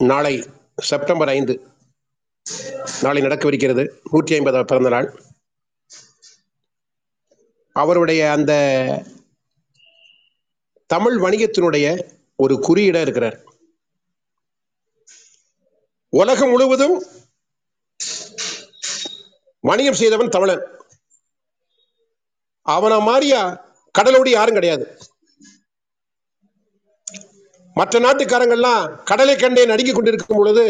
நாளை 0.00 0.44
செப்டம்பர் 0.76 1.28
ஐந்து. 1.28 1.54
நாளை 3.02 3.22
நடக்கவிருக்கிறது. 3.22 4.00
நூற்றி 4.10 4.34
ஐம்பதாவது 4.34 4.68
பிறந்த 4.68 4.88
நாள் 4.88 5.08
அவருடைய 7.72 8.30
அந்த 8.30 8.52
தமிழ் 10.86 11.16
வணிகத்தினுடைய 11.22 12.12
ஒரு 12.36 12.54
குறியீடா 12.54 13.00
இருக்கிறார். 13.00 13.38
உலகம் 16.08 16.50
முழுவதும் 16.50 17.02
வணிகம் 19.60 19.94
செய்தவன் 19.94 20.28
தமிழன். 20.28 20.64
அவனை 22.62 23.00
மாதிரியா 23.00 23.42
கடலோடி 23.98 24.28
யாரும் 24.28 24.54
கிடையாது. 24.54 24.98
மற்ற 27.74 27.98
நாட்டுக்காரங்கள்லாம் 27.98 29.02
கடலை 29.04 29.36
கண்டே 29.36 29.66
நடுங்கிக் 29.66 29.94
கொண்டிருக்கும் 29.94 30.36
பொழுது 30.36 30.66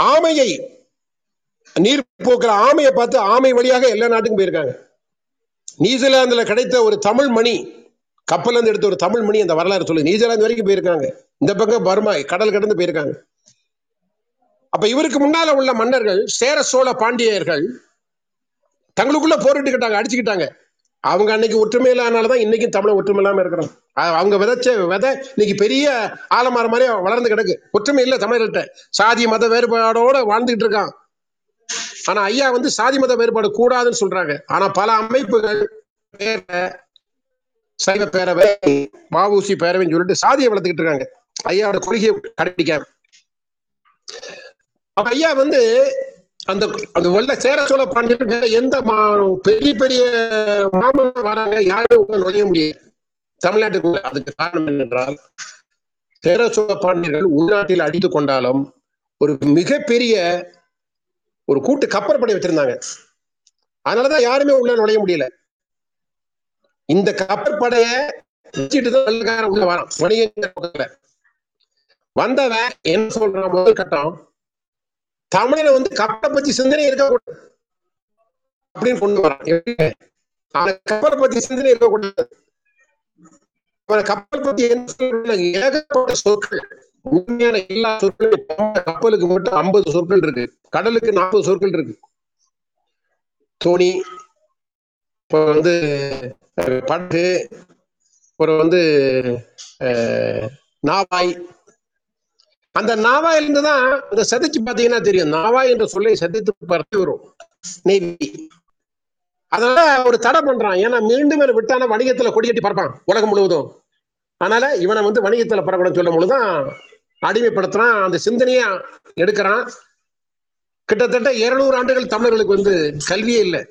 ஆமையை 0.00 0.74
நீர் 1.74 2.02
போக்குற 2.24 2.50
ஆமையை 2.66 2.94
பார்த்து 2.94 3.18
ஆமை 3.18 3.52
வழியாக 3.52 3.88
எல்லா 3.88 4.08
நாட்டுக்கும் 4.08 4.38
போயிருக்காங்க. 4.38 4.72
நியூசிலாந்துல 5.78 6.44
கிடைத்த 6.44 6.82
ஒரு 6.82 6.98
தமிழ் 6.98 7.28
மணி 7.28 7.54
கப்பல்ல 8.32 8.50
இருந்து 8.50 8.68
எடுத்த 8.68 8.86
ஒரு 8.86 8.96
தமிழ் 8.96 9.22
மணி 9.22 9.40
அந்த 9.40 9.54
வரலாறு 9.54 9.86
சொல்லு. 9.86 10.02
நியூசிலாந்து 10.02 10.46
வரைக்கும் 10.46 10.68
போயிருக்காங்க. 10.68 11.06
இந்த 11.38 11.54
பக்கம் 11.54 11.82
பர்மா 11.82 12.20
கடல் 12.20 12.52
கடந்து 12.52 12.74
போயிருக்காங்க. 12.74 13.14
அப்ப 14.68 14.88
இவருக்கு 14.88 15.18
முன்னால 15.26 15.50
உள்ள 15.50 15.72
மன்னர்கள் 15.74 16.26
சேர 16.26 16.62
சோழ 16.62 16.92
பாண்டியர்கள் 16.92 17.64
தங்களுக்குள்ள 19.00 19.36
போரிட்டுக்கிட்டாங்க 19.36 19.98
அடிச்சுக்கிட்டாங்க. 20.00 20.46
அவங்க 21.10 21.30
அன்னைக்கு 21.32 21.58
ஒற்றுமை 21.58 21.90
இல்லாதனாலதான் 21.92 22.42
இன்னைக்கும் 22.44 22.74
தமிழ 22.76 22.92
ஒற்றுமை 22.98 23.20
இல்லாம 23.22 23.40
இருக்கிறோம் 23.42 23.70
அவங்க 24.20 24.36
விதைச்ச 24.42 24.68
விதை 24.92 25.10
இன்னைக்கு 25.34 25.54
பெரிய 25.64 25.86
ஆலமரம் 26.38 26.72
மாதிரி 26.74 26.86
வளர்ந்து 27.06 27.32
கிடக்கு. 27.32 27.54
ஒற்றுமை 27.76 28.02
இல்லை 28.06 28.18
தமிழர்கிட்ட. 28.18 28.62
சாதி 28.98 29.26
மத 29.26 29.48
வேறுபாடோட 29.48 30.16
வாழ்ந்துகிட்டு 30.30 30.64
இருக்கான். 30.66 30.92
ஆனா 32.10 32.20
ஐயா 32.30 32.48
வந்து 32.56 32.70
சாதி 32.78 32.98
மத 32.98 33.14
வேறுபாடு 33.20 33.48
கூடாதுன்னு 33.58 34.02
சொல்றாங்க. 34.02 34.34
ஆனா 34.54 34.66
பல 34.78 34.88
அமைப்புகள் 35.02 35.60
பேர 36.18 36.42
சைவ 37.80 38.04
பேரவை 38.16 38.50
வஉசி 39.14 39.54
பேரவைன்னு 39.62 39.94
சொல்லிட்டு 39.94 40.22
சாதியை 40.24 40.48
வளர்த்துக்கிட்டு 40.52 40.82
இருக்காங்க. 40.82 41.06
ஐயாவோட 41.48 41.78
கொள்கையை 41.78 42.12
கடைபிடிக்காம. 42.40 42.84
அப்ப 44.96 45.08
ஐயா 45.10 45.30
வந்து 45.42 45.60
அந்த 46.52 46.64
அந்த 46.96 47.08
உள்ள 47.16 47.32
சேர 47.44 47.58
சோழ 47.68 47.82
பாண்டியர்கள் 47.92 48.44
எந்த 48.58 48.76
பெரிய 49.46 49.72
பெரிய 49.82 50.02
மாமன்னர் 50.80 51.26
வராங்க 51.28 51.56
யாரும் 51.72 52.02
உள்ள 52.02 52.16
நுழைய 52.22 52.44
முடியாது. 52.50 52.76
தமிழ்நாட்டுக்குள்ள 53.40 54.00
அதுக்கு 54.10 54.32
காரணம் 54.40 54.68
என்னென்றால் 54.72 55.16
சேர 56.24 56.46
சோழ 56.56 56.74
பாண்டியர்கள் 56.84 57.26
உள்நாட்டில் 57.38 57.84
அடித்து 57.86 58.08
கொண்டாலும் 58.10 58.62
ஒரு 59.20 59.32
மிகப்பெரிய 59.58 60.14
ஒரு 61.50 61.58
கூட்டு 61.66 61.86
கப்பற்படை 61.96 62.34
வச்சிருந்தாங்க. 62.36 62.76
அதனாலதான் 63.86 64.26
யாருமே 64.28 64.54
உள்ள 64.60 64.72
நுழைய 64.80 65.00
முடியல. 65.02 65.26
இந்த 66.88 67.10
கப்பற்படைய 67.22 67.86
வச்சுட்டு 68.56 68.90
தான் 68.94 69.50
உள்ள 69.54 69.64
வரான். 69.72 69.90
வணிக 70.02 70.48
வந்தவன் 72.16 72.72
என்ன 72.94 73.08
சொல்றான்? 73.18 73.52
முதல் 73.54 73.78
கட்டம் 73.80 74.12
தமிழில 75.34 75.72
வந்து 75.76 75.90
கப்பலை 76.00 76.34
பத்தி 76.34 76.50
சிந்தனை 76.58 76.84
இருக்கக்கூடாது. 76.86 77.38
அப்படின்னு 78.74 78.98
கொண்டு 79.02 79.20
வரான் 79.24 79.92
கப்பலை 80.90 81.16
பத்தி 81.18 81.40
சிந்தனை 81.46 81.70
இருக்கக்கூடாது. 81.70 82.28
கப்பல் 84.10 84.44
பத்தி 84.46 84.62
என்ன 84.68 85.34
ஏகப்பட்ட 85.34 86.14
சொற்கள். 86.24 86.62
உண்மையான 87.14 87.56
எல்லா 87.74 87.90
சொற்களும் 88.02 88.46
கப்பலுக்கு 88.86 89.26
மட்டும் 89.26 89.58
ஐம்பது 89.62 89.90
சொற்கள் 89.96 90.22
இருக்கு. 90.22 90.44
கடலுக்கு 90.76 91.12
நாற்பது 91.18 91.44
சொற்கள் 91.48 91.74
இருக்கு. 91.76 91.96
தோணி 93.64 93.90
இப்போ 95.22 95.38
வந்து 95.52 95.74
படகு 96.86 97.26
அப்புறம் 98.30 98.58
வந்து 98.62 98.82
நாவாய் 100.88 101.32
அந்த 102.78 102.92
நாவாயில 102.96 103.42
இருந்து 103.42 103.62
தான் 103.62 103.84
இந்த 104.10 104.22
சதிச்சு 104.30 104.60
பாத்தீங்கன்னா 104.66 105.00
தெரியும். 105.08 105.32
நாவாய் 105.32 105.70
என்ற 105.72 105.86
சொல்லை 105.94 106.12
சதித்து 106.20 106.52
பார்த்து 106.72 106.98
வரும். 106.98 107.22
நெய்வி 107.88 108.28
அதனால 109.56 110.02
ஒரு 110.08 110.16
தடை 110.24 110.40
பண்றான். 110.40 110.78
ஏன்னா 110.84 110.98
மீண்டும் 111.10 111.38
இவனை 111.38 111.54
விட்டான 111.58 111.86
வணிகத்துல 111.92 112.30
கொடியட்டி 112.36 112.62
பறப்பான் 112.62 112.94
உலகம் 113.04 113.28
முழுவதும். 113.28 113.68
அதனால 114.40 114.64
இவனை 114.84 115.02
வந்து 115.06 115.24
வணிகத்துல 115.26 115.62
பறக்கணும் 115.66 115.98
சொல்லும் 115.98 116.16
பொழுதுதான் 116.16 116.50
அடிமைப்படுத்துறான் 117.26 117.94
அந்த 118.06 118.18
சிந்தனையா 118.24 118.66
எடுக்கிறான். 119.22 119.62
கிட்டத்தட்ட 120.88 121.30
இருநூறு 121.44 121.76
ஆண்டுகள் 121.76 122.12
தமிழர்களுக்கு 122.14 122.56
வந்து 122.56 122.74
கல்வியே 123.06 123.40
இல்லை. 123.46 123.62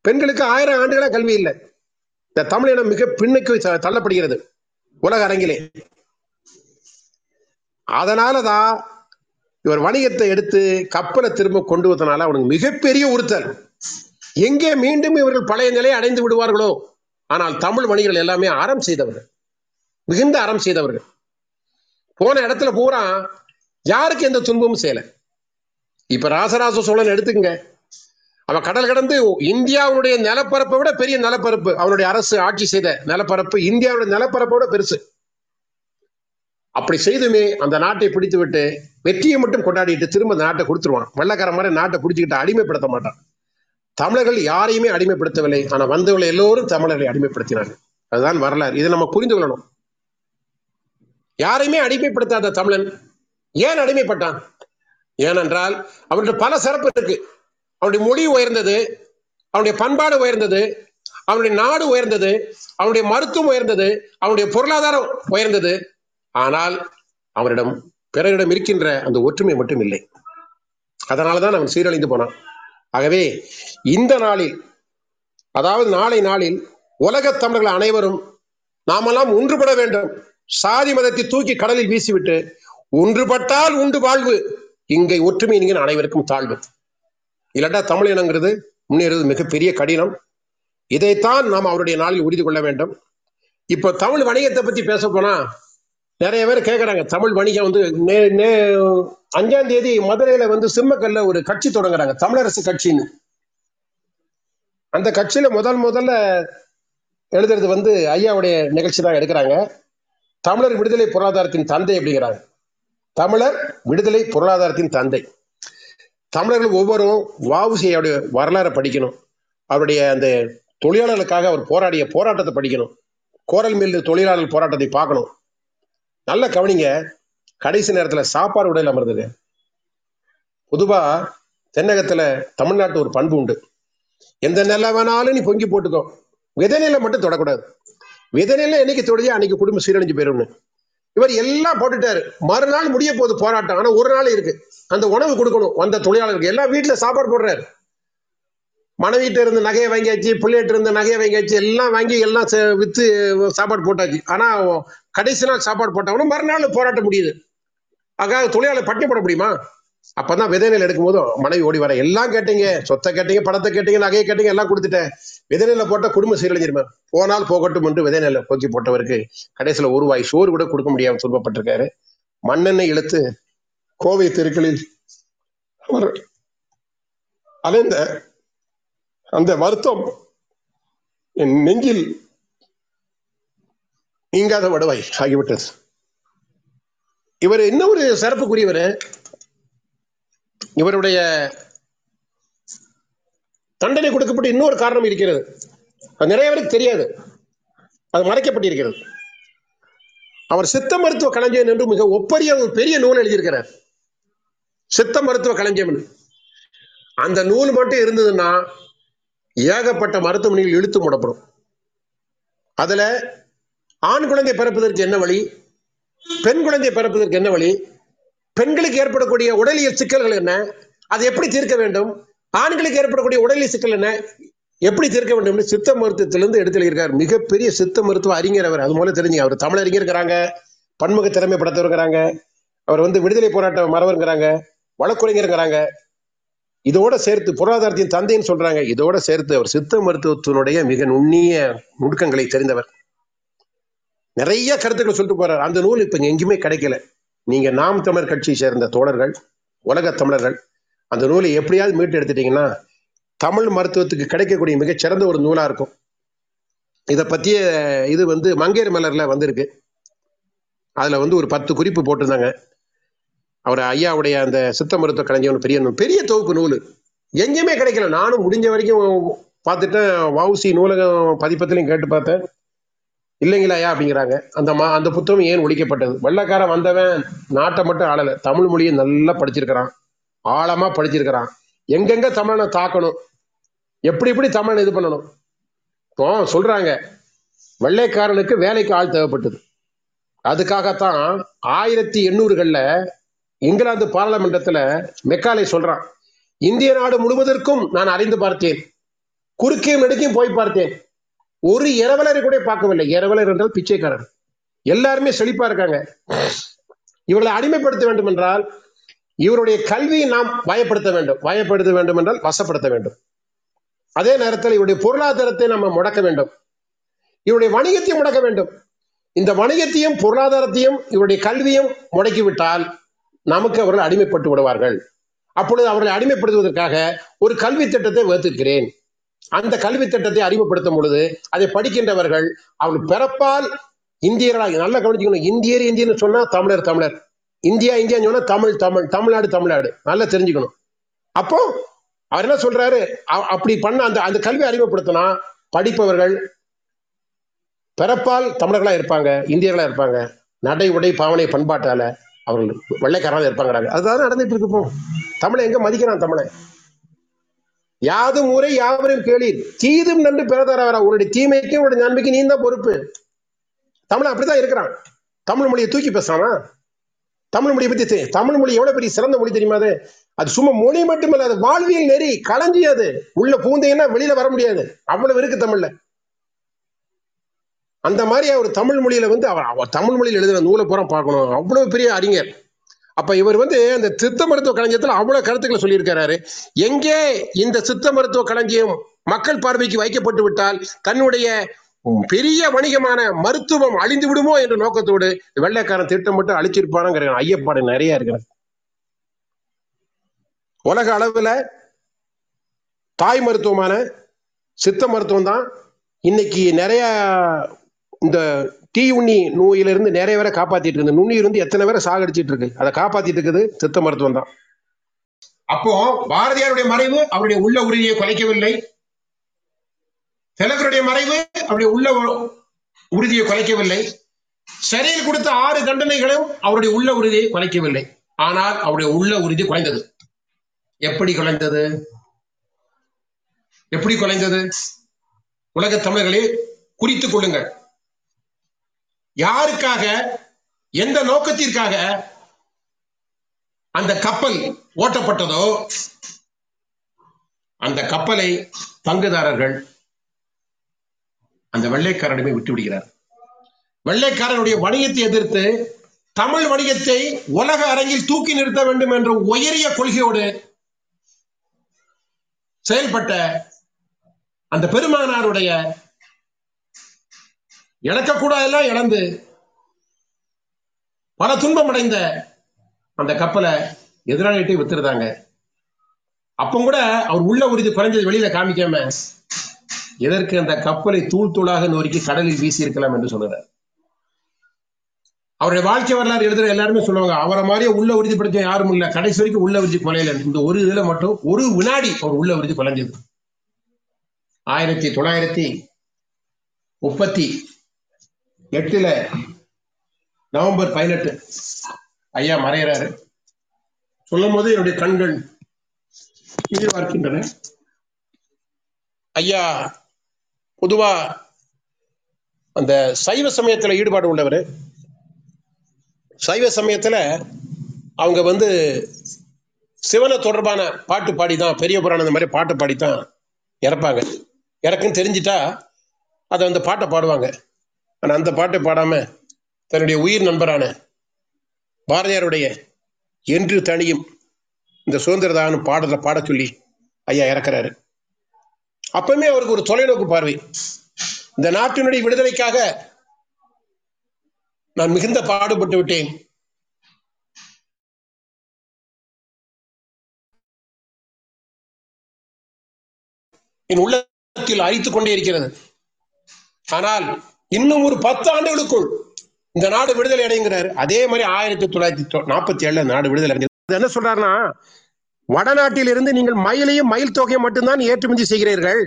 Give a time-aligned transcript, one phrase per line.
[0.00, 1.52] பெண்களுக்கு ஆயிரம் ஆண்டுகளா கல்வி இல்லை.
[2.30, 3.52] இந்த தமிழ் இனம் மிக பின்னுக்கு
[3.86, 4.38] தள்ளப்படுகிறது.
[5.00, 5.58] உலக அரங்கிலே.
[7.92, 8.82] அதனாலதான்
[9.60, 13.70] இவர் வணிகத்தை எடுத்து கப்பலை திரும்ப கொண்டு வந்தனால அவனுக்கு மிகப்பெரிய உறுத்தல்.
[14.34, 16.80] எங்கே மீண்டும் இவர்கள் பழைய நிலையை அடைந்து விடுவார்களோ?
[17.26, 19.26] ஆனால் தமிழ் வணிகர்கள் எல்லாமே அறம் செய்தவர்கள்.
[20.04, 21.04] மிகுந்த அறம் செய்தவர்கள்.
[22.14, 23.30] போன இடத்துல பூரா
[23.82, 25.14] யாருக்கு எந்த துன்பமும் செய்யல.
[26.06, 27.62] இப்ப ராசராச சோழன் எடுத்துக்கங்க.
[28.44, 34.58] அவன் கடல் கடந்து இந்தியாவுடைய நிலப்பரப்பை விட பெரிய நிலப்பரப்பு அவனுடைய அரசு ஆட்சி செய்த நிலப்பரப்பு இந்தியாவுடைய நிலப்பரப்பை
[34.58, 34.96] விட பெருசு.
[36.78, 38.62] அப்படி செய்துமே அந்த நாட்டை பிடித்து விட்டு
[39.02, 41.08] வெற்றியை மட்டும் கொண்டாடிட்டு திரும்ப அந்த நாட்டை கொடுத்துருவான்.
[41.16, 43.16] வெள்ளக்கார மாதிரி நாட்டை பிடிச்சிக்கிட்டு அடிமைப்படுத்த மாட்டான்.
[43.94, 45.72] தமிழர்கள் யாரையுமே அடிமைப்படுத்தவில்லை.
[45.72, 47.78] ஆனா வந்தவர்கள் எல்லோரும் தமிழர்களை அடிமைப்படுத்தினார்கள்
[48.08, 48.76] அதுதான் வரலாறு.
[48.76, 49.64] இதை நம்ம புரிந்து கொள்ளணும்.
[51.36, 52.86] யாரையுமே அடிமைப்படுத்தாத தமிழன்
[53.52, 54.36] ஏன் அடிமைப்பட்டான்?
[55.14, 55.74] ஏனென்றால்
[56.08, 57.16] அவனுடைய பல சிறப்பு இருக்கு.
[57.78, 58.76] அவனுடைய மொழி உயர்ந்தது
[59.50, 60.62] அவனுடைய பண்பாடு உயர்ந்தது
[61.24, 63.88] அவனுடைய நாடு உயர்ந்தது அவனுடைய மருத்துவம் உயர்ந்தது
[64.18, 65.74] அவனுடைய பொருளாதாரம் உயர்ந்தது.
[66.36, 66.92] ஆனால்
[67.32, 70.08] அவனிடம் பிறரிடம் இருக்கின்ற அந்த ஒற்றுமை மட்டும் இல்லை.
[71.10, 72.32] அதனாலதான் அவன் சீரழிந்து போனான்.
[72.90, 73.22] ஆகவே
[73.82, 74.54] இந்த நாளில்
[75.50, 78.18] அதாவது நாளை நாளில் உலகத் தமிழர்கள் அனைவரும்
[78.84, 80.08] நாமெல்லாம் ஒன்றுபட வேண்டும்.
[80.46, 82.50] சாதி மதத்தை தூக்கி கடலில் வீசிவிட்டு
[82.96, 84.36] ஒன்றுபட்டால் உண்டு வாழ்வு.
[84.86, 86.58] இங்கே ஒற்றுமை நீங்கள் அனைவருக்கும் தாழ்வு.
[87.58, 88.50] இல்லாட்டா தமிழ் இனங்கிறது
[88.92, 90.12] முன்னேறுவது மிகப்பெரிய கடினம்.
[90.86, 92.92] இதைத்தான் நாம் அவருடைய நாளில் உறுதி கொள்ள வேண்டும்.
[93.66, 95.34] இப்போ தமிழ் வணிகத்தை பத்தி பேச போனா
[96.18, 101.70] நிறைய பேர் கேட்கறாங்க தமிழ் வணிகம் வந்து நே- நே- அஞ்சாம் தேதி மதுரையில வந்து சிம்மக்கல்ல ஒரு கட்சி
[101.70, 102.14] தொடங்குறாங்க.
[102.26, 103.02] தமிழரசு கட்சின்னு.
[104.90, 106.44] அந்த கட்சியில முதல் முதல்ல
[107.30, 109.70] எழுதுறது வந்து ஐயாவுடைய நிகழ்ச்சி தான் எடுக்கிறாங்க.
[110.40, 112.44] தமிழர் விடுதலை பொருளாதாரத்தின் தந்தை அப்படிங்கிறாங்க.
[113.12, 115.28] தமிழர் விடுதலை பொருளாதாரத்தின் தந்தை.
[116.28, 119.14] தமிழர்கள் ஒவ்வொருவரும் வாவுசியோடைய வரலாறை படிக்கணும்.
[119.66, 120.50] அவருடைய அந்த
[120.84, 122.94] தொழிலாளர்களுக்காக அவர் போராடிய போராட்டத்தை படிக்கணும்.
[123.44, 125.35] கோரல் மில் தொழிலாளர் போராட்டத்தை பார்க்கணும்.
[126.26, 127.08] நல்ல கவனிங்க.
[127.56, 129.28] கடைசி நேரத்துல சாப்பாடு உடையில அமர்ந்தது.
[130.72, 131.28] பொதுவா
[131.78, 133.64] தென்னகத்துல தமிழ்நாட்டு ஒரு பண்பு உண்டு.
[134.38, 136.10] எந்த நிலை வேணாலும் நீ பொங்கி போட்டுக்கோ.
[136.60, 137.62] விதைநிலை மட்டும் தொடக்கூடாது.
[138.32, 140.58] விதைநிலை என்னைக்கு தொடையோ அன்னைக்கு குடும்பம் சீரழிஞ்சு போயிடும்னு.
[141.12, 142.30] இவர் எல்லாம் போட்டுட்டாரு.
[142.38, 143.76] மறுநாள் முடிய போகுது போராட்டம்.
[143.76, 144.68] ஆனா ஒரு நாள் இருக்கு.
[144.88, 145.72] அந்த உணவு கொடுக்கணும்.
[145.74, 146.44] வந்த தொழிலாளருக்கு.
[146.44, 147.62] எல்லாம் வீட்டுல சாப்பாடு போடுறாரு.
[149.02, 154.20] மனைவிட்ட இருந்து நகையை வாங்கியாச்சு பிள்ளைகிட்ட இருந்து நகையை வாங்கியாச்சு எல்லாம் வாங்கி எல்லாம் சே- வித்து சாப்பாடு போட்டாச்சு.
[154.24, 154.78] ஆனா
[155.10, 157.40] கடைசி நாள் சாப்பாடு போட்டவனும் மறுநாள் போராட்டம் முடியுது.
[158.14, 159.74] ஆக தொழிலாளர் பட்டினி போட முடியுமா?
[160.20, 164.44] அப்பதான் தான் நெல் எடுக்கும்போது மனைவி ஓடி வர எல்லாம் கேட்டீங்க சொத்தை கேட்டீங்க பணத்தை கேட்டீங்க நகையை கேட்டீங்க
[164.44, 165.08] எல்லாம் கொடுத்துட்டேன்.
[165.46, 166.84] விதை போட்டால் குடும்ப சீரழிஞ்சிருமே?
[167.10, 169.24] போனால் போகட்டும் என்று விதை போக்கி போட்டவருக்கு
[169.62, 171.88] கடைசியில ஒரு வாய் சோறு கூட கொடுக்க முடியாம துன்பப்பட்டிருக்காரு.
[172.38, 173.40] மண்ணெண்ணெய் இழுத்து
[173.96, 174.78] கோவை தெருக்களில்
[175.78, 176.28] அவர்
[177.60, 178.22] அலைந்த
[179.36, 180.26] அந்த வருத்தம்
[181.32, 182.28] என் நெஞ்சில்
[184.30, 185.60] நீங்காத வடுவாய் ஆகிவிட்டது.
[187.38, 188.98] இவர் இன்னொரு சிறப்புக்குரியவர்?
[190.74, 191.18] இவருடைய
[193.76, 195.58] தண்டனை கொடுக்கப்பட்ட இன்னொரு காரணம் இருக்கிறது.
[196.16, 197.18] அது நிறைய பேருக்கு தெரியாது.
[198.10, 199.04] அது மறைக்கப்பட்டிருக்கிறது.
[200.46, 203.68] அவர் சித்த மருத்துவ களஞ்சியம் என்று மிக ஒப்பரிய ஒரு பெரிய நூல் எழுதியிருக்கிறார்.
[204.86, 206.06] சித்த மருத்துவ களஞ்சியம்.
[207.14, 208.70] அந்த நூல் மட்டும் இருந்ததுன்னா
[209.58, 211.42] ஏகப்பட்ட மருத்துவமனைகள் இழுத்து மூடப்படும்.
[212.74, 213.02] அதுல
[213.98, 215.52] ஆண் குழந்தை பிறப்பதற்கு என்ன வழி?
[216.42, 217.86] பெண் குழந்தை பிறப்பதற்கு என்ன வழி?
[218.52, 220.72] பெண்களுக்கு ஏற்படக்கூடிய உடலியல் சிக்கல்கள் என்ன?
[221.06, 222.26] அதை எப்படி தீர்க்க வேண்டும்?
[222.50, 224.22] ஆண்களுக்கு ஏற்படக்கூடிய உடலியல் சிக்கல் என்ன?
[224.78, 228.80] எப்படி தீர்க்க வேண்டும் சித்த மருத்துவத்திலிருந்து எடுத்து மிகப்பெரிய சித்த மருத்துவ அறிஞர் அவர்.
[228.80, 229.40] அது மூலம் தெரிஞ்சுங்க.
[229.40, 230.50] அவர் தமிழ் அறிஞர் இருக்கிறாங்க.
[230.96, 232.38] பன்முக திறமை இருக்கிறாங்க.
[232.84, 234.60] அவர் வந்து விடுதலை போராட்ட மரவருங்கிறாங்க
[235.04, 235.86] வழக்குரைஞருங்கிறாங்க
[236.88, 238.80] இதோட சேர்த்து பொருளாதாரத்தின் தந்தைன்னு சொல்றாங்க.
[238.94, 242.88] இதோட சேர்த்து அவர் சித்த மருத்துவத்தினுடைய மிக நுண்ணிய நுணுக்கங்களை தெரிந்தவர்.
[244.32, 245.60] நிறைய கருத்துக்களை சொல்லிட்டு போறார்.
[245.60, 246.96] அந்த நூல் இப்ப இங்க எங்கேயுமே கிடைக்கல.
[247.46, 249.34] நீங்க நாம் தமிழர் கட்சியை சேர்ந்த தோழர்கள்
[249.80, 250.56] உலக தமிழர்கள்
[251.08, 252.76] அந்த நூலை எப்படியாவது மீட்டு எடுத்துட்டீங்கன்னா
[253.36, 255.92] தமிழ் மருத்துவத்துக்கு கிடைக்கக்கூடிய மிகச்சிறந்த ஒரு நூலா இருக்கும்.
[257.04, 257.56] இதை பத்திய
[258.06, 259.82] இது வந்து மங்கையர் மலர்ல வந்திருக்கு.
[260.92, 262.48] அதுல வந்து ஒரு பத்து குறிப்பு போட்டிருந்தாங்க.
[263.66, 266.76] அவர் ஐயாவுடைய அந்த சித்த மருத்துவ கலைஞர் பெரிய நூல் பெரிய தொகுப்பு நூல்.
[267.32, 268.08] எங்கேயுமே கிடைக்கல.
[268.08, 269.36] நானும் முடிஞ்ச வரைக்கும்
[269.68, 270.12] பார்த்துட்டேன்.
[270.36, 272.48] வவுசி நூலகம் பதிப்பத்திலையும் கேட்டு பார்த்தேன்.
[273.44, 274.34] இல்லைங்களா ஐயா அப்படிங்கிறாங்க.
[274.50, 276.14] அந்த மா அந்த புத்தகம் ஏன் ஒழிக்கப்பட்டது?
[276.22, 278.34] வெள்ளக்காரன் வந்தவன் நாட்டை மட்டும் ஆளலை.
[278.34, 279.88] தமிழ் மொழியை நல்லா படிச்சிருக்கிறான்.
[280.40, 281.48] ஆழமாக படிச்சிருக்கிறான்.
[281.92, 283.18] எங்கெங்க தமிழனை தாக்கணும்?
[284.00, 285.26] எப்படி எப்படி தமிழனை இது பண்ணணும்?
[286.10, 287.02] இப்போ சொல்றாங்க
[287.84, 289.58] வெள்ளைக்காரனுக்கு வேலைக்கு ஆள் தேவைப்பட்டது.
[290.48, 293.06] அதுக்காகத்தான் ஆயிரத்தி எண்ணூறுகளில்
[293.58, 296.02] இங்கிலாந்து பாராளுமன்றத்துல மெக்காலே சொல்றான்
[296.58, 298.90] இந்திய நாடு முழுவதற்கும் நான் அறிந்து பார்த்தேன்
[299.54, 301.00] குறுக்கையும் நெடுக்கையும் போய் பார்த்தேன்.
[301.58, 303.14] ஒரு இரவலரை கூட பார்க்கவில்லை.
[303.14, 304.30] இரவலர் என்றால் பிச்சைக்காரர்.
[304.82, 306.16] எல்லாருமே செழிப்பா இருக்காங்க.
[307.24, 308.72] இவர்களை அடிமைப்படுத்த வேண்டும் என்றால்
[309.34, 311.38] இவருடைய கல்வியை நாம் வயப்படுத்த வேண்டும்.
[311.40, 313.16] வயப்படுத்த வேண்டும் என்றால் வசப்படுத்த வேண்டும்.
[314.12, 316.50] அதே நேரத்தில் இவருடைய பொருளாதாரத்தை நம்ம முடக்க வேண்டும்.
[317.42, 318.70] இவருடைய வணிகத்தையும் முடக்க வேண்டும்.
[319.32, 322.98] இந்த வணிகத்தையும் பொருளாதாரத்தையும் இவருடைய கல்வியும் முடக்கிவிட்டால்
[323.52, 324.96] நமக்கு அவர்கள் அடிமைப்பட்டு விடுவார்கள்.
[325.56, 326.94] அப்பொழுது அவர்களை அடிமைப்படுத்துவதற்காக
[327.44, 328.86] ஒரு கல்வி திட்டத்தை வகுத்திருக்கிறேன்.
[329.58, 331.20] அந்த கல்வி திட்டத்தை அறிமுகப்படுத்தும் பொழுது
[331.54, 332.46] அதை படிக்கின்றவர்கள்
[332.84, 333.66] அவர்கள் பிறப்பால்
[334.22, 335.46] இந்தியர்களாக நல்லா கவனிச்சுக்கணும்.
[335.50, 337.16] இந்தியர் இந்தியன்னு சொன்னா தமிழர் தமிழர்.
[337.64, 339.88] இந்தியா இந்தியான்னு சொன்னா தமிழ் தமிழ் தமிழ்நாடு தமிழ்நாடு.
[340.08, 340.74] நல்லா தெரிஞ்சுக்கணும்.
[341.40, 341.58] அப்போ
[342.32, 343.00] அவர் என்ன சொல்றாரு?
[343.54, 345.24] அப்படி பண்ண அந்த அந்த கல்வி அறிமுகப்படுத்தினா
[345.76, 346.34] படிப்பவர்கள்
[347.98, 350.18] பிறப்பால் தமிழர்களா இருப்பாங்க இந்தியர்களா இருப்பாங்க.
[350.66, 352.02] நடை உடை பாவனை பண்பாட்டால
[352.46, 354.90] அவர்கள் வெள்ளைக்காரராக இருப்பாங்கிறாங்க அதுதான் நடந்துட்டு இருக்கு இப்போ.
[355.38, 356.46] தமிழை எங்க மதிக்கிறான் தமிழை?
[357.98, 359.76] யாதும் ஊரை யாவரும் கேளீர்.
[359.76, 360.98] தீதும் நன்று பிறதரவரா.
[360.98, 362.94] உன்னுடைய தீமைக்கும் உன்னுடைய நன்மைக்கு நீ தான் பொறுப்பு.
[364.06, 364.92] தமிழ் அப்படிதான் இருக்கிறான்.
[365.42, 366.62] தமிழ் மொழியை தூக்கி பேசுறானா?
[367.48, 370.10] தமிழ் மொழியை பத்தி தமிழ் மொழி எவ்வளவு பெரிய சிறந்த மொழி தெரியுமா அது?
[370.34, 373.30] அது சும்மா மொழி மட்டுமல்ல அது வாழ்வியல் நெறி களஞ்சி அது.
[373.34, 375.00] உள்ள பூந்தைன்னா வெளியில வர முடியாது.
[375.04, 375.88] அவ்வளவு இருக்கு தமிழ்ல.
[378.08, 381.54] அந்த மாதிரி அவர் தமிழ் மொழியில வந்து அவர் அவர் தமிழ் மொழியில் எழுதுற நூலை பூரா பார்க்கணும்.
[381.60, 382.50] அவ்வளவு பெரிய அறிஞர்.
[383.20, 386.34] அப்ப இவர் வந்து அந்த சித்த மருத்துவ களஞ்சியத்துல அவ்வளவு கருத்துக்களை சொல்லியிருக்கிறாரு.
[386.88, 387.18] எங்கே
[387.64, 388.92] இந்த சித்த மருத்துவ களஞ்சியம்
[389.32, 391.46] மக்கள் பார்வைக்கு வைக்கப்பட்டு விட்டால் தன்னுடைய
[392.32, 395.28] பெரிய வணிகமான மருத்துவம் அழிந்து விடுமோ என்ற நோக்கத்தோடு
[395.62, 398.46] வெள்ளைக்காரன் திட்டமிட்டு அழிச்சிருப்பானுங்கிற ஐயப்பாடு நிறைய இருக்கிறது
[400.84, 401.50] உலக அளவுல
[403.18, 403.92] தாய் மருத்துவமான
[404.78, 405.64] சித்த மருத்துவம் தான்.
[406.24, 407.02] இன்னைக்கு நிறைய
[408.26, 408.38] இந்த
[408.98, 411.08] தீயுண்ணி நோயிலிருந்து நிறைய பேரை காப்பாத்திட்டு இருக்கு.
[411.08, 412.68] இந்த வந்து எத்தனை பேரை சாகடிச்சிட்டு இருக்கு.
[412.78, 414.48] அதை காப்பாத்திட்டு இருக்குது சித்த மருத்துவம் தான்.
[415.64, 415.92] அப்போ
[416.28, 418.72] பாரதியாருடைய மறைவு அவருடைய உள்ள உறுதியை குலைக்கவில்லை.
[420.60, 422.06] திலகருடைய மறைவு அவருடைய உள்ள
[423.08, 423.98] உறுதியை குலைக்கவில்லை.
[424.64, 428.04] சிறையில் கொடுத்த ஆறு தண்டனைகளும் அவருடைய உள்ள உறுதியை குலைக்கவில்லை.
[428.34, 430.00] ஆனால் அவருடைய உள்ள உறுதி குலைந்தது.
[430.96, 431.82] எப்படி குலைந்தது?
[433.88, 434.68] எப்படி குலைந்தது?
[435.72, 436.42] உலக தமிழர்களே
[436.96, 437.66] குறித்துக் கொள்ளுங்கள்.
[439.36, 440.04] யாருக்காக
[440.94, 441.94] எந்த நோக்கத்திற்காக
[443.94, 444.58] அந்த கப்பல்
[444.96, 445.64] ஓட்டப்பட்டதோ
[447.80, 448.48] அந்த கப்பலை
[449.02, 449.74] பங்குதாரர்கள்
[451.70, 453.06] அந்த வெள்ளைக்காரனிடமே விட்டு விடுகிறார்.
[454.06, 455.64] வெள்ளைக்காரனுடைய வணிகத்தை எதிர்த்து
[456.32, 460.44] தமிழ் வணிகத்தை உலக அரங்கில் தூக்கி நிறுத்த வேண்டும் என்ற உயரிய கொள்கையோடு
[462.84, 463.32] செயல்பட்ட
[464.72, 465.70] அந்த பெருமானாருடைய
[468.08, 469.20] இழக்கக்கூடாதெல்லாம் இழந்து
[471.40, 472.16] பல துன்பம் அடைந்த
[473.18, 473.72] அந்த கப்பலை
[474.26, 475.24] எதிராளிகிட்டே வித்துருந்தாங்க.
[476.58, 479.00] அப்ப கூட அவர் உள்ள உறுதி குறைஞ்சது வெளியில காமிக்காம
[480.18, 483.66] எதற்கு அந்த கப்பலை தூள் தூளாக நோக்கி கடலில் வீசி இருக்கலாம் என்று சொல்றார்
[485.60, 489.80] அவருடைய வாழ்க்கை வரலாறு எழுதுற எல்லாருமே சொல்லுவாங்க அவரை மாதிரியே உள்ள உறுதிப்படுத்த யாரும் இல்ல கடைசி வரைக்கும் உள்ள
[489.80, 493.14] உறுதி கொலையில இந்த ஒரு இதுல மட்டும் ஒரு வினாடி அவர் உள்ள உறுதி கொலைஞ்சது
[494.66, 495.66] ஆயிரத்தி தொள்ளாயிரத்தி
[497.02, 497.46] முப்பத்தி
[498.78, 499.08] எட்டுல
[500.52, 501.30] நவம்பர் பதினெட்டு.
[502.34, 503.08] ஐயா மறையிறாரு.
[504.32, 505.34] சொல்லும் போது என்னுடைய கண்கள்
[506.94, 507.40] பார்க்கின்றன
[509.40, 509.62] ஐயா
[510.82, 511.10] பொதுவா
[512.76, 512.92] அந்த
[513.24, 514.58] சைவ சமயத்துல ஈடுபாடு உள்ளவர்.
[516.46, 517.16] சைவ சமயத்துல
[518.22, 518.68] அவங்க வந்து
[520.02, 520.80] சிவனை தொடர்பான
[521.10, 523.18] பாட்டு பாடி தான் பெரிய புராணம் இந்த மாதிரி பாட்டு பாடி தான்
[523.86, 524.20] இறப்பாங்க.
[524.86, 525.56] இறக்குன்னு தெரிஞ்சிட்டா
[526.50, 527.48] அதை அந்த பாட்டை பாடுவாங்க.
[528.26, 529.40] ஆனால் அந்த பாட்டை பாடாம
[529.86, 530.84] தன்னுடைய உயிர் நண்பரான
[532.12, 532.66] பாரதியாருடைய
[533.42, 534.22] என்று தனியும்
[535.04, 536.66] இந்த சுதந்திரதான பாடலை பாட சொல்லி
[537.24, 537.90] ஐயா இறக்குறாரு.
[539.18, 540.54] அப்பவுமே அவருக்கு ஒரு தொலைநோக்கு பார்வை.
[541.56, 542.76] இந்த நாட்டினுடைய விடுதலைக்காக
[544.92, 546.30] நான் மிகுந்த பாடுபட்டு விட்டேன்.
[553.86, 555.68] என் உள்ளத்தில் அழித்துக் கொண்டே இருக்கிறது.
[556.86, 559.08] ஆனால் இன்னும் ஒரு பத்து ஆண்டுகளுக்குள்
[559.72, 564.72] இந்த நாடு விடுதலை அடைங்கிறாரு அதே மாதிரி ஆயிரத்தி தொள்ளாயிரத்தி நாற்பத்தி ஏழுல நாடு விடுதலை அடைஞ்சது என்ன சொல்றாருன்னா
[565.48, 569.00] வடநாட்டிலிருந்து நீங்கள் மயிலையும் மயில் தொகையை மட்டும்தான் ஏற்றுமதி செய்கிறீர்கள்.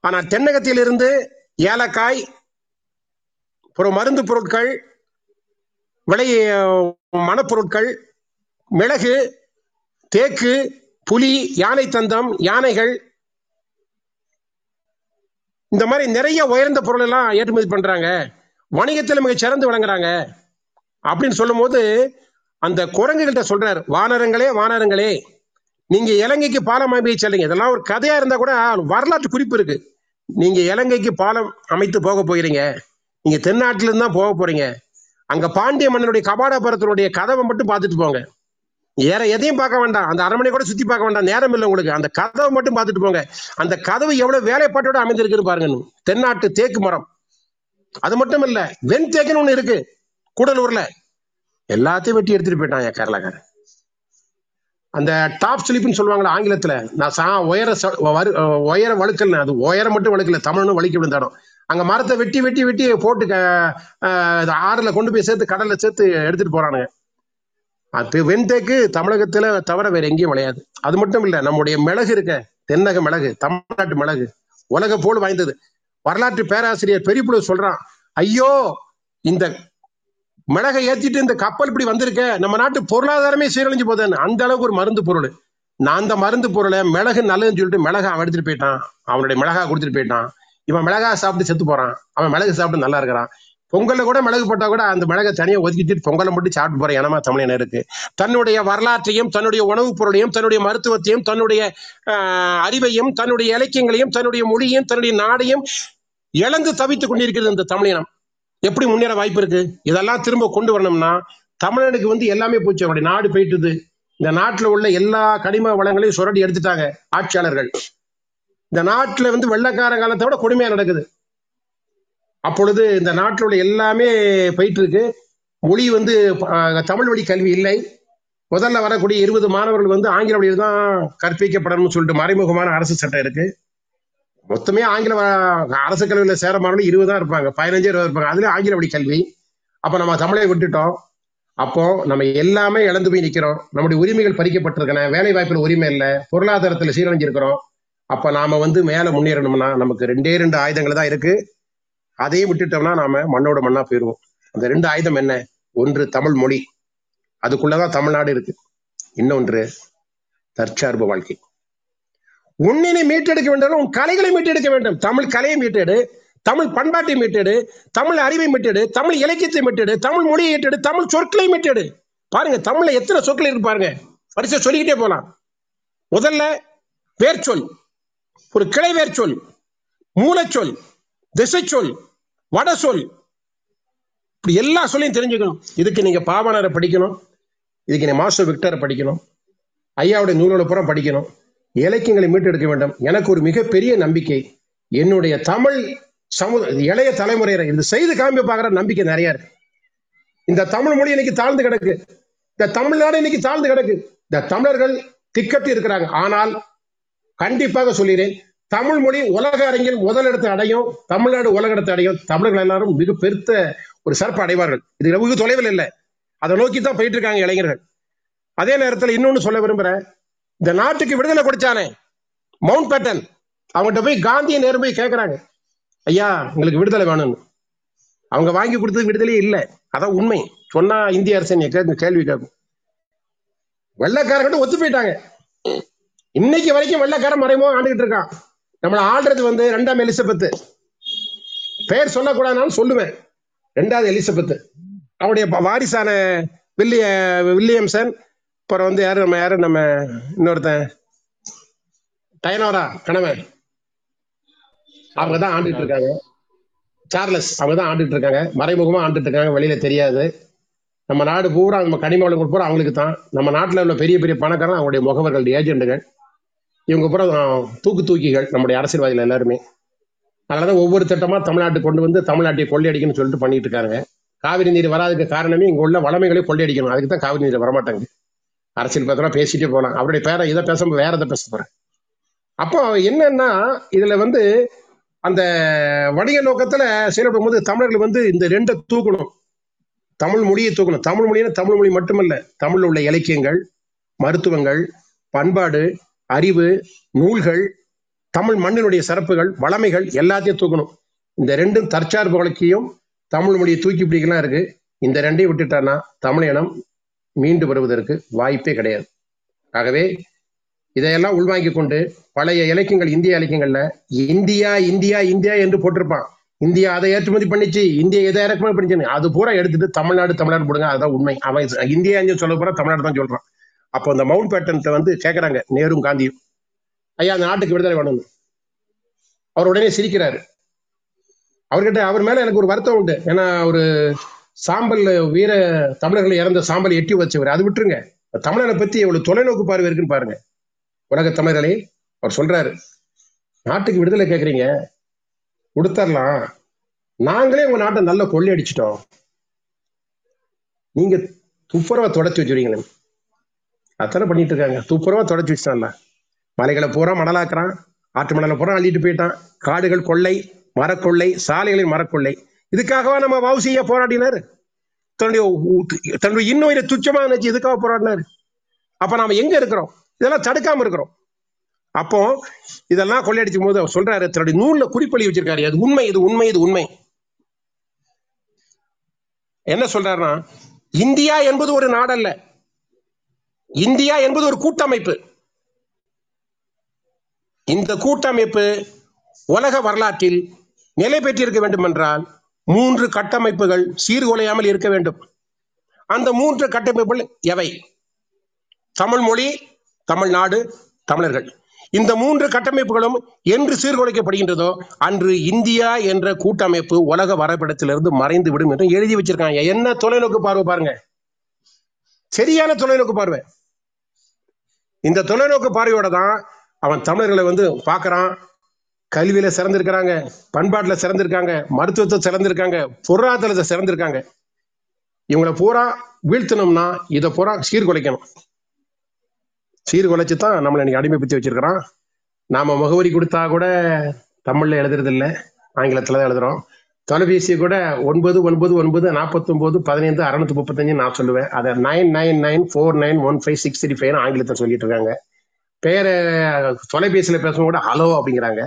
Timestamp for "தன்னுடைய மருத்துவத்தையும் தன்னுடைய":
100.30-101.60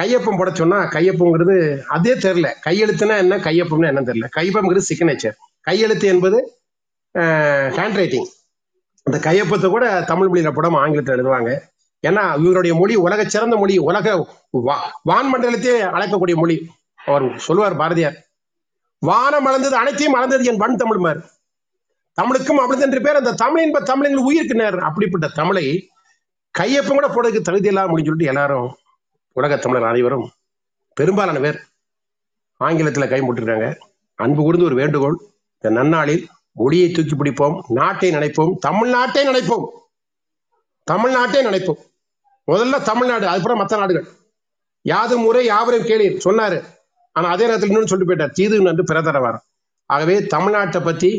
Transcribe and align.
கையொப்பம் 0.00 0.36
போட 0.36 0.50
சொன்னா 0.54 0.82
கையொப்பங்கிறது 0.82 1.82
அதே 1.82 2.14
தெரில 2.14 2.52
கையெழுத்துனா 2.66 3.16
என்ன 3.16 3.36
கையொப்பம்னா 3.36 3.88
என்னன்னு 3.88 4.10
தெரில 4.10 4.28
கையொப்பம்ங்கிறது 4.36 4.80
சிக்னேச்சர் 4.94 5.32
கையெழுத்து 5.60 6.08
என்பது 6.08 6.58
ஹேண்ட் 7.68 7.94
ரைட்டிங் 7.94 8.26
அந்த 9.02 9.30
கையொப்பத்தை 9.30 9.68
கூட 9.68 10.02
தமிழ் 10.02 10.28
மொழியில் 10.28 10.50
போடாம 10.50 10.76
ஆங்கிலத்தில் 10.76 11.24
எழுதுவாங்க. 11.24 11.58
ஏன்னா 12.06 12.40
இவருடைய 12.40 12.76
மொழி 12.76 12.94
உலக 12.94 13.24
சிறந்த 13.24 13.56
மொழி 13.56 13.78
உலக 13.78 14.28
வா- 14.66 15.10
வான்மண்டலத்தையே 15.10 15.82
அழைக்கக்கூடிய 15.88 16.34
மொழி. 16.34 16.70
அவர் 17.06 17.38
சொல்லுவார் 17.38 17.76
பாரதியார் 17.76 18.26
வானம் 18.98 19.46
அளந்தது 19.46 19.76
அனைத்தையும் 19.76 20.12
அளந்தது 20.12 20.44
என் 20.44 20.56
வன் 20.56 20.76
தமிழ்மார். 20.76 21.30
தமிழுக்கும் 22.12 22.58
அமிழ்தென்று 22.58 23.02
பேர். 23.02 23.14
அந்த 23.14 23.32
தமிழ் 23.32 23.62
என்ப 23.62 23.80
தமிழங்கள் 23.80 24.24
உயிருக்கு 24.24 24.54
நேர் 24.54 24.78
அப்படிப்பட்ட 24.78 25.28
தமிழை 25.28 25.90
கையப்பம் 26.58 26.88
கூட 26.88 27.06
போடுறதுக்கு 27.08 27.40
தகுதி 27.40 27.68
இல்லாம 27.68 27.88
முடிஞ்சு 27.88 28.10
சொல்லிட்டு 28.10 28.34
எல்லாரும் 28.34 28.76
உலக 29.32 29.56
தமிழர் 29.56 29.88
அனைவரும் 29.88 30.30
பெரும்பாலான 30.94 31.38
பேர் 31.38 31.64
ஆங்கிலத்தில் 32.56 33.02
கைமுட்டுறாங்க 33.02 33.76
அன்பு 34.14 34.42
கூர்ந்து 34.42 34.64
ஒரு 34.64 34.74
வேண்டுகோள். 34.74 35.20
இந்த 35.60 35.80
நன்னாளில் 35.80 36.26
மொழியை 36.52 36.90
தூக்கி 36.90 37.16
பிடிப்போம். 37.16 37.60
நாட்டை 37.68 38.10
நினைப்போம். 38.10 38.54
தமிழ்நாட்டை 38.66 39.22
நினைப்போம். 39.28 39.66
தமிழ்நாட்டை 40.90 41.40
நினைப்போம். 41.46 41.80
முதல்ல 42.46 42.82
தமிழ்நாடு 42.82 43.26
அதுக்கப்புறம் 43.26 43.58
மற்ற 43.58 43.76
நாடுகள். 43.76 44.06
யாது 44.82 45.18
முறை 45.18 45.44
யாவரையும் 45.44 45.88
கேளீர். 45.88 46.20
சொன்னாரு. 46.24 46.78
ஆனால் 47.20 47.34
அதே 47.34 47.44
நேரத்தில் 47.44 47.70
இன்னொன்று 47.70 47.90
சொல்லிட்டு 47.92 48.10
போயிட்டார். 48.10 48.36
தீது 48.38 48.56
என்று 48.72 48.84
பிறதரவார் 48.90 49.38
ஆகவே 49.90 50.16
தமிழ்நாட்டை 50.34 50.80
பத்தி 50.84 51.10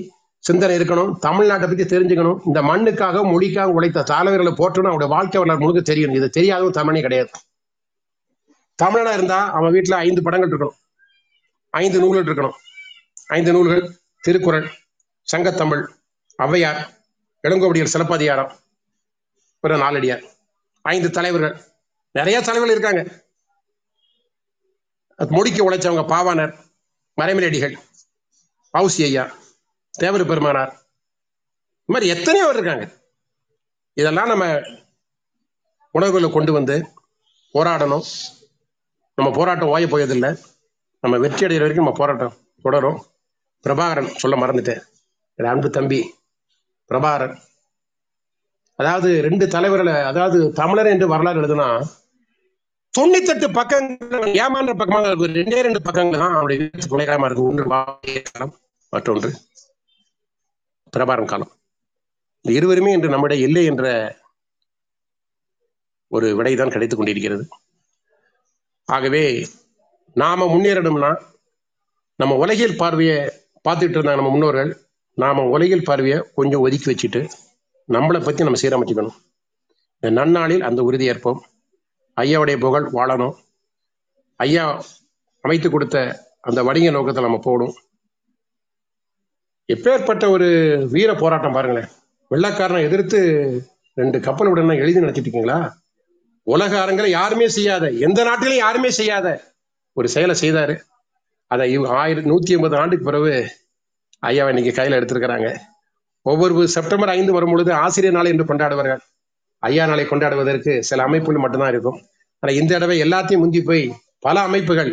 சிந்தனை 0.43 0.75
இருக்கணும் 0.79 1.11
தமிழ்நாட்டை 1.27 1.67
பத்தி 1.71 1.85
தெரிஞ்சுக்கணும். 1.93 2.39
இந்த 2.45 2.59
மண்ணுக்காக 2.61 3.23
மொழிக்காக 3.31 3.73
உழைத்த 3.77 4.03
தலைவர்களை 4.11 4.51
போற்றணும். 4.51 4.91
அவருடைய 4.91 5.09
வாழ்க்கை 5.15 5.39
வரலாறு 5.41 5.63
முழுக்க 5.63 5.93
தெரியணும் 5.93 6.19
இது 6.19 6.29
தெரியாதவன் 6.29 6.77
தமிழனே 6.79 7.01
கிடையாது. 7.01 7.31
தமிழனா 8.83 9.13
இருந்தா 9.13 9.39
அவன் 9.57 9.73
வீட்டுல 9.73 9.93
ஐந்து 10.05 10.21
படங்கள் 10.21 10.51
இருக்கணும். 10.51 10.77
ஐந்து 11.69 11.99
நூல்கள் 11.99 12.27
இருக்கணும். 12.27 12.57
ஐந்து 13.27 13.51
நூல்கள் 13.51 13.83
திருக்குறள் 14.21 14.67
சங்கத்தமிழ் 15.27 15.83
ஔவையார் 16.45 16.79
இளங்கோவடிகள் 17.47 17.93
சிலப்பதிகாரம் 17.93 18.51
ஒரு 19.61 19.75
நாலடியார் 19.77 20.23
ஐந்து 20.81 21.11
தலைவர்கள். 21.11 21.55
நிறைய 22.11 22.37
தலைவர்கள் 22.41 22.75
இருக்காங்க. 22.77 23.01
அது 25.21 25.31
உழைச்சவங்க 25.67 26.03
பாவானர் 26.13 26.53
மறைமலடிகள் 27.21 27.73
பவுசி 28.73 29.01
ஐயா 29.07 29.23
தேவர் 30.01 30.29
பெருமானார். 30.31 30.71
இந்த 31.81 31.91
மாதிரி 31.93 32.11
எத்தனையோ 32.13 32.45
பேர் 32.45 32.57
இருக்காங்க. 32.57 32.85
இதெல்லாம் 33.97 34.31
நம்ம 34.31 34.45
உணர்வுகளை 35.95 36.29
கொண்டு 36.35 36.51
வந்து 36.57 36.75
போராடணும். 37.53 38.05
நம்ம 39.17 39.29
போராட்டம் 39.37 39.71
ஓய 39.73 39.85
போயதில்லை. 39.93 40.31
நம்ம 41.03 41.17
வெற்றி 41.23 41.45
அடைகிற 41.45 41.63
வரைக்கும் 41.65 41.85
நம்ம 41.85 41.97
போராட்டம் 41.97 42.35
தொடரும். 42.65 42.99
பிரபாகரன் 43.63 44.11
சொல்ல 44.21 44.35
மறந்துட்டேன். 44.43 44.81
அன்பு 45.51 45.69
தம்பி 45.69 45.99
பிரபாகரன். 46.89 47.35
அதாவது 48.81 49.09
ரெண்டு 49.21 49.45
தலைவர்களை 49.47 49.95
அதாவது 50.11 50.37
தமிழர் 50.59 50.93
என்று 50.93 51.07
வரலாறு 51.07 51.41
எழுதுனா 51.41 51.67
தொண்ணூத்தெட்டு 52.97 53.47
பக்கங்கள் 53.57 54.33
ஏமாந்த 54.43 54.73
பக்கமாக 54.79 55.09
இருக்கு. 55.09 55.27
ரெண்டே 55.39 55.59
ரெண்டு 55.67 55.81
பக்கங்கள் 55.85 56.21
தான் 56.23 56.35
அவருடைய 56.37 56.57
வீட்டு 56.61 56.91
துணைக்காரமா 56.93 57.27
இருக்கு. 57.27 57.47
ஒன்று 57.49 57.63
வாலிய 57.73 58.21
காலம் 58.21 58.53
மற்றொன்று 58.93 59.29
பிரபாரம் 60.95 61.29
காலம். 61.31 61.51
இந்த 62.41 62.51
இருவருமே 62.57 62.91
இன்று 62.95 63.13
நம்முடைய 63.13 63.47
இல்லை 63.47 63.63
என்ற 63.71 63.85
ஒரு 66.15 66.27
விடைதான் 66.37 66.73
கிடைத்துக் 66.73 66.99
கொண்டிருக்கிறது. 66.99 67.43
ஆகவே 68.95 69.23
நாம 70.21 70.47
முன்னேறணும்னா 70.53 71.11
நம்ம 72.21 72.35
உலகியல் 72.43 72.79
பார்வையை 72.81 73.17
பார்த்துட்டு 73.67 73.95
இருந்தாங்க 73.97 74.19
நம்ம 74.21 74.33
முன்னோர்கள். 74.33 74.71
நாம 75.17 75.45
உலகியல் 75.55 75.87
பார்வையை 75.89 76.17
கொஞ்சம் 76.39 76.63
ஒதுக்கி 76.65 76.87
வச்சுட்டு 76.91 77.21
நம்மளை 77.89 78.19
பத்தி 78.25 78.43
நம்ம 78.47 78.59
சீரமைச்சுக்கணும். 78.63 79.17
இந்த 79.95 80.09
நன்னாளில் 80.19 80.67
அந்த 80.69 80.81
உறுதியேற்போம். 80.89 81.39
ஐயாவுடைய 82.23 82.57
புகழ் 82.59 82.87
வாழணும். 82.97 83.35
ஐயா 84.35 84.83
அமைத்து 85.41 85.69
கொடுத்த 85.69 85.97
அந்த 86.47 86.63
வணிக 86.63 86.91
நோக்கத்தை 86.91 87.23
நம்ம 87.23 87.39
போகணும். 87.47 87.73
எப்பேற்பட்ட 89.73 90.29
ஒரு 90.29 90.47
வீர 90.91 91.13
போராட்டம் 91.13 91.55
பாருங்களேன். 91.57 91.89
வெள்ளக்காரனை 92.31 92.81
எதிர்த்து 92.87 93.19
ரெண்டு 93.93 94.19
கப்பல் 94.19 94.47
உடனே 94.47 94.75
எழுதி 94.77 94.99
நடத்திட்டீங்களா 94.99 95.57
உலக 96.43 96.85
அரங்கில 96.85 97.07
யாருமே 97.07 97.47
செய்யாத 97.47 97.89
எந்த 97.89 98.19
நாட்டிலும் 98.23 98.61
யாருமே 98.65 98.89
செய்யாத 98.89 99.27
ஒரு 99.93 100.07
செயலை 100.09 100.35
செய்தாரு. 100.41 100.75
அதை 101.47 101.65
இவ் 101.71 101.85
ஆயிரத்தி 101.85 102.29
நூத்தி 102.29 102.51
ஐம்பது 102.55 102.75
ஆண்டுக்கு 102.77 103.05
பிறகு 103.05 103.33
ஐயாவை 104.21 104.51
இன்னைக்கு 104.53 104.73
கையில 104.77 104.99
எடுத்திருக்கிறாங்க. 104.99 105.49
ஒவ்வொரு 106.21 106.67
செப்டம்பர் 106.67 107.09
ஐந்து 107.09 107.33
வரும் 107.33 107.51
பொழுது 107.51 107.73
ஆசிரியர் 107.73 108.15
நாளை 108.15 108.31
என்று 108.31 108.49
கொண்டாடுவார்கள். 108.51 109.01
ஐயா 109.59 109.85
நாளை 109.85 110.05
கொண்டாடுவதற்கு 110.05 110.79
சில 110.79 111.03
அமைப்புகள் 111.03 111.41
மட்டும்தான் 111.41 111.69
இருக்கும். 111.69 111.99
ஆனா 112.43 112.53
இந்த 112.53 112.73
தடவை 112.73 113.01
எல்லாத்தையும் 113.03 113.37
முந்தி 113.37 113.61
போய் 113.61 113.83
பல 114.19 114.39
அமைப்புகள் 114.41 114.91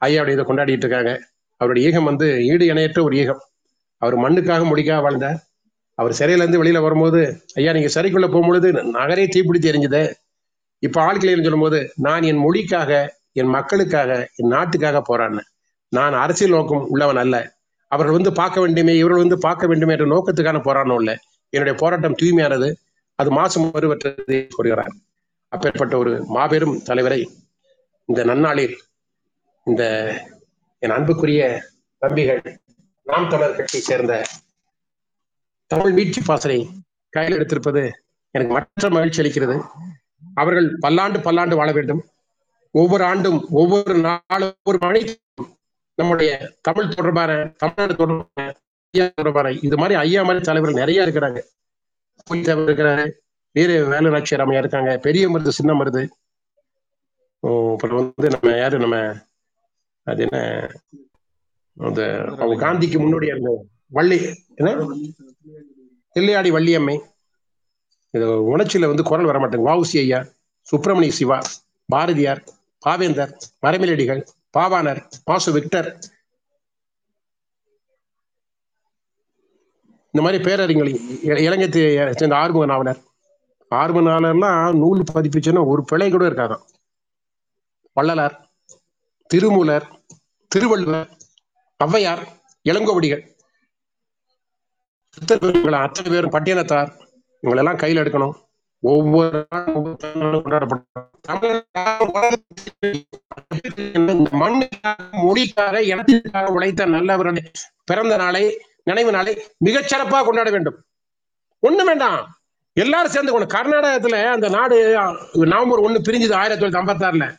ஐயாவுடைய 0.00 0.34
இதை 0.36 0.44
கொண்டாடிட்டு 0.44 0.84
இருக்காங்க. 0.84 1.12
அவருடைய 1.60 1.88
ஈகம் 1.88 2.04
வந்து 2.04 2.26
ஈடு 2.44 2.64
இணையற்ற 2.66 3.02
ஒரு 3.02 3.16
ஈகம். 3.16 3.42
அவர் 4.02 4.16
மண்ணுக்காக 4.18 4.62
முடிக்காக 4.70 5.00
வாழ்ந்தார் 5.02 5.38
அவர் 5.98 6.14
சிறையில 6.18 6.42
இருந்து 6.42 6.64
வெளியில 6.64 6.80
வரும்போது 6.80 7.20
ஐயா 7.54 7.72
நீங்க 7.72 7.90
சிறைக்குள்ள 7.96 8.28
போகும்பொழுது 8.28 8.68
நகரே 8.98 9.24
தீப்பிடித்து 9.34 9.70
எரிஞ்சுது. 9.72 10.02
இப்ப 10.78 11.00
ஆட்கள் 11.02 11.42
சொல்லும்போது 11.42 11.92
நான் 11.96 12.22
என் 12.22 12.42
மொழிக்காக 12.46 12.90
என் 13.32 13.46
மக்களுக்காக 13.46 14.10
என் 14.36 14.48
நாட்டுக்காக 14.48 15.02
போராடினேன். 15.08 15.48
நான் 15.88 16.14
அரசியல் 16.14 16.52
நோக்கம் 16.52 16.86
உள்ளவன் 16.88 17.16
அல்ல. 17.16 17.36
அவர்கள் 17.92 18.14
வந்து 18.14 18.32
பார்க்க 18.32 18.60
வேண்டுமே 18.60 18.96
இவர்கள் 18.96 19.20
வந்து 19.20 19.38
பார்க்க 19.38 19.66
வேண்டுமே 19.66 19.92
என்ற 19.92 20.06
நோக்கத்துக்கான 20.06 20.60
போராட்டம் 20.62 20.98
இல்லை. 20.98 21.16
என்னுடைய 21.52 21.78
போராட்டம் 21.82 22.16
தூய்மையானது. 22.22 22.68
அது 23.18 23.30
மாசம் 23.30 23.70
வருவற்றது 23.72 24.46
கூறுகிறார். 24.50 24.94
அப்பேற்பட்ட 25.54 25.94
ஒரு 25.96 26.12
மாபெரும் 26.26 26.76
தலைவரை 26.82 27.20
இந்த 28.08 28.20
நன்னாளில் 28.24 28.74
இந்த 29.64 29.82
என் 30.78 30.94
அன்புக்குரிய 30.96 31.42
தம்பிகள் 32.02 32.40
நாம் 33.02 33.28
தமிழர் 33.28 33.56
கட்சியை 33.56 33.84
சேர்ந்த 33.84 34.14
தமிழ் 35.70 35.92
மீட்சி 35.92 36.20
பாசனை 36.20 36.58
கையில் 37.10 37.38
எடுத்திருப்பது 37.38 37.82
எனக்கு 38.30 38.54
மற்ற 38.54 38.88
மகிழ்ச்சி 38.88 39.22
அளிக்கிறது. 39.22 39.56
அவர்கள் 40.34 40.68
பல்லாண்டு 40.80 41.20
பல்லாண்டு 41.20 41.56
வாழ 41.56 41.72
வேண்டும். 41.72 42.02
ஒவ்வொரு 42.74 43.04
ஆண்டும் 43.04 43.38
ஒவ்வொரு 43.50 43.98
நாளும் 43.98 44.54
ஒவ்வொரு 44.62 44.78
மணி 44.80 45.00
நம்முடைய 45.98 46.30
தமிழ் 46.60 46.94
தொடர்பான 46.94 47.32
தமிழ்நாடு 47.56 47.96
தொடர்பான 47.96 48.54
ஐயா 48.90 49.06
தொடர்பான 49.14 49.52
இது 49.66 49.76
மாதிரி 49.76 49.98
ஐயா 50.04 50.22
மாதிரி 50.22 50.44
தலைவர்கள் 50.44 50.80
நிறைய 50.82 51.04
இருக்கிறாங்க. 51.06 51.40
இருக்கிறாரு. 52.32 53.06
வீர 53.54 53.86
வேலுநாட்சி 53.86 54.30
ராமையா 54.30 54.58
இருக்காங்க. 54.58 54.98
பெரிய 54.98 55.30
மருது 55.30 55.48
சின்ன 55.48 55.84
மருது. 55.84 56.08
அப்புறம் 57.72 58.14
வந்து 58.16 58.38
நம்ம 58.40 58.56
யாரு? 58.56 58.78
நம்ம 58.78 59.14
அது 60.02 60.28
என்ன? 60.30 60.68
அந்த 61.78 62.24
அவங்க 62.38 62.66
காந்திக்கு 62.66 62.98
முன்னோடி 62.98 63.26
இருந்த 63.26 63.64
வள்ளி. 63.86 64.44
என்ன? 64.54 64.72
தில்லையாடி 66.14 66.50
வள்ளியம்மை. 66.50 67.00
இது 68.10 68.56
உணர்ச்சியில 68.56 68.86
வந்து 68.86 69.02
குரல் 69.02 69.24
வர 69.24 69.38
மாட்டேங்க 69.38 69.66
வவுசி 69.66 69.98
ஐயா 69.98 70.26
சுப்பிரமணிய 70.62 71.12
சிவா 71.12 71.42
பாரதியார் 71.86 72.44
பாவேந்தர் 72.86 73.32
மரமிலடிகள் 73.66 74.26
பாவாணர் 74.58 75.10
பாசு 75.24 75.52
விக்டர். 75.52 75.98
இந்த 80.04 80.26
மாதிரி 80.26 80.44
பேரறிஞர்கள் 80.44 80.92
இ- 80.92 82.16
சேர்ந்த 82.16 82.36
ஆறுமுக 82.36 82.66
நாவலர் 82.66 83.02
ஆர்வ 83.74 84.00
நாளெல்லாம் 84.00 84.76
நூல் 84.76 85.04
பதிப்பிச்சுன்னா 85.14 85.66
ஒரு 85.66 85.84
பிழை 85.84 86.10
கூட 86.10 86.24
இருக்காதான். 86.28 86.64
வள்ளலார் 87.92 88.36
திருமூலர் 89.26 89.86
திருவள்ளுவர் 90.48 91.08
ஔவையார் 91.84 92.22
இளங்கோவடிகள். 92.68 93.22
அத்தனை 95.72 96.10
பேரும் 96.10 96.32
பட்டியலத்தார். 96.32 96.90
இவங்களெல்லாம் 97.42 97.76
கையில் 97.76 98.02
எடுக்கணும். 98.02 98.42
ஒவ்வொரு 98.80 99.46
நாளும் 99.50 99.96
கொண்டாடப்படும் 100.44 100.82
மொழிக்காக 105.12 105.78
இனத்திற்காக 105.78 106.50
உழைத்த 106.50 106.86
நல்லவருடைய 106.86 107.44
பிறந்த 107.84 108.16
நாளை 108.16 108.42
நினைவு 108.84 109.10
நாளை 109.12 109.32
மிகச் 109.58 109.88
சிறப்பாக 109.88 110.24
கொண்டாட 110.24 110.50
வேண்டும். 110.50 110.84
ஒண்ணு 111.68 111.84
வேண்டாம். 111.84 112.38
எல்லாரும் 112.74 113.10
சேர்ந்து 113.10 113.32
கொண்டு 113.32 113.56
கர்நாடகத்துல 113.56 114.24
அந்த 114.24 114.48
நாடு 114.48 114.98
நவம்பர் 115.32 115.80
ஒண்ணு 115.80 116.04
பிரிஞ்சது 116.08 116.34
ஆயிரத்தி 116.34 116.66
தொள்ளாயிரத்தி 116.66 116.70
ஐம்பத்தாறுல. 116.70 117.36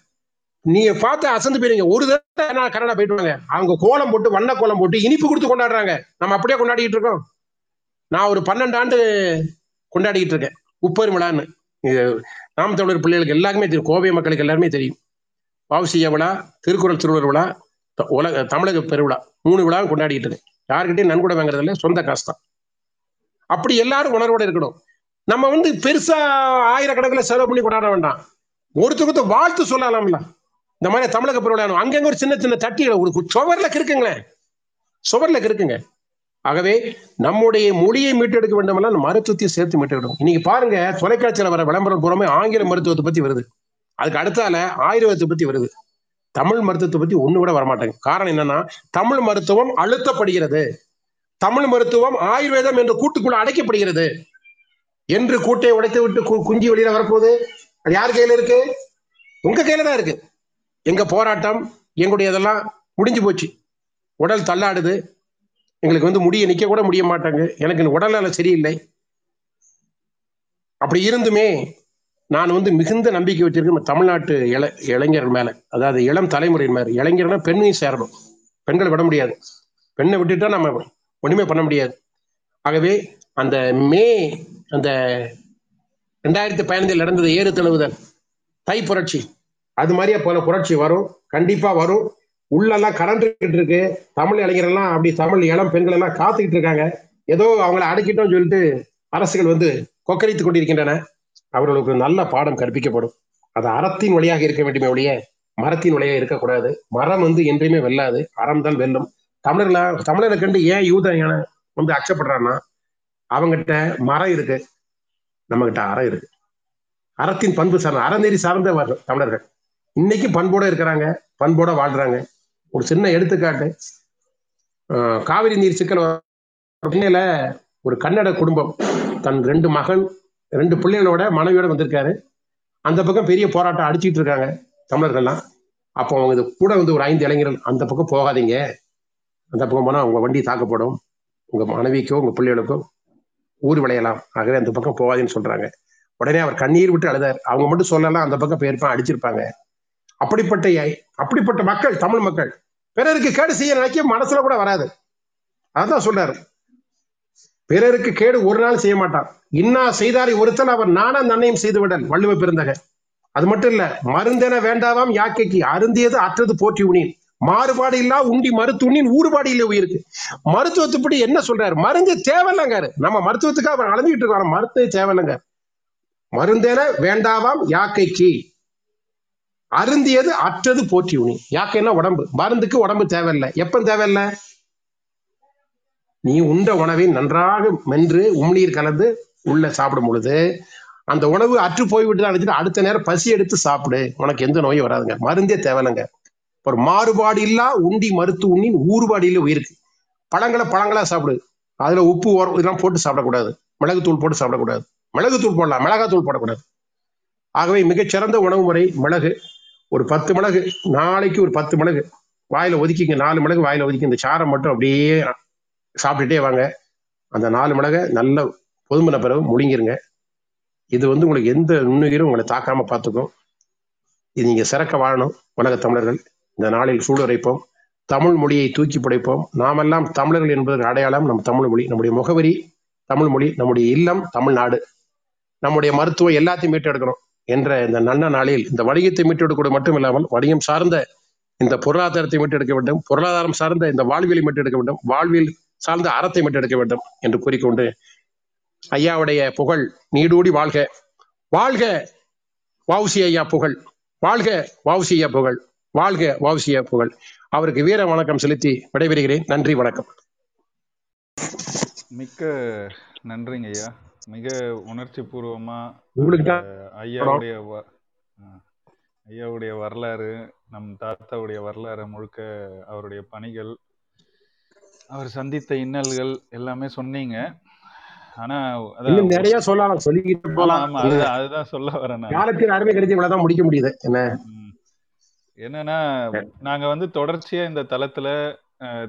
நீங்க 0.61 0.93
பார்த்து 0.93 1.27
அசந்து 1.27 1.59
போயிருங்க. 1.59 1.87
ஒரு 1.87 2.23
தடவை 2.35 2.55
நான் 2.55 2.71
கர்நாடகா 2.71 2.95
போயிட்டு 2.95 3.39
அவங்க 3.47 3.75
கோலம் 3.79 4.11
போட்டு 4.11 4.31
வண்ண 4.31 4.53
கோலம் 4.53 4.77
போட்டு 4.79 5.01
இனிப்பு 5.01 5.27
கொடுத்து 5.27 5.57
கொண்டாடுறாங்க. 5.57 6.01
நம்ம 6.17 6.35
அப்படியே 6.35 6.59
கொண்டாடிட்டு 6.59 6.87
இருக்கோம். 6.87 7.27
நான் 8.07 8.27
ஒரு 8.27 8.39
பன்னெண்டு 8.39 8.75
ஆண்டு 8.75 8.97
கொண்டாடிட்டு 9.99 10.33
இருக்கேன். 10.33 10.53
உப்பெருமிழான்னு 10.89 11.47
இது 11.79 12.21
நாம் 12.55 12.75
தமிழர் 12.75 12.99
பிள்ளைகளுக்கு 12.99 13.33
எல்லாருமே 13.33 13.61
தெரியும். 13.61 13.83
கோவை 13.83 14.11
மக்களுக்கு 14.11 14.43
எல்லாருமே 14.45 14.67
தெரியும். 14.67 14.97
வாவுசிய 15.69 16.11
விழா 16.11 16.49
திருக்குறள் 16.59 16.97
திருவள்ளுவர் 16.97 17.41
விழா 17.41 17.65
த- 17.93 18.05
உலக 18.07 18.43
தமிழக 18.43 18.79
பெருவிழா. 18.79 19.17
மூணு 19.41 19.71
விழாவும் 19.71 19.73
கொண்டாடிட்டு 19.73 20.11
இருக்கேன். 20.11 20.41
யாருக்கிட்டையும் 20.73 21.05
நன்கொடை 21.05 21.37
வாங்குறதில்ல. 21.37 21.73
சொந்த 21.73 22.03
காசு 22.03 22.23
தான். 22.25 22.41
அப்படி 23.45 23.75
எல்லாரும் 23.75 24.13
உணர்வோட 24.13 24.41
இருக்கணும். 24.41 24.73
நம்ம 25.25 25.49
வந்து 25.49 25.69
பெருசா 25.71 26.17
ஆயிரக்கணக்கில் 26.75 27.27
செலவு 27.29 27.45
பண்ணி 27.45 27.61
கொண்டாட 27.61 27.89
வேண்டாம். 27.89 28.25
ஒருத்தருக்கு 28.75 29.27
வாழ்த்து 29.27 29.63
சொல்லலாம்ல. 29.63 30.17
இந்த 30.77 30.93
மாதிரி 30.93 31.11
தமிழக 31.11 31.39
பெருவிழா 31.39 31.75
அங்கங்க 31.81 32.05
ஒரு 32.05 32.15
சின்ன 32.15 32.35
சின்ன 32.35 32.55
தட்டிகளை 32.55 32.97
ஒரு 32.99 33.25
சுவர்ல 33.35 33.67
கிருக்குங்களேன் 33.75 34.21
சுவர்ல 35.11 35.39
கிருக்குங்க 35.45 35.77
ஆகவே 36.41 36.97
நம்முடைய 37.15 37.73
மொழியை 37.73 38.11
மீட்டெடுக்க 38.21 38.49
வேண்டுமெல்லாம் 38.49 39.03
அந்த 39.03 39.47
சேர்த்து 39.47 39.79
மீட்டெடுக்கும் 39.81 40.15
இன்னைக்கு 40.17 40.41
பாருங்க 40.49 40.97
தொலைக்காட்சியில் 40.99 41.49
வர 41.49 41.63
விளம்பரம் 41.63 42.03
புறமே 42.03 42.27
ஆங்கில 42.27 42.63
மருத்துவத்தை 42.63 43.05
பத்தி 43.05 43.21
வருது. 43.21 43.43
அதுக்கு 43.95 44.19
அடுத்தால 44.19 44.55
ஆயுர்வேதத்தை 44.89 45.27
பத்தி 45.27 45.45
வருது. 45.45 45.67
தமிழ் 46.31 46.59
மருத்துவத்தை 46.59 46.99
பத்தி 47.01 47.15
ஒண்ணு 47.15 47.37
கூட 47.37 47.51
வரமாட்டாங்க 47.51 47.93
காரணம் 47.99 48.33
என்னன்னா 48.33 48.67
தமிழ் 48.89 49.19
மருத்துவம் 49.19 49.75
அழுத்தப்படுகிறது. 49.77 50.63
தமிழ் 51.37 51.67
மருத்துவம் 51.67 52.17
ஆயுர்வேதம் 52.19 52.77
என்ற 52.77 52.93
கூட்டுக்குள்ள 53.01 53.35
அடைக்கப்படுகிறது. 53.41 54.05
என்று 55.05 55.39
கூட்டை 55.39 55.69
உடைத்து 55.69 56.01
விட்டு 56.01 56.23
கு- 56.23 56.43
குஞ்சு 56.43 56.75
வெளியில 56.75 56.93
வரப்போகுது. 56.93 57.43
அது 57.81 57.93
யார் 57.93 58.11
கையில 58.11 58.31
இருக்கு? 58.31 58.75
உங்க 59.41 59.63
கையில 59.63 59.83
தான் 59.83 59.99
இருக்கு. 59.99 60.23
எங்க 60.81 61.05
போராட்டம் 61.05 61.73
எங்களுடைய 61.93 62.31
இதெல்லாம் 62.31 62.85
முடிஞ்சு 62.93 63.21
போச்சு. 63.21 63.53
உடல் 64.15 64.41
தள்ளாடுது. 64.41 65.13
எங்களுக்கு 65.79 66.11
வந்து 66.11 66.21
முடிய 66.21 66.47
நிக்க 66.47 66.65
கூட 66.65 66.83
முடிய 66.83 67.05
மாட்டாங்க. 67.05 67.57
எனக்கு 67.57 67.91
உடல்நல 67.91 68.31
சரியில்லை. 68.31 68.89
அப்படி 70.77 71.09
இருந்துமே 71.09 71.73
நான் 72.25 72.51
வந்து 72.51 72.71
மிகுந்த 72.71 73.11
நம்பிக்கை 73.11 73.47
வச்சிருக்கேன். 73.47 73.81
தமிழ்நாட்டு 73.81 74.49
இள 74.49 74.73
இளைஞர்கள் 74.81 75.29
மேல. 75.29 75.55
அதாவது 75.67 76.03
இளம் 76.03 76.27
தலைமுறையின் 76.27 76.75
மேல. 76.75 77.03
இளைஞர்னா 77.03 77.39
பெண்ணையும் 77.39 77.73
சேரணும். 77.81 78.09
பெண்களை 78.63 78.91
விட 78.91 79.03
முடியாது. 79.03 79.37
பெண்ணை 79.93 80.19
விட்டுட்டா 80.19 80.49
நம்ம 80.49 80.83
ஒண்ணுமே 81.19 81.45
பண்ண 81.45 81.63
முடியாது. 81.63 82.01
ஆகவே 82.61 83.17
அந்த 83.33 83.73
மே 83.73 84.29
அந்த 84.69 84.89
ரெண்டாயிரத்தி 86.23 86.63
பதினைந்தில் 86.69 87.01
நடந்தது 87.03 87.29
ஏறு 87.39 87.49
தழுவுதல் 87.51 87.95
தை 88.67 88.77
புரட்சி. 88.83 89.19
அது 89.77 89.93
மாதிரியே 89.93 90.19
போல 90.23 90.37
புரட்சி 90.39 90.75
வரும் 90.75 91.05
கண்டிப்பா 91.33 91.71
வரும். 91.73 92.05
உள்ளெல்லாம் 92.51 92.97
கரண்டுகிட்டு 92.99 93.57
இருக்கு. 93.57 93.79
தமிழ் 94.13 94.41
இளைஞரெல்லாம் 94.43 94.89
அப்படி 94.89 95.09
தமிழ் 95.13 95.43
இளம் 95.51 95.71
பெண்கள் 95.73 95.95
எல்லாம் 95.97 96.17
காத்துக்கிட்டு 96.21 96.57
இருக்காங்க. 96.57 96.83
ஏதோ 97.33 97.45
அவங்கள 97.65 97.83
அடக்கிட்டோம் 97.91 98.33
சொல்லிட்டு 98.33 98.59
அரசுகள் 99.09 99.51
வந்து 99.53 99.69
கொக்கரித்து 100.09 100.43
கொண்டிருக்கின்றன. 100.43 100.93
அவர்களுக்கு 101.53 101.91
ஒரு 101.91 101.99
நல்ல 102.05 102.19
பாடம் 102.33 102.59
கற்பிக்கப்படும். 102.61 103.13
அது 103.55 103.67
அறத்தின் 103.77 104.15
வழியாக 104.17 104.43
இருக்க 104.43 104.63
வேண்டுமே 104.63 104.87
ஒழிய 104.93 105.09
மரத்தின் 105.57 105.95
வழியாக 105.95 106.19
இருக்கக்கூடாது. 106.21 106.69
மரம் 106.97 107.21
வந்து 107.21 107.41
என்றையுமே 107.51 107.79
வெல்லாது. 107.87 108.19
அறம் 108.33 108.63
தான் 108.65 108.79
வெல்லும். 108.81 109.07
தமிழர்களா 109.45 109.83
தமிழரை 110.09 110.37
கண்டு 110.39 110.59
ஏன் 110.73 110.85
யூத 110.91 111.09
வந்து 111.77 111.91
அச்சப்படுறான்னா 111.97 112.53
அவங்ககிட்ட 113.33 113.75
மரம் 114.09 114.33
இருக்கு. 114.35 114.57
நம்ம 115.49 115.65
கிட்ட 115.67 115.81
அறம் 115.91 116.07
இருக்கு. 116.09 116.27
அறத்தின் 117.19 117.57
பண்பு 117.57 117.77
சார்ந்த 117.83 118.01
அறநெறி 118.07 118.37
சார்ந்த 118.45 118.97
தமிழர்கள். 119.09 119.43
இன்னைக்கு 119.99 120.27
பண்போட 120.37 120.63
இருக்கிறாங்க 120.69 121.05
பண்போட 121.43 121.71
வாழ்றாங்க. 121.81 122.17
ஒரு 122.73 122.83
சின்ன 122.91 123.11
எடுத்துக்காட்டு. 123.15 123.67
காவிரி 125.29 125.55
நீர் 125.61 125.77
சிக்கல் 125.79 126.03
சென்னையில 126.83 127.19
ஒரு 127.87 127.95
கன்னட 128.03 128.29
குடும்பம். 128.37 128.71
தன் 129.25 129.41
ரெண்டு 129.51 129.67
மகன் 129.77 130.03
ரெண்டு 130.59 130.75
பிள்ளைகளோட 130.75 131.21
மனைவியோட 131.37 131.67
வந்திருக்காரு. 131.71 132.11
அந்த 132.85 132.99
பக்கம் 133.03 133.29
பெரிய 133.29 133.45
போராட்டம் 133.55 133.87
அடிச்சிட்டு 133.87 134.19
இருக்காங்க 134.21 134.47
தமிழர்கள்லாம். 134.93 135.39
அப்போ 135.95 136.13
அவங்க 136.17 136.33
இது 136.35 136.43
கூட 136.61 136.71
வந்து 136.79 136.93
ஒரு 136.95 137.03
ஐந்து 137.09 137.25
இளைஞர்கள் 137.25 137.57
அந்த 137.69 137.83
பக்கம் 137.89 138.11
போகாதீங்க. 138.13 138.55
அந்த 139.51 139.63
பக்கம் 139.65 139.87
போனால் 139.87 140.05
உங்க 140.07 140.19
வண்டி 140.25 140.41
தாக்கப்படும். 140.49 140.95
உங்க 141.51 141.63
மனைவிக்கோ 141.71 142.19
உங்க 142.21 142.33
பிள்ளைகளுக்கோ 142.37 142.77
ஊர் 143.69 143.79
விளையலாம் 143.83 144.19
ஆகவே 144.39 144.57
அந்த 144.61 144.71
பக்கம் 144.77 144.99
போகாதுன்னு 145.01 145.35
சொல்றாங்க. 145.35 145.65
உடனே 146.21 146.39
அவர் 146.45 146.61
கண்ணீர் 146.63 146.91
விட்டு 146.91 147.09
அழுதார். 147.11 147.39
அவங்க 147.49 147.67
மட்டும் 147.69 147.91
சொல்லலாம் 147.93 148.25
அந்த 148.27 148.37
பக்கம் 148.41 148.61
போயிருப்பான் 148.61 148.93
அடிச்சிருப்பாங்க. 148.93 149.41
அப்படிப்பட்ட 150.21 150.67
அப்படிப்பட்ட 151.23 151.61
மக்கள் 151.71 151.95
தமிழ் 151.97 152.25
மக்கள் 152.27 152.51
பிறருக்கு 152.97 153.31
கேடு 153.31 153.53
செய்ய 153.59 153.71
நினைக்க 153.73 154.03
மனசுல 154.13 154.41
கூட 154.45 154.55
வராது. 154.63 154.85
அதான் 155.75 156.05
சொல்றாரு. 156.07 156.35
பிறருக்கு 157.69 158.11
கேடு 158.11 158.37
ஒரு 158.49 158.59
நாள் 158.59 158.81
செய்ய 158.83 158.95
மாட்டான் 158.95 159.27
இன்னா 159.61 159.83
செய்தாரை 159.99 160.33
ஒருத்தன் 160.41 160.73
அவர் 160.73 160.89
நானா 160.97 161.19
நன்னையும் 161.23 161.61
செய்து 161.63 161.79
விடல் 161.79 162.03
வள்ளுவ 162.11 162.33
பிறந்தக 162.41 162.73
அது 163.35 163.45
மட்டும் 163.47 163.71
இல்ல 163.71 163.83
மருந்தென 164.15 164.59
வேண்டாவாம் 164.67 165.11
யாக்கைக்கு 165.19 165.59
அருந்தியது 165.73 166.17
அற்றது 166.25 166.53
போற்றி 166.57 166.83
உணின் 166.83 167.11
மாறுபாடு 167.37 167.97
இல்லா 167.97 168.21
உண்டி 168.21 168.49
மருத்துவனின் 168.51 169.09
ஊறுபாடு 169.11 169.47
இல்லை 169.47 169.65
உயிருக்கு. 169.65 170.03
மருத்துவத்துப்படி 170.45 171.19
என்ன 171.19 171.39
சொல்றாரு? 171.39 171.75
மருந்து 171.75 172.21
தேவையில்லைங்காரு 172.29 172.89
நம்ம 172.95 173.19
மருத்துவத்துக்காக 173.19 173.75
அவர் 173.75 173.87
அளந்துகிட்டு 173.87 174.23
இருக்கோம் 174.23 174.49
மருத்துவ 174.49 174.87
தேவையில்லைங்க 174.87 175.37
மருந்தேன 176.31 176.79
வேண்டாவாம் 176.97 177.61
யாக்கைக்கு. 177.67 178.53
அருந்தியது 179.75 180.31
அற்றது 180.47 180.87
போற்றி 180.87 181.17
உனி. 181.17 181.39
யாக்கைன்னா 181.51 181.85
உடம்பு. 181.85 182.27
மருந்துக்கு 182.37 182.75
உடம்பு 182.75 183.05
தேவையில்லை. 183.05 183.51
எப்ப 183.55 183.79
தேவையில்லை? 183.79 184.23
நீ 186.19 186.39
உண்ட 186.39 186.75
உணவை 186.75 187.07
நன்றாக 187.07 187.81
மென்று 187.85 188.45
உமிழ்நீர் 188.45 188.71
கலந்து 188.71 189.27
உள்ள 189.43 189.69
சாப்பிடும் 189.69 190.07
பொழுது 190.07 190.63
அந்த 191.03 191.29
உணவு 191.29 191.59
அற்று 191.59 191.87
போய்விட்டு 191.87 192.23
நினைச்சிட்டு 192.23 192.59
அடுத்த 192.59 192.81
நேரம் 192.81 193.03
பசி 193.03 193.31
எடுத்து 193.31 193.57
சாப்பிடு. 193.57 194.13
உனக்கு 194.17 194.45
எந்த 194.45 194.61
நோயும் 194.61 194.87
வராதுங்க. 194.87 195.17
மருந்தே 195.17 195.57
தேவையில்லைங்க. 195.57 196.05
ஒரு 196.65 196.77
மாறுபாடு 196.77 197.41
இல்லா 197.41 197.73
உண்டி 197.73 198.09
மருத்து 198.11 198.47
உண்ணின் 198.47 198.77
ஊறுபாடு 198.89 199.35
உயிருக்கு. 199.37 199.75
பழங்களை 200.27 200.65
பழங்களா 200.65 201.01
சாப்பிடு. 201.01 201.43
அதுல 201.75 202.03
உப்பு 202.03 202.33
உரம் 202.33 202.53
இதெல்லாம் 202.53 202.79
போட்டு 202.81 202.99
சாப்பிடக்கூடாது. 203.03 203.51
மிளகுத்தூள் 203.85 204.19
போட்டு 204.19 204.37
சாப்பிடக்கூடாது. 204.37 204.83
மிளகுத்தூள் 205.17 205.55
போடலாம் 205.55 205.85
மிளகாத்தூள் 205.85 206.23
போடக்கூடாது. 206.25 206.61
ஆகவே 207.51 207.83
மிகச்சிறந்த 207.83 208.39
உணவு 208.39 208.61
முறை 208.61 208.91
மிளகு. 208.95 209.39
ஒரு 209.87 210.05
பத்து 210.05 210.33
மிளகு 210.33 210.71
நாளைக்கு 210.83 211.41
ஒரு 211.41 211.51
பத்து 211.51 211.77
மிளகு. 211.77 212.09
வாயில 212.53 212.79
ஒதுக்கிங்க 212.81 213.15
நாலு 213.15 213.41
மிளகு 213.41 213.63
வாயில 213.63 213.83
ஒதுக்கி 213.83 214.03
இந்த 214.03 214.15
சாரம் 214.15 214.49
மட்டும் 214.49 214.71
அப்படியே 214.71 215.23
சாப்பிட்டுட்டே 216.03 216.41
வாங்க. 216.41 216.79
அந்த 217.27 217.49
நாலு 217.49 217.75
மிளகை 217.75 218.09
நல்ல 218.09 218.55
பொதுமன 218.89 219.21
பிறகு 219.21 219.41
முழுங்கிருங்க. 219.41 219.95
இது 220.87 221.07
வந்து 221.07 221.27
உங்களுக்கு 221.27 221.53
எந்த 221.53 221.73
நுண்ணுயிரும் 221.73 222.29
உங்களை 222.29 222.45
தாக்காம 222.45 222.83
பார்த்துக்கும். 222.91 223.27
இது 224.31 224.47
நீங்க 224.47 224.63
சிறக்க 224.63 224.97
வாழணும். 224.97 225.31
உலக 225.53 225.75
தமிழர்கள். 225.75 226.23
இந்த 226.57 226.69
நாளில் 226.75 227.01
சூடுரைப்போம். 227.07 227.61
தமிழ் 228.05 228.33
மொழியை 228.33 228.69
தூக்கி 228.69 228.99
படைப்போம். 228.99 229.43
நாமெல்லாம் 229.51 230.11
தமிழர்கள் 230.11 230.55
என்பதற்கு 230.55 230.87
அடையாளம் 230.87 231.25
நம் 231.25 231.41
தமிழ் 231.41 231.67
மொழி 231.67 231.85
நம்முடைய 231.85 232.15
முகவரி 232.15 232.53
தமிழ் 233.09 233.27
மொழி 233.27 233.53
நம்முடைய 233.55 233.89
இல்லம் 233.95 234.21
தமிழ்நாடு. 234.31 234.77
நம்முடைய 235.59 235.95
மருத்துவம் 235.95 236.33
எல்லாத்தையும் 236.33 236.73
மீட்டெடுக்கணும் 236.75 237.21
என்ற 237.43 237.85
இந்த 237.85 237.99
நல்ல 237.99 238.29
நாளில் 238.29 238.69
இந்த 238.69 238.83
வணிகத்தை 238.83 239.23
மீட்டெடுக்கிறது 239.23 239.69
மட்டும் 239.69 239.95
இல்லாமல் 239.95 240.25
வணிகம் 240.29 240.59
சார்ந்த 240.59 240.95
இந்த 241.57 241.77
பொருளாதாரத்தை 241.77 242.39
மீட்டெடுக்க 242.39 242.73
வேண்டும். 242.73 243.01
பொருளாதாரம் 243.05 243.51
சார்ந்த 243.51 243.89
இந்த 243.89 244.03
வாழ்வியலை 244.03 244.43
மீட்டெடுக்க 244.43 244.77
வேண்டும். 244.79 244.99
வாழ்வியல் 245.03 245.53
சார்ந்த 245.77 246.11
அறத்தை 246.11 246.41
மீட்டெடுக்க 246.43 246.75
வேண்டும் 246.77 247.03
என்று 247.19 247.39
கூறிக்கொண்டு 247.39 247.85
ஐயாவுடைய 248.95 249.51
புகழ் 249.55 249.83
நீடூடி 250.15 250.49
வாழ்க. 250.49 250.79
வாழ்க 251.49 252.13
வாவுசி 252.91 253.21
ஐயா 253.23 253.43
புகழ். 253.43 253.75
வாழ்க 254.19 254.49
வாவுசி 254.85 255.15
ஐயா 255.17 255.27
புகழ். 255.27 255.57
வாழ்க 255.95 256.37
வாவுசி 256.41 256.67
ஐயா 256.67 256.81
புகழ். 256.89 257.11
அவருக்கு 257.49 257.83
வீர 257.83 258.05
வணக்கம் 258.05 258.37
செலுத்தி 258.37 258.89
விடைபெறுகிறேன். 258.97 259.43
நன்றி 259.45 259.73
வணக்கம். 259.73 260.05
மிக்க 262.09 262.45
நன்றிங்க 263.27 263.65
ஐயா. 263.73 263.93
மிக 264.27 264.73
உணர்ச்சி 264.85 265.21
பூர்வமா 265.21 265.95
ஐயாவுடைய 267.03 267.81
ஐயாவுடைய 269.29 269.79
வரலாறு 269.79 270.53
நம் 270.71 270.97
தாத்தாவுடைய 270.99 271.59
வரலாறு 271.63 272.07
முழுக்க 272.07 272.69
அவருடைய 272.87 273.23
பணிகள் 273.29 273.77
அவர் 275.07 275.27
சந்தித்த 275.27 275.75
இன்னல்கள் 275.75 276.35
எல்லாமே 276.49 276.87
சொன்னீங்க. 276.87 277.55
ஆனா 278.35 278.81
நிறைய 278.99 279.59
சொல்லலாம். 279.59 279.99
சொல்லிக்கிட்டு 280.05 280.53
போலாம். 280.53 280.93
அதுதான் 280.93 281.63
சொல்ல 281.63 281.91
வரேன் 281.91 282.17
நான். 282.17 282.31
காலத்தின் 282.31 282.69
அருமை 282.69 282.93
கருதி 282.93 283.11
இவ்வளவுதான் 283.11 283.41
முடிக்க 283.41 283.63
முடியுது. 283.63 283.91
என்ன. 283.99 284.37
என்னன்னா 285.57 285.97
நாங்க 286.61 286.85
வந்து 286.87 287.07
தொடர்ச்சியா 287.13 287.63
இந்த 287.65 287.83
தளத்துல 287.91 288.27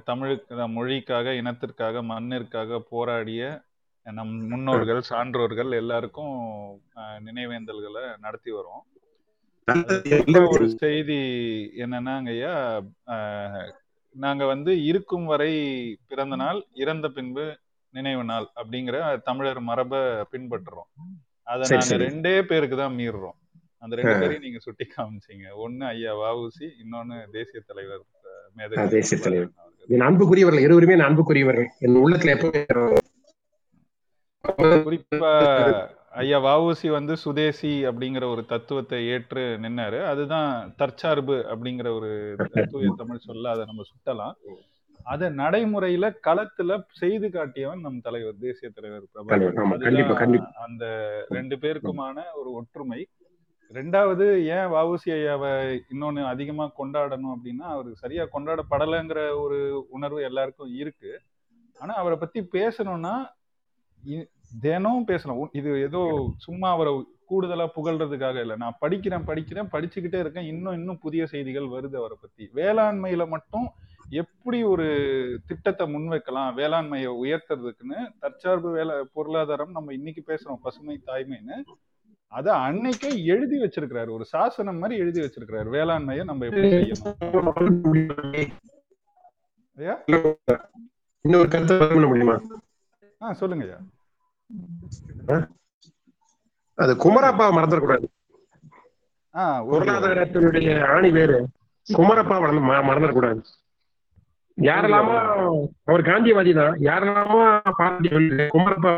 தமிழுக்கு 0.05 0.45
மொழிக்காக 0.75 1.33
இனத்திற்காக 1.37 2.03
மண்ணிற்காக 2.05 2.79
போராடிய 2.91 3.45
நம் 4.07 4.35
முன்னோர்கள் 4.51 5.01
சான்றோர்கள் 5.09 5.71
எல்லாருக்கும் 5.75 6.35
நினைவேந்தல்களை 7.25 8.05
நடத்தி 8.19 8.51
வரோம். 8.53 8.83
ஒரு 10.49 10.65
செய்தி 10.77 11.19
என்னன்னாங்க 11.85 12.31
ஐயா 12.35 12.53
அஹ், 13.15 13.67
நாங்க 14.17 14.45
வந்து 14.47 14.73
இருக்கும் 14.85 15.27
வரை 15.27 15.53
பிறந்த 16.09 16.37
நாள் 16.37 16.61
இறந்த 16.83 17.09
பின்பு 17.11 17.47
நினைவு 17.95 18.25
நாள் 18.25 18.47
அப்படிங்கிற 18.57 18.97
தமிழர் 19.25 19.61
மரபை 19.63 20.01
பின்பற்றுறோம். 20.33 20.91
அதை 21.47 21.65
நாங்க. 21.73 21.73
ரெண்டே 22.05 22.37
பேருக்கு 22.47 22.77
தான் 22.77 22.97
மீறுறோம். 22.99 23.37
அந்த 23.83 23.97
ரெண்டு 23.99 24.15
பேரையும் 24.21 24.45
நீங்க 24.45 24.59
சுட்டி 24.59 24.85
காமிச்சீங்க. 24.87 25.47
ஒண்ணு 25.65 25.85
ஐயா 25.95 26.13
வஉசி 26.23 26.69
இன்னொன்னு 26.83 27.17
தேசிய 27.31 27.61
தலைவர் 27.67 28.05
மேதகு 28.57 28.95
தேசிய 28.97 29.19
தலைவர். 29.23 29.51
என் 29.89 30.07
அன்புக்குரியவர்கள் 30.09 30.67
இருவருமே 30.67 30.97
என் 30.99 31.09
அன்புக்குரியவர்கள். 31.09 31.69
என் 31.79 32.01
உள்ளத்துல 32.05 32.35
எப்போ 32.37 32.49
குறிப்பா 34.87 35.31
ஐயா 36.23 36.39
வஉசி 36.45 36.89
வந்து 36.91 37.15
சுதேசி 37.17 37.73
அப்படிங்கிற 37.89 38.25
ஒரு 38.35 38.43
தத்துவத்தை 38.53 38.99
ஏற்று 39.15 39.43
நின்னாரு. 39.65 39.99
அதுதான் 40.11 40.51
தற்சார்பு 40.77 41.37
அப்படிங்கிற 41.53 41.89
ஒரு 41.99 42.11
தூய 42.73 42.93
தமிழ் 42.97 43.27
சொல்ல 43.29 43.51
அதை 43.51 43.65
நம்ம 43.65 43.85
சுட்டலாம். 43.91 44.37
அதை 45.07 45.27
நடைமுறையில 45.41 46.07
களத்துல 46.27 46.79
செய்து 47.01 47.27
காட்டியவன் 47.31 47.81
நம் 47.81 48.01
தலைவர் 48.01 48.41
தேசிய 48.41 48.69
தலைவர் 48.71 49.05
தலைவர், 49.13 49.43
ஆமா, 49.43 49.51
பிரபாகர் 49.51 49.85
கண்டிப்பா, 49.85 50.09
அதுதான் 50.09 50.23
கண்டிப்பா. 50.23 50.49
அந்த 50.67 50.85
ரெண்டு 51.29 51.57
பேருக்குமான 51.65 52.25
ஒரு 52.41 52.51
ஒற்றுமை. 52.53 53.01
ரெண்டாவது 53.73 54.39
ஏன் 54.39 54.73
வாவுசி 54.73 55.11
ஐயாவை 55.11 55.81
இன்னொன்னு 55.91 56.25
அதிகமா 56.25 56.73
கொண்டாடணும் 56.79 57.35
அப்படின்னா 57.35 57.63
அவர் 57.63 57.93
சரியா 57.93 58.25
கொண்டாடப்படலைங்கிற 58.25 59.41
ஒரு 59.41 59.87
உணர்வு 59.91 60.23
எல்லாருக்கும் 60.23 60.75
இருக்கு. 60.75 61.21
ஆனா 61.79 61.95
அவரை 61.95 62.19
பத்தி 62.19 62.41
பேசணும்னா 62.41 63.29
இ- 64.07 64.29
தினம் 64.61 65.05
பேசணும். 65.07 65.47
இது 65.53 65.81
ஏதோ 65.81 66.31
சும்மா 66.37 66.71
அவரை 66.71 67.05
கூடுதலா 67.31 67.69
புகழ்றதுக்காக 67.77 68.41
இல்லை. 68.41 68.57
நான் 68.57 68.77
படிக்கிறேன் 68.81 69.27
படிக்கிறேன் 69.27 69.69
படிச்சுக்கிட்டே 69.73 70.19
இருக்கேன். 70.19 70.45
இன்னும் 70.45 70.73
இன்னும் 70.73 70.99
புதிய 70.99 71.27
செய்திகள் 71.27 71.67
வருது 71.67 71.97
அவரை 71.97 72.17
பத்தி. 72.21 72.51
வேளாண்மையில 72.55 73.29
மட்டும் 73.29 73.71
எப்படி 74.11 74.63
ஒரு 74.63 75.41
திட்டத்தை 75.47 75.95
முன்வைக்கலாம் 75.95 76.55
வேளாண்மையை 76.57 77.09
உயர்த்துறதுக்குன்னு 77.25 78.09
தற்சார்பு 78.19 78.71
வேலை 78.71 78.95
பொருளாதாரம் 79.13 79.71
நம்ம 79.71 79.93
இன்னைக்கு 79.93 80.23
பேசுறோம் 80.27 80.61
பசுமை 80.63 81.01
தாய்மைன்னு. 81.07 81.63
அத 82.29 82.53
அன்னைக்கே 82.53 83.11
எழுதி 83.33 83.57
வச்சிருக்கிறாரு. 83.63 84.11
ஒரு 84.11 84.25
சாசனம் 84.25 84.79
மாதிரி 84.79 85.01
எழுதி 85.01 85.21
வச்சிருக்கிறாரு. 85.21 85.69
வேளாண்மையை 85.77 86.25
நம்ம 86.25 86.45
எப்படி 86.45 86.69
செய்யணும்? 86.73 88.51
இன்னொரு 91.25 91.49
கருத்தை 91.49 91.77
பண்ண 91.79 92.07
முடியுமா? 92.07 92.37
ஆ 93.23 93.33
சொல்லுங்க 93.33 93.65
ஐயா. 93.65 93.79
அது 96.75 96.93
குமரப்பா 97.05 97.47
மறந்துடக்கூடாது. 97.59 98.07
பொருளாதாரத்தினுடைய 99.71 100.69
ஆணி 100.95 101.11
வேறு. 101.11 101.39
குமரப்பா 101.89 102.37
மறந்து 102.43 102.63
மறந்துடக்கூடாது 102.91 103.41
யாரெல்லாமோ 104.59 105.15
அவர் 105.89 106.03
காந்தியவாதி 106.09 106.53
தான் 106.59 106.75
யாரெல்லாமோ 106.87 107.39
சொல்லு. 108.15 108.45
குமரப்பா 108.55 108.93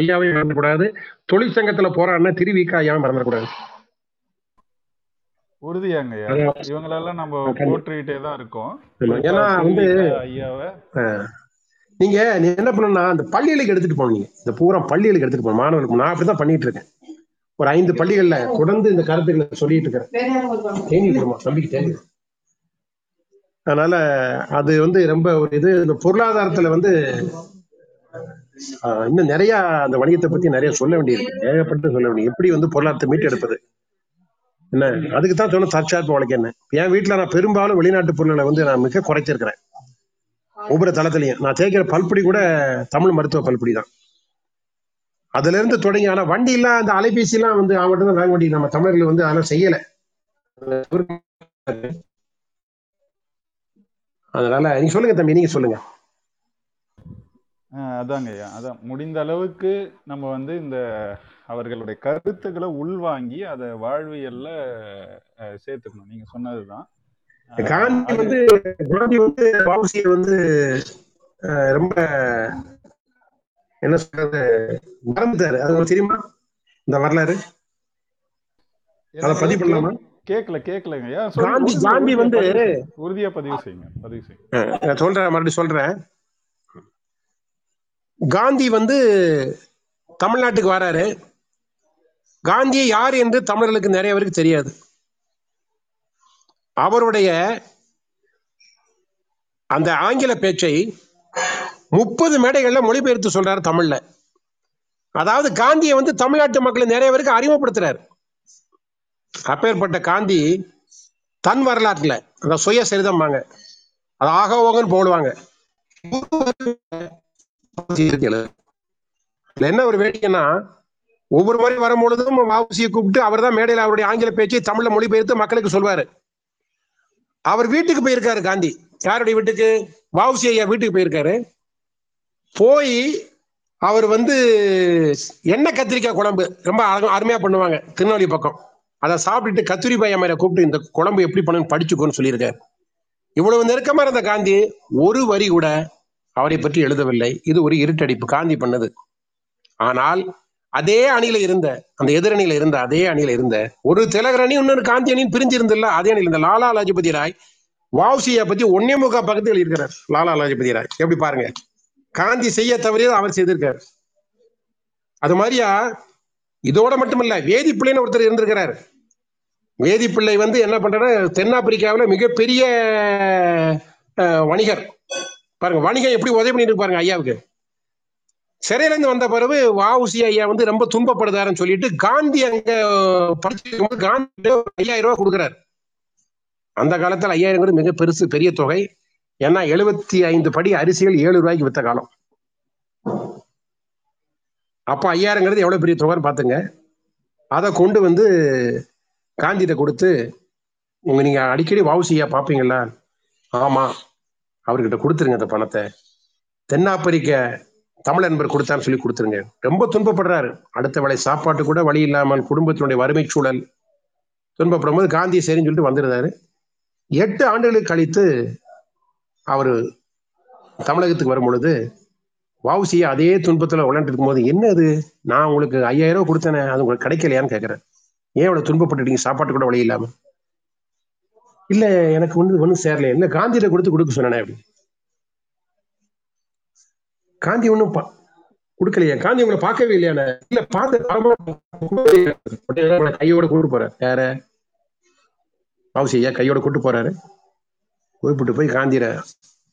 ஐயாவையும் 0.00 0.36
மறந்துடக்கூடாது 0.36 0.86
தொழிற்சங்கத்துல 1.32 1.88
போராடின 1.98 2.32
திருவிக்கா 2.40 2.76
ஐயாவும் 2.82 3.04
மறந்துடக்கூடாது 3.04 3.48
உறுதியாங்க. 5.62 6.14
இவங்களெல்லாம் 6.70 7.18
நம்ம. 7.22 7.40
போற்றிக்கிட்டே 7.70 8.14
தான் 8.26 8.36
இருக்கோம். 8.38 8.70
ஏன்னா 9.28 9.42
வந்து 9.64 9.84
ஐயாவை. 10.26 10.68
நீங்க 12.00 12.18
நீ 12.42 12.48
என்ன 12.60 12.70
பண்ணணும்னா 12.70 13.02
அந்த 13.14 13.24
பள்ளிகளுக்கு 13.34 13.72
எடுத்துட்டு 13.72 13.98
போகணும் 13.98 14.16
நீங்க. 14.16 14.30
இந்த 14.42 14.52
பூரா 14.60 14.78
பள்ளிகளுக்கு 14.92 15.26
எடுத்துட்டு 15.26 15.46
போகணும். 15.46 15.62
மாணவர்களுக்கு 15.62 16.00
நான் 16.02 16.12
அப்படிதான் 16.12 16.40
பண்ணிட்டு 16.42 16.66
இருக்கேன். 16.68 16.88
ஒரு 17.58 17.68
ஐந்து 17.76 17.92
பள்ளிகள்ல 18.00 18.36
தொடர்ந்து 18.58 18.90
இந்த 18.94 19.02
கருத்துக்களை 19.08 19.46
சொல்லிட்டு 19.62 19.88
இருக்கிறேன் 19.88 20.10
தேனி 20.92 21.10
தம்பிக்கு 21.46 21.72
தேனி 21.74 21.90
அதனால 23.70 23.94
அது 24.58 24.72
வந்து 24.84 25.00
ரொம்ப 25.12 25.28
ஒரு 25.42 25.52
இது 25.60 25.70
இந்த 25.84 25.96
பொருளாதாரத்துல 26.04 26.70
வந்து 26.76 26.92
ஆஹ், 28.86 29.04
இன்னும் 29.08 29.30
நிறைய 29.32 29.52
அந்த 29.84 29.96
வணிகத்தை 30.00 30.28
பத்தி 30.30 30.48
நிறைய 30.54 30.70
சொல்ல 30.78 30.94
வேண்டியிருக்கு. 30.98 31.34
ஏகப்பட்டு 31.50 31.92
சொல்ல 31.94 32.06
வேண்டியது 32.08 32.30
எப்படி 32.32 32.48
வந்து 32.54 32.68
பொருளாதாரத்தை 32.74 33.08
மீட்டெடுப்பது? 33.12 33.56
என்ன? 34.72 34.86
அதுக்கு 35.18 35.36
தான் 35.36 35.52
சொன்ன 35.54 35.70
தற்சார்பு 35.74 36.14
வழக்கு 36.14 36.36
என்ன. 36.38 36.48
என் 36.80 36.92
வீட்டுல 36.94 37.18
நான் 37.20 37.34
பெரும்பாலும் 37.34 37.78
வெளிநாட்டு 37.80 38.14
பொருள்களை 38.18 38.44
வந்து 38.48 38.66
நான் 38.68 38.84
மிக 38.86 39.02
குறைச்சிருக்கிறேன். 39.08 39.58
ஒவ்வொரு 40.58 40.92
தளத்திலையும். 40.98 41.40
நான் 41.44 41.58
தேய்க்கிற 41.60 41.84
பல்புடி 41.92 42.22
கூட 42.24 42.40
தமிழ் 42.94 43.16
மருத்துவ 43.18 43.42
பல்புடி 43.48 43.72
தான். 43.72 43.90
அதுல 45.34 45.58
இருந்து 45.60 45.78
தொடங்கி 45.86 46.08
ஆனா 46.12 46.24
வண்டி 46.32 46.54
எல்லாம் 46.58 46.78
அந்த 46.82 46.92
அலைபேசி 46.98 47.36
எல்லாம் 47.38 47.58
வந்து 47.60 47.74
அவங்கள்ட்ட 47.80 48.08
தான் 48.08 48.20
வாங்க 48.20 48.32
வேண்டியது 48.34 48.56
நம்ம 48.56 48.70
தமிழர்கள் 48.76 49.10
வந்து 49.12 49.26
அதெல்லாம் 49.26 49.50
செய்யலை. 49.52 49.80
அதனால 54.34 54.72
நீங்க 54.76 54.92
சொல்லுங்க 54.94 55.16
தம்பி 55.18 55.36
நீங்க 55.38 55.52
சொல்லுங்க. 55.54 55.78
அதாங்க 58.00 58.30
ஐயா. 58.34 58.46
அதான் 58.58 58.78
முடிந்த 58.90 59.18
அளவுக்கு 59.24 59.72
நம்ம 60.10 60.30
வந்து 60.34 60.52
இந்த 60.62 60.78
அவர்களுடைய 61.52 61.96
கருத்துக்களை 62.06 62.68
உள்வாங்கி 62.82 63.40
அதை 63.52 63.68
வாழ்வியல்ல 63.84 64.48
சேர்த்துக்கணும். 65.64 66.10
நீங்க 66.12 66.26
சொன்னதுதான். 66.34 66.86
காந்தி 67.70 68.14
வந்து 68.20 68.38
காந்தி 68.96 69.16
வந்து 69.24 69.46
வாவுசியை 69.68 70.06
வந்து 70.14 70.36
ரொம்ப 71.78 71.94
என்ன 73.82 73.96
சொல்றது 74.02 74.42
மறந்துட்டாரு. 75.14 75.58
அது 75.64 75.90
தெரியுமா 75.92 76.18
இந்த 76.88 76.98
வரலாறு? 77.04 77.36
அதை 79.14 79.34
பதிவு 79.42 79.60
பண்ணலாமா? 79.62 79.92
கேட்கல 80.30 80.58
கேட்கலங்க 80.68 81.06
ஐயா 81.06 81.22
காந்தி. 81.28 81.72
காந்தி 81.82 82.14
வந்து. 82.14 82.40
உறுதியா 83.04 83.30
பதிவு 83.30 83.56
செய்யுங்க 83.64 83.88
பதிவு 84.02 84.22
செய்யுங்க. 84.26 84.84
நான் 84.86 85.02
சொல்றேன் 85.02 85.32
மறுபடியும் 85.34 85.58
சொல்றேன். 85.60 85.94
காந்தி 88.28 88.68
வந்து 88.68 88.96
தமிழ்நாட்டுக்கு 90.24 90.68
வராரு. 90.76 91.04
காந்தி 92.44 92.86
யார் 92.86 93.14
என்று 93.14 93.42
தமிழர்களுக்கு 93.42 93.88
நிறைய 93.88 94.12
பேருக்கு 94.12 94.42
தெரியாது. 94.42 94.70
அவருடைய 96.76 97.30
அந்த 99.70 99.88
ஆங்கில 99.96 100.34
பேச்சை 100.34 100.74
முப்பது 101.90 102.36
மேடைகள்ல 102.42 102.80
மொழிபெயர்த்து 102.80 103.34
சொல்றாரு 103.34 103.60
தமிழ்ல. 103.68 103.96
அதாவது 105.14 105.48
காந்தியை 105.54 105.94
வந்து 105.94 106.14
தமிழ்நாட்டு 106.14 106.60
மக்கள் 106.60 106.92
நிறைய 106.94 107.10
பேருக்கு 107.10 107.36
அறிமுகப்படுத்துறாரு. 107.38 108.00
அப்பேற்பட்ட 109.34 109.98
காந்தி 110.00 110.38
தன் 111.44 111.62
வரலாற்றுல 111.66 112.14
அந்த 112.42 112.56
சுய 112.64 112.80
சரிதம்பாங்க. 112.90 113.38
அது 114.20 114.30
ஆக 114.40 114.56
ஓகன்னு 114.68 114.94
போடுவாங்க 114.94 115.28
என்ன 119.56 119.84
ஒரு 119.88 119.96
வேடிக்கைன்னா 120.02 120.42
ஒவ்வொரு 121.30 121.58
முறை 121.62 121.76
வரும்பொழுதும் 121.84 122.38
வாவுசியை 122.52 122.88
கூப்பிட்டு 122.90 123.20
அவர் 123.26 123.42
தான் 123.44 123.56
மேடையில் 123.58 123.82
அவருடைய 123.82 124.04
ஆங்கில 124.10 124.30
பேச்சை 124.38 124.60
தமிழ்ல 124.68 124.90
மொழிபெயர்த்து 124.94 125.40
மக்களுக்கு 125.42 125.74
சொல்வாரு. 125.74 126.04
அவர் 127.44 127.68
வீட்டுக்கு 127.74 128.02
போயிருக்காரு 128.06 128.40
காந்தி. 128.42 128.70
யாருடைய 129.08 129.34
வீட்டுக்கு? 129.38 129.68
வாவுசி 130.18 130.46
ஐயா 130.52 130.64
வீட்டுக்கு 130.70 130.96
போயிருக்காரு. 130.96 131.34
போய் 132.56 132.96
அவர் 133.78 134.06
வந்து 134.14 134.36
எண்ணெய் 135.54 135.76
கத்திரிக்காய் 135.76 136.18
குழம்பு 136.18 136.44
ரொம்ப 136.68 136.80
அருமையா 137.18 137.38
பண்ணுவாங்க 137.44 137.76
திருநெல்வேலி 137.96 138.28
பக்கம். 138.34 138.58
அதை 139.02 139.16
சாப்பிட்டுட்டு 139.26 139.62
கத்திரி 139.70 139.96
பையன் 139.98 140.36
கூப்பிட்டு 140.42 140.68
இந்த 140.68 140.78
குழம்பு 140.92 141.20
எப்படி 141.26 141.42
பண்ணணும்னு 141.46 141.72
படிச்சுக்கோன்னு 141.72 142.18
சொல்லியிருக்காரு. 142.18 142.56
இவ்வளவு 143.36 143.68
நெருக்கமா 143.70 144.00
இருந்த 144.00 144.20
காந்தி 144.20 144.54
ஒரு 145.06 145.20
வரி 145.26 145.46
கூட 145.48 145.66
அவரை 146.36 146.58
பற்றி 146.58 146.84
எழுதவில்லை. 146.84 147.30
இது 147.44 147.58
ஒரு 147.62 147.74
இருட்டடிப்பு. 147.76 148.26
காந்தி 148.34 148.56
பண்ணது. 148.56 148.88
ஆனால் 149.80 150.22
அதே 150.72 150.98
அணியில 151.10 151.38
இருந்த 151.40 151.68
அந்த 151.94 152.10
எதிரணியில 152.12 152.54
இருந்த 152.54 152.76
அதே 152.80 153.00
அணியில 153.06 153.28
இருந்த 153.28 153.56
ஒரு 153.82 154.02
திலகர் 154.08 154.40
அணி 154.40 154.54
இன்னொரு 154.54 154.82
காந்தி 154.82 155.10
அணின்னு 155.12 155.34
பிரிஞ்சிருந்தில்ல 155.36 155.88
அதே 155.98 156.10
அணியில் 156.10 156.28
இருந்த 156.28 156.42
லாலா 156.46 156.68
லஜபதி 156.78 157.12
ராய் 157.12 157.34
வாவ்சியை 157.92 158.42
பத்தி 158.48 158.64
ஒன்னே 158.76 158.96
முக்கா 159.02 159.20
பக்கத்தில் 159.28 159.58
இருக்கிறார் 159.58 159.94
லாலா 160.12 160.34
லஜபதி 160.40 160.72
ராய். 160.72 160.90
எப்படி 160.96 161.18
பாருங்க. 161.18 161.46
காந்தி 162.14 162.50
செய்ய 162.50 162.76
தவறியது 162.76 163.14
அவர் 163.20 163.36
செய்திருக்கார். 163.36 163.80
அது 165.22 165.34
மாதிரியா? 165.36 165.68
இதோட 166.64 166.96
மட்டுமல்ல 166.96 167.40
வேதிப்பிள்ளைன்னு 167.40 168.02
ஒருத்தர் 168.04 168.26
இருந்திருக்கிறார். 168.26 168.72
வேதிப்பிள்ளை 169.78 170.36
வந்து 170.36 170.60
என்ன 170.60 170.78
பண்றாரு 170.78 171.08
தென்னாப்பிரிக்காவில் 171.30 172.06
மிகப்பெரிய 172.06 172.62
அஹ், 174.18 174.46
வணிகர். 174.46 174.82
பாருங்க 175.58 175.82
வணிகம் 175.82 176.12
எப்படி 176.12 176.32
உதவி 176.32 176.50
பண்ணிட்டு 176.50 176.76
பாருங்க 176.76 176.98
ஐயாவுக்கு. 176.98 177.34
சிறையில 178.62 178.84
இருந்து 178.84 179.08
வந்த 179.08 179.28
பிறகு 179.28 179.56
வாவுசி 179.74 180.24
ஐயா 180.24 180.46
வந்து 180.46 180.64
ரொம்ப 180.64 180.86
துன்பப்படுதாருன்னு 180.94 181.56
சொல்லிட்டு 181.56 181.96
காந்தி 181.96 182.44
அங்க 182.44 182.72
படிச்சிருக்கும்போது 183.42 184.00
காந்தி 184.00 184.50
ஐயாயிரம் 184.74 185.06
ரூபாய் 185.06 185.20
கொடுக்குறாரு. 185.20 185.54
அந்த 186.76 186.98
காலத்துல 186.98 187.36
ஐயாயிரங்கிறது 187.36 187.72
மிக 187.72 187.92
பெருசு 187.92 188.24
பெரிய 188.26 188.52
தொகை. 188.52 188.80
ஏன்னா 189.40 189.60
எழுபத்தி 189.66 190.24
ஐந்து 190.24 190.50
படி 190.50 190.74
அரிசிகள் 190.74 191.18
ஏழு 191.18 191.40
ரூபாய்க்கு 191.40 191.68
வித்த 191.68 191.82
காலம். 191.82 192.08
அப்போ 194.92 195.06
ஐயாயிரங்கிறது 195.14 195.64
எவ்வளோ 195.64 195.80
பெரிய 195.82 195.96
தொகைன்னு 195.98 196.26
பார்த்துங்க. 196.26 196.56
அதை 197.56 197.68
கொண்டு 197.80 197.98
வந்து 198.06 198.24
காந்திகிட்ட 199.38 199.74
கொடுத்து 199.78 200.10
உங்க 201.04 201.20
நீங்க 201.26 201.40
அடிக்கடி 201.52 201.82
வாவுசியா 201.88 202.26
பார்ப்பீங்களா 202.34 202.80
ஆமா. 203.52 203.84
அவர்கிட்ட 204.66 204.96
கொடுத்துருங்க 205.02 205.38
அந்த 205.38 205.48
பணத்தை. 205.54 205.82
தென்னாப்பிரிக்க 206.70 207.30
தமிழ் 208.08 208.24
நண்பர் 208.26 208.52
கொடுத்தான்னு 208.54 208.84
சொல்லி 208.86 209.00
கொடுத்துருங்க. 209.00 209.38
ரொம்ப 209.66 209.82
துன்பப்படுறாரு. 209.94 210.50
அடுத்த 210.78 211.00
வேலை 211.04 211.16
சாப்பாட்டு 211.26 211.62
கூட 211.70 211.80
வழி 211.88 212.00
இல்லாமல் 212.08 212.46
குடும்பத்தினுடைய 212.50 212.98
வறுமை 213.02 213.24
சூழல் 213.34 213.60
துன்பப்படும் 214.58 214.98
போது 214.98 215.08
காந்தி 215.16 215.38
சரின்னு 215.46 215.66
சொல்லிட்டு 215.66 215.88
வந்துருந்தாரு. 215.88 216.28
எட்டு 217.10 217.42
ஆண்டுகளுக்கு 217.52 217.90
கழித்து 217.90 218.24
அவர் 219.46 219.72
தமிழகத்துக்கு 220.88 221.32
வரும் 221.32 221.48
பொழுது 221.48 221.72
வாவுசி 222.64 223.02
அதே 223.02 223.38
துன்பத்தில் 223.38 223.80
விளையாண்டு 223.80 224.02
இருக்கும்போது 224.02 224.44
என்ன 224.44 224.68
அது 224.68 224.86
நான் 225.22 225.44
உங்களுக்கு 225.44 225.84
ஐயாயிரம் 225.84 226.18
ரூபா 226.18 226.30
கொடுத்தேனே 226.30 226.68
அது 226.68 226.84
உங்களுக்கு 226.84 227.06
கிடைக்கலையான்னு 227.06 227.52
கேட்கறேன் 227.52 227.82
ஏன் 228.36 228.48
இவ்வளோ 228.48 228.62
துன்பப்பட்டுட்டீங்க? 228.62 229.14
சாப்பாட்டு 229.18 229.52
கூட 229.52 229.64
வழி 229.64 229.78
இல்லாமல் 229.78 230.12
இல்ல 231.70 231.84
எனக்கு 232.10 232.34
ஒண்ணு 232.34 232.60
ஒன்றும் 232.60 232.82
சேரல. 232.82 233.08
என்ன 233.08 233.26
காந்தியில 233.28 233.68
கொடுத்து 233.68 233.90
கொடுக்க 233.90 234.14
சொன்னேனே 234.14 234.38
அப்படி. 234.40 234.54
காந்தி 237.42 237.68
ஒன்றும் 237.68 237.94
பா- 237.94 238.08
கொடுக்கலையா. 238.80 239.18
காந்தி 239.18 239.42
உங்களை 239.42 239.60
பார்க்கவே 239.60 239.94
இல்லையானே? 239.96 240.24
இல்ல 240.48 240.60
பார்த்து 240.66 240.96
கையோட 243.18 243.46
கூட்டு 243.46 243.68
போறேன் 243.68 243.92
யார? 244.00 244.20
வாவுசி 245.94 246.16
ஐயா 246.16 246.30
கையோட 246.30 246.60
கூட்டு 246.60 246.80
போறாரு. 246.80 247.10
கூப்பிட்டு 248.22 248.54
போய் 248.54 248.68
காந்தியில 248.68 249.06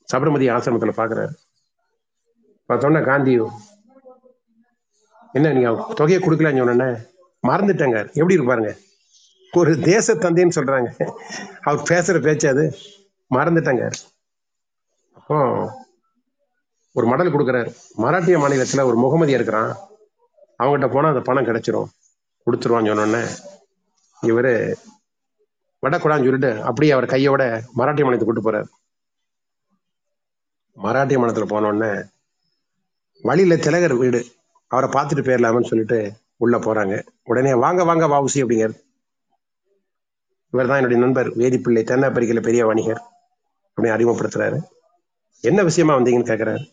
சபரமதி 0.10 0.48
ஆசிரமத்துல 0.54 0.94
பார்க்குறாரு 0.98 1.34
பார்த்தோன்னா 2.70 3.06
காந்தி 3.06 3.42
என்ன 5.34 5.52
நீங்க 5.52 5.94
தொகையை 5.96 6.22
கொடுக்கலன்னு 6.22 6.66
சொன்ன 6.66 7.00
மறந்துட்டேங்க. 7.48 8.08
எப்படி 8.14 8.38
இருப்பாருங்க? 8.38 8.46
பாருங்க 8.46 8.76
ஒரு 9.54 9.80
தேச 9.80 10.16
தந்தைன்னு 10.16 10.56
சொல்றாங்க. 10.56 11.08
அவர் 11.62 11.88
பேசுற 11.90 12.22
பேச்சு 12.22 12.50
அது. 12.50 12.78
மறந்துட்டேங்க. 13.36 13.92
அப்போ 15.14 15.38
ஒரு 16.92 17.08
மடல் 17.08 17.34
கொடுக்குறாரு. 17.34 17.76
மராட்டிய 17.98 18.38
மாநிலத்துல 18.40 18.84
ஒரு 18.84 18.98
முகமதியா 18.98 19.38
இருக்கிறான். 19.40 19.76
அவங்ககிட்ட 20.64 20.92
போனா 20.92 21.08
அந்த 21.08 21.20
பணம் 21.20 21.46
கிடைச்சிரும். 21.46 21.88
கொடுத்துருவான்னு 22.46 22.90
சொன்னோடனே 22.90 23.30
இவரு 24.22 24.76
வடக்குடான்னு 25.86 26.28
சொல்லிட்டு 26.28 26.64
அப்படியே 26.64 26.92
அவர் 26.92 27.06
கையோட 27.06 27.44
மராட்டிய 27.60 28.04
மாநிலத்துக்கு 28.04 28.34
கூட்டு 28.34 28.52
போறாரு. 28.52 28.68
மராட்டிய 30.78 31.18
மாநிலத்தில் 31.18 31.48
போன 31.48 31.68
உடனே 31.68 32.04
வழியில 33.22 33.56
திலகர் 33.56 33.96
வீடு. 33.96 34.26
அவரை 34.68 34.90
பார்த்துட்டு 34.90 35.26
போயிடலாமன்னு 35.26 35.66
சொல்லிட்டு 35.66 36.14
உள்ள 36.38 36.58
போறாங்க. 36.58 37.06
உடனே 37.24 37.54
வாங்க 37.54 37.84
வாங்க 37.84 38.08
வாவுசி 38.08 38.38
அப்படிங்கிறார். 38.38 38.86
இவர் 40.52 40.68
தான் 40.68 40.76
என்னுடைய 40.76 41.04
நண்பர் 41.04 41.38
வேதிப்பிள்ளை 41.38 41.84
தென்னாப்பிரிக்கையில் 41.84 42.42
பெரிய 42.42 42.66
வணிகர் 42.66 43.02
அப்படின்னு 43.76 43.86
அறிமுகப்படுத்துறாரு. 43.86 44.60
என்ன 45.42 45.64
விஷயமா 45.64 45.98
வந்தீங்கன்னு 45.98 46.30
கேட்குறாரு 46.30 46.72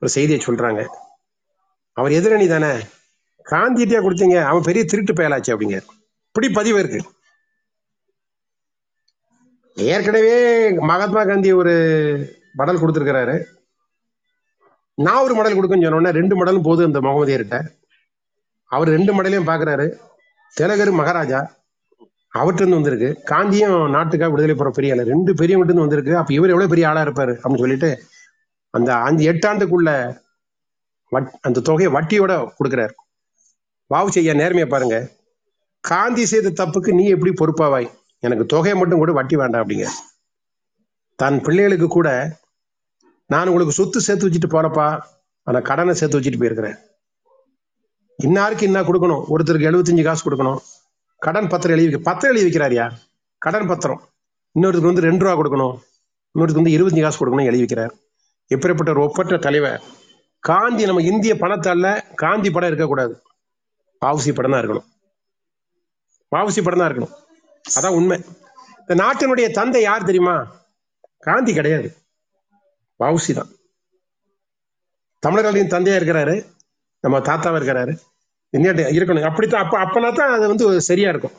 ஒரு 0.00 0.10
செய்தியை 0.10 0.42
சொல்றாங்க. 0.46 0.86
அவர் 1.92 2.12
எதிரணி 2.12 2.48
தானே. 2.48 2.78
காந்திட்டியா 3.50 3.98
கொடுத்தீங்க. 3.98 4.44
அவன் 4.44 4.62
பெரிய 4.62 4.84
திருட்டு 4.84 5.12
பயலாச்சு 5.12 5.52
அப்படிங்க 5.54 5.82
இப்படி 6.26 6.48
பதிவு 6.48 6.78
இருக்கு. 6.78 7.12
ஏற்கனவே 9.74 10.70
மகாத்மா 10.70 11.24
காந்தி 11.24 11.52
ஒரு 11.52 11.74
படல் 12.56 12.80
கொடுத்துருக்கிறாரு. 12.80 13.44
நான் 14.94 15.22
ஒரு 15.22 15.34
மடல் 15.34 15.62
கொடுக்கன்னு 15.62 15.90
சொன்ன 15.90 16.10
ரெண்டு 16.10 16.36
மடலும் 16.36 16.62
போதும் 16.62 16.86
இந்த 16.86 17.00
முகமதியர்கிட்ட. 17.00 17.68
அவர் 18.64 18.88
ரெண்டு 18.88 19.22
மடலையும் 19.22 19.48
பாக்குறாரு. 19.48 19.96
திலகர் 20.54 20.90
மகாராஜா 20.90 21.56
அவர்கிட்ட 22.34 22.54
இருந்து 22.54 22.74
வந்திருக்கு. 22.74 23.34
காந்தியும் 23.34 23.90
நாட்டுக்காக 23.90 24.30
விடுதலை 24.30 24.54
போற 24.54 24.70
பெரிய 24.70 24.94
ஆள். 24.98 25.04
ரெண்டு 25.04 25.34
பெரியவங்கிட்ட 25.34 25.74
வந்திருக்கு. 25.74 26.16
அப்ப 26.16 26.32
இவர் 26.32 26.48
எவ்வளவு 26.48 26.68
பெரிய 26.68 26.88
ஆளா 26.88 27.02
இருப்பாரு 27.02 27.38
அப்படின்னு 27.44 27.58
சொல்லிட்டு 27.58 28.02
அந்த 28.70 28.94
அஞ்சு 28.94 29.32
எட்டாண்டுக்குள்ள 29.32 30.20
வட்- 31.12 31.32
அந்த 31.40 31.60
தொகையை 31.60 31.94
வட்டியோட 31.94 32.50
கொடுக்குறாரு. 32.64 32.90
வாவு 33.94 34.08
செய்ய 34.08 34.34
நேர்மையை 34.34 34.66
பாருங்க. 34.66 35.10
காந்தி 35.80 36.26
செய்த 36.26 36.64
தப்புக்கு 36.64 36.94
நீ 36.94 37.08
எப்படி 37.08 37.32
பொறுப்பாவாய்? 37.32 37.90
எனக்கு 38.18 38.46
தொகையை 38.46 38.78
மட்டும் 38.78 38.98
கூட 38.98 39.12
வட்டி 39.12 39.36
வேண்டாம் 39.36 39.68
அப்படிங்க. 39.68 39.86
தன் 41.16 41.40
பிள்ளைகளுக்கு 41.40 41.88
கூட 41.88 42.36
நான் 43.32 43.50
உங்களுக்கு 43.50 43.78
சொத்து 43.78 44.00
சேர்த்து 44.06 44.28
வச்சுட்டு 44.28 44.54
போறப்பா 44.54 44.86
ஆனால் 45.46 45.66
கடனை 45.68 45.94
சேர்த்து 46.00 46.18
வச்சுட்டு 46.20 46.40
போயிருக்கிறேன். 46.40 46.76
இன்னாருக்கு 48.18 48.66
இன்னா 48.68 48.80
கொடுக்கணும். 48.88 49.22
ஒருத்தருக்கு 49.32 49.68
எழுபத்தஞ்சு 49.70 50.04
காசு 50.08 50.22
கொடுக்கணும். 50.26 50.60
கடன் 51.22 51.48
பத்திரம் 51.52 51.76
எழுதி 51.76 51.88
வைக்க 51.88 52.10
பத்திரம் 52.10 52.34
எழுதி 52.34 52.46
வைக்கிறாரியா? 52.48 52.86
கடன் 53.38 53.66
பத்திரம். 53.66 54.00
இன்னொருத்தருக்கு 54.56 54.92
வந்து 54.92 55.08
ரெண்டு 55.08 55.24
ரூபா 55.24 55.34
கொடுக்கணும். 55.40 55.74
இன்னொருத்தருக்கு 56.34 56.62
வந்து 56.62 56.76
இருபத்தஞ்சு 56.76 57.04
காசு 57.06 57.18
கொடுக்கணும் 57.20 57.48
எழுதி 57.50 57.62
வைக்கிறார். 57.64 57.92
எப்படிப்பட்ட 58.46 58.92
ஒரு 58.92 59.02
ஒப்பற்ற 59.02 59.36
தலைவர். 59.36 59.82
காந்தி 60.38 60.84
நம்ம 60.84 61.02
இந்திய 61.02 61.34
பணத்தால 61.34 62.14
காந்தி 62.14 62.50
படம் 62.50 62.70
இருக்கக்கூடாது. 62.70 63.14
வாவுசி 64.04 64.34
படம் 64.34 64.54
தான் 64.54 64.62
இருக்கணும். 64.62 64.88
வாவுசி 66.36 66.62
படம் 66.62 66.82
தான் 66.82 66.90
இருக்கணும். 66.90 67.14
அதான் 67.78 67.96
உண்மை. 67.98 68.18
இந்த 68.80 68.94
நாட்டினுடைய 69.04 69.48
தந்தை 69.50 69.82
யார் 69.82 70.08
தெரியுமா? 70.10 70.36
காந்தி 71.18 71.52
கிடையாது. 71.54 71.88
வவுசி 73.02 73.32
தான் 73.32 73.50
தமிழர்களின் 75.18 75.72
தந்தையா 75.74 75.98
இருக்கிறாரு. 75.98 76.36
நம்ம 77.00 77.18
தாத்தாவா 77.18 77.58
இருக்கிறாரு. 77.60 77.92
இந்தியா 78.50 78.72
இருக்கணும். 78.72 79.28
அப்படித்தான். 79.28 79.64
அப்ப 79.64 79.78
அப்பனா 79.78 80.14
தான் 80.14 80.32
அது 80.36 80.48
வந்து 80.48 80.80
சரியா 80.80 81.08
இருக்கும். 81.08 81.30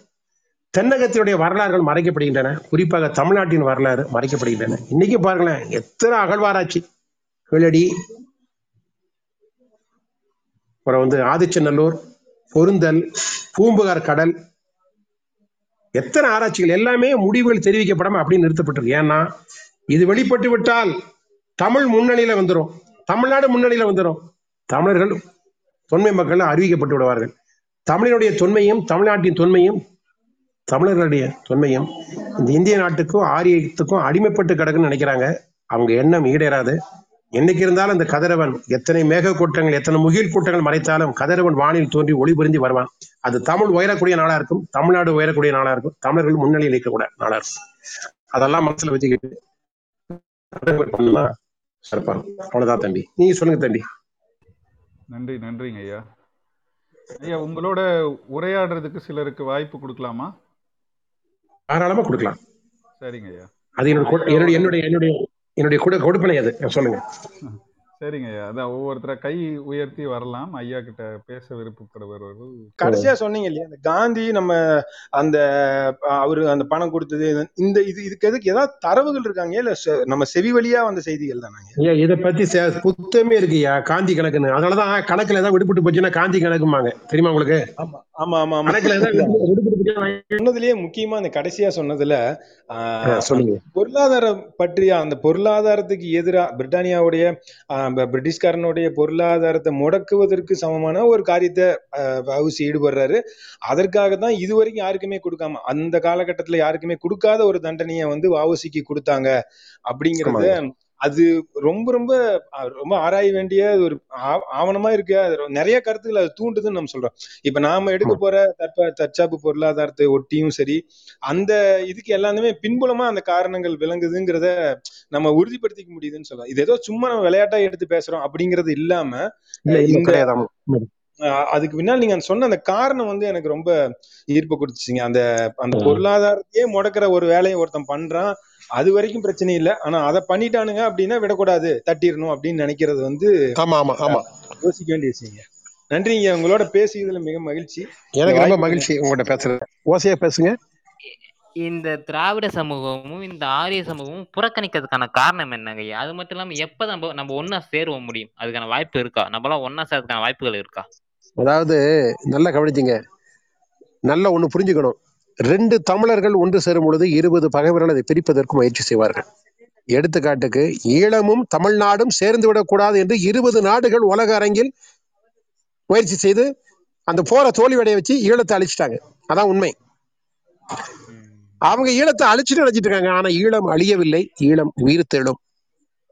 தென்னகத்தினுடைய 0.78 1.36
வரலாறுகள் 1.38 1.88
மறைக்கப்படுகின்றன. 1.90 2.68
குறிப்பாக 2.70 3.08
தமிழ்நாட்டின் 3.08 3.62
வரலாறு 3.62 4.04
மறைக்கப்படுகின்றன. 4.14 4.78
இன்னைக்கு 4.90 5.20
பாருங்களேன் 5.20 5.70
எத்தனை 5.70 6.18
அகழ்வாராய்ச்சி. 6.18 6.86
கீழடி 7.50 7.84
அப்புறம் 10.78 11.08
வந்து 11.08 11.20
ஆதிச்சநல்லூர் 11.24 11.96
பொருந்தல் 12.52 13.12
பூம்புகார் 13.54 14.02
கடல். 14.02 14.34
எத்தனை 15.92 16.30
ஆராய்ச்சிகள். 16.30 16.76
எல்லாமே 16.78 17.16
முடிவுகள் 17.16 17.66
தெரிவிக்கப்படாம 17.68 18.18
அப்படின்னு 18.22 18.46
நிறுத்தப்பட்டிருக்கு. 18.46 18.96
ஏன்னா 19.00 19.20
இது 19.86 20.06
வெளிப்பட்டு 20.06 20.50
விட்டால் 20.50 20.92
தமிழ் 21.56 21.88
முன்னணியில 21.94 22.34
வந்துடும் 22.40 22.70
தமிழ்நாடு 23.06 23.48
முன்னணியில 23.54 23.84
வந்துடும் 23.90 24.20
தமிழர்கள் 24.66 25.22
தொன்மை 25.92 26.12
மக்கள் 26.14 26.40
அறிவிக்கப்பட்டு 26.40 26.96
விடுவார்கள். 26.96 27.32
தமிழினுடைய 27.92 28.30
தொன்மையும் 28.42 28.82
தமிழ்நாட்டின் 28.86 29.40
தொன்மையும் 29.40 29.80
தமிழர்களுடைய 30.72 31.24
தொன்மையும் 31.48 31.88
இந்த 32.40 32.52
இந்திய 32.52 32.78
நாட்டுக்கும் 32.78 33.26
ஆரியத்துக்கும் 33.38 34.04
அடிமைப்பட்டு 34.08 34.54
கிடக்குன்னு 34.60 34.90
நினைக்கிறாங்க. 34.90 35.26
அவங்க 35.66 35.92
எண்ணம் 35.94 36.26
ஈடேறாது. 36.26 36.74
என்னைக்கு 37.32 37.64
இருந்தாலும் 37.66 37.96
அந்த 37.98 38.06
கதிரவன் 38.14 38.54
எத்தனை 38.68 39.02
மேக 39.04 39.36
கூட்டங்கள் 39.38 39.74
எத்தனை 39.74 40.02
முகில் 40.02 40.32
கூட்டங்கள் 40.32 40.66
மறைத்தாலும் 40.68 41.14
கதிரவன் 41.14 41.60
வானில் 41.62 41.90
தோன்றி 41.90 42.14
ஒளி 42.14 42.34
புரிந்து 42.34 42.60
வருவான். 42.60 42.90
அது 43.20 43.42
தமிழ் 43.42 43.68
உயரக்கூடிய 43.68 44.18
நாளா 44.22 44.36
இருக்கும் 44.36 44.68
தமிழ்நாடு 44.72 45.14
உயரக்கூடிய 45.14 45.54
நாளா 45.54 45.72
இருக்கும். 45.72 45.96
தமிழர்கள் 46.00 46.42
முன்னணியில் 46.44 46.74
இருக்கக்கூடிய 46.74 47.10
நாளா 47.18 47.36
இருக்கும். 47.36 47.64
அதெல்லாம் 48.28 48.68
மனசுல 48.68 48.94
வச்சுக்கிட்டு 48.96 49.32
பண்ணலாம். 50.92 51.34
சிறப்பா. 51.92 52.14
அவ்வளவுதான் 52.38 52.78
தம்பி. 52.78 53.10
நீங்க 53.16 53.34
சொல்லுங்க 53.34 53.68
தம்பி. 53.68 53.82
நன்றி 55.08 55.36
நன்றிங்க 55.38 55.78
ஐயா. 55.78 56.16
ஐயா 57.20 57.40
உங்களோட 57.40 57.80
உரையாடுறதுக்கு 58.32 58.98
சிலருக்கு 58.98 59.44
வாய்ப்பு 59.44 59.78
கொடுக்கலாமா? 59.78 60.28
தாராளமா 61.66 62.02
கொடுக்கலாம். 62.02 62.38
சரிங்க 63.02 63.28
ஐயா. 63.28 63.46
அது 63.72 63.94
என்னோட 63.94 64.56
என்னுடைய 64.58 64.84
என்னுடைய 64.84 65.28
என்னுடைய 65.54 65.84
கூட 65.84 65.98
கொடுப்பனை 65.98 66.38
அது. 66.38 66.70
சொல்லுங்க. 66.70 67.00
சரிங்க. 68.04 68.30
ஐயா 68.30 68.46
அதான் 68.48 68.72
ஒவ்வொருத்தர 68.74 69.14
கை 69.20 69.34
உயர்த்தி 69.70 70.04
வரலாம். 70.12 70.50
ஐயா 70.60 70.80
கிட்ட 70.80 71.02
பேச 71.28 71.46
விருப்பப்படுபவர்கள் 71.56 72.50
கடைசியா 72.80 73.14
சொன்னீங்க 73.22 73.48
இல்லையா? 73.50 73.66
அந்த 73.68 73.78
காந்தி 73.88 74.24
நம்ம 74.38 74.52
அந்த 75.20 75.38
அவரு 76.18 76.42
அந்த 76.54 76.66
பணம் 76.72 76.94
கொடுத்தது 76.94 77.28
இந்த 77.64 77.78
இது 77.84 78.00
இதுக்கு 78.06 78.30
எதுக்கு 78.30 78.52
ஏதாவது 78.54 78.74
தரவுகள் 78.86 79.26
இருக்காங்க? 79.26 79.56
இல்ல 79.60 79.74
செ- 79.84 80.00
நம்ம 80.12 80.28
செவி 80.34 80.52
வழியா 80.56 80.82
வந்த 80.88 81.04
செய்திகள் 81.08 81.44
தானாங்க 81.46 81.72
ஐயா 81.82 81.94
இதை 82.04 82.18
பத்தி 82.20 82.46
புத்தகமே 82.88 83.38
இருக்குயா 83.40 83.74
காந்தி 83.90 84.16
கணக்குன்னு. 84.16 84.56
அதனாலதான் 84.56 84.82
கணக்குல 85.12 85.42
ஏதாவது 85.42 85.56
விடுபட்டு 85.58 85.86
போச்சுன்னா 85.86 86.14
காந்தி 86.14 86.40
கணக்குமாங்க 86.40 86.92
தெரியுமா 87.08 87.34
உங்களுக்கு? 87.34 87.60
ஆமா 87.84 88.00
ஆமா 88.24 88.38
ஆமா 88.42 88.58
கணக்குல 88.68 88.96
சொன்னதுலயே 90.34 90.74
முக்கியமா 90.82 91.16
அந்த 91.20 91.30
கடைசியா 91.34 91.70
சொன்னதுல 91.78 92.16
சொல்லுங்க. 93.28 93.56
பொருளாதாரம் 93.74 94.40
பற்றிய 94.58 94.92
அந்த 95.00 95.16
பொருளாதாரத்துக்கு 95.24 96.08
எதிரா 96.20 96.44
பிரிட்டானியாவுடைய 96.58 97.24
நம்ம 97.94 98.06
பிரிட்டிஷ்காரனுடைய 98.12 98.88
பொருளாதாரத்தை 98.98 99.72
முடக்குவதற்கு 99.82 100.54
சமமான 100.62 101.04
ஒரு 101.06 101.24
காரியத்தை 101.30 101.66
ஹவுஸ் 102.30 102.58
ஈடுபடுறாரு. 102.68 103.18
அதற்காக 103.72 104.16
தான் 104.24 104.36
இதுவரைக்கும் 104.44 104.84
யாருக்குமே 104.86 105.18
கொடுக்காம 105.26 105.62
அந்த 105.74 105.96
காலகட்டத்துல 106.08 106.60
யாருக்குமே 106.64 106.96
கொடுக்காத 107.04 107.40
ஒரு 107.50 107.60
தண்டனையை 107.68 108.08
வந்து 108.14 108.30
வாவுசிக்கு 108.36 108.82
கொடுத்தாங்க. 108.90 109.30
அப்படிங்கறத 109.86 110.48
அது 111.04 111.24
ரொம்ப 111.64 111.88
ரொம்ப 111.92 112.12
ரொம்ப 112.76 112.94
ஆராய 112.98 113.28
வேண்டிய 113.32 113.62
ஒரு 113.86 113.96
ஆவணமா 114.60 114.90
இருக்கு. 114.92 115.16
அது 115.20 115.36
நிறைய 115.58 115.78
கருத்துக்கள் 115.80 116.22
அது 116.22 116.32
தூண்டுதுன்னு 116.40 116.78
நம்ம 116.78 116.92
சொல்றோம். 116.94 117.16
இப்ப 117.44 117.60
நாம 117.60 117.92
எடுக்க 117.92 118.14
போற 118.16 118.36
தற்ப 118.62 118.88
தற்சாப்பு 119.02 119.38
பொருளாதாரத்தை 119.44 120.08
ஒட்டியும் 120.16 120.54
சரி 120.58 120.78
அந்த 121.32 121.52
இதுக்கு 121.92 122.12
எல்லாமே 122.14 122.52
பின்புலமா 122.64 123.08
அந்த 123.12 123.24
காரணங்கள் 123.32 123.76
விளங்குதுங்கிறத 123.80 124.48
நம்ம 125.12 125.32
உறுதிப்படுத்திக்க 125.40 125.92
முடியுதுன்னு 125.92 126.30
சொல்லலாம் 126.30 126.52
இது 126.54 126.62
ஏதோ 126.62 126.76
சும்மா 126.88 127.08
நம்ம 127.10 127.26
விளையாட்டா 127.28 127.60
எடுத்து 127.68 127.88
பேசுறோம் 127.88 128.26
அப்படிங்கிறது 128.28 128.72
இல்லாம 128.80 129.12
அதுக்கு 131.54 131.76
பின்னால் 131.78 132.02
நீங்க 132.02 132.16
சொன்ன 132.28 132.46
அந்த 132.46 132.60
காரணம் 132.70 133.10
வந்து 133.10 133.26
எனக்கு 133.28 133.50
ரொம்ப 133.50 133.70
ஈர்ப்பு 134.28 134.56
கொடுத்துச்சுங்க. 134.56 135.02
அந்த 135.02 135.20
அந்த. 135.58 135.76
பொருளாதாரத்தையே 135.86 136.64
முடக்கிற 136.76 137.06
ஒரு 137.16 137.26
வேலையை 137.28 137.58
ஒருத்தன் 137.62 137.92
பண்றான். 137.92 138.34
அது 138.70 138.94
வரைக்கும் 138.94 139.22
பிரச்சனை 139.22 139.56
இல்லை. 139.56 139.74
ஆனா 139.80 140.06
அதை 140.06 140.22
பண்ணிட்டானுங்க 140.30 140.82
அப்படின்னா 140.90 141.20
விடக்கூடாது. 141.20 141.84
தட்டிடணும் 141.86 142.34
அப்படின்னு 142.34 142.64
நினைக்கிறது 142.64 143.02
வந்து 143.02 143.30
ஆமா 143.64 143.78
ஆமா 143.82 143.96
ஆமா. 144.06 144.22
யோசிக்க 144.62 144.90
வேண்டிய 144.90 145.12
விஷயங்க. 145.14 145.42
நன்றிங்க. 145.92 146.30
உங்களோட 146.38 146.64
பேசியதுல 146.74 147.22
மிக 147.22 147.40
மகிழ்ச்சி. 147.42 147.82
இந்த 148.20 148.22
எனக்கு 148.22 148.40
ரொம்ப 148.40 148.58
மகிழ்ச்சி 148.58 148.94
உங்கள்கிட்ட 149.00 149.32
பேசுறது. 149.34 149.60
ஓசையா 149.88 150.18
பேசுங்க. 150.22 150.52
இந்த 151.56 151.98
திராவிட 152.06 152.50
சமூகமும் 152.50 153.22
இந்த 153.22 153.48
ஆரிய 153.58 153.84
சமூகமும் 153.84 154.28
புறக்கணிக்கிறதுக்கான 154.36 155.08
காரணம் 155.12 155.52
என்னங்க? 155.52 155.84
அது 155.98 156.14
மட்டும் 156.14 156.38
இல்லாம 156.38 156.58
எப்ப 156.66 156.86
நம்ம 156.86 157.14
நம்ம 157.14 157.36
ஒன்னா 157.42 157.60
சேருவ 157.68 158.00
முடியும்? 158.00 158.32
அதுக்கான 158.40 158.68
வாய்ப்பு 158.68 159.00
இருக்கா? 159.00 159.26
நம்மளாம் 159.32 159.66
ஒன்னா 159.68 159.86
சேர்றதுக்கான 159.90 160.20
வாய்ப்புகள் 160.20 160.56
இருக்கா? 160.56 160.84
அதாவது 161.38 161.78
நல்லா 162.26 162.50
கவனிச்சிங்க. 162.52 162.96
நல்லா 164.04 164.30
ஒண்ணு 164.32 164.54
புரிஞ்சுக்கணும். 164.54 164.98
ரெண்டு 165.40 165.76
தமிழர்கள் 165.90 166.36
ஒன்று 166.42 166.60
சேரும் 166.66 166.86
பொழுது 166.86 167.06
இருபது 167.20 167.48
பகைவர்கள் 167.56 167.94
அதை 167.94 168.04
பிரிப்பதற்கு 168.10 168.54
முயற்சி 168.58 168.84
செய்வார்கள். 168.90 169.28
எடுத்துக்காட்டுக்கு 169.90 170.64
ஈழமும் 170.98 171.44
தமிழ்நாடும் 171.56 172.14
சேர்ந்து 172.20 172.48
விடக்கூடாது 172.50 172.98
என்று 173.04 173.16
இருபது 173.30 173.62
நாடுகள் 173.70 174.04
உலக 174.14 174.36
அரங்கில் 174.40 174.72
முயற்சி 175.90 176.18
செய்து 176.26 176.44
அந்த 177.08 177.22
போரை 177.32 177.50
தோல்வியடைய 177.60 177.96
வச்சு 178.00 178.14
ஈழத்தை 178.28 178.54
அழிச்சிட்டாங்க. 178.58 178.98
அதான் 179.32 179.50
உண்மை. 179.54 179.72
அவங்க 181.62 181.90
ஈழத்தை 182.00 182.26
அழிச்சுட்டு 182.32 182.64
நினைச்சிட்டு 182.64 182.90
இருக்காங்க. 182.90 183.12
ஆனா 183.18 183.30
ஈழம் 183.42 183.68
அழியவில்லை. 183.74 184.24
ஈழம் 184.50 184.72
உயிர்த்தெழும் 184.86 185.40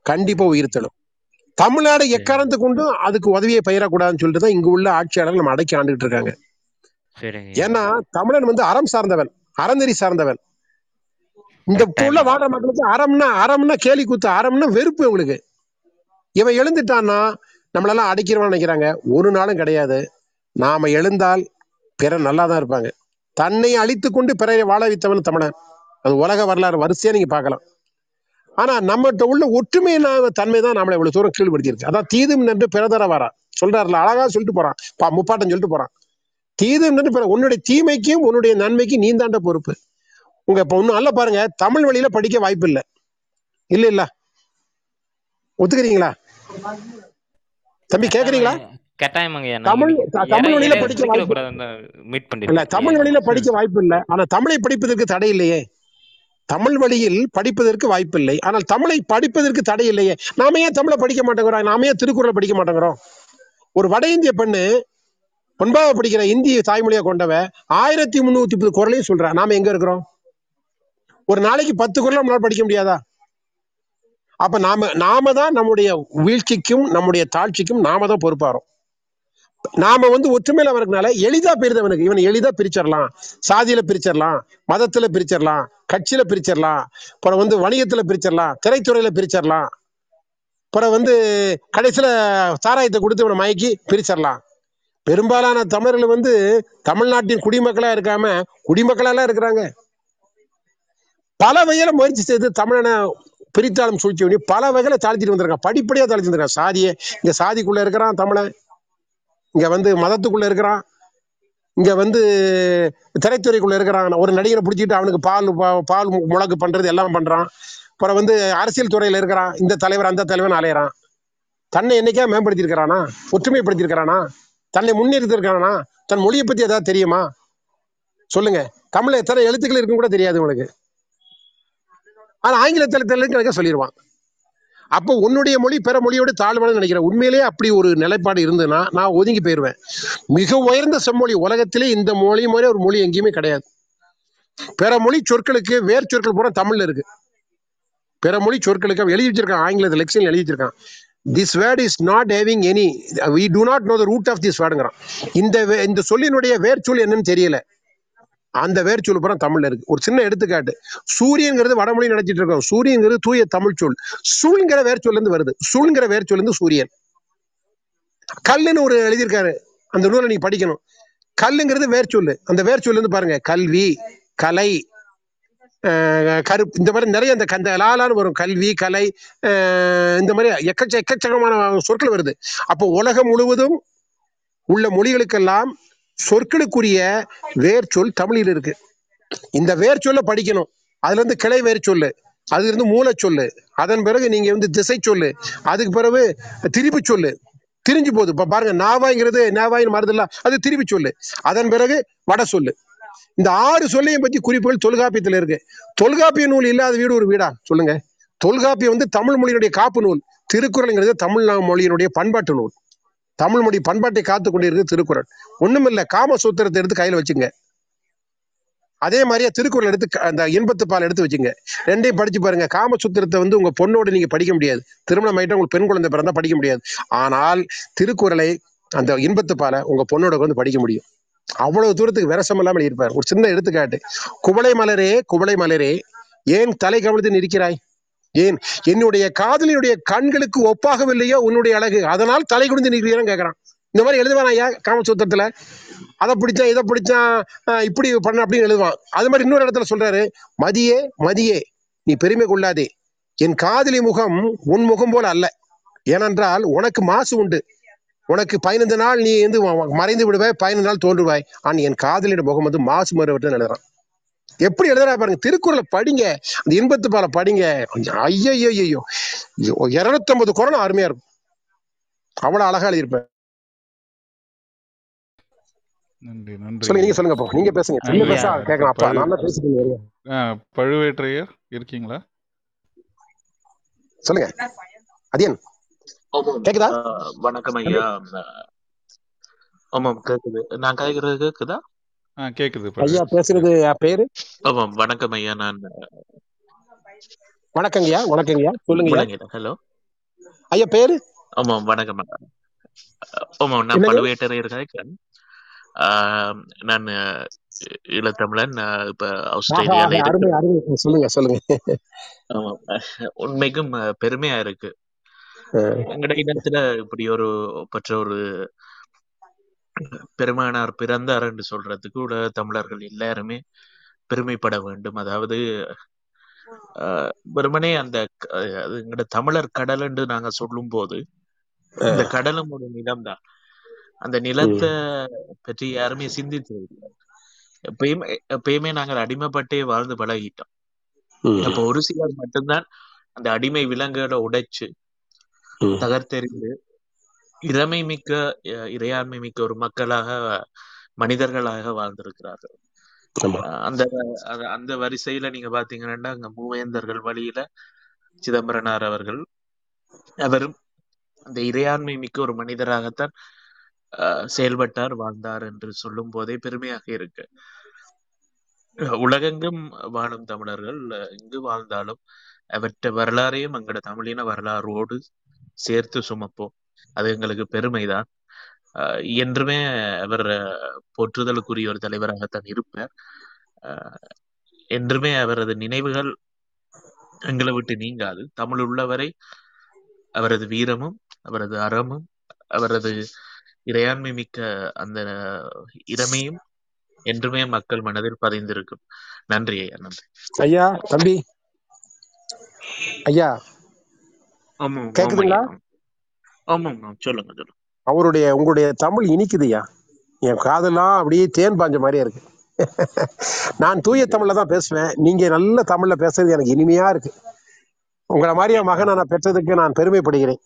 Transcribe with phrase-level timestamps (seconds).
[0.06, 0.96] கண்டிப்பா உயிர்த்தெழும்
[1.58, 6.32] தமிழ்நாடு எக்காரணத்து கொண்டும் அதுக்கு உதவியை பயிரக்கூடாதுன்னு சொல்லிட்டு தான் இங்க உள்ள ஆட்சியாளர்கள் நம்ம அடக்கி ஆண்டுகிட்டு இருக்காங்க.
[7.64, 7.84] ஏன்னா
[8.18, 9.30] தமிழன் வந்து அறம் சார்ந்தவன்
[9.64, 10.40] அறநெறி சார்ந்தவன்.
[11.68, 15.38] இந்த உள்ள வாடுற மக்களுக்கு அறம்னா அறம்னா கேலி கூத்து அறம்னா வெறுப்பு உங்களுக்கு
[16.36, 17.20] இவன் எழுந்துட்டான்னா
[17.76, 18.88] நம்மளெல்லாம் அடிக்கிறவன் நினைக்கிறாங்க.
[19.16, 19.98] ஒரு நாளும் கிடையாது.
[20.56, 21.44] நாம எழுந்தால்
[22.00, 22.90] பிறர் நல்லா தான் இருப்பாங்க.
[23.38, 25.56] தன்னை அழித்து கொண்டு பிறரை வாழ வைத்தவன் தமிழன்.
[26.06, 27.64] அது உலக வரலாறு வரிசையா நீங்க பார்க்கலாம்.
[28.62, 29.94] ஆனா நம்மகிட்ட உள்ள ஒற்றுமை
[30.40, 31.90] தன்மை தான் நம்மளை இவ்வளவு தூரம் கீழ்படுத்தியிருக்கு.
[31.90, 34.78] அதான் தீதும் நின்று பிறதர வரா சொல்றாருல அழகா சொல்லிட்டு போறான்.
[35.00, 35.92] பா முப்பாட்டம் சொல்லிட்டு போறான்.
[37.10, 39.74] பிற உன்னுடைய தீமைக்கும் உன்னுடைய நன்மைக்கும் நீ தாண்ட பொறுப்பு.
[40.48, 41.48] உங்க இப்ப ஒண்ணும் நல்ல பாருங்க.
[41.56, 42.80] தமிழ் வழியில படிக்க வாய்ப்பு இல்ல.
[43.72, 44.04] இல்ல இல்ல.
[45.60, 46.10] ஒத்துக்கிறீங்களா?
[47.90, 48.54] தம்பி கேக்குறீங்களா?
[50.30, 51.36] தமிழ் வழியில படிக்க வாய்ப்பு
[52.06, 54.04] மீட் இல்ல தமிழ் வழியில படிக்க வாய்ப்பு இல்ல.
[54.08, 55.60] ஆனா தமிழை படிப்பதற்கு தடை இல்லையே.
[56.50, 58.40] தமிழ் வழியில் படிப்பதற்கு வாய்ப்பு இல்லை.
[58.40, 60.14] ஆனால் தமிழை படிப்பதற்கு தடை இல்லையே.
[60.36, 61.64] நாம ஏன் தமிழை படிக்க மாட்டேங்கிறோம்?
[61.64, 62.98] நாம ஏன் திருக்குறளை படிக்க மாட்டேங்கிறோம்?
[63.76, 64.64] ஒரு வட இந்திய பெண்ணு
[65.62, 67.48] ஒன்பதாவது படிக்கிற இந்திய தாய்மொழியை கொண்டவன்
[67.82, 70.04] ஆயிரத்தி முன்னூத்தி முப்பது குரலையும் சொல்கிறான் நாம எங்க இருக்கிறோம்?
[71.30, 72.98] ஒரு நாளைக்கு பத்து குரல் நம்மளால படிக்க முடியாதா?
[74.40, 75.90] அப்ப நாம நாம தான் நம்முடைய
[76.26, 78.68] வீழ்ச்சிக்கும் நம்முடைய தாழ்ச்சிக்கும் நாம தான் பொறுப்பாரோம்
[79.84, 83.10] நாம வந்து ஒற்றுமையில வரதுனால எளிதா போயிருந்தவனுக்கு இவனை எளிதா பிரிச்சிடலாம்.
[83.50, 84.40] சாதியில பிரிச்சிடலாம்.
[84.72, 85.64] மதத்துல பிரிச்சிடலாம்.
[85.94, 86.82] கட்சியில பிரிச்சிடலாம்.
[87.16, 88.54] அப்புறம் வந்து வணிகத்துல பிரிச்சிடலாம்.
[88.66, 89.70] திரைத்துறையில பிரிச்சிடலாம்.
[90.66, 91.14] அப்புறம் வந்து
[91.78, 92.08] கடைசியில
[92.66, 94.40] சாராயத்தை கொடுத்து இவனை மயக்கி பிரிச்சிடலாம்.
[95.12, 99.70] பெரும்பாலான தமிழர்கள் வந்து தமிழ்நாட்டின் குடிமக்களா இருக்காம குடிமக்களெல்லாம் இருக்கிறாங்க.
[101.36, 103.12] பல வகையில் முயற்சி செய்து தமிழனை
[103.60, 108.54] பிரித்தாளும் சூழ்ச்சி பண்ணி பல வகையில தாழ்த்திட்டு வந்திருக்கான் படிப்படியா தாழ்த்தி வந்திருக்கான் சாதியை இங்கே சாதிக்குள்ள இருக்கிறான் தமிழன்.
[109.52, 110.84] இங்க வந்து மதத்துக்குள்ள இருக்கிறான்.
[111.74, 112.22] இங்க வந்து
[113.26, 114.12] திரைத்துறைக்குள்ள இருக்கிறான்.
[114.12, 117.46] ஒரு நடிகரை பிடிச்சிட்டு அவனுக்கு பால் பா- பால் முழக்கு பண்றது எல்லாம் பண்றான்.
[117.92, 119.56] அப்புறம் வந்து அரசியல் துறையில இருக்கிறான்.
[119.56, 120.90] இந்த தலைவர் அந்த தலைவன் அலையறான்.
[121.70, 123.08] தன்னை என்னைக்கா மேம்படுத்தியிருக்கிறானா?
[123.32, 124.28] ஒற்றுமைப்படுத்தியிருக்கிறானா?
[124.72, 125.74] தன்னை முன்னிறுத்திருக்கானா
[126.06, 127.22] தன் மொழியை பத்தி ஏதாவது தெரியுமா?
[128.32, 128.60] சொல்லுங்க.
[128.90, 130.68] தமிழ் எத்தனை எழுத்துக்கள் இருக்குன்னு கூட தெரியாது உனக்கு
[132.40, 133.96] ஆனா ஆங்கிலத்தில் தெரியல சொல்லிடுவான்
[134.88, 137.08] அப்போ உன்னுடைய மொழி பிற மொழியோட தாழ்வானு நினைக்கிறேன்.
[137.10, 139.78] உண்மையிலேயே அப்படி ஒரு நிலைப்பாடு இருந்ததுன்னா நான் ஒதுங்கி போயிருவேன்.
[140.28, 143.64] மிக உயர்ந்த செம்மொழி உலகத்திலே இந்த மொழி மாதிரி ஒரு மொழி எங்கேயுமே கிடையாது.
[144.76, 147.06] பிற மொழி சொற்களுக்கு வேர் சொற்கள் பூரா தமிழ்ல இருக்கு.
[148.20, 149.66] பிற மொழி சொற்களுக்கு எழுதி வச்சிருக்கான்.
[149.68, 150.76] ஆங்கிலத்தில் லெக்ஷன் எழுதி வச்சிருக்கான்.
[151.30, 155.30] This word is not having any we to not know the root of this வேர்டுங்கிறான்
[155.34, 157.60] இந்த வே- இந்த சொல்லினுடைய வேர்ச்சொல் என்னன்னு தெரியல.
[158.50, 159.84] அந்த வேர்ச்சொல் பூரா தமிழ்ல இருக்கு.
[159.86, 160.78] ஒரு சின்ன எடுத்துக்காட்டு.
[161.20, 162.62] சூரியங்கிறது வடமொழி நினைச்சிட்டு இருக்கோம்.
[162.72, 163.96] சூரியங்கிறது தூய தமிழ் சொல்.
[164.22, 165.54] சுள்ங்கிற வேர்ச்சொல்ல இருந்து வருது.
[165.74, 166.90] சுள்ங்கிற வேர்ச்சொல்ல இருந்து சூரியன்.
[168.50, 169.54] கல்லுன்னு ஒரு எழுதியிருக்காரு.
[169.88, 170.76] அந்த நூலை நீங்க படிக்கணும்.
[171.42, 173.38] கல்லுங்கிறது வேர்ச்சொல்லு அந்த வேர்ச்சொல் இருந்து பாருங்க.
[173.38, 174.00] கல்வி
[174.36, 174.91] கலை
[176.50, 178.36] கருப்பு இந்த மாதிரி நிறைய இந்த கந்த லாலான்னு வரும்.
[178.42, 179.04] கல்வி கலை
[180.22, 182.34] இந்த மாதிரி எக்கச்ச எக்கச்சக்கமான சொற்கள் வருது.
[182.72, 183.76] அப்போ உலகம் முழுவதும்
[184.70, 185.70] உள்ள மொழிகளுக்கெல்லாம்
[186.20, 187.00] சொற்களுக்குரிய
[187.64, 188.74] வேர்ச்சொல் தமிழில் இருக்கு.
[189.60, 190.70] இந்த வேர்ச்சொல்லை படிக்கணும்.
[191.04, 192.10] அதுல இருந்து கிளை வேர்ச்சொல்லு
[192.48, 193.46] அதுலேருந்து மூலச்சொல்லு
[193.84, 195.30] அதன் பிறகு நீங்க வந்து திசை சொல்லு
[195.72, 196.22] அதுக்கு பிறகு
[196.76, 197.32] திருப்பி சொல்லு.
[197.86, 198.34] திரிஞ்சு போகுது.
[198.34, 201.12] இப்போ பாருங்க நாவாய்ங்கிறது நாவாயின்னு மருதுல்ல அது திருப்பி சொல்லு.
[201.50, 201.98] அதன் பிறகு
[202.32, 202.72] வட சொல்லு
[203.36, 205.62] இந்த ஆறு சொல்லையும் பத்தி குறிப்புகள் தொல்காப்பியத்துல இருக்கு.
[205.94, 207.54] தொல்காப்பிய நூல் இல்லாத வீடு ஒரு வீடா?
[207.64, 208.02] சொல்லுங்க.
[208.38, 210.22] தொல்காப்பியம் வந்து தமிழ் மொழியினுடைய காப்பு நூல்.
[210.54, 212.72] திருக்குறள்ங்கிறது தமிழ் மொழியினுடைய பண்பாட்டு நூல்.
[213.36, 215.26] தமிழ் மொழி பண்பாட்டை காத்து கொண்டிருக்கு திருக்குறள்.
[215.60, 217.50] ஒண்ணுமில்ல காம சூத்திரத்தை எடுத்து கையில வச்சுங்க.
[218.98, 221.52] அதே மாதிரியே திருக்குறள் எடுத்து க- அந்த இன்பத்து பால் எடுத்து வச்சுங்க.
[221.86, 222.68] ரெண்டையும் படிச்சு பாருங்க.
[222.68, 224.84] காம சூத்திரத்தை வந்து உங்க பொண்ணோட நீங்க படிக்க முடியாது.
[225.04, 226.82] திருமணம் ஆயிட்டா உங்களுக்கு பெண் குழந்தை பிறந்தா படிக்க முடியாது.
[227.08, 228.60] ஆனால் திருக்குறளை
[228.90, 231.04] அந்த இன்பத்து பாலை உங்க பொண்ணோட வந்து படிக்க முடியும்.
[231.56, 233.10] அவ்வளவு தூரத்துக்கு விரசம் இல்லாமல் இருப்பார்.
[233.10, 234.00] ஒரு சின்ன எடுத்துக்காட்டு.
[234.42, 236.00] குவளை மலரே குவளை மலரே
[236.44, 237.76] ஏன் தலை கவிழ்த்து நிற்கிறாய்?
[238.32, 242.06] ஏன் என்னுடைய காதலியுடைய கண்களுக்கு ஒப்பாகவில்லையோ உன்னுடைய அழகு?
[242.06, 243.60] அதனால் தலை குடிந்து நிற்கிறேன்னு கேட்கறான்.
[243.92, 245.50] இந்த மாதிரி எழுதுவான் ஐயா காமசூத்திரத்துல?
[246.18, 247.42] அதை பிடிச்சான் இதை பிடிச்சான்
[247.72, 248.94] ஆஹ் இப்படி பண்ண அப்படின்னு எழுதுவான்.
[249.10, 250.28] அது மாதிரி இன்னொரு இடத்துல சொல்றாரு
[250.66, 251.60] மதியே மதியே
[252.04, 252.88] நீ பெருமை கொள்ளாதே.
[253.36, 255.50] என் காதலி முகம் உன் முகம் போல அல்ல.
[256.04, 257.64] ஏனென்றால் உனக்கு மாசு உண்டு.
[258.30, 259.60] உனக்கு பதினைந்து நாள் நீ வந்து
[260.02, 261.46] மறைந்து விடுவாய் பதினைந்து நாள் தோன்றுவாய்.
[261.62, 263.84] ஆனால் என் காதலியோட முகம் வந்து மாசு மறுவற்று எழுதுறான்.
[264.60, 266.24] எப்படி எழுதுறா பாருங்க திருக்குறளை படிங்க
[266.62, 267.64] அந்த இன்பத்து பால படிங்க.
[268.28, 269.02] ஐயோ ஐயோ ஐயோ
[270.00, 271.28] இருநூத்தி ஐம்பது குரலும் அருமையா இருக்கும்.
[272.38, 273.28] அவ்வளவு அழகா எழுதியிருப்பேன்
[276.24, 276.86] நன்றி நன்றி.
[276.88, 278.00] சொல்லுங்க நீங்க சொல்லுங்க நீங்க பேசுங்க.
[278.34, 278.92] பேசா கேட்கலாம்.
[278.94, 279.98] அப்பா பேசிட்டு.
[280.34, 280.38] ஆ,
[280.78, 282.20] பழுவேற்றையர் இருக்கீங்களா?
[284.24, 284.48] சொல்லுங்க.
[285.34, 285.60] ஆமாம்
[286.34, 286.88] கேக்குதா?
[287.38, 288.22] வணக்கம் ஐயா.
[289.90, 290.78] ஆமாம் கேக்குது.
[290.78, 291.78] நான் கேக்குறது கேக்குதா?
[292.38, 294.30] ஆ கேக்குது ஐயா பேசுறது என் பேரு?
[294.62, 295.54] ஆமாம் வணக்கம் ஐயா.
[295.54, 295.80] நான்
[297.76, 298.72] வணக்கங்கய்யா வணக்கங்கய்யா.
[298.88, 299.16] சொல்லுங்கய்யா.
[299.16, 299.74] முழங்கிட ஹலோ.
[300.68, 301.16] ஐயா பேரு?
[301.50, 302.24] ஆமாம் வணக்கம்.
[303.58, 304.02] ஆமாம் நான்?
[304.02, 305.14] பழுவேட்டரையர் கேட்கிறேன்
[306.00, 307.08] ஆஹ் நான்
[308.72, 310.20] நான் இப்ப ஆஸ்திரேலியால
[310.94, 311.60] சொல்லுங்க சொல்லுங்க.
[313.34, 313.94] உண்மைக்கும்
[314.26, 314.90] பெருமையா இருக்கு.
[316.14, 317.48] எங்கட இனத்துல இப்படி ஒரு
[317.94, 318.38] பெற்ற ஒரு
[320.40, 323.58] பெருமானார் பிறந்தார் என்று சொல்றதுக்கு உலக தமிழர்கள் எல்லாருமே
[324.30, 325.18] பெருமைப்பட வேண்டும்.
[325.24, 325.58] அதாவது
[327.56, 328.18] வெறுமனே அந்த
[328.98, 331.18] எங்கட தமிழர் கடல் என்று நாங்க சொல்லும் போது
[331.98, 333.42] இந்த கடலும் ஒரு நிலம்தான்.
[334.22, 334.90] அந்த நிலத்தை
[335.68, 337.10] பற்றி யாருமே சிந்தித்தது இல்லை
[337.84, 340.72] எப்பயுமே எப்பயுமே நாங்கள் அடிமைப்பட்டே வாழ்ந்து பழகிட்டோம்.
[341.68, 342.86] அப்போ ஒரு சிலர் மட்டும்தான்
[343.38, 344.88] அந்த அடிமை விலங்குகளை உடைச்சு
[346.02, 346.72] தகர்த்தெறிந்து
[347.62, 348.30] இறைமை மிக்க
[348.96, 350.30] இறையாண்மை மிக்க ஒரு மக்களாக
[351.18, 352.76] மனிதர்களாக வாழ்ந்திருக்கிறார்கள்.
[353.88, 354.02] அந்த
[354.76, 357.60] அந்த வரிசையில நீங்க பாத்தீங்கன்னா அங்க மூவேந்தர்கள் வழியில
[358.44, 359.42] சிதம்பரனார் அவர்கள்
[360.38, 360.76] அவரும்
[361.46, 363.34] அந்த இறையாண்மை மிக்க ஒரு மனிதராகத்தான்
[364.56, 367.44] செயல்பட்டார் வாழ்ந்தார் என்று சொல்லும் போதே பெருமையாக இருக்கு.
[369.20, 369.82] உலகெங்கும்
[370.16, 371.00] வாழும் தமிழர்கள்
[371.36, 372.22] எங்கு வாழ்ந்தாலும்
[372.70, 375.18] அவற்றை வரலாறையும் எங்கட தமிழின வரலாறோடு
[375.74, 376.74] சேர்த்து சுமப்போம்.
[377.14, 378.24] அது எங்களுக்கு பெருமைதான்.
[379.36, 379.78] என்றுமே
[380.20, 380.46] அவர்
[381.18, 383.12] போற்றுதலுக்குரிய ஒரு தலைவராகத்தான் இருப்பார்.
[384.88, 386.38] என்றுமே அவரது நினைவுகள்
[387.40, 388.50] எங்களை விட்டு நீங்காது.
[388.54, 389.34] தமிழ் உள்ளவரை
[390.32, 392.28] அவரது வீரமும் அவரது அறமும்
[392.68, 393.28] அவரது
[393.86, 395.20] இறையாண்மை மிக்க அந்த
[396.06, 396.60] இறமையும்
[397.24, 399.04] என்றுமே மக்கள் மனதில் பதிந்திருக்கும்.
[399.46, 400.26] நன்றி ஐயா நன்றி
[400.60, 401.44] ஐயா தம்பி.
[403.24, 403.62] ஐயா.
[404.86, 405.78] கேக்குதுங்களா?
[406.64, 407.16] ஆமாம்.
[407.20, 407.74] சொல்லுங்க சொல்லுங்க.
[408.04, 409.82] அவருடைய உங்களுடைய தமிழ் இனிக்குதுய்யா?
[410.40, 412.42] என் காதெல்லாம் அப்படியே தேன் பாஞ்ச மாதிரியே இருக்கு.
[413.78, 415.12] நான் தூய தமிழ்ல தான் பேசுவேன்.
[415.16, 417.34] நீங்க நல்ல தமிழ்ல பேசுறது எனக்கு இனிமையா இருக்கு.
[418.26, 420.60] உங்களை மாதிரியே மகனை நான் பெற்றதுக்கு நான் பெருமைப்படுகிறேன்.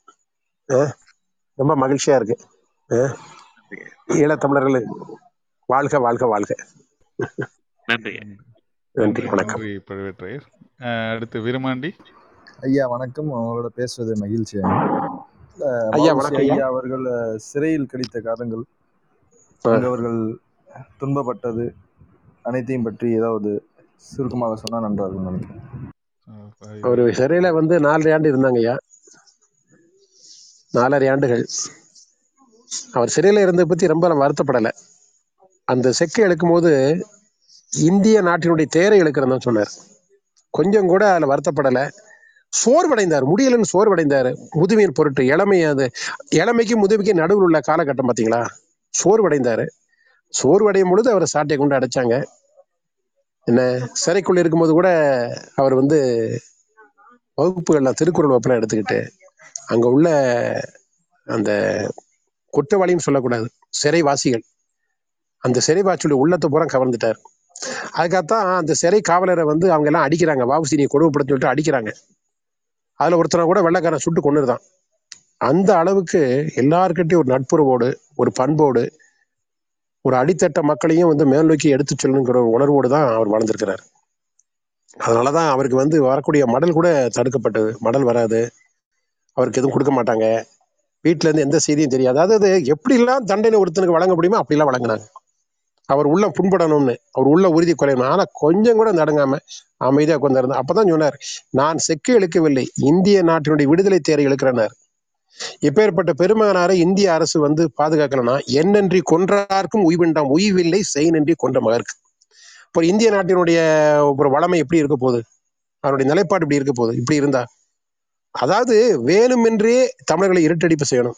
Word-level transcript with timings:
அஹ், 0.68 0.92
ரொம்ப 1.54 1.88
மகிழ்ச்சியா 1.88 2.16
இருக்கு. 2.16 2.38
அஹ். 2.90 3.16
ஈழத்தமிழர்கள் 4.08 4.86
வாழ்க 5.66 6.00
வாழ்க 6.00 6.26
வாழ்க. 6.26 6.56
நன்றி. 7.86 8.18
நன்றி 8.18 8.36
நன்றி 8.92 9.26
வணக்கம். 9.26 9.62
நன்றி 9.62 9.84
பழுவேற்றையர். 9.92 10.42
அஹ், 10.80 11.16
அடுத்து 11.16 11.40
விருமாண்டி. 11.40 11.92
ஐயா 12.64 12.84
வணக்கம். 12.92 13.30
அவங்களோட 13.36 13.70
பேசுவது 13.80 14.12
மகிழ்ச்சி 14.22 14.56
ஐயா 15.96 16.12
ஐயா. 16.42 16.66
அவர்கள் 16.72 17.06
சிறையில் 17.48 17.90
கடித்த 17.92 18.20
காலங்கள் 18.28 18.64
அவர்கள் 19.90 20.20
துன்பப்பட்டது 21.02 21.66
அனைத்தையும் 22.48 22.86
பற்றி 22.88 23.08
ஏதாவது 23.20 23.52
சுருக்கமாக 24.10 24.56
சொன்னா 24.62 24.80
நன்றாக 24.86 25.10
இருக்கும் 25.10 25.28
நினைக்கிறேன். 25.30 25.64
ஒரு 26.92 27.04
சிறையில 27.20 27.52
வந்து 27.60 27.78
நாலரை 27.88 28.14
ஆண்டு 28.16 28.32
இருந்தாங்க 28.34 28.62
ஐயா. 28.64 28.76
நாலரை 30.78 31.10
ஆண்டுகள். 31.14 31.46
அவர் 32.96 33.14
சிறையில 33.16 33.44
இருந்ததை 33.46 33.68
பத்தி 33.74 33.94
ரொம்ப 33.94 34.14
வருத்தப்படலை. 34.24 34.74
அந்த 35.74 35.94
செக்கை 36.00 36.24
இழுக்கும் 36.26 36.56
போது 36.56 36.74
இந்திய 37.90 38.18
நாட்டினுடைய 38.30 38.70
தேரை 38.78 38.98
இழுக்கிறேன்னு 39.04 39.46
சொன்னார். 39.50 39.72
கொஞ்சம் 40.54 40.92
கூட 40.94 41.04
அதில் 41.14 41.32
வருத்தப்படலை. 41.34 41.86
சோர்வடைந்தார். 42.62 43.26
முடியலன்னு 43.32 43.72
சோர்வடைந்தார். 43.74 44.30
முதுமையின் 44.56 44.94
பொருட்டு 44.94 45.26
இளமை 45.26 45.64
அது 45.64 45.92
இளமைக்கும் 46.30 46.82
முதுமைக்கும் 46.84 47.22
நடுவில் 47.22 47.46
உள்ள 47.48 47.60
காலகட்டம் 47.68 48.10
பார்த்தீங்களா? 48.10 48.46
சோர்வடைந்தார். 49.04 49.66
சோர்வடையும் 50.34 50.90
பொழுது 50.90 51.10
அவரை 51.12 51.28
சாட்டையை 51.34 51.58
கொண்டு 51.58 51.78
அடைச்சாங்க. 51.78 52.24
என்ன 53.48 53.62
சிறைக்குள்ள 54.06 54.40
இருக்கும்போது 54.40 54.72
கூட 54.72 54.90
அவர் 55.56 55.74
வந்து 55.74 55.98
வகுப்புகள்லாம் 57.38 58.00
திருக்குறள் 58.00 58.32
வகுப்புலாம் 58.32 58.60
எடுத்துக்கிட்டு 58.60 59.00
அங்க 59.66 59.88
உள்ள 59.88 60.08
அந்த 61.28 61.52
குற்றவாளின்னு 62.54 63.06
சொல்லக்கூடாது 63.08 63.48
சிறைவாசிகள் 63.82 64.44
அந்த 65.44 65.62
சிறைவாசியுடைய 65.68 66.18
உள்ளத்தை 66.24 66.50
பூரா 66.50 66.66
கவர்ந்துட்டார். 66.66 67.18
அதுக்காகத்தான் 67.98 68.56
அந்த 68.56 68.74
சிறை 68.74 69.02
காவலரை 69.02 69.44
வந்து 69.44 69.72
அவங்க 69.72 69.90
எல்லாம் 69.92 70.08
அடிக்கிறாங்க. 70.08 70.44
வாவுசினியை 70.52 70.88
கொடுமைப்படுத்தி 70.94 71.34
சொல்லிட்டு 71.34 71.54
அடிக்கிறாங்க. 71.54 71.92
அதுல 73.00 73.18
ஒருத்தரை 73.18 73.46
கூட 73.46 73.62
வெள்ளைக்காரன் 73.62 74.06
சுட்டு 74.06 74.22
கொண்டுருதான் 74.22 74.64
அந்த 75.40 75.70
அளவுக்கு 75.78 76.22
எல்லார்கிட்டையும் 76.56 77.22
ஒரு 77.24 77.30
நட்புறவோடு 77.34 77.88
ஒரு 78.16 78.32
பண்போடு 78.32 78.84
ஒரு 80.06 80.16
அடித்தட்ட 80.16 80.60
மக்களையும் 80.64 81.12
வந்து 81.12 81.26
மேல் 81.26 81.50
நோக்கி 81.50 81.68
எடுத்து 81.70 81.94
செல்லணுங்கிற 81.96 82.40
ஒரு 82.42 82.56
உணர்வோடு 82.58 82.90
தான் 82.90 83.08
அவர் 83.16 83.32
வளர்ந்துருக்கிறார் 83.34 83.84
அதனாலதான் 84.98 85.50
அவருக்கு 85.54 85.78
வந்து 85.78 85.98
வரக்கூடிய 86.02 86.44
மடல் 86.46 86.78
கூட 86.78 86.88
தடுக்கப்பட்டது. 87.18 87.70
மடல் 87.80 88.04
வராது. 88.04 88.40
அவருக்கு 89.38 89.60
எதுவும் 89.62 89.76
கொடுக்க 89.76 89.94
மாட்டாங்க. 89.94 90.26
வீட்டிலேருந்து 91.06 91.46
எந்த 91.48 91.58
செய்தியும் 91.60 91.94
தெரியாது. 91.96 92.20
அதாவது 92.20 92.50
எப்படிலாம் 92.74 93.28
தண்டனை 93.32 93.58
ஒருத்தனுக்கு 93.62 93.98
வழங்க 93.98 94.14
முடியுமோ 94.16 94.40
அப்படிலாம் 94.42 94.70
வழங்கினாங்க 94.72 95.06
அவர் 95.90 96.08
உள்ள 96.14 96.26
புண்படணும்னு 96.38 96.96
அவர் 97.12 97.28
உள்ள 97.34 97.46
உறுதி 97.50 97.74
குறையணும். 97.74 98.10
ஆனா 98.14 98.24
கொஞ்சம் 98.44 98.80
கூட 98.80 98.90
நடுங்காம 98.92 99.40
அமைதியாக 99.88 100.20
கொண்டிருந்தார் 100.24 100.60
அப்போ 100.62 100.74
அப்பதான் 100.74 100.92
சொன்னார் 100.94 101.18
நான் 101.60 101.78
செக்கு 101.88 102.12
இழுக்கவில்லை 102.20 102.66
இந்திய 102.92 103.18
நாட்டினுடைய 103.24 103.68
விடுதலை 103.74 104.00
தேரை 104.00 104.26
இழுக்கிறனார் 104.28 104.74
இப்பேற்பட்ட 105.68 106.12
பெருமகனாரை 106.22 106.76
இந்திய 106.86 107.08
அரசு 107.14 107.38
வந்து 107.46 107.64
பாதுகாக்கலனா 107.80 108.36
என்னன்றி 108.62 109.00
கொன்றார்க்கும் 109.12 109.86
உய்விண்டாம் 109.90 110.30
உய்வில்லை 110.36 110.82
செய் 110.94 111.14
நன்றி 111.16 111.34
கொன்ற 111.44 111.60
மகருக்கு. 111.66 111.96
இப்போ 112.68 112.82
இந்திய 112.92 113.10
நாட்டினுடைய 113.16 113.60
ஒரு 114.20 114.30
வளமை 114.36 114.58
எப்படி 114.64 114.82
இருக்க 114.84 114.98
போகுது? 115.06 115.20
அவருடைய 115.84 116.08
நிலைப்பாடு 116.12 116.44
இப்படி 116.46 116.60
இருக்க 116.60 116.74
போகுது? 116.76 116.98
இப்படி 117.02 117.18
இருந்தா 117.22 117.42
அதாவது 118.36 118.76
வேணுமென்றே 119.10 119.78
தமிழர்களை 120.12 120.42
இருட்டடிப்பு 120.48 120.88
செய்யணும். 120.92 121.18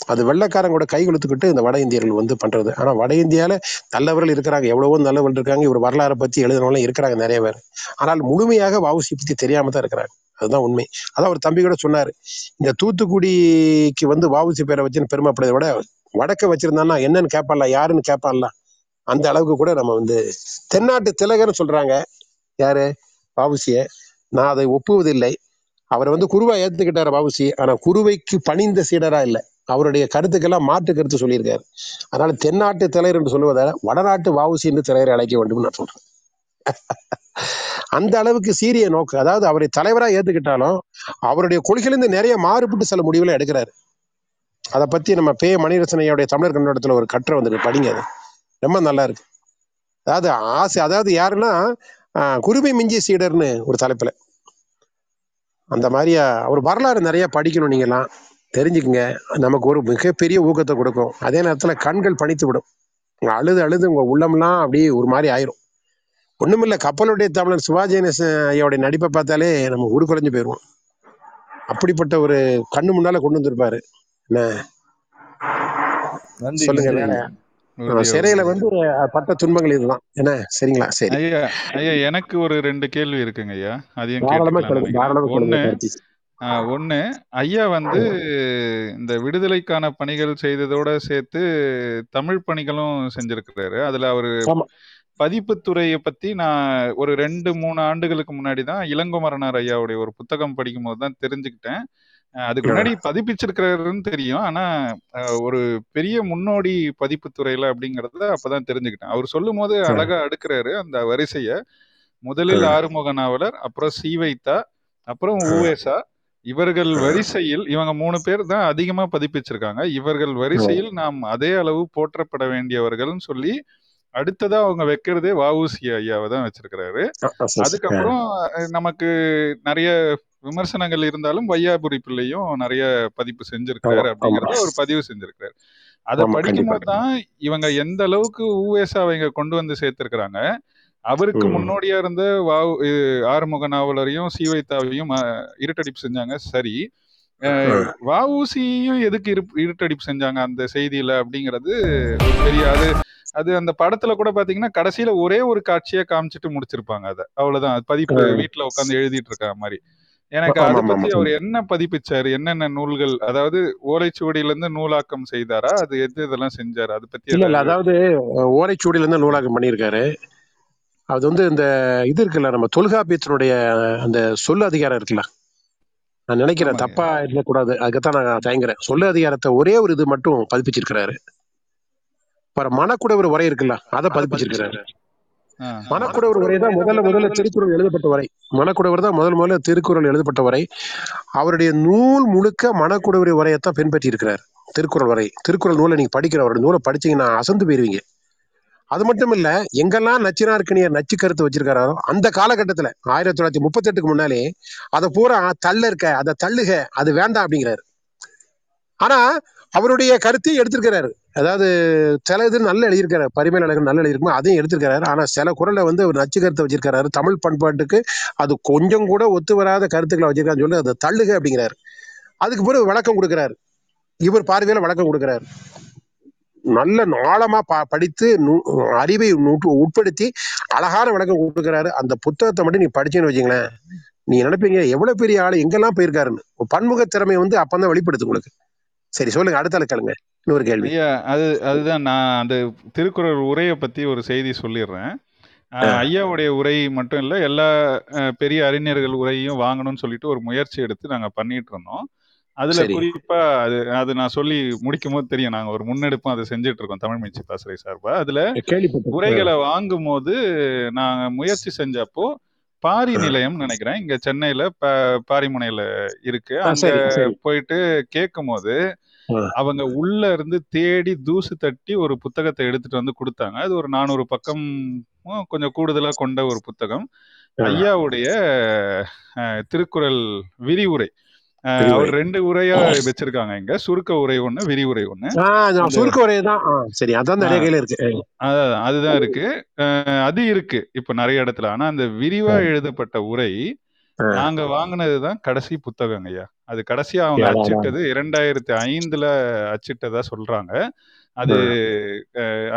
அது 0.00 0.20
வெள்ளைக்காரங்களோட 0.24 0.84
கை 0.84 1.00
கொடுத்துக்கிட்டு 1.06 1.48
இந்த 1.48 1.62
வட 1.62 1.76
இந்தியர்கள் 1.80 2.18
வந்து 2.20 2.34
பண்றது. 2.42 2.70
ஆனா 2.80 2.92
வட 2.92 3.14
இந்தியால 3.14 3.58
நல்லவர்கள் 3.90 4.32
இருக்கிறாங்க. 4.34 4.66
எவ்வளவோ 4.66 4.98
நல்லவர்கள் 4.98 5.38
இருக்காங்க. 5.40 5.62
இவர் 5.62 5.80
வரலாறை 5.86 6.12
பத்தி 6.12 6.44
எழுதினவங்களும் 6.44 6.84
இருக்கிறாங்க 6.86 7.14
நிறைய 7.14 7.40
பேர். 7.40 7.58
ஆனால் 7.96 8.18
முழுமையாக 8.20 8.80
வாவுசி 8.86 9.12
பத்தி 9.20 9.34
தெரியாம 9.34 9.70
தான் 9.70 9.82
இருக்கிறாங்க. 9.84 10.12
அதுதான் 10.38 10.60
உண்மை. 10.60 10.86
அதான் 11.14 11.28
அவர் 11.30 11.44
தம்பி 11.46 11.62
கூட 11.62 11.76
சொன்னார். 11.76 12.10
இந்த 12.56 12.72
தூத்துக்குடிக்கு 12.82 14.06
வந்து 14.06 14.26
வாவுசி 14.36 14.64
பேரை 14.64 14.84
வச்சுன்னு 14.86 15.12
பெருமைப்படுறதை 15.14 15.54
விட 15.56 15.68
வடக்க 16.14 16.46
வச்சிருந்தான்னா 16.52 16.96
என்னன்னு 17.06 17.30
கேட்பான்ல 17.36 17.64
யாருன்னு 17.68 18.02
கேட்பான்ல 18.10 18.46
அந்த 19.06 19.28
அளவுக்கு 19.28 19.54
கூட 19.56 19.74
நம்ம 19.74 19.94
வந்து 19.94 20.16
தென்னாட்டு 20.68 21.10
திலகர்னு 21.20 21.58
சொல்றாங்க. 21.60 21.92
யாரு? 22.58 22.86
வவுசிய 23.36 23.84
நான் 24.32 24.50
அதை 24.54 24.64
ஒப்புவதில்லை. 24.76 25.32
அவர் 25.90 26.08
வந்து 26.08 26.26
குருவா 26.32 26.54
ஏத்துக்கிட்டாரு 26.64 27.10
வாவுசி 27.16 27.46
ஆனா 27.60 27.72
குருவைக்கு 27.86 28.36
பணிந்த 28.48 28.80
சீடரா 28.90 29.20
இல்லை. 29.28 29.42
அவருடைய 29.68 30.04
கருத்துக்கெல்லாம் 30.14 30.68
மாற்று 30.70 30.92
கருத்து 30.94 31.18
சொல்லியிருக்காரு. 31.18 31.62
அதனால 32.10 32.32
தென்னாட்டு 32.44 32.86
தலைவர் 32.88 33.18
என்று 33.20 33.34
சொல்லுவதை 33.34 33.66
வடநாட்டு 33.82 34.30
வாவுசி 34.38 34.66
என்று 34.72 34.82
தலைவரை 34.82 35.14
அழைக்க 35.16 35.36
வேண்டும் 35.38 35.66
நான் 35.66 35.78
சொல்றேன். 35.80 36.02
அந்த 37.98 38.14
அளவுக்கு 38.18 38.52
சீரிய 38.54 38.86
நோக்கு. 38.88 39.16
அதாவது 39.18 39.46
அவரை 39.46 39.68
தலைவரா 39.78 40.08
ஏத்துக்கிட்டாலும் 40.16 40.78
அவருடைய 41.28 41.60
கொள்கையிலிருந்து 41.68 42.16
நிறைய 42.16 42.34
மாறுபட்டு 42.38 42.90
சில 42.92 43.02
முடிவுகளை 43.02 43.34
எடுக்கிறாரு. 43.34 43.70
அதை 44.64 44.86
பத்தி 44.90 45.14
நம்ம 45.14 45.32
பே 45.34 45.50
மணிரசனையோடைய 45.56 46.26
தமிழர் 46.26 46.56
கண்ணோட்டத்துல 46.56 46.92
ஒரு 46.92 47.06
கட்டுரை 47.06 47.36
வந்துருக்கு. 47.38 47.66
படிங்க 47.68 47.88
அது. 47.94 48.02
ரொம்ப 48.62 48.78
நல்லா 48.80 49.04
இருக்கு. 49.04 49.24
அதாவது 50.06 50.28
ஆசை 50.58 50.82
அதாவது 50.82 51.10
யாருன்னா 51.14 51.52
ஆஹ், 52.14 52.38
மிஞ்சி 52.78 53.00
சீடர்னு 53.08 53.48
ஒரு 53.66 53.78
தலைப்புல. 53.82 54.10
அந்த 55.70 55.86
மாதிரியா 55.90 56.24
அவர் 56.46 56.60
வரலாறு 56.60 57.00
நிறைய 57.00 57.26
படிக்கணும் 57.36 57.72
நீங்கெல்லாம். 57.72 58.06
தெரிஞ்சுக்குங்க. 58.54 59.02
நமக்கு 59.44 59.66
ஒரு 59.72 59.80
மிகப்பெரிய 59.90 60.38
ஊக்கத்தை 60.48 60.74
கொடுக்கும். 60.76 61.12
அதே 61.26 61.40
நேரத்துல 61.46 61.74
கண்கள் 61.86 62.20
பணித்து 62.22 62.46
விடும் 62.48 62.66
உங்க 63.22 63.32
அழுது 63.38 63.60
அழுது 63.66 63.86
உங்க 63.92 64.02
உள்ளம்லாம் 64.12 64.60
அப்படியே 64.64 64.88
ஒரு 64.98 65.08
மாதிரி 65.12 65.28
ஆயிரும். 65.36 65.58
ஒண்ணுமில்ல 66.40 66.76
கப்பலுடைய 66.84 67.28
தமிழர் 67.38 67.66
சிவாஜி 67.66 67.96
ஐயாவுடைய 68.52 68.80
நடிப்பை 68.86 69.08
பார்த்தாலே 69.16 69.48
நம்ம 69.72 69.88
உரு 69.96 70.04
குறைஞ்சு 70.10 70.32
போயிடுவோம் 70.34 70.64
அப்படிப்பட்ட 71.72 72.14
ஒரு 72.24 72.36
கண்ணு 72.74 72.90
முன்னால 72.96 73.20
கொண்டு 73.22 73.38
வந்திருப்பாரு. 73.38 73.78
என்ன? 74.30 74.40
சொல்லுங்க 76.66 76.92
சிறையில 78.12 78.42
வந்து 78.48 78.66
பட்ட 79.14 79.34
துன்பங்கள் 79.42 79.74
இதுதான். 79.76 80.02
என்ன? 80.20 80.30
சரிங்களா? 80.56 80.86
சரி. 80.98 81.10
ஐயா 81.18 81.40
ஐயா 81.80 81.92
எனக்கு 82.08 82.34
ஒரு 82.44 82.54
ரெண்டு 82.68 82.86
கேள்வி 82.96 83.18
இருக்குங்க 83.24 83.54
ஐயா. 83.58 83.74
தாராளமா 83.98 84.60
கேட்டுக்கலாம் 84.60 84.68
சொல்லுங்க 84.70 84.98
தாராளமா 84.98 85.34
ஒண்ணு 85.38 85.60
ஆஹ் 86.40 86.66
ஒண்ணு 86.68 86.98
ஐயா 87.28 87.66
வந்து 87.66 88.00
இந்த 88.98 89.18
விடுதலைக்கான 89.18 89.90
பணிகள் 89.90 90.34
செய்ததோட 90.42 90.96
சேர்த்து 90.96 91.40
தமிழ் 92.10 92.44
பணிகளும் 92.46 93.08
செஞ்சிருக்கிறாரு. 93.16 93.84
அதுல 93.84 94.08
அவரு 94.08 94.30
ஆமா. 94.46 94.64
பதிப்புத்துறையை 95.20 95.96
பத்தி 96.02 96.34
நான் 96.34 96.92
ஒரு 96.92 97.14
ரெண்டு 97.14 97.54
மூணு 97.54 97.80
ஆண்டுகளுக்கு 97.80 98.32
முன்னாடி 98.34 98.64
தான் 98.64 98.86
இளங்குமரனார் 98.86 99.56
ஐயாவுடைய 99.56 99.96
ஒரு 99.96 100.12
புத்தகம் 100.16 100.54
படிக்கும் 100.54 100.82
போது 100.82 100.98
தான் 100.98 101.16
தெரிஞ்சுக்கிட்டேன். 101.20 101.82
அஹ் 102.34 102.46
அதுக்கு 102.46 102.70
முன்னாடி 102.70 102.92
பதிப்பிச்சிருக்கிறாருன்னு 103.04 104.00
தெரியும். 104.00 104.40
ஆனா 104.40 104.64
அஹ் 105.12 105.40
ஒரு 105.40 105.60
பெரிய 105.90 106.22
முன்னோடி 106.22 106.74
பதிப்புத்துறையில 106.98 107.70
அப்படிங்கறத 107.72 108.34
அப்பதான் 108.34 108.68
தெரிஞ்சுக்கிட்டேன். 108.70 109.14
அவர் 109.14 109.26
சொல்லும் 109.26 109.56
போது 109.56 109.82
அஹ் 109.82 109.86
அழகா 109.86 110.18
அடுக்குறாரு 110.24 110.74
அந்த 110.78 111.04
வரிசைய. 111.04 111.50
முதலில் 112.24 112.62
ஆறுமுக 112.64 113.12
நாவலர் 113.12 113.56
அப்புறம் 113.58 113.90
சீவைத்தா 114.02 114.56
அப்புறம் 115.08 115.38
அஹ் 115.38 115.50
ஊவேசா 115.50 115.96
இவர்கள் 116.46 116.90
வரிசையில் 117.04 117.64
இவங்க 117.74 117.92
மூணு 118.02 118.18
பேர் 118.26 118.42
தான் 118.52 118.64
அதிகமா 118.72 119.04
பதிப்பிச்சிருக்காங்க. 119.14 119.82
இவர்கள் 119.98 120.34
வரிசையில் 120.42 120.90
நாம் 121.00 121.18
அதே 121.34 121.50
அளவு 121.62 121.82
போற்றப்பட 121.96 122.44
வேண்டியவர்கள்னு 122.54 123.26
சொல்லி 123.30 123.54
அடுத்ததா 124.14 124.58
அவங்க 124.64 124.82
வைக்கிறதே 124.90 125.32
வஉசி 125.40 125.88
ஐயாவை 125.96 126.28
தான் 126.32 126.44
வச்சிருக்கிறாரு. 126.46 127.02
அதுக்கப்புறம் 127.62 128.22
நமக்கு 128.76 129.08
நிறைய 129.68 129.88
விமர்சனங்கள் 130.44 131.04
இருந்தாலும் 131.08 131.48
வையாபுரி 131.52 131.98
பிள்ளையும் 132.00 132.48
நிறைய 132.62 132.82
பதிப்பு 133.18 133.44
செஞ்சிருக்கிறாரு 133.50 134.08
அப்படிங்கறத 134.12 134.54
ஒரு 134.64 134.72
பதிவு 134.80 135.00
செஞ்சிருக்கிறாரு. 135.08 135.54
அதை 136.06 136.24
படிக்கும்போது 136.36 136.84
தான் 136.92 137.10
இவங்க 137.48 137.66
எந்த 137.84 138.00
அளவுக்கு 138.08 138.44
ஊவேசா 138.60 138.98
அவங்க 139.04 139.28
கொண்டு 139.38 139.54
வந்து 139.60 139.74
சேர்த்திருக்கிறாங்க 139.82 140.38
அவருக்கு 141.08 141.46
முன்னோடியா 141.48 141.96
இருந்த 142.02 142.22
வாவு 142.48 142.72
ஆறுமுக 143.32 143.68
நாவலரையும் 143.68 144.32
சீவைத்தாவையும் 144.36 145.12
இருட்டடிப்பு 145.64 146.04
செஞ்சாங்க. 146.04 146.34
சரி. 146.48 146.74
வஉசியும் 148.08 149.00
எதுக்கு 149.08 149.28
இரு 149.30 149.42
இருட்டடிப்பு 149.64 150.04
செஞ்சாங்க 150.06 150.38
அந்த 150.46 150.62
செய்தியில 150.74 151.12
அப்படிங்கிறது 151.22 151.74
பெரிய 152.44 152.62
அது 153.34 153.50
அந்த 153.58 153.72
படத்துல 153.82 154.12
கூட 154.14 154.30
பாத்தீங்கன்னா 154.36 154.70
கடைசியில 154.76 155.10
ஒரே 155.24 155.38
ஒரு 155.50 155.60
காட்சியா 155.68 156.02
காமிச்சிட்டு 156.12 156.50
முடிச்சிருப்பாங்க 156.54 157.06
அதை. 157.12 157.24
அவ்வளவுதான். 157.34 157.86
பதிப்பு 157.90 158.22
வீட்டுல 158.40 158.68
உட்காந்து 158.70 158.98
எழுதிட்டு 159.00 159.32
இருக்க 159.32 159.50
மாதிரி. 159.62 159.78
எனக்கு 160.32 160.60
அதை 160.62 160.80
பத்தி 160.88 161.08
அவர் 161.10 161.28
என்ன 161.36 161.56
பதிப்பிச்சாரு? 161.70 162.28
என்னென்ன 162.36 162.68
நூல்கள் 162.74 163.14
அதாவது 163.28 163.60
ஓலைச்சுவடியில 163.92 164.52
இருந்து 164.52 164.70
நூலாக்கம் 164.76 165.30
செய்தாரா? 165.32 165.72
அது 165.84 165.94
எது 166.06 166.26
இதெல்லாம் 166.26 166.56
செஞ்சாரு? 166.58 166.92
அதை 166.96 167.06
பத்தி 167.08 167.34
இல்ல 167.36 167.58
அதாவது 167.58 167.94
ஓலைச்சுவடியில 168.56 169.04
இருந்து 169.04 169.24
நூலாக்கம் 169.24 169.56
பண்ணியிருக்காரு. 169.56 170.02
அது 171.08 171.26
வந்து 171.26 171.48
இந்த 171.48 171.64
இது 172.06 172.24
இருக்குல்ல 172.24 172.50
நம்ம 172.50 172.66
தொல்காப்பியத்தினுடைய 172.76 173.52
அந்த 174.00 174.32
சொல்லு 174.34 174.64
அதிகாரம் 174.64 174.98
இருக்குல்ல? 174.98 175.20
நான் 176.24 176.36
நினைக்கிறேன் 176.36 176.74
தப்பா 176.74 177.20
இருக்கக்கூடாது. 177.20 177.78
அதுக்குத்தான் 177.78 178.24
நான் 178.24 178.38
தயங்குறேன். 178.46 178.74
சொல்லு 178.78 179.06
அதிகாரத்தை 179.06 179.52
ஒரே 179.52 179.78
ஒரு 179.78 179.92
இது 179.92 180.06
மட்டும் 180.06 180.46
பதிப்பிச்சிருக்கிறாரு. 180.54 181.14
அப்புறம் 182.46 182.78
மணக்குடவர் 182.78 183.24
உரை 183.24 183.48
இருக்குல்ல 183.48 183.76
அதை 183.90 184.10
பதிப்பிச்சிருக்கிறாரு. 184.14 184.84
ஆ. 185.60 185.82
மணக்குடவர் 185.90 186.42
உரை 186.42 186.58
தான் 186.58 186.74
முதல்ல 186.74 187.00
முதல்ல 187.02 187.30
திருக்குறள் 187.30 187.72
எழுதப்பட்ட 187.72 188.08
வரை. 188.08 188.28
மணக்குடவர் 188.52 189.00
தான் 189.00 189.14
முதல் 189.14 189.38
முதல்ல 189.38 189.58
திருக்குறள் 189.58 190.04
எழுதப்பட்ட 190.04 190.42
வரை. 190.42 190.66
அவருடைய 191.32 191.72
நூல் 191.72 192.26
முழுக்க 192.26 192.74
மணக்குடவர் 192.74 193.32
உரையத்தான் 193.32 193.74
பின்பற்றி 193.74 194.08
இருக்கிறார் 194.08 194.40
திருக்குறள் 194.72 195.08
வரை. 195.08 195.30
திருக்குறள் 195.42 195.76
நூலை 195.76 195.96
நீங்க 195.96 196.20
படிக்கிற 196.20 196.38
அவருடைய 196.38 196.68
நூலை 196.68 196.78
படிச்சீங்கன்னா 196.84 197.36
அசந்து 197.36 197.66
போயிருவீங்க. 197.66 197.98
அது 198.90 199.04
மட்டும் 199.04 199.32
இல்ல 199.32 199.48
எங்கெல்லாம் 199.82 200.22
நச்சினார்க்கனியர் 200.26 200.94
நச்சு 200.96 201.16
கருத்து 201.16 201.46
வச்சிருக்காரோ 201.46 201.86
அந்த 202.10 202.26
காலகட்டத்துல 202.38 202.90
ஆயிரத்தி 203.16 203.38
தொள்ளாயிரத்தி 203.38 203.62
முப்பத்தி 203.66 203.90
எட்டுக்கு 203.90 204.10
முன்னாலே 204.12 204.40
அதை 204.88 205.08
பூரா 205.12 205.38
தள்ள 205.58 205.86
இருக்க 205.86 206.06
அதை 206.16 206.34
தள்ளுக 206.44 206.70
அது 207.00 207.12
வேண்டாம் 207.12 207.44
அப்படிங்கிறாரு. 207.46 207.82
ஆனா 209.00 209.18
அவருடைய 209.74 210.12
கருத்தையும் 210.18 210.60
எடுத்திருக்கிறாரு. 210.62 211.10
அதாவது 211.32 211.66
சில 212.24 212.44
இது 212.44 212.58
நல்ல 212.60 212.88
எழுதியிருக்காரு 212.88 213.26
பரிமையில் 213.32 213.66
அழகு 213.66 213.88
நல்ல 213.88 214.02
எழுதியிருக்குமோ 214.02 214.36
அதையும் 214.38 214.58
எடுத்திருக்கிறாரு. 214.60 215.04
ஆனா 215.06 215.24
சில 215.24 215.52
குரல்ல 215.60 215.84
வந்து 215.84 216.06
ஒரு 216.06 216.16
நச்சு 216.20 216.40
கருத்தை 216.40 216.64
வச்சிருக்கிறாரு. 216.64 217.08
தமிழ் 217.10 217.42
பண்பாட்டுக்கு 217.46 218.00
அது 218.34 218.58
கொஞ்சம் 218.62 219.06
கூட 219.06 219.24
ஒத்து 219.28 219.54
வராத 219.54 219.86
கருத்துக்களை 219.86 220.30
வச்சிருக்காருன்னு 220.30 220.66
சொல்லி 220.66 220.82
அதை 220.84 220.94
தள்ளுக 221.06 221.36
அப்படிங்கிறாரு. 221.38 221.76
அதுக்கு 222.36 222.64
பிறகு 222.64 222.86
விளக்கம் 222.86 223.18
கொடுக்குறாரு. 223.18 223.54
இவர் 224.16 224.48
பார்வையில 224.50 224.80
விளக்கம் 224.80 225.08
கொடுக்குறாரு. 225.08 225.44
நல்ல 226.72 227.04
ஆழமா 227.04 227.58
ப 227.66 227.84
படித்து 227.88 228.38
நு- 228.46 228.96
அறிவை 228.96 229.32
உட்படுத்தி 229.34 230.30
அழகான 230.74 231.10
விளக்கம் 231.10 231.52
கொடுக்குறாரு. 231.54 231.88
அந்த 231.88 232.14
புத்தகத்தை 232.20 232.64
மட்டும் 232.64 232.82
நீ 232.82 232.88
படிச்சேன்னு 233.00 233.32
வச்சுங்களேன் 233.32 233.68
நீங்க 234.22 234.48
நினைப்பீங்க 234.48 234.88
எவ்வளவு 234.88 235.14
பெரிய 235.16 235.44
ஆளு 235.44 235.56
எங்கெல்லாம் 235.56 235.98
போயிருக்காருன்னு. 235.98 236.38
பன்முக 236.68 237.04
திறமை 237.04 237.36
வந்து 237.36 237.58
அப்பதான் 237.58 237.86
வெளிப்படுத்து 237.86 238.26
உங்களுக்கு. 238.26 238.50
சரி 239.08 239.30
சொல்லுங்க 239.30 239.58
அடுத்த 239.58 239.78
கேளுங்க. 239.78 240.12
இன்னொரு 240.42 240.64
கேள்வி. 240.64 240.96
அது 240.98 241.62
அதுதான் 241.62 242.02
நான் 242.02 242.40
அந்த 242.40 242.72
திருக்குறள் 242.92 243.34
உரையை 243.34 243.74
பத்தி 243.74 244.04
ஒரு 244.04 244.22
செய்தி 244.22 244.50
சொல்லிடுறேன். 244.62 245.14
ஐயாவுடைய 245.74 246.46
உரை 246.46 246.88
மட்டும் 246.90 247.20
இல்ல 247.20 247.36
எல்லா 247.36 248.00
பெரிய 248.38 248.66
அறிஞர்கள் 248.66 249.10
உரையும் 249.10 249.60
வாங்கணும்னு 249.60 249.96
சொல்லிட்டு 249.96 250.28
ஒரு 250.28 250.40
முயற்சி 250.40 250.82
எடுத்து 250.82 251.08
நாங்க 251.08 251.28
பண்ணிட்டு 251.34 251.70
இருந்தோம். 251.70 252.08
அதுல 252.58 252.84
குறிப்பா 252.88 253.38
அது 253.64 253.76
அது 253.92 254.12
நான் 254.14 254.34
சொல்லி 254.36 254.58
முடிக்கும் 254.80 255.14
போது 255.14 255.26
தெரியும். 255.26 255.54
நாங்க 255.56 255.70
ஒரு 255.70 255.84
முன்னெடுப்பும் 255.84 256.32
அதை 256.32 256.44
செஞ்சுட்டு 256.50 256.80
இருக்கோம் 256.80 257.02
தமிழ் 257.04 257.20
மீட்சி 257.22 257.42
பாசறை 257.46 257.76
சார்பா. 257.84 258.12
அதுல 258.22 258.42
உரைகளை 259.16 259.54
வாங்கும் 259.66 260.04
போது 260.04 260.34
நாங்க 260.92 261.24
முயற்சி 261.30 261.70
செஞ்சப்போ 261.78 262.26
பாரி. 262.84 263.14
நிலையம் 263.16 263.56
நினைக்கிறேன். 263.56 264.00
இங்க 264.00 264.16
சென்னையில 264.20 264.64
பாரிமுனையில 265.30 265.82
இருக்கு. 266.22 266.56
அங்க 266.62 266.90
போயிட்டு 267.42 267.78
கேட்கும் 268.08 268.50
போது. 268.52 268.74
அவங்க 269.52 269.82
உள்ள 270.00 270.32
இருந்து 270.32 270.58
தேடி 270.68 271.12
தூசு 271.24 271.54
தட்டி 271.56 271.94
ஒரு 272.04 272.14
புத்தகத்தை 272.18 272.66
எடுத்துட்டு 272.66 273.00
வந்து 273.00 273.18
கொடுத்தாங்க. 273.20 273.56
அது 273.64 273.74
ஒரு 273.74 273.88
நானூறு 273.88 274.24
பக்கம் 274.26 274.64
கொஞ்சம் 275.48 275.74
கூடுதலா 275.78 276.12
கொண்ட 276.14 276.40
ஒரு 276.44 276.60
புத்தகம். 276.64 277.06
ஐயாவுடைய 277.58 278.28
திருக்குறள் 279.68 280.20
விரிவுரை. 280.68 281.08
அவர் 281.64 282.10
ரெண்டு 282.18 282.38
உரையா 282.48 282.76
வச்சிருக்காங்க 283.06 283.52
இங்க. 283.58 283.74
சுருக்க 283.84 284.12
உரை 284.14 284.36
ஒண்ணு 284.40 284.60
விரிவுரை 284.70 285.04
ஒண்ணு. 285.12 285.28
சுருக்க 285.96 286.18
உரையை 286.22 286.42
தான். 286.42 286.62
சரி 286.98 287.14
அதான் 287.20 287.42
நிறைய 287.44 287.58
கையில 287.62 287.80
இருக்கு. 287.82 288.08
அதான் 288.46 288.74
அதுதான் 288.88 289.18
இருக்கு. 289.20 289.44
அது 290.28 290.42
இருக்கு 290.46 290.80
இப்ப 290.92 291.16
நிறைய 291.20 291.44
இடத்துல. 291.44 291.68
ஆனா 291.68 291.86
அந்த 291.86 292.06
விரிவா 292.22 292.56
எழுதப்பட்ட 292.70 293.22
உரை. 293.32 293.52
நாங்க 294.18 294.62
வாங்கினதுதான் 294.74 295.40
கடைசி 295.40 295.74
புத்தகங்க 295.78 296.30
ஐயா. 296.30 296.46
அது 296.64 296.80
கடைசியா 296.90 297.22
அவங்க. 297.26 297.48
அச்சிட்டது 297.52 298.00
இரண்டாயிரத்தி 298.12 298.72
ஐந்துல 298.86 299.26
அச்சிட்டதா 299.74 300.22
சொல்றாங்க. 300.30 300.72
அது 301.36 301.56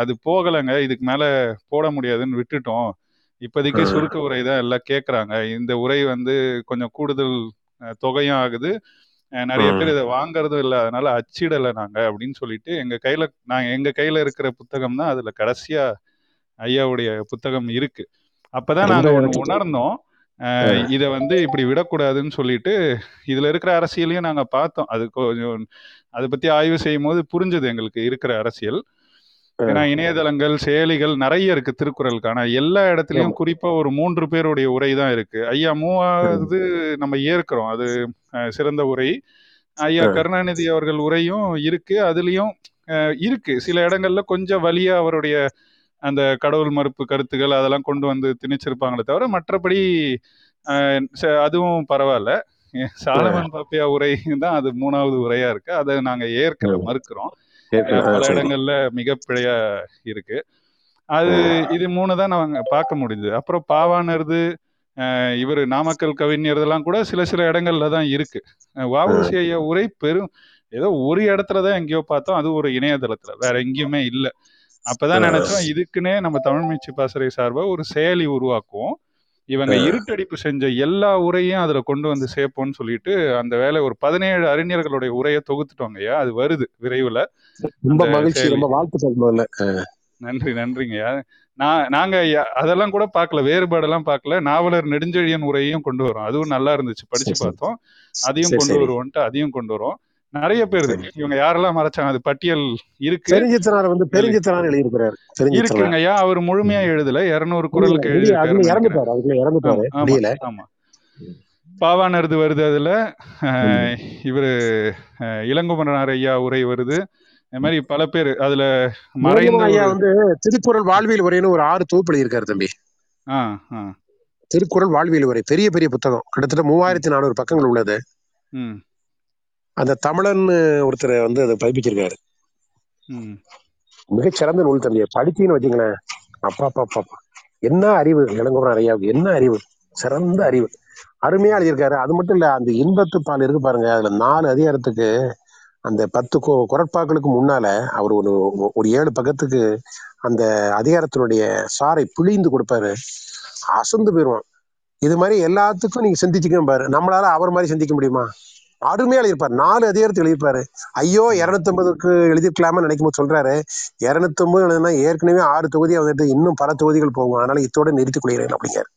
அது 0.02 0.12
போகலைங்க. 0.28 0.74
இதுக்கு 0.86 1.04
மேல 1.10 1.24
போட 1.68 1.86
முடியாதுன்னு 1.90 2.40
விட்டுட்டோம். 2.40 2.90
இப்போதைக்கு. 3.42 3.82
சுருக்க 3.92 4.18
உரை 4.26 4.42
தான் 4.42 4.60
எல்லாம் 4.64 4.86
கேட்குறாங்க 4.90 5.34
இந்த 5.56 5.72
உரை 5.84 6.00
வந்து 6.12 6.34
கொஞ்சம் 6.70 6.94
கூடுதல் 6.98 7.36
தொகையும் 7.98 8.36
ஆகுது. 8.36 8.80
நிறைய. 9.28 9.72
பேர் 9.72 9.88
இதை 9.88 10.02
வாங்குறதும் 10.02 10.58
இல்லை 10.58 10.78
அதனால 10.78 11.16
அச்சிடலை 11.16 11.72
நாங்க 11.72 12.00
அப்படின்னு 12.00 12.32
சொல்லிட்டு 12.32 12.76
எங்க 12.76 12.98
கையில 13.04 13.26
நாங்க 13.44 13.68
எங்க 13.68 13.92
கையில 13.96 14.20
இருக்கிற 14.20 14.50
புத்தகம் 14.50 14.96
தான் 14.96 15.08
அதுல 15.08 15.30
கடைசியா 15.38 15.92
ஐயாவுடைய 16.58 17.20
புத்தகம் 17.20 17.68
இருக்கு. 17.68 18.08
அப்பதான் 18.52 18.86
நாங்க 18.88 19.10
எனக்கு- 19.10 19.40
உணர்ந்தோம். 19.44 19.94
இத 20.90 21.08
வந்து 21.08 21.42
இப்படி 21.42 21.64
விடக்கூடாதுன்னு 21.64 22.30
சொல்லிட்டு 22.30 22.98
இதுல 23.26 23.48
இருக்கிற 23.48 23.78
அரசியலையும் 23.78 24.20
நாங்க 24.20 24.44
பார்த்தோம். 24.44 24.84
அது 24.88 25.10
கொஞ்சம் 25.10 25.66
அதை 26.10 26.28
பத்தி 26.28 26.48
ஆய்வு 26.48 26.78
செய்யும் 26.78 27.02
போது 27.02 27.24
புரிஞ்சது 27.32 27.62
எங்களுக்கு 27.62 28.04
இருக்கிற 28.04 28.38
அரசியல். 28.38 28.84
ஏன்னா 29.64 29.82
இணையதளங்கள் 29.90 30.54
செயலிகள் 30.64 31.14
நிறைய 31.16 31.54
இருக்கு 31.54 31.72
திருக்குறளுக்கான. 31.74 32.38
எல்லா 32.54 32.82
இடத்துலயும் 32.92 33.34
குறிப்பா 33.40 33.68
ஒரு 33.72 33.90
மூன்று 33.90 34.24
பேருடைய 34.28 34.68
உரை 34.70 34.90
தான் 34.94 35.12
இருக்கு. 35.12 35.40
ஐயா 35.48 35.72
மூவாவது 35.80 36.58
நம்ம 36.96 37.16
ஏற்கிறோம். 37.26 37.70
அது 37.74 37.86
சிறந்த 38.48 38.84
உரை. 38.84 39.10
ஐயா 39.78 40.04
கருணாநிதி 40.16 40.66
அவர்கள் 40.68 41.00
உரையும் 41.00 41.46
இருக்கு. 41.62 41.96
அதுலயும் 42.10 42.52
அஹ், 42.88 43.14
இருக்கு. 43.20 43.52
சில 43.60 43.78
இடங்கள்ல 43.86 44.20
கொஞ்சம் 44.26 44.64
வலியா 44.64 44.94
அவருடைய 44.96 45.36
அந்த 46.02 46.22
கடவுள் 46.40 46.70
மறுப்பு 46.70 47.02
கருத்துக்கள் 47.06 47.52
அதெல்லாம் 47.52 47.82
கொண்டு 47.82 48.06
வந்து 48.06 48.28
திணிச்சிருப்பாங்களே 48.42 49.04
தவிர 49.04 49.28
மற்றபடி 49.28 49.78
அதுவும் 51.44 51.86
பரவாயில்ல. 51.88 52.32
சாலமன் 53.00 53.52
பாப்பியா 53.54 53.84
உரை 53.94 54.10
தான் 54.40 54.56
அது 54.58 54.68
மூணாவது 54.82 55.16
உரையா 55.24 55.48
இருக்கு. 55.50 55.72
அதை 55.74 55.94
நாங்க 56.00 56.26
ஏற்கல. 56.42 56.74
மறுக்கிறோம். 56.86 57.32
பல. 57.72 58.24
இடங்கள்ல 58.32 58.70
மிகப்பிழையா 58.98 59.54
இருக்கு. 60.12 60.38
அது 61.08 61.36
இது 61.76 61.86
மூணு 61.96 62.12
தான் 62.20 62.32
நாங்க 62.34 62.60
பார்க்க 62.72 63.00
முடியுது 63.02 63.30
அப்புறம் 63.38 63.64
பாவானருது 63.72 64.40
இவர் 65.42 65.60
நாமக்கல் 65.66 66.14
கவிஞர் 66.14 66.58
இதெல்லாம் 66.58 66.86
கூட 66.88 66.96
சில 67.10 67.20
சில 67.24 67.42
இடங்கள்ல 67.50 67.86
தான் 67.94 68.08
இருக்கு. 68.14 68.40
வஉசி 68.76 69.34
ஐயா 69.38 69.58
உரை 69.68 69.84
பெரும் 69.96 70.30
ஏதோ 70.72 70.88
ஒரு 71.06 71.22
இடத்துல 71.32 71.62
தான் 71.64 71.78
எங்கேயோ 71.80 72.00
பார்த்தோம். 72.10 72.38
அது 72.40 72.48
ஒரு 72.58 72.68
இணையதளத்துல. 72.78 73.32
வேற 73.42 73.54
எங்கேயுமே 73.64 74.00
இல்லை. 74.10 74.30
அப்பதான். 74.86 75.24
நினைச்சோம் 75.26 75.64
இதுக்குன்னே 75.70 76.14
நம்ம 76.26 76.38
தமிழ் 76.46 76.68
மீட்சி 76.70 76.92
பாசறை 76.92 77.28
சார்பா 77.36 77.64
ஒரு 77.72 77.82
செயலி 77.92 78.26
உருவாக்குவோம். 78.36 78.94
இவங்க. 79.48 79.74
இருட்டடிப்பு 79.74 80.34
செஞ்ச 80.34 80.68
எல்லா 80.84 81.20
உரையும் 81.20 81.60
அதுல 81.60 81.80
கொண்டு 81.80 82.08
வந்து 82.08 82.26
சேர்ப்போம்னு 82.36 82.70
சொல்லிட்டு 82.70 83.12
அந்த 83.36 83.56
வேலை 83.56 83.80
ஒரு 83.80 83.94
பதினேழு 83.98 84.46
அறிஞர்களுடைய 84.46 85.08
உரையை 85.08 85.40
தொகுத்துட்டோங்க 85.46 85.98
ஐயா. 85.98 86.18
அது 86.18 86.42
வருது 86.42 86.64
விரைவில். 86.76 87.22
ரொம்ப 87.82 88.06
மகிழ்ச்சி. 88.06 88.48
ரொம்ப 88.48 88.88
முதல்ல. 89.22 89.44
நன்றி 90.18 90.52
நன்றிங்கய்யா 90.52 91.22
நான் 91.58 91.86
நாங்க 91.88 92.16
அதெல்லாம் 92.54 92.90
கூட 92.90 93.10
பார்க்கல 93.18 93.40
வேறுபாடெல்லாம் 93.42 94.06
பார்க்கல. 94.06 94.40
நாவலர் 94.40 94.84
நெடுஞ்செழியன் 94.84 95.44
உரையும் 95.44 95.80
கொண்டு 95.80 96.04
வரோம். 96.04 96.24
அதுவும் 96.24 96.48
நல்லா 96.48 96.72
இருந்துச்சு 96.74 97.04
படிச்சு. 97.08 97.34
பார்த்தோம். 97.38 97.76
அதையும் 98.22 98.56
கொண்டு. 98.56 98.74
வருவோம்ட்டு 98.76 99.18
அதையும் 99.18 99.50
கொண்டு 99.50 99.74
வரோம். 99.74 99.98
நிறைய 100.32 100.66
பேர் 100.66 101.12
இவங்க 101.14 101.36
யாரெல்லாம் 101.36 101.76
மறைச்சாங்க? 101.78 102.08
அது 102.10 102.20
பட்டியல் 102.22 102.66
இருக்கு. 102.96 103.30
பெருஞ்சித்தனார் 103.34 103.88
வந்து 103.92 104.06
பெருஞ்சித்தனார் 104.12 104.68
எழுதியிருக்கிறார். 104.68 105.16
இருக்குங்க. 105.40 105.92
ஐயா 105.92 106.14
அவர் 106.16 106.40
முழுமையா 106.40 106.80
எழுதல? 106.92 107.18
இருநூறு 107.36 107.68
குரலுக்கு 107.68 108.08
இறந்துட்டாரு. 108.08 109.84
ஆமா, 110.46 110.64
பாவானருது 111.80 112.36
வருது 112.42 112.62
அதுல. 112.70 113.14
இவரு 114.24 114.50
இளங்குமரனார் 115.52 116.12
ஐயா 116.16 116.34
உரை 116.40 116.64
வருது. 116.64 116.98
இந்த 117.52 117.60
மாதிரி 117.64 117.80
பல 117.92 118.06
பேர் 118.06 118.30
அதுல 118.46 118.64
மறைந்த 119.12 119.64
ஐயா 119.64 119.86
வந்து 119.86 120.10
திருக்குறள் 120.40 120.82
வாழ்வியல் 120.82 121.24
உரைன்னு 121.26 121.48
ஒரு 121.48 121.62
ஆறு 121.62 121.84
தொகுப்பு 121.84 122.14
எழுதியிருக்காரு 122.14 122.46
தம்பி. 122.50 122.68
திருக்குறள் 124.46 124.94
வாழ்வியல் 124.96 125.28
உரை. 125.30 125.42
பெரிய 125.44 125.70
பெரிய 125.70 125.88
புத்தகம். 125.90 126.24
கிட்டத்தட்ட 126.28 126.64
மூவாயிரத்தி 126.70 127.10
நானூறு 127.14 127.32
பக்கங்கள் 127.32 127.68
உள்ளது. 127.72 127.96
அந்த 129.76 129.96
தமிழன் 130.00 130.42
ஒருத்தர் 130.86 131.22
வந்து 131.22 131.42
அதை 131.42 131.54
பதிப்பிச்சிருக்காரு. 131.56 132.16
ம். 133.08 133.34
மிகச்சிறந்த 134.08 134.62
நூல் 134.62 134.80
தம்பி. 134.80 135.02
படிச்சீங்கன்னு 135.14 135.56
வச்சுங்களேன் 135.56 135.96
அப்பா 136.40 136.64
அப்பா 136.66 136.82
அப்பா. 136.84 137.02
என்ன 137.60 137.90
அறிவு? 137.92 138.22
இளங்குமரன் 138.32 138.76
ஐயாவுக்கு 138.76 139.06
என்ன 139.06 139.30
அறிவு? 139.30 139.58
சிறந்த 139.96 140.44
அறிவு. 140.44 140.68
அருமையா 141.22 141.56
எழுதியிருக்காரு. 141.58 141.96
அது 141.96 142.14
மட்டும் 142.14 142.36
இல்ல 142.36 142.52
அந்த 142.52 142.70
இன்பத்து 142.74 143.18
பால் 143.22 143.40
இருக்கு 143.40 143.60
பாருங்க. 143.60 143.92
அதுல 143.92 144.16
நாலு 144.16 144.48
அதிகாரத்துக்கு 144.48 145.08
அந்த 145.84 146.06
பத்து 146.06 146.36
குரட்பாக்களுக்கு 146.68 147.28
முன்னால 147.30 147.66
அவர் 147.90 148.12
ஒரு 148.12 148.32
ஒரு 148.74 148.88
ஏழு 148.90 149.12
பக்கத்துக்கு 149.12 149.62
அந்த 150.20 150.42
அதிகாரத்தினுடைய 150.76 151.42
சாரை 151.78 152.04
பிழிந்து 152.14 152.48
கொடுப்பாரு. 152.50 152.90
அசந்து 153.72 154.12
போயிடுவான் 154.12 154.46
இது 155.02 155.16
மாதிரி 155.16 155.44
எல்லாத்துக்கும் 155.44 156.04
நீங்க 156.04 156.18
சிந்திச்சுக்கணும் 156.24 156.64
பாரு. 156.64 156.84
நம்மளால 156.88 157.26
அவர் 157.30 157.50
மாதிரி 157.50 157.70
சிந்திக்க 157.70 157.94
முடியுமா? 157.94 158.24
அருமையா 158.82 159.20
எழுதியிருப்பாரு. 159.20 159.56
நாலு 159.62 159.84
அதிகாரத்துக்கு 159.86 160.24
எழுதியிருப்பாரு. 160.24 160.62
ஐயோ 160.92 161.24
இருநூத்தம்பதுக்கு 161.42 162.10
எழுதிருக்கலாமா 162.32 162.82
நினைக்கும் 162.84 163.08
போது 163.08 163.20
சொல்றாரு. 163.20 163.54
இருநூத்தொன்பது 164.06 164.66
எழுதுனா 164.66 164.92
ஏற்கனவே 165.06 165.42
ஆறு 165.54 165.68
தொகுதி 165.68 165.98
வந்துட்டு 165.98 166.26
இன்னும் 166.34 166.58
பல 166.58 166.72
தொகுதிகள் 166.74 167.16
போகும். 167.18 167.38
அதனால 167.38 167.62
இத்தோட 167.66 167.90
நிறுத்திக் 167.98 168.24
கொள்கிறேன் 168.24 168.54
அப்படிங்கிறார். 168.56 168.90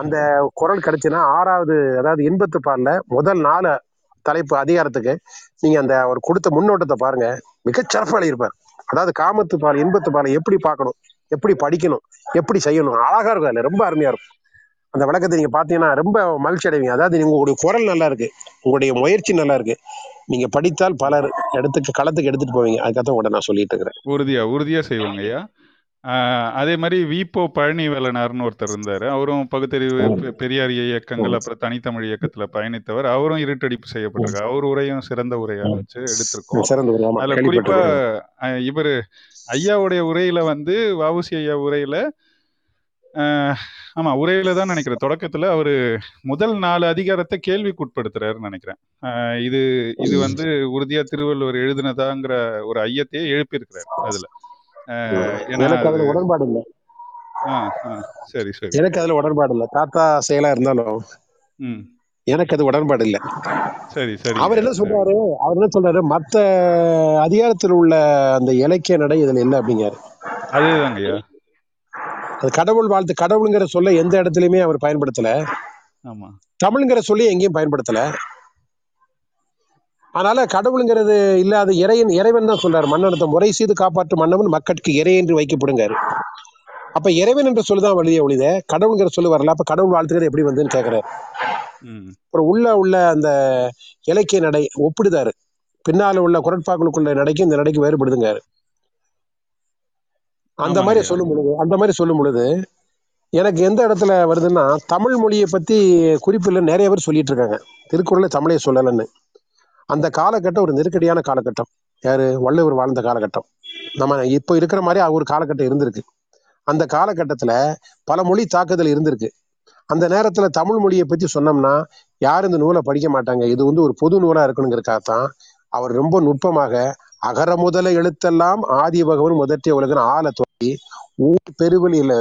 அந்த 0.00 0.16
குரல் 0.54 0.84
கிடைச்சுன்னா 0.86 1.20
ஆறாவது 1.38 1.76
அதாவது 2.00 2.22
இன்பத்து 2.28 2.58
பால்ல 2.68 2.90
முதல் 3.08 3.40
நாலு 3.40 3.72
தலைப்பு 4.26 4.54
அதிகாரத்துக்கு 4.56 5.12
நீங்க 5.60 5.76
அந்த 5.78 5.94
அவர் 6.00 6.18
கொடுத்த 6.20 6.48
முன்னோட்டத்தை 6.50 6.96
பாருங்க. 7.00 7.26
மிகச்சிறப்பா 7.68 8.18
எழுதியிருப்பார். 8.18 8.54
அதாவது 8.86 9.12
காமத்து 9.20 9.56
பால் 9.58 9.80
இன்பத்து 9.82 10.10
பாலை 10.10 10.30
எப்படி 10.32 10.56
பார்க்கணும்? 10.66 10.96
எப்படி 11.32 11.54
படிக்கணும்? 11.64 12.04
எப்படி 12.40 12.60
செய்யணும்? 12.64 12.96
அழகா 13.06 13.30
இருக்கும் 13.30 13.50
அதுல. 13.50 13.66
ரொம்ப 13.68 13.82
அருமையா 13.88 14.10
இருக்கும். 14.12 14.36
அந்த 14.94 15.04
விளக்கத்தை 15.06 15.36
நீங்க 15.38 15.52
பாத்தீங்கன்னா 15.56 15.94
ரொம்ப 15.94 16.16
மகிழ்ச்சி 16.38 16.68
அடைவீங்க 16.68 16.94
அதாவது 16.96 17.24
உங்களுடைய 17.24 17.56
குரல் 17.60 17.84
நல்லா 17.84 18.06
இருக்கு 18.06 18.28
உங்களுடைய 18.62 18.92
முயற்சி 18.94 19.32
நல்லா 19.32 19.54
இருக்கு 19.54 19.76
நீங்க 20.26 20.46
படித்தால் 20.50 20.96
பலர் 20.96 21.28
இடத்துக்கு 21.52 21.92
களத்துக்கு 21.92 22.30
எடுத்துட்டு 22.30 22.56
போவீங்க. 22.56 22.78
அதுக்காக 22.78 23.14
உங்கள்ட்ட 23.14 23.34
நான் 23.36 23.48
சொல்லிட்டு 23.48 23.74
இருக்கிறேன். 23.74 23.98
உறுதியா 24.12 24.42
உறுதியா 24.54 24.80
செய்வாங்க 24.80 25.20
ஐயா. 25.20 25.40
அதே 26.60 26.76
மாதிரி 26.76 26.98
விபோ 27.04 27.42
பழனிவேலனார்னு 27.56 28.46
ஒருத்தர் 28.46 28.72
இருந்தாரு. 28.74 29.06
அவரும் 29.08 29.48
பகுத்தறிவு 29.48 30.04
பெரியார் 30.40 30.72
இயக்கங்கள் 30.76 31.36
அப்புறம் 31.38 31.60
தனித்தமிழ் 31.60 32.06
இயக்கத்துல 32.08 32.44
பயணித்தவர். 32.54 33.06
அவரும் 33.14 33.42
இருட்டடிப்பு 33.44 33.88
செய்யப்பட்டிருக்காரு. 33.94 34.48
அவர் 34.50 34.64
உரையும் 34.64 35.06
சிறந்த 35.08 35.36
உரையா 35.36 35.66
வச்சு 35.74 36.00
எடுத்திருக்கோம். 36.12 36.64
அதுல 37.20 37.36
குறிப்பா 37.38 37.80
கேள்விப்பட்டிருக்கேன். 37.80 38.16
அஹ் 38.46 38.62
இவரு 38.70 38.94
ஐயாவுடைய 39.54 40.00
உரையில 40.10 40.40
வந்து 40.44 40.74
வஉசி 41.02 41.34
ஐயா 41.36 41.56
உரையில 41.58 41.96
ஆமா 44.00 44.10
உரையில 44.20 44.52
தான் 44.56 44.70
நினைக்கிறேன். 44.72 45.02
தொடக்கத்துல 45.04 45.48
அவரு 45.54 45.72
முதல் 46.22 46.54
நாலு 46.58 46.84
அதிகாரத்தை 46.86 47.36
கேள்விக்குட்படுத்துறாருன்னு 47.48 48.48
நினைக்கிறேன். 48.48 48.78
இது 49.46 49.60
இது 50.06 50.16
வந்து 50.18 50.44
உறுதியா 50.76 51.02
திருவள்ளுவர் 51.02 51.62
எழுதினதாங்கிற 51.64 52.34
ஒரு 52.68 52.80
ஐயத்தையே 52.80 53.22
எழுப்பியிருக்கிறாரு 53.34 53.88
அதுல. 54.08 54.26
உடன்பாடு 56.10 56.44
இல்லை. 56.48 56.62
சரி 58.32 58.50
சரி. 58.58 58.72
எனக்கு 58.80 59.00
அதுல 59.00 59.16
உடன்பாடு 59.20 59.54
இல்லை. 59.56 59.66
தாத்தா 59.78 60.04
செயலா 60.28 60.52
இருந்தாலும் 60.54 61.00
எனக்கு 62.26 62.54
அது 62.56 62.68
உடன்பாடு 62.68 63.04
இல்லை. 63.06 63.20
சரி 63.94 64.14
சரி. 64.22 64.38
அவர் 64.44 64.60
என்ன 64.62 64.72
சொல்றாரு? 64.78 65.14
அவர் 65.44 65.56
என்ன 65.58 65.68
சொல்றாரு? 65.76 66.00
மத்த 66.12 66.34
அதிகாரத்தில் 67.26 67.76
உள்ள 67.80 67.94
அந்த 68.38 68.52
இலக்கிய 68.64 68.98
நடை 69.04 69.18
இதுல 69.24 69.44
இல்லை 69.46 69.58
அப்படிங்காரு 69.60 69.98
அதேதாங்க 70.56 71.18
அது 72.40 72.50
கடவுள் 72.50 72.86
வாழ்த்து 72.86 73.14
கடவுளுங்கிற 73.20 73.64
சொல்ல 73.64 73.92
எந்த 73.92 74.22
இடத்துலயுமே 74.22 74.60
அவர் 74.60 74.84
பயன்படுத்தல. 74.84 75.30
ஆமா. 76.04 76.28
தமிழ்ங்கிற 76.64 76.98
சொல்லி 76.98 77.24
எங்கேயும் 77.26 77.54
பயன்படுத்தல. 77.54 78.00
அதனால 80.14 80.44
கடவுளுங்கிறது 80.44 81.36
இல்லாத 81.38 81.72
இறைவன் 81.72 82.08
இறைவன் 82.10 82.46
தான் 82.46 82.62
சொல்றாரு. 82.62 82.86
மன்னனத்தை 82.86 83.28
முறை 83.28 83.50
செய்து 83.52 83.74
காப்பாற்றும் 83.74 84.18
மன்னவன் 84.18 84.46
மக்கட்கு 84.46 84.94
இறை 84.94 85.16
என்று 85.16 85.38
வைக்கப்படுங்காரு. 85.38 85.96
அப்ப 86.92 87.10
இறைவன் 87.12 87.46
என்ற 87.46 87.62
சொல்லுதான் 87.68 87.94
வழியே 87.94 88.20
ஒழித 88.20 88.44
கடவுளுங்கிற 88.72 89.06
சொல்லு 89.06 89.34
வரல. 89.34 89.46
அப்ப 89.46 89.64
கடவுள் 89.64 89.94
வாழ்த்துக்கிறது 89.94 90.28
எப்படி 90.30 90.42
வந்துன்னு 90.42 90.74
கேக்குறாரு. 90.74 91.06
அப்புறம் 92.24 92.46
உள்ள 92.46 92.76
உள்ள 92.76 93.08
அந்த 93.08 93.28
இலக்கிய 94.04 94.40
நடை 94.40 94.68
ஒப்பிடுதாரு. 94.80 95.32
பின்னால 95.84 96.16
உள்ள 96.16 96.38
குரட்பாக்களுக்குள்ள 96.38 97.14
நடைக்கும் 97.14 97.46
இந்த 97.48 97.56
நடைக்கு 97.56 97.84
வேறுபடுதுங்காரு. 97.86 98.40
அந்த 100.60 100.82
மாதிரி 100.82 101.04
சொல்லும் 101.04 101.28
பொழுது 101.28 101.54
அந்த 101.58 101.74
மாதிரி 101.74 101.92
சொல்லும் 101.92 102.16
பொழுது 102.16 102.70
எனக்கு 103.30 103.62
எந்த 103.62 103.88
இடத்துல 103.88 104.12
வருதுன்னா 104.30 104.76
தமிழ் 104.86 105.16
மொழியை 105.16 105.46
பத்தி 105.50 105.78
குறிப்பில் 106.16 106.62
நிறைய 106.62 106.88
பேர் 106.88 106.98
சொல்லிட்டு 106.98 107.32
இருக்காங்க. 107.32 107.64
திருக்குறளை 107.88 108.28
தமிழே 108.28 108.58
சொல்லலைன்னு. 108.64 109.04
அந்த 109.86 110.10
காலகட்டம் 110.18 110.60
ஒரு 110.60 110.72
நெருக்கடியான 110.72 111.20
காலகட்டம். 111.28 111.70
யாரு? 112.00 112.40
வள்ளுவர் 112.40 112.74
வாழ்ந்த 112.74 113.00
காலகட்டம். 113.00 113.46
நம்ம 113.96 114.24
இப்போ 114.24 114.56
இருக்கிற 114.56 114.82
மாதிரி 114.82 115.04
ஒரு 115.04 115.24
காலகட்டம் 115.30 115.68
இருந்திருக்கு. 115.70 116.02
அந்த 116.62 116.86
காலகட்டத்துல 116.92 117.74
பல 118.04 118.24
மொழி 118.24 118.46
தாக்குதல் 118.46 118.86
இருந்திருக்கு. 118.86 119.28
அந்த 119.86 120.08
நேரத்துல 120.08 120.46
தமிழ் 120.46 120.76
மொழியை 120.76 121.04
பத்தி 121.04 121.26
சொன்னோம்னா 121.34 121.84
யாரும் 122.18 122.52
இந்த 122.52 122.64
நூலை 122.64 122.80
படிக்க 122.84 123.22
மாட்டாங்க? 123.22 123.44
இது 123.48 123.64
வந்து 123.64 123.82
ஒரு 123.82 123.94
பொது 123.98 124.20
நூலா 124.20 124.44
இருக்கணுங்கிறக்காகத்தான் 124.44 125.26
அவர் 125.68 125.92
ரொம்ப 125.92 126.20
நுட்பமாக 126.20 126.94
அகர 127.22 127.50
முதல 127.58 127.90
எழுத்தெல்லாம் 127.92 128.62
ஆதி 128.78 129.00
பகவன் 129.02 129.40
முதற்றிய 129.40 129.72
உலகன் 129.74 130.02
தொடங்கி 130.38 130.70
ஊர் 131.24 131.50
பெருவெளியில 131.58 132.12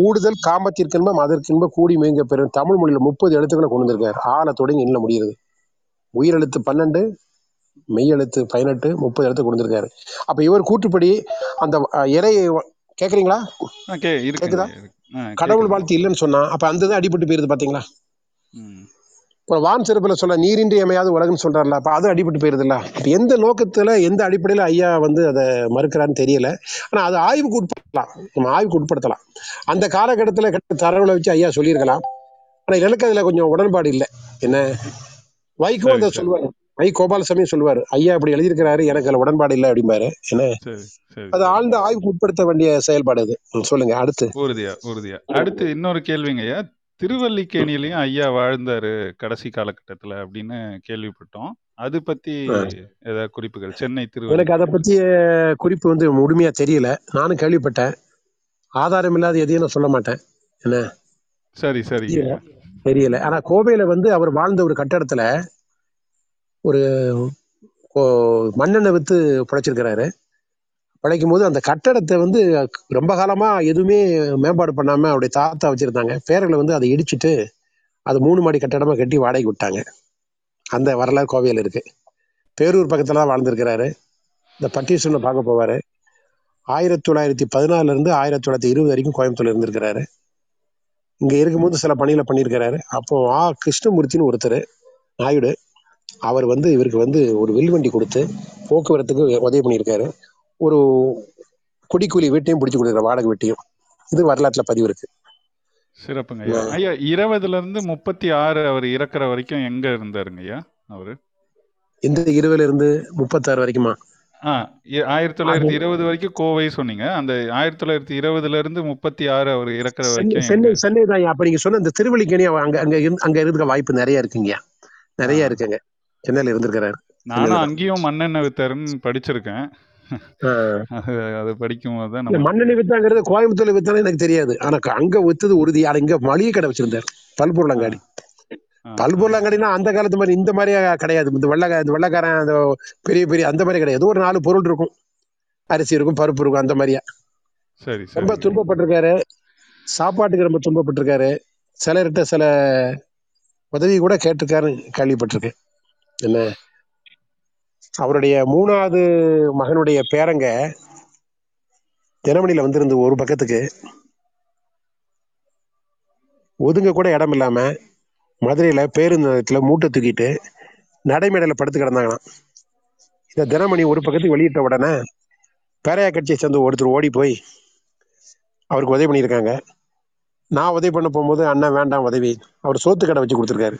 ஊடுதல் 0.00 0.42
காமத்திற்கென்ப 0.46 1.14
அதற்கென்ப 1.24 1.68
கூடி 1.76 1.94
மேய்ங்க 1.96 2.24
பெரும் 2.24 2.52
தமிழ் 2.52 2.78
மொழியில 2.80 3.00
முப்பது 3.06 3.36
எழுத்துக்களை 3.38 3.68
கொண்டு 3.68 3.84
வந்திருக்காரு. 3.84 4.18
ஆள 4.32 4.52
தொடங்கி 4.52 4.84
இன்னும் 4.86 5.04
முடியுது 5.04 5.30
உயிரெழுத்து 6.14 6.58
பன்னெண்டு 6.66 7.00
மெய்யெழுத்து 7.88 8.40
பதினெட்டு 8.52 8.88
முப்பது 9.02 9.26
எழுத்து 9.28 9.44
கொடுத்துருக்காரு 9.44 9.88
அப்ப 10.26 10.38
இவர் 10.42 10.68
கூற்றுப்படி 10.70 11.10
அந்த 11.58 11.76
இறை 12.12 12.32
கேக்குறீங்களா? 12.98 13.38
ஆ, 13.88 13.96
கே 13.96 14.10
இருக்குங்க 14.20 14.42
கேக்குதா? 14.42 14.66
ஐயா, 14.66 14.78
இருக்கு. 14.78 14.94
ஆ, 15.14 15.20
கடவுள் 15.40 15.70
வாழ்த்து 15.72 15.96
இல்லைன்னு 15.96 16.22
சொன்னா 16.22 16.40
அப்ப 16.54 16.64
அந்த 16.68 16.86
இது 16.86 16.98
அடிபட்டு 16.98 17.28
போயிருது 17.28 17.50
பாத்தீங்களா? 17.52 17.82
ம். 18.52 18.77
இப்போ 19.48 19.60
வான் 19.60 19.84
சிறப்புல 19.88 20.12
சொல்ல 20.12 20.36
நீரின்றி 20.36 20.82
எமையாவது 20.82 21.10
உலகம்னு 21.16 21.42
சொல்றாருல 21.42 21.70
அப்ப 21.70 21.90
அது 21.90 22.14
அடிபட்டு 22.14 22.40
போயிருதுல்ல. 22.40 22.74
அப்ப 22.88 23.10
எந்த 23.10 23.36
நோக்கத்துல 23.36 24.02
எந்த 24.02 24.28
அடிப்படையில 24.28 24.60
ஐயா 24.60 24.98
வந்து 24.98 25.26
அதை 25.26 25.44
மறுக்கிறான்னு 25.76 26.16
தெரியல. 26.18 26.48
ஆனா 26.90 27.04
அது 27.04 27.16
ஆய்வுக்கு 27.16 27.58
உட்படுத்தலாம். 27.60 28.10
நம்ம 28.34 28.50
ஆய்வுக்கு 28.50 28.80
உட்படுத்தலாம். 28.80 29.22
அந்த 29.64 29.88
காலகட்டத்துல 29.88 30.50
கிடைத்த 30.50 30.90
தரவுல 30.90 31.06
வச்சு 31.06 31.30
ஐயா 31.30 31.50
சொல்லியிருக்கலாம். 31.50 32.00
ஆனா 32.64 32.78
எனக்கு 32.78 33.06
அதுல 33.06 33.22
கொஞ்சம் 33.22 33.46
உடன்பாடு 33.46 33.88
இல்லை. 33.88 34.06
என்ன? 34.38 34.56
வைகோ 35.58 35.92
அதை 35.92 36.10
சொல்லுவாரு 36.16 36.48
வை 36.74 36.90
கோபாலசாமி 36.90 37.44
சொல்லுவாரு 37.56 37.82
ஐயா 37.82 38.14
இப்படி 38.14 38.34
எழுதியிருக்கிறாரு 38.34 38.82
எனக்கு 38.84 39.08
அதுல 39.08 39.18
உடன்பாடு 39.18 39.54
இல்லை 39.54 39.70
அப்படிம்பாரு. 39.70 40.10
என்ன? 40.28 40.52
அது 41.30 41.44
ஆழ்ந்த 41.44 41.78
ஆய்வுக்கு 41.78 42.08
உட்படுத்த 42.08 42.44
வேண்டிய 42.44 42.80
செயல்பாடு 42.80 43.20
அது. 43.20 43.36
சொல்லுங்க 43.60 43.96
அடுத்து. 43.96 44.28
உறுதியா 44.34 44.74
உறுதியா. 44.84 45.18
அடுத்து 45.26 45.70
இன்னொரு 45.70 46.02
கேள்விங்க 46.08 46.40
ஐயா. 46.40 46.60
திருவல்லிக்கேணிலையும் 47.02 48.00
ஐயா 48.04 48.26
வாழ்ந்தாரு 48.30 49.12
கடைசி 49.16 49.48
காலகட்டத்துல 49.48 50.14
அப்படின்னு 50.20 50.58
கேள்விப்பட்டோம். 50.88 51.50
அது 51.74 52.02
பத்தி. 52.02 52.32
ஏதாவது 52.32 53.30
குறிப்புகள்? 53.30 53.78
சென்னை 53.80 54.02
எனக்கு 54.02 54.20
திருவல்லிக்கேணி 54.20 54.60
அதை 54.60 54.66
பற்றிய 54.72 55.02
குறிப்பு 55.56 55.88
வந்து 55.88 56.06
முழுமையா 56.12 56.50
தெரியல. 56.60 56.96
நானும் 57.12 57.40
கேள்விப்பட்டேன். 57.42 57.94
ஆதாரம் 58.68 59.14
இல்லாத 59.14 59.38
எதையும் 59.38 59.60
நான் 59.60 59.76
சொல்ல 59.76 59.88
மாட்டேன். 59.88 60.20
என்ன? 60.62 60.92
சரி 61.50 61.80
சரிங்க 61.88 62.38
தெரியல. 62.84 63.16
ஆனா 63.20 63.38
கோவையில 63.50 63.82
வந்து 63.82 64.12
அவர் 64.12 64.30
வாழ்ந்த 64.30 64.62
ஒரு 64.62 64.74
கட்டடத்துல 64.78 65.22
ஒரு 66.60 66.82
மண்ணெண்ணெய் 68.56 68.92
வித்து 68.92 69.44
பிழைச்சிருக்கிறாரு 69.44 70.06
படைக்கும் 71.00 71.30
போது 71.30 71.44
அந்த 71.44 71.60
கட்டடத்தை 71.66 72.16
வந்து 72.18 72.66
ரொம்ப 72.88 73.14
காலமாக 73.14 73.64
எதுவுமே 73.64 73.98
மேம்பாடு 74.36 74.74
பண்ணாமல் 74.74 75.10
அவருடைய 75.10 75.32
தாத்தா 75.34 75.70
வச்சுருந்தாங்க. 75.70 76.18
பேரர்களை 76.26 76.56
வந்து 76.56 76.74
அதை 76.74 76.94
இடிச்சிட்டு 76.94 77.46
அது 78.02 78.20
மூணு 78.20 78.42
மாடி 78.42 78.58
கட்டடமாக 78.58 78.96
கட்டி 78.96 79.18
வாடகைக்கு 79.18 79.52
விட்டாங்க. 79.52 79.80
அந்த 80.66 80.96
வரலாறு 80.96 81.26
கோவையில் 81.32 81.60
இருக்குது 81.62 81.90
பேரூர் 82.58 82.86
பக்கத்தில் 82.86 83.14
தான் 83.14 83.30
வாழ்ந்துருக்கிறாரு. 83.30 83.86
இந்த 84.60 84.70
பட்டீஸ்வரனை 84.74 85.18
பார்க்க 85.18 85.50
போவார். 85.50 85.78
ஆயிரத்தி 86.68 87.12
தொள்ளாயிரத்தி 87.12 87.44
பதினாறுலேருந்து 87.56 88.10
ஆயிரத்தி 88.10 88.50
தொள்ளாயிரத்தி 88.50 88.64
இருபது 88.64 88.88
வரைக்கும் 88.88 89.16
கோயம்புத்தூர்ல 89.18 89.52
இருந்திருக்கிறாரு. 89.52 90.02
இங்கே 91.20 91.38
இருக்கும்போது 91.38 91.76
சில 91.76 91.94
பணிகளை 91.94 92.24
பண்ணியிருக்கிறாரு. 92.28 92.78
அப்போ 92.88 93.32
ஆ. 93.32 93.50
கிருஷ்ணமூர்த்தின்னு 93.50 94.28
ஒருத்தர் 94.30 94.62
நாயுடு 95.16 95.58
அவர் 96.18 96.46
வந்து 96.46 96.72
இவருக்கு 96.72 96.98
வந்து 96.98 97.40
ஒரு 97.40 97.52
வில்வண்டி 97.52 97.88
கொடுத்து 97.88 98.28
போக்குவரத்துக்கு 98.68 99.36
உதவி 99.38 99.60
பண்ணியிருக்காரு. 99.60 100.10
ஒரு 100.60 100.78
குடிக்கூலி 101.90 102.28
வீட்டையும் 102.28 102.60
பிடிச்சி 102.60 102.74
கொடுக்குற 102.74 102.98
வாடகை 102.98 103.24
வீட்டையும். 103.24 103.56
இது 104.12 104.34
வரலாற்றுல 104.34 104.60
பதிவு 104.64 104.84
இருக்கு. 104.84 105.08
சிறப்புங்க 106.06 106.68
ஐயா. 106.68 106.90
ஐயா 106.90 106.90
இருபதுல 106.90 107.48
இருந்து 107.48 107.82
முப்பத்தி 107.82 108.30
ஆறு 108.30 108.66
அவர் 108.66 108.82
இறக்குற 108.82 109.28
வரைக்கும் 109.28 109.64
எங்க 109.64 109.88
இருந்தாருங்க 109.88 110.38
ஐயா 110.38 110.64
அவரு? 110.86 111.16
இந்த 112.00 112.20
இருபதுல 112.20 112.62
இருந்து 112.62 113.08
முப்பத்தாறு 113.10 113.66
வரைக்குமா? 113.66 113.94
ஆயிரத்தி 115.06 115.44
தொள்ளாயிரத்தி 115.44 115.72
இருபது 115.72 116.02
வரைக்கும் 116.02 116.30
கோவை 116.34 116.70
சொன்னீங்க. 116.70 117.14
அந்த 117.14 117.48
ஆயிரத்தி 117.50 117.86
தொள்ளாயிரத்தி 117.86 118.18
இருபதுல 118.20 118.58
இருந்து 118.58 118.84
முப்பத்தி 118.84 119.28
ஆறு 119.28 119.50
அவர் 119.50 119.68
இறக்குற 119.68 120.14
வரைக்கும் 120.14 120.40
சென்னை 120.40 120.74
சென்னை 120.74 121.04
தான் 121.04 121.24
அப்ப 121.24 121.44
நீங்க 121.44 121.58
சொன்ன 121.58 121.78
இந்த 121.78 121.90
திருவள்ளிக்கேணி 122.02 122.60
அங்க 122.60 122.80
அங்க 122.80 122.96
இருந்து- 122.96 123.16
அங்க 123.16 123.40
இருக்க 123.40 123.64
வாய்ப்பு 123.64 123.94
நிறைய 123.94 124.20
இருக்குங்க 124.20 124.54
நிறைய 125.14 125.46
இருக்குங்க. 125.46 125.76
சென்னையில 126.20 126.58
இருந்திருக்கிறாரு. 126.58 126.92
நானும் 127.22 127.56
அங்கேயும் 127.56 128.00
மண்ணெண்ணெய் 128.00 128.42
வித்தாருன்னு 128.42 128.86
படிச்சிருக்கேன். 129.02 129.70
அது 130.88 131.36
அது 131.40 131.56
படிக்கும் 131.56 131.96
போது 131.96 132.12
தான் 132.12 132.24
மண்ணெண்ணெய் 132.24 132.76
வித்தாங்கிறது 132.76 133.22
கோயம்புத்தூர்ல 133.30 133.74
வித்தானே 133.78 134.02
எனக்கு 134.02 134.24
தெரியாது. 134.24 134.60
ஆனா 134.60 134.78
அங்க 134.94 135.18
வித்தது 135.20 135.54
உறுதி. 135.62 135.84
ஆனா 135.84 135.96
இங்க 135.96 136.18
மளிகை 136.20 136.52
கடை 136.52 136.70
வச்சிருந்தாரு. 136.70 137.06
பல்பொருளங்காடி 137.42 137.98
ஆ. 138.86 138.94
பல்பொருளங்காடினா 138.94 139.68
அந்த 139.76 139.92
காலத்து 139.92 140.16
மாதிரி 140.16 140.36
இந்த 140.36 140.52
மாதிரி 140.52 140.94
கிடையாது. 140.94 141.30
இந்த 141.32 141.46
வெள்ளை 141.46 141.68
இந்த 141.68 141.92
வெள்ளைக்காரன் 141.92 142.38
அந்த 142.38 142.76
பெரிய 143.02 143.26
பெரிய 143.26 143.46
அந்த 143.46 143.62
மாதிரி 143.62 143.78
கிடையாது. 143.78 144.06
ஒரு 144.06 144.20
நாலு 144.20 144.40
பொருள் 144.40 144.62
இருக்கும். 144.64 144.92
அரிசி 145.66 145.94
இருக்கும் 145.94 146.16
பருப்பு 146.16 146.40
இருக்கும் 146.40 146.60
அந்த 146.60 146.74
மாதிரியா. 146.74 146.98
சரி 147.74 148.04
ரொம்ப 148.12 148.34
சரிங்க 148.34 148.44
துன்பப்பட்டிருக்காரு. 148.44 149.20
சாப்பாட்டுக்கு 149.84 150.48
ரொம்ப 150.48 150.60
துன்பப்பட்டிருக்காரு. 150.66 151.38
சிலர்கிட்ட 151.78 152.20
சில 152.20 152.44
உதவி 153.68 153.98
கூட 153.98 154.16
கேட்டிருக்காரு 154.16 154.68
கேள்விப்பட்டிருக்கேன். 154.98 155.56
என்ன? 156.16 156.52
அவருடைய 158.02 158.34
மூணாவது 158.54 159.00
மகனுடைய 159.60 159.98
பேரங்க 160.12 160.46
தினமணியில 162.24 162.60
வந்திருந்து 162.60 162.98
ஒரு 162.98 163.14
பக்கத்துக்கு. 163.14 163.60
ஒதுங்க 166.60 166.92
கூட 166.92 167.08
இடம் 167.10 167.30
இல்லாம 167.30 167.60
மதுரையில 168.42 168.86
பேருந்து 168.86 169.28
நிலையத்துல 169.28 169.60
மூட்டை 169.60 169.88
தூக்கிட்டு 169.88 170.28
நடைமேடையில 171.04 171.54
படுத்து 171.56 171.80
கிடந்தாங்களாம். 171.80 172.24
இந்த 173.34 173.42
தினமணி 173.52 173.84
ஒரு 173.86 174.00
பக்கத்துக்கு 174.00 174.34
வெளியிட்ட 174.36 174.58
உடனே 174.58 174.92
பேரையா 175.84 176.12
கட்சியை 176.12 176.38
சேர்ந்து 176.38 176.62
ஒருத்தர் 176.64 176.94
ஓடி 176.96 177.10
போய் 177.10 177.34
அவருக்கு 178.70 178.94
உதவி 178.94 179.08
பண்ணியிருக்காங்க. 179.10 179.52
நான் 180.50 180.74
உதவி 180.78 180.92
பண்ண 180.92 181.08
போகும்போது 181.08 181.42
அண்ணன் 181.46 181.72
வேண்டாம் 181.72 182.06
உதவி 182.10 182.32
அவர் 182.60 182.82
சோத்து 182.84 183.06
கடை 183.06 183.22
வச்சு 183.22 183.38
கொடுத்துருக்காரு. 183.38 183.78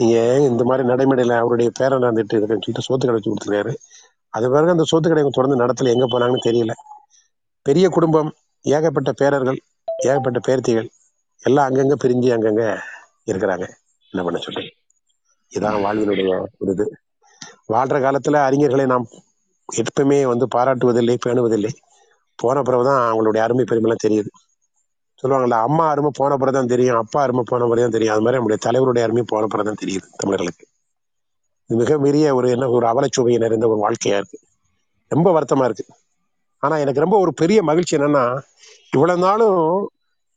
நீங்க 0.00 0.18
இந்த 0.50 0.62
மாதிரி 0.64 0.84
நடைமுறையில் 0.88 1.34
அவருடைய 1.38 1.70
பேரன் 1.78 2.02
நடந்துட்டு 2.02 2.36
இருக்குன்னு 2.36 2.64
சொல்லிட்டு 2.64 2.86
சோத்து 2.86 3.04
கடை 3.04 3.14
வச்சு 3.14 3.30
கொடுத்துருக்காரு. 3.30 3.72
அது 4.34 4.46
பிறகு 4.50 4.74
அந்த 4.74 4.84
சோத்து 4.90 5.08
கடை 5.08 5.22
தொடர்ந்து 5.30 5.60
நடத்தல 5.62 5.92
எங்க 5.94 6.06
போனாங்கன்னு 6.06 6.46
தெரியல. 6.48 6.74
பெரிய 7.66 7.86
குடும்பம் 7.88 8.30
ஏகப்பட்ட 8.64 9.10
பேரர்கள் 9.12 9.58
ஏகப்பட்ட 10.04 10.38
பேர்த்திகள் 10.48 10.88
எல்லாம் 11.42 11.66
அங்கங்க 11.68 11.94
பிரிஞ்சு 12.04 12.28
அங்கங்க 12.36 12.62
இருக்கிறாங்க. 13.26 13.66
என்ன 14.12 14.22
பண்ண 14.26 14.38
சொல்லி 14.38 14.64
இதான் 15.52 15.84
வாழ்வினுடைய 15.84 16.32
ஒரு 16.58 16.72
இது. 16.72 16.86
வாழ்ற 17.72 17.96
காலத்துல 18.04 18.38
அறிஞர்களை 18.48 18.84
நாம் 18.86 19.06
எப்பவுமே 19.68 20.18
வந்து 20.30 20.46
பாராட்டுவதில்லை 20.54 21.16
பேணுவதில்லை. 21.26 21.72
போன 22.38 22.62
பிறகுதான் 22.62 23.00
அவங்களுடைய 23.10 23.40
அருமை 23.46 23.64
பெருமைலாம் 23.70 24.04
தெரியுது. 24.06 24.30
சொல்லுவாங்கல்ல 25.20 25.56
அம்மா 25.66 25.84
அருமை 25.92 26.10
போன 26.18 26.36
பிறகு 26.40 26.56
தான் 26.56 26.70
தெரியும் 26.72 27.00
அப்பா 27.02 27.18
அருமை 27.24 27.42
போன 27.50 27.66
பிறகு 27.70 27.84
தான் 27.84 27.96
தெரியும். 27.96 28.14
அது 28.14 28.24
மாதிரி 28.24 28.38
நம்முடைய 28.38 28.60
தலைவருடைய 28.66 29.04
அருமை 29.06 29.24
போன 29.32 29.48
பிறகு 29.52 29.68
தான் 29.68 29.80
தெரியுது 29.82 30.06
தமிழர்களுக்கு. 30.22 30.64
இது 31.70 31.78
மிக 31.82 31.98
பெரிய 32.06 32.34
ஒரு 32.38 32.46
என்ன 32.54 32.68
ஒரு 32.76 32.86
அவலச்சுவையை 32.92 33.38
நிறைந்த 33.44 33.66
ஒரு 33.72 33.80
வாழ்க்கையா 33.84 34.16
இருக்கு. 34.20 34.38
ரொம்ப 35.10 35.28
வருத்தமா 35.36 35.64
இருக்கு. 35.68 35.84
ஆனா 36.62 36.74
எனக்கு 36.84 37.04
ரொம்ப 37.04 37.16
ஒரு 37.24 37.32
பெரிய 37.42 37.58
மகிழ்ச்சி 37.70 37.94
என்னன்னா 37.98 38.24
இவ்வளவு 38.92 39.22
நாளும் 39.26 39.60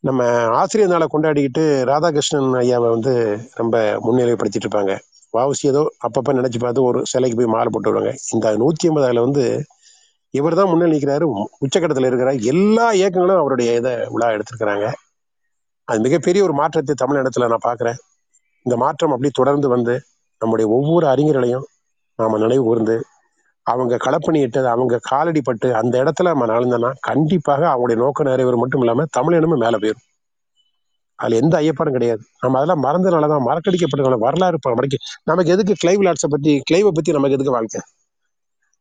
நம்ம 0.04 0.22
ஆசிரியர் 0.60 0.94
நாளை 0.94 1.06
கொண்டாடிக்கிட்டு 1.12 1.64
ராதாகிருஷ்ணன் 1.90 2.50
ஐயாவை 2.62 2.88
வந்து 2.96 3.14
ரொம்ப 3.60 3.76
முன்னிலைப்படுத்திட்டு 4.06 4.68
இருப்பாங்க. 4.68 4.94
வாவசி 5.34 5.66
ஏதோ 5.72 5.82
அப்பப்போ 6.06 6.32
நினச்சி 6.40 6.60
பார்த்து 6.64 6.88
ஒரு 6.90 7.00
சிலைக்கு 7.12 7.38
போய் 7.40 7.54
மாலை 7.56 7.70
போட்டு 7.72 7.90
வருவாங்க. 7.90 8.12
இந்த 8.34 8.52
நூத்தி 8.64 8.88
ஐம்பதுல 8.90 9.24
வந்து 9.28 9.44
இவர் 10.34 10.56
தான் 10.56 10.68
முன்னே 10.68 10.98
நிற்கிறாரு. 10.98 11.46
உச்சக்கட்டத்தில் 11.62 12.06
இருக்கிறார். 12.06 12.36
எல்லா 12.36 12.92
இயக்கங்களும் 12.92 13.38
அவருடைய 13.38 13.76
இதை 13.76 13.96
விழா 14.10 14.28
எடுத்திருக்கிறாங்க. 14.28 14.92
அது 15.84 16.00
மிகப்பெரிய 16.00 16.44
ஒரு 16.44 16.54
மாற்றத்தை 16.54 16.96
தமிழிடத்துல 17.04 17.48
நான் 17.48 17.76
பார்க்குறேன். 17.76 17.96
இந்த 18.64 18.78
மாற்றம் 18.78 19.12
அப்படி 19.12 19.30
தொடர்ந்து 19.34 19.68
வந்து 19.70 20.02
நம்முடைய 20.40 20.72
ஒவ்வொரு 20.72 21.08
அறிஞர்களையும் 21.08 21.64
நாம் 22.16 22.40
நினைவு 22.40 22.64
கூர்ந்து 22.64 23.04
அவங்க 23.62 23.96
களப்பணியிட்டது 23.96 24.66
அவங்க 24.66 25.00
காலடி 25.02 25.42
பட்டு 25.42 25.76
அந்த 25.76 26.04
இடத்துல 26.04 26.24
நம்ம 26.24 26.46
நடந்தோம்னா 26.46 26.92
கண்டிப்பாக 27.00 27.68
அவங்களுடைய 27.68 27.96
நோக்க 27.96 28.24
நிறைவேறும். 28.24 28.58
மட்டும் 28.58 28.80
இல்லாமல் 28.80 29.08
தமிழினமும் 29.10 29.60
மேலே 29.60 29.78
போயிடும் 29.78 30.28
அதில் 31.16 31.42
எந்த 31.42 31.60
ஐயப்பாடும் 31.60 31.92
கிடையாது. 31.92 32.22
நம்ம 32.40 32.60
அதெல்லாம் 32.60 32.84
மறந்தனாலதான் 32.84 33.48
மறக்கடிக்கப்பட்டனால 33.48 34.18
வரலாறு 34.18 34.58
ப- 34.62 34.88
நமக்கு 35.24 35.52
எதுக்கு 35.52 35.88
கிளைவ் 35.88 36.06
லாட்ஸை 36.06 36.30
பற்றி 36.30 36.62
கிளைவை 36.72 36.90
பற்றி 36.90 37.12
நமக்கு 37.12 37.34
எதுக்கு 37.34 37.52
வாழ்க்கை? 37.52 37.82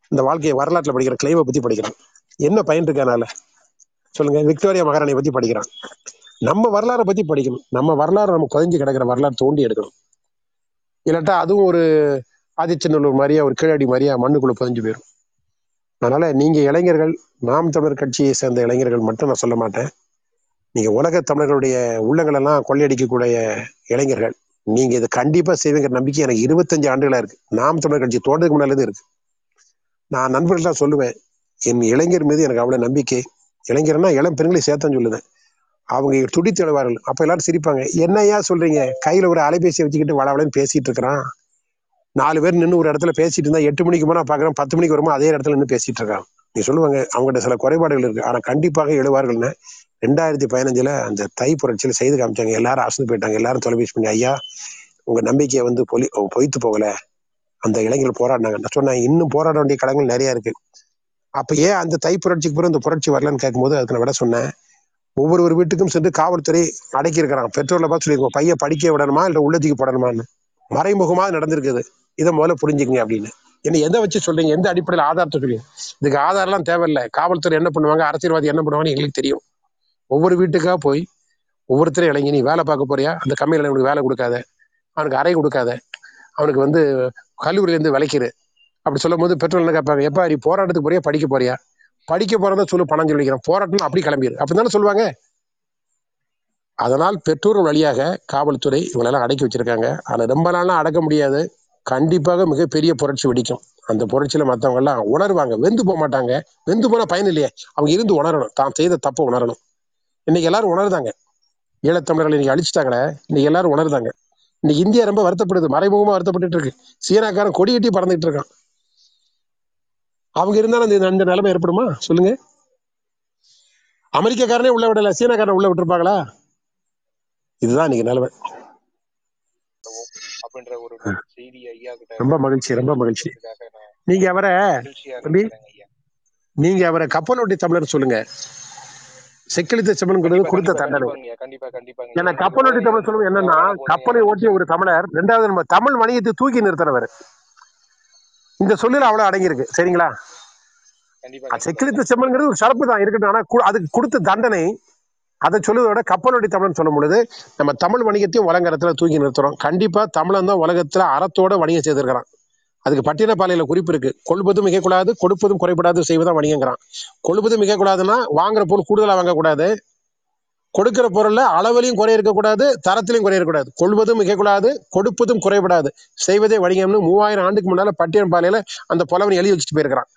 இந்த 0.07 0.23
வாழ்க்கையை 0.23 0.65
வரலாற்றுல 0.65 0.93
படிக்கிற 0.93 1.15
கிளைவை 1.23 1.39
பத்தி 1.39 1.59
படிக்கிறான். 1.59 1.93
என்ன 2.35 2.63
பயன் 2.63 2.83
இருக்கனால 2.83 3.23
சொல்லுங்க. 4.09 4.41
விக்டோரியா 4.41 4.83
மகாராணியை 4.83 5.13
பத்தி 5.13 5.31
படிக்கிறான். 5.31 5.69
நம்ம 6.39 6.81
வரலாறை 6.81 7.01
பத்தி 7.01 7.25
படிக்கணும். 7.27 7.63
நம்ம 7.69 7.93
வரலாறு 7.93 8.31
நம்ம 8.31 8.47
குறைஞ்சு 8.55 8.77
கிடக்கிற 8.77 9.05
வரலாறு 9.05 9.33
தோண்டி 9.37 9.65
எடுக்கணும். 9.65 9.95
இல்லாட்டா 11.09 11.35
அதுவும் 11.39 11.65
ஒரு 11.65 11.81
ஆதிச்சநல்லூர் 12.61 13.13
மாதிரியா 13.13 13.43
ஒரு 13.43 13.53
கீழடி 13.53 13.85
மாதிரியா 13.85 14.17
மண்ணுக்குள்ள 14.17 14.53
புதஞ்சு 14.59 14.81
போயிடும் 14.85 15.07
அதனால 15.97 16.33
நீங்க 16.33 16.59
இளைஞர்கள் 16.59 17.19
நாம் 17.39 17.69
தமிழர் 17.69 17.93
கட்சியை 17.93 18.33
சேர்ந்த 18.33 18.61
இளைஞர்கள் 18.61 18.99
மட்டும் 18.99 19.25
நான் 19.25 19.41
சொல்ல 19.43 19.55
மாட்டேன். 19.55 19.89
நீங்க 20.71 20.91
உலக 20.91 21.21
தமிழர்களுடைய 21.21 21.99
உள்ளங்கள் 22.01 22.33
எல்லாம் 22.33 22.63
கொள்ளையடிக்கக்கூடிய 22.69 23.63
இளைஞர்கள். 23.87 24.33
நீங்க 24.63 24.95
இதை 24.95 25.07
கண்டிப்பா 25.09 25.55
செய்வீங்கிற 25.63 25.89
நம்பிக்கை 25.89 26.23
எனக்கு 26.23 26.43
இருபத்தஞ்சு 26.45 26.89
ஆண்டுகளா 26.93 27.17
இருக்கு. 27.17 27.37
நாம் 27.49 27.77
தமிழர் 27.77 28.01
கட்சி 28.01 28.19
தோன்றதுக்கு 28.27 28.57
முன்னாலேருந்து 28.57 28.81
இருக்கு. 28.81 29.03
நான் 30.15 30.33
நண்பர்கள்ட்ட 30.35 30.71
சொல்லுவேன் 30.79 31.15
என் 31.61 31.83
இளைஞர் 31.91 32.25
மீது 32.29 32.41
எனக்கு 32.45 32.63
அவ்வளோ 32.63 32.77
நம்பிக்கை. 32.77 33.19
இளைஞர்னா 33.65 34.09
இளம் 34.19 34.37
பெண்களை 34.39 34.61
சேர்த்தான் 34.65 34.95
சொல்லுவேன். 34.97 35.25
அவங்க 35.89 36.27
துடித்து 36.31 36.61
எழுவார்கள். 36.65 36.99
அப்போ 37.09 37.21
எல்லாரும் 37.23 37.47
சிரிப்பாங்க. 37.49 37.81
என்னையா 38.03 38.37
சொல்றீங்க? 38.49 38.81
கையில் 38.99 39.25
ஒரு 39.25 39.41
அலைபேசியை 39.41 39.83
வச்சுக்கிட்டு 39.85 40.19
வளவளன்னு 40.19 40.57
பேசிட்டு 40.57 40.87
இருக்கிறான். 40.89 41.23
நாலு 42.15 42.39
பேர் 42.41 42.59
நின்று 42.61 42.77
ஒரு 42.77 42.87
இடத்துல 42.91 43.11
பேசிட்டு 43.19 43.43
இருந்தா 43.43 43.59
எட்டு 43.69 43.83
மணிக்கு 43.83 44.07
போனா 44.07 44.21
பார்க்குறேன் 44.21 44.59
பத்து 44.59 44.75
மணிக்கு 44.77 44.95
வருமா 44.95 45.13
அதே 45.17 45.29
இடத்துல 45.31 45.55
நின்று 45.55 45.71
பேசிட்டு 45.75 46.01
இருக்கான். 46.01 46.25
நீ 46.55 46.61
சொல்லுவாங்க 46.61 46.97
அவங்ககிட்ட 47.15 47.37
சில 47.37 47.55
குறைபாடுகள் 47.55 48.03
இருக்கு. 48.03 48.23
ஆனால் 48.23 48.45
கண்டிப்பாக 48.49 48.91
எழுவார்கள்னு. 48.91 49.49
ரெண்டாயிரத்தி 50.05 50.47
பதினஞ்சில் 50.53 50.91
அந்த 51.03 51.27
தை 51.33 51.55
புரட்சியில் 51.55 51.99
செய்து 51.99 52.15
காமிச்சாங்க. 52.17 52.51
எல்லாரும் 52.51 52.85
அசந்து 52.85 53.09
போயிட்டாங்க. 53.09 53.33
எல்லாரும் 53.33 53.65
தொலைபேசி 53.65 53.93
பண்ணி 53.93 54.09
ஐயா 54.09 54.33
உங்க 55.03 55.21
நம்பிக்கையை 55.21 55.63
வந்து 55.67 55.83
பொலி 55.91 56.07
பொய்த்து 56.35 56.59
போகலை. 56.65 56.93
அந்த 57.63 57.81
இளைஞர்கள் 57.81 58.19
போராடினாங்க. 58.21 58.57
நான் 58.63 58.75
சொன்னேன் 58.77 59.01
இன்னும் 59.07 59.27
போராட 59.27 59.57
வேண்டிய 59.57 59.77
களங்கள் 59.83 60.11
நிறைய 60.13 60.31
இருக்கு. 60.31 60.51
அப்ப 61.29 61.55
ஏன் 61.55 61.73
அந்த 61.73 61.95
தை 61.97 62.13
புரட்சிக்கு 62.17 62.57
பிறகு 62.57 62.71
இந்த 62.71 62.81
புரட்சி 62.85 63.11
வரலன்னு 63.11 63.43
கேட்கும்போது 63.43 63.75
அதுக்கு 63.75 63.95
நான் 63.95 64.03
விட 64.03 64.11
சொன்னேன். 64.11 64.49
ஒவ்வொரு 65.17 65.55
வீட்டுக்கும் 65.59 65.91
சென்று 65.95 66.09
காவல்துறை 66.09 66.61
அடக்கி 66.91 67.21
இருக்கிறான் 67.21 67.53
பெற்றோர்ல 67.57 67.87
பார்த்து 67.87 68.05
சொல்லியிருக்கோம் 68.05 68.35
பையன் 68.37 68.61
படிக்க 68.63 68.91
விடணுமா 68.91 69.23
இல்ல 69.25 69.41
உள்ளத்துக்கு 69.47 69.77
போடணுமான்னு. 69.81 70.23
மறைமுகமா 70.71 71.25
நடந்திருக்குது. 71.37 71.81
இதை 72.15 72.31
முதல்ல 72.37 72.55
புரிஞ்சுக்கங்க 72.61 73.01
அப்படின்னு. 73.03 73.29
என்ன 73.65 73.77
எதை 73.77 73.97
வச்சு 74.01 74.19
சொல்றீங்க? 74.25 74.51
எந்த 74.57 74.67
அடிப்படையில் 74.69 75.05
ஆதாரத்தை 75.05 75.37
சொல்லுங்க 75.39 75.63
இதுக்கு 75.99 76.17
ஆதாரம்லாம் 76.17 76.67
தேவையில்லை. 76.69 77.03
காவல்துறை 77.11 77.57
என்ன 77.57 77.69
பண்ணுவாங்க? 77.75 78.03
அரசியல்வாதி 78.09 78.47
என்ன 78.47 78.61
பண்ணுவாங்கன்னு 78.61 78.93
எங்களுக்கு 78.93 79.19
தெரியும். 79.19 79.43
ஒவ்வொரு 80.07 80.35
வீட்டுக்கா 80.41 80.73
போய் 80.73 81.01
ஒவ்வொருத்தரும் 81.69 82.09
இளைஞ 82.09 82.31
நீ 82.31 82.41
வேலை 82.41 82.63
பார்க்க 82.63 82.91
போறியா? 82.91 83.11
அந்த 83.15 83.33
கம்பெனியில் 83.35 83.69
அவனுக்கு 83.69 83.89
வேலை 83.89 84.01
கொடுக்காத. 84.03 84.35
அவனுக்கு 84.97 85.17
அறை 85.17 85.33
கொடுக்காத. 85.33 85.69
அவனுக்கு 86.33 86.61
வந்து 86.61 86.81
கல்லூரியிலேருந்து 87.39 87.91
இருந்து 87.91 88.29
அப்படி 88.85 88.99
சொல்லும் 88.99 89.19
போது 89.19 89.37
பெற்றோர் 89.37 89.61
என்ன 89.61 89.73
கேட்பாங்க 89.77 90.01
எப்பா 90.09 90.23
நீ 90.27 90.35
போராட்டத்துக்கு 90.47 90.87
போறியா? 90.87 91.01
படிக்க 91.01 91.27
போறியா? 91.33 91.53
படிக்க 92.07 92.37
போறதா 92.37 92.65
சொல்லு 92.65 92.85
பணம் 92.85 93.09
சொல்லிக்கிறேன் 93.09 93.43
போராட்டம் 93.43 93.85
அப்படி 93.87 94.01
கிளம்பிடு 94.03 94.35
அப்படிதானே 94.41 94.73
சொல்லுவாங்க. 94.75 95.03
அதனால் 96.77 97.17
பெற்றோர் 97.23 97.61
வழியாக 97.61 98.19
காவல்துறை 98.25 98.91
இவங்களெல்லாம் 98.93 99.25
அடக்கி 99.25 99.45
வச்சிருக்காங்க. 99.45 99.99
அதில் 100.03 100.27
ரொம்ப 100.27 100.51
நாள்லாம் 100.51 100.79
அடக்க 100.81 101.01
முடியாது. 101.01 101.41
கண்டிப்பாக 101.85 102.45
மிகப்பெரிய 102.45 102.93
புரட்சி 102.93 103.29
வெடிக்கும். 103.29 103.61
அந்த 103.85 104.05
புரட்சியில் 104.05 104.47
மற்றவங்கெல்லாம் 104.47 105.01
உணர்வாங்க. 105.15 105.53
வெந்து 105.59 105.85
போக 105.85 105.97
மாட்டாங்க. 106.01 106.33
வெந்து 106.65 106.89
போனால் 106.89 107.09
பயன் 107.09 107.25
இல்லையே. 107.25 107.49
அவங்க 107.73 107.91
இருந்து 107.91 108.23
உணரணும். 108.23 108.51
தான் 108.53 108.71
செய்த 108.73 108.97
தப்பை 109.07 109.23
உணரணும். 109.25 109.59
இன்னைக்கு 110.27 110.49
எல்லாரும் 110.49 110.73
உணர்ந்தாங்க. 110.75 111.09
ஈழத்தமிழர்களை 111.83 112.37
இன்னைக்கு 112.37 112.53
அழிச்சிட்டாங்களே. 112.55 113.01
இன்னைக்கு 113.27 113.49
எல்லாரும் 113.51 113.73
உணர்ந்தாங்க. 113.75 114.09
இன்னைக்கு 114.63 114.85
இந்தியா 114.85 115.05
ரொம்ப 115.07 115.21
வருத்தப்படுது 115.23 115.67
மறைமுகமா 115.75 116.11
வருத்தப்பட்டு 116.15 116.57
இருக்கு. 116.57 116.71
சீனாக்காரன் 117.05 117.57
கொடி 117.59 117.71
கட்டி 117.71 117.89
பறந்துட்டு 117.89 118.27
இருக்கான். 118.27 118.51
அவங்க 120.35 120.57
இருந்தாலும் 120.57 120.89
இந்த 120.91 121.07
இந்த 121.15 121.25
நிலைமை 121.29 121.49
ஏற்படுமா? 121.53 121.85
சொல்லுங்க. 122.07 122.31
அமெரிக்காக்காரனே 124.17 124.71
உள்ள 124.75 124.85
விடல 124.91 125.11
சீனாக்காரன் 125.19 125.57
உள்ள 125.57 125.67
விட்டுருப்பாங்களா? 125.69 126.15
இதுதான் 127.61 127.89
இன்னைக்கு 127.89 128.09
நிலைமை. 128.09 128.29
அப்படின்ற 130.45 130.73
ஒரு 130.85 130.95
செய்தி 131.35 131.61
ஐயா 131.67 131.93
கிட்ட 131.99 132.15
ரொம்ப 132.21 132.35
மகிழ்ச்சி 132.45 132.79
ரொம்ப 132.79 132.95
மகிழ்ச்சி. 133.01 133.29
நீங்க 134.09 134.25
அவரை 134.33 134.51
நீங்க 136.63 136.81
அவரை 136.87 137.07
கப்பலோட்டி 137.13 137.55
தமிழர் 137.55 137.93
சொல்லுங்க. 137.93 138.17
செக்கிலித்த 139.55 139.93
கண்டிப்பா 140.01 140.43
கொடுத்த 140.51 140.75
தண்டனை. 140.81 141.07
ஏன்னா 142.19 142.31
கப்பலோட்டி 142.43 142.81
தமிழ் 142.87 143.05
சொல்லுவது 143.07 143.29
என்னன்னா 143.31 143.57
கப்பலை 143.91 144.21
ஓட்டிய 144.29 144.51
ஒரு 144.57 144.65
தமிழர் 144.73 145.07
ரெண்டாவது 145.19 145.49
நம்ம 145.51 145.63
தமிழ் 145.75 145.97
வணிகத்தை 146.01 146.33
தூக்கி 146.41 146.65
நிறுத்தினவர். 146.67 147.07
இந்த 148.59 148.73
சொல்லில 148.83 149.07
அவ்வளவு 149.09 149.27
அடங்கியிருக்கு 149.29 149.65
சரிங்களா? 149.77 150.09
செக்கிலித்த 151.65 152.03
செம்மல்ங்கிறது 152.09 152.49
ஒரு 152.51 152.59
சிறப்பு 152.63 152.89
தான் 152.91 153.01
இருக்கட்டும். 153.03 153.31
ஆனா 153.33 153.41
அதுக்கு 153.69 153.89
கொடுத்த 153.97 154.23
தண்டனை 154.29 154.63
அதை 155.41 155.57
சொல்லுவதை 155.67 155.89
விட 155.91 156.01
கப்பலோட்டி 156.11 156.47
தமிழ்னு 156.51 156.77
சொல்லும் 156.79 156.97
பொழுது 156.97 157.17
நம்ம 157.59 157.71
தமிழ் 157.83 158.05
வணிகத்தையும் 158.07 158.47
உலகத்துல 158.49 158.93
தூக்கி 158.99 159.21
நிறுத்துறோம். 159.23 159.57
கண்டிப்பா 159.65 160.01
தமிழன் 160.17 160.49
தான் 160.49 160.61
உலகத்துல 160.65 161.05
அறத்தோட 161.15 161.57
வணிகம் 161.63 161.85
செய்திருக்கிறான். 161.87 162.27
அதுக்கு 162.85 163.03
பட்டினப்பாளையில 163.09 163.61
குறிப்பு 163.61 163.91
இருக்கு. 163.93 164.11
கொள்வதும் 164.23 164.65
மிகக்கூடாது 164.67 165.11
கொடுப்பதும் 165.23 165.61
குறைபடாது 165.63 165.99
செய்வதும் 165.99 166.37
வணிகங்கிறான். 166.39 166.79
கொழுப்பதும் 167.27 167.63
மிகக்கூடாதுன்னா 167.63 168.17
வாங்குற 168.39 168.63
பொருள் 168.71 168.89
கூடுதலா 168.89 169.15
வாங்கக்கூடாது. 169.19 169.67
கொடுக்கிற 170.75 171.07
பொருள்ல 171.09 171.41
அளவிலையும் 171.57 171.99
குறை 171.99 172.13
இருக்கக்கூடாது 172.13 172.65
தரத்திலையும் 172.89 173.25
குறை 173.25 173.37
இருக்கக்கூடாது. 173.37 173.69
கொள்வதும் 173.75 174.19
மிகக்கூடாது 174.21 174.69
கொடுப்பதும் 174.95 175.41
குறைபடாது. 175.45 175.89
செய்வதே 176.25 176.57
வணிகம்னு 176.57 176.99
மூவாயிரம் 177.07 177.45
ஆண்டுக்கு 177.45 177.71
முன்னால 177.71 177.91
பட்டினப்பாளையில 178.01 178.59
அந்த 178.87 179.03
புலவன் 179.11 179.39
எழுதி 179.39 179.51
வச்சுட்டு 179.51 179.77
போயிருக்கிறான். 179.77 180.09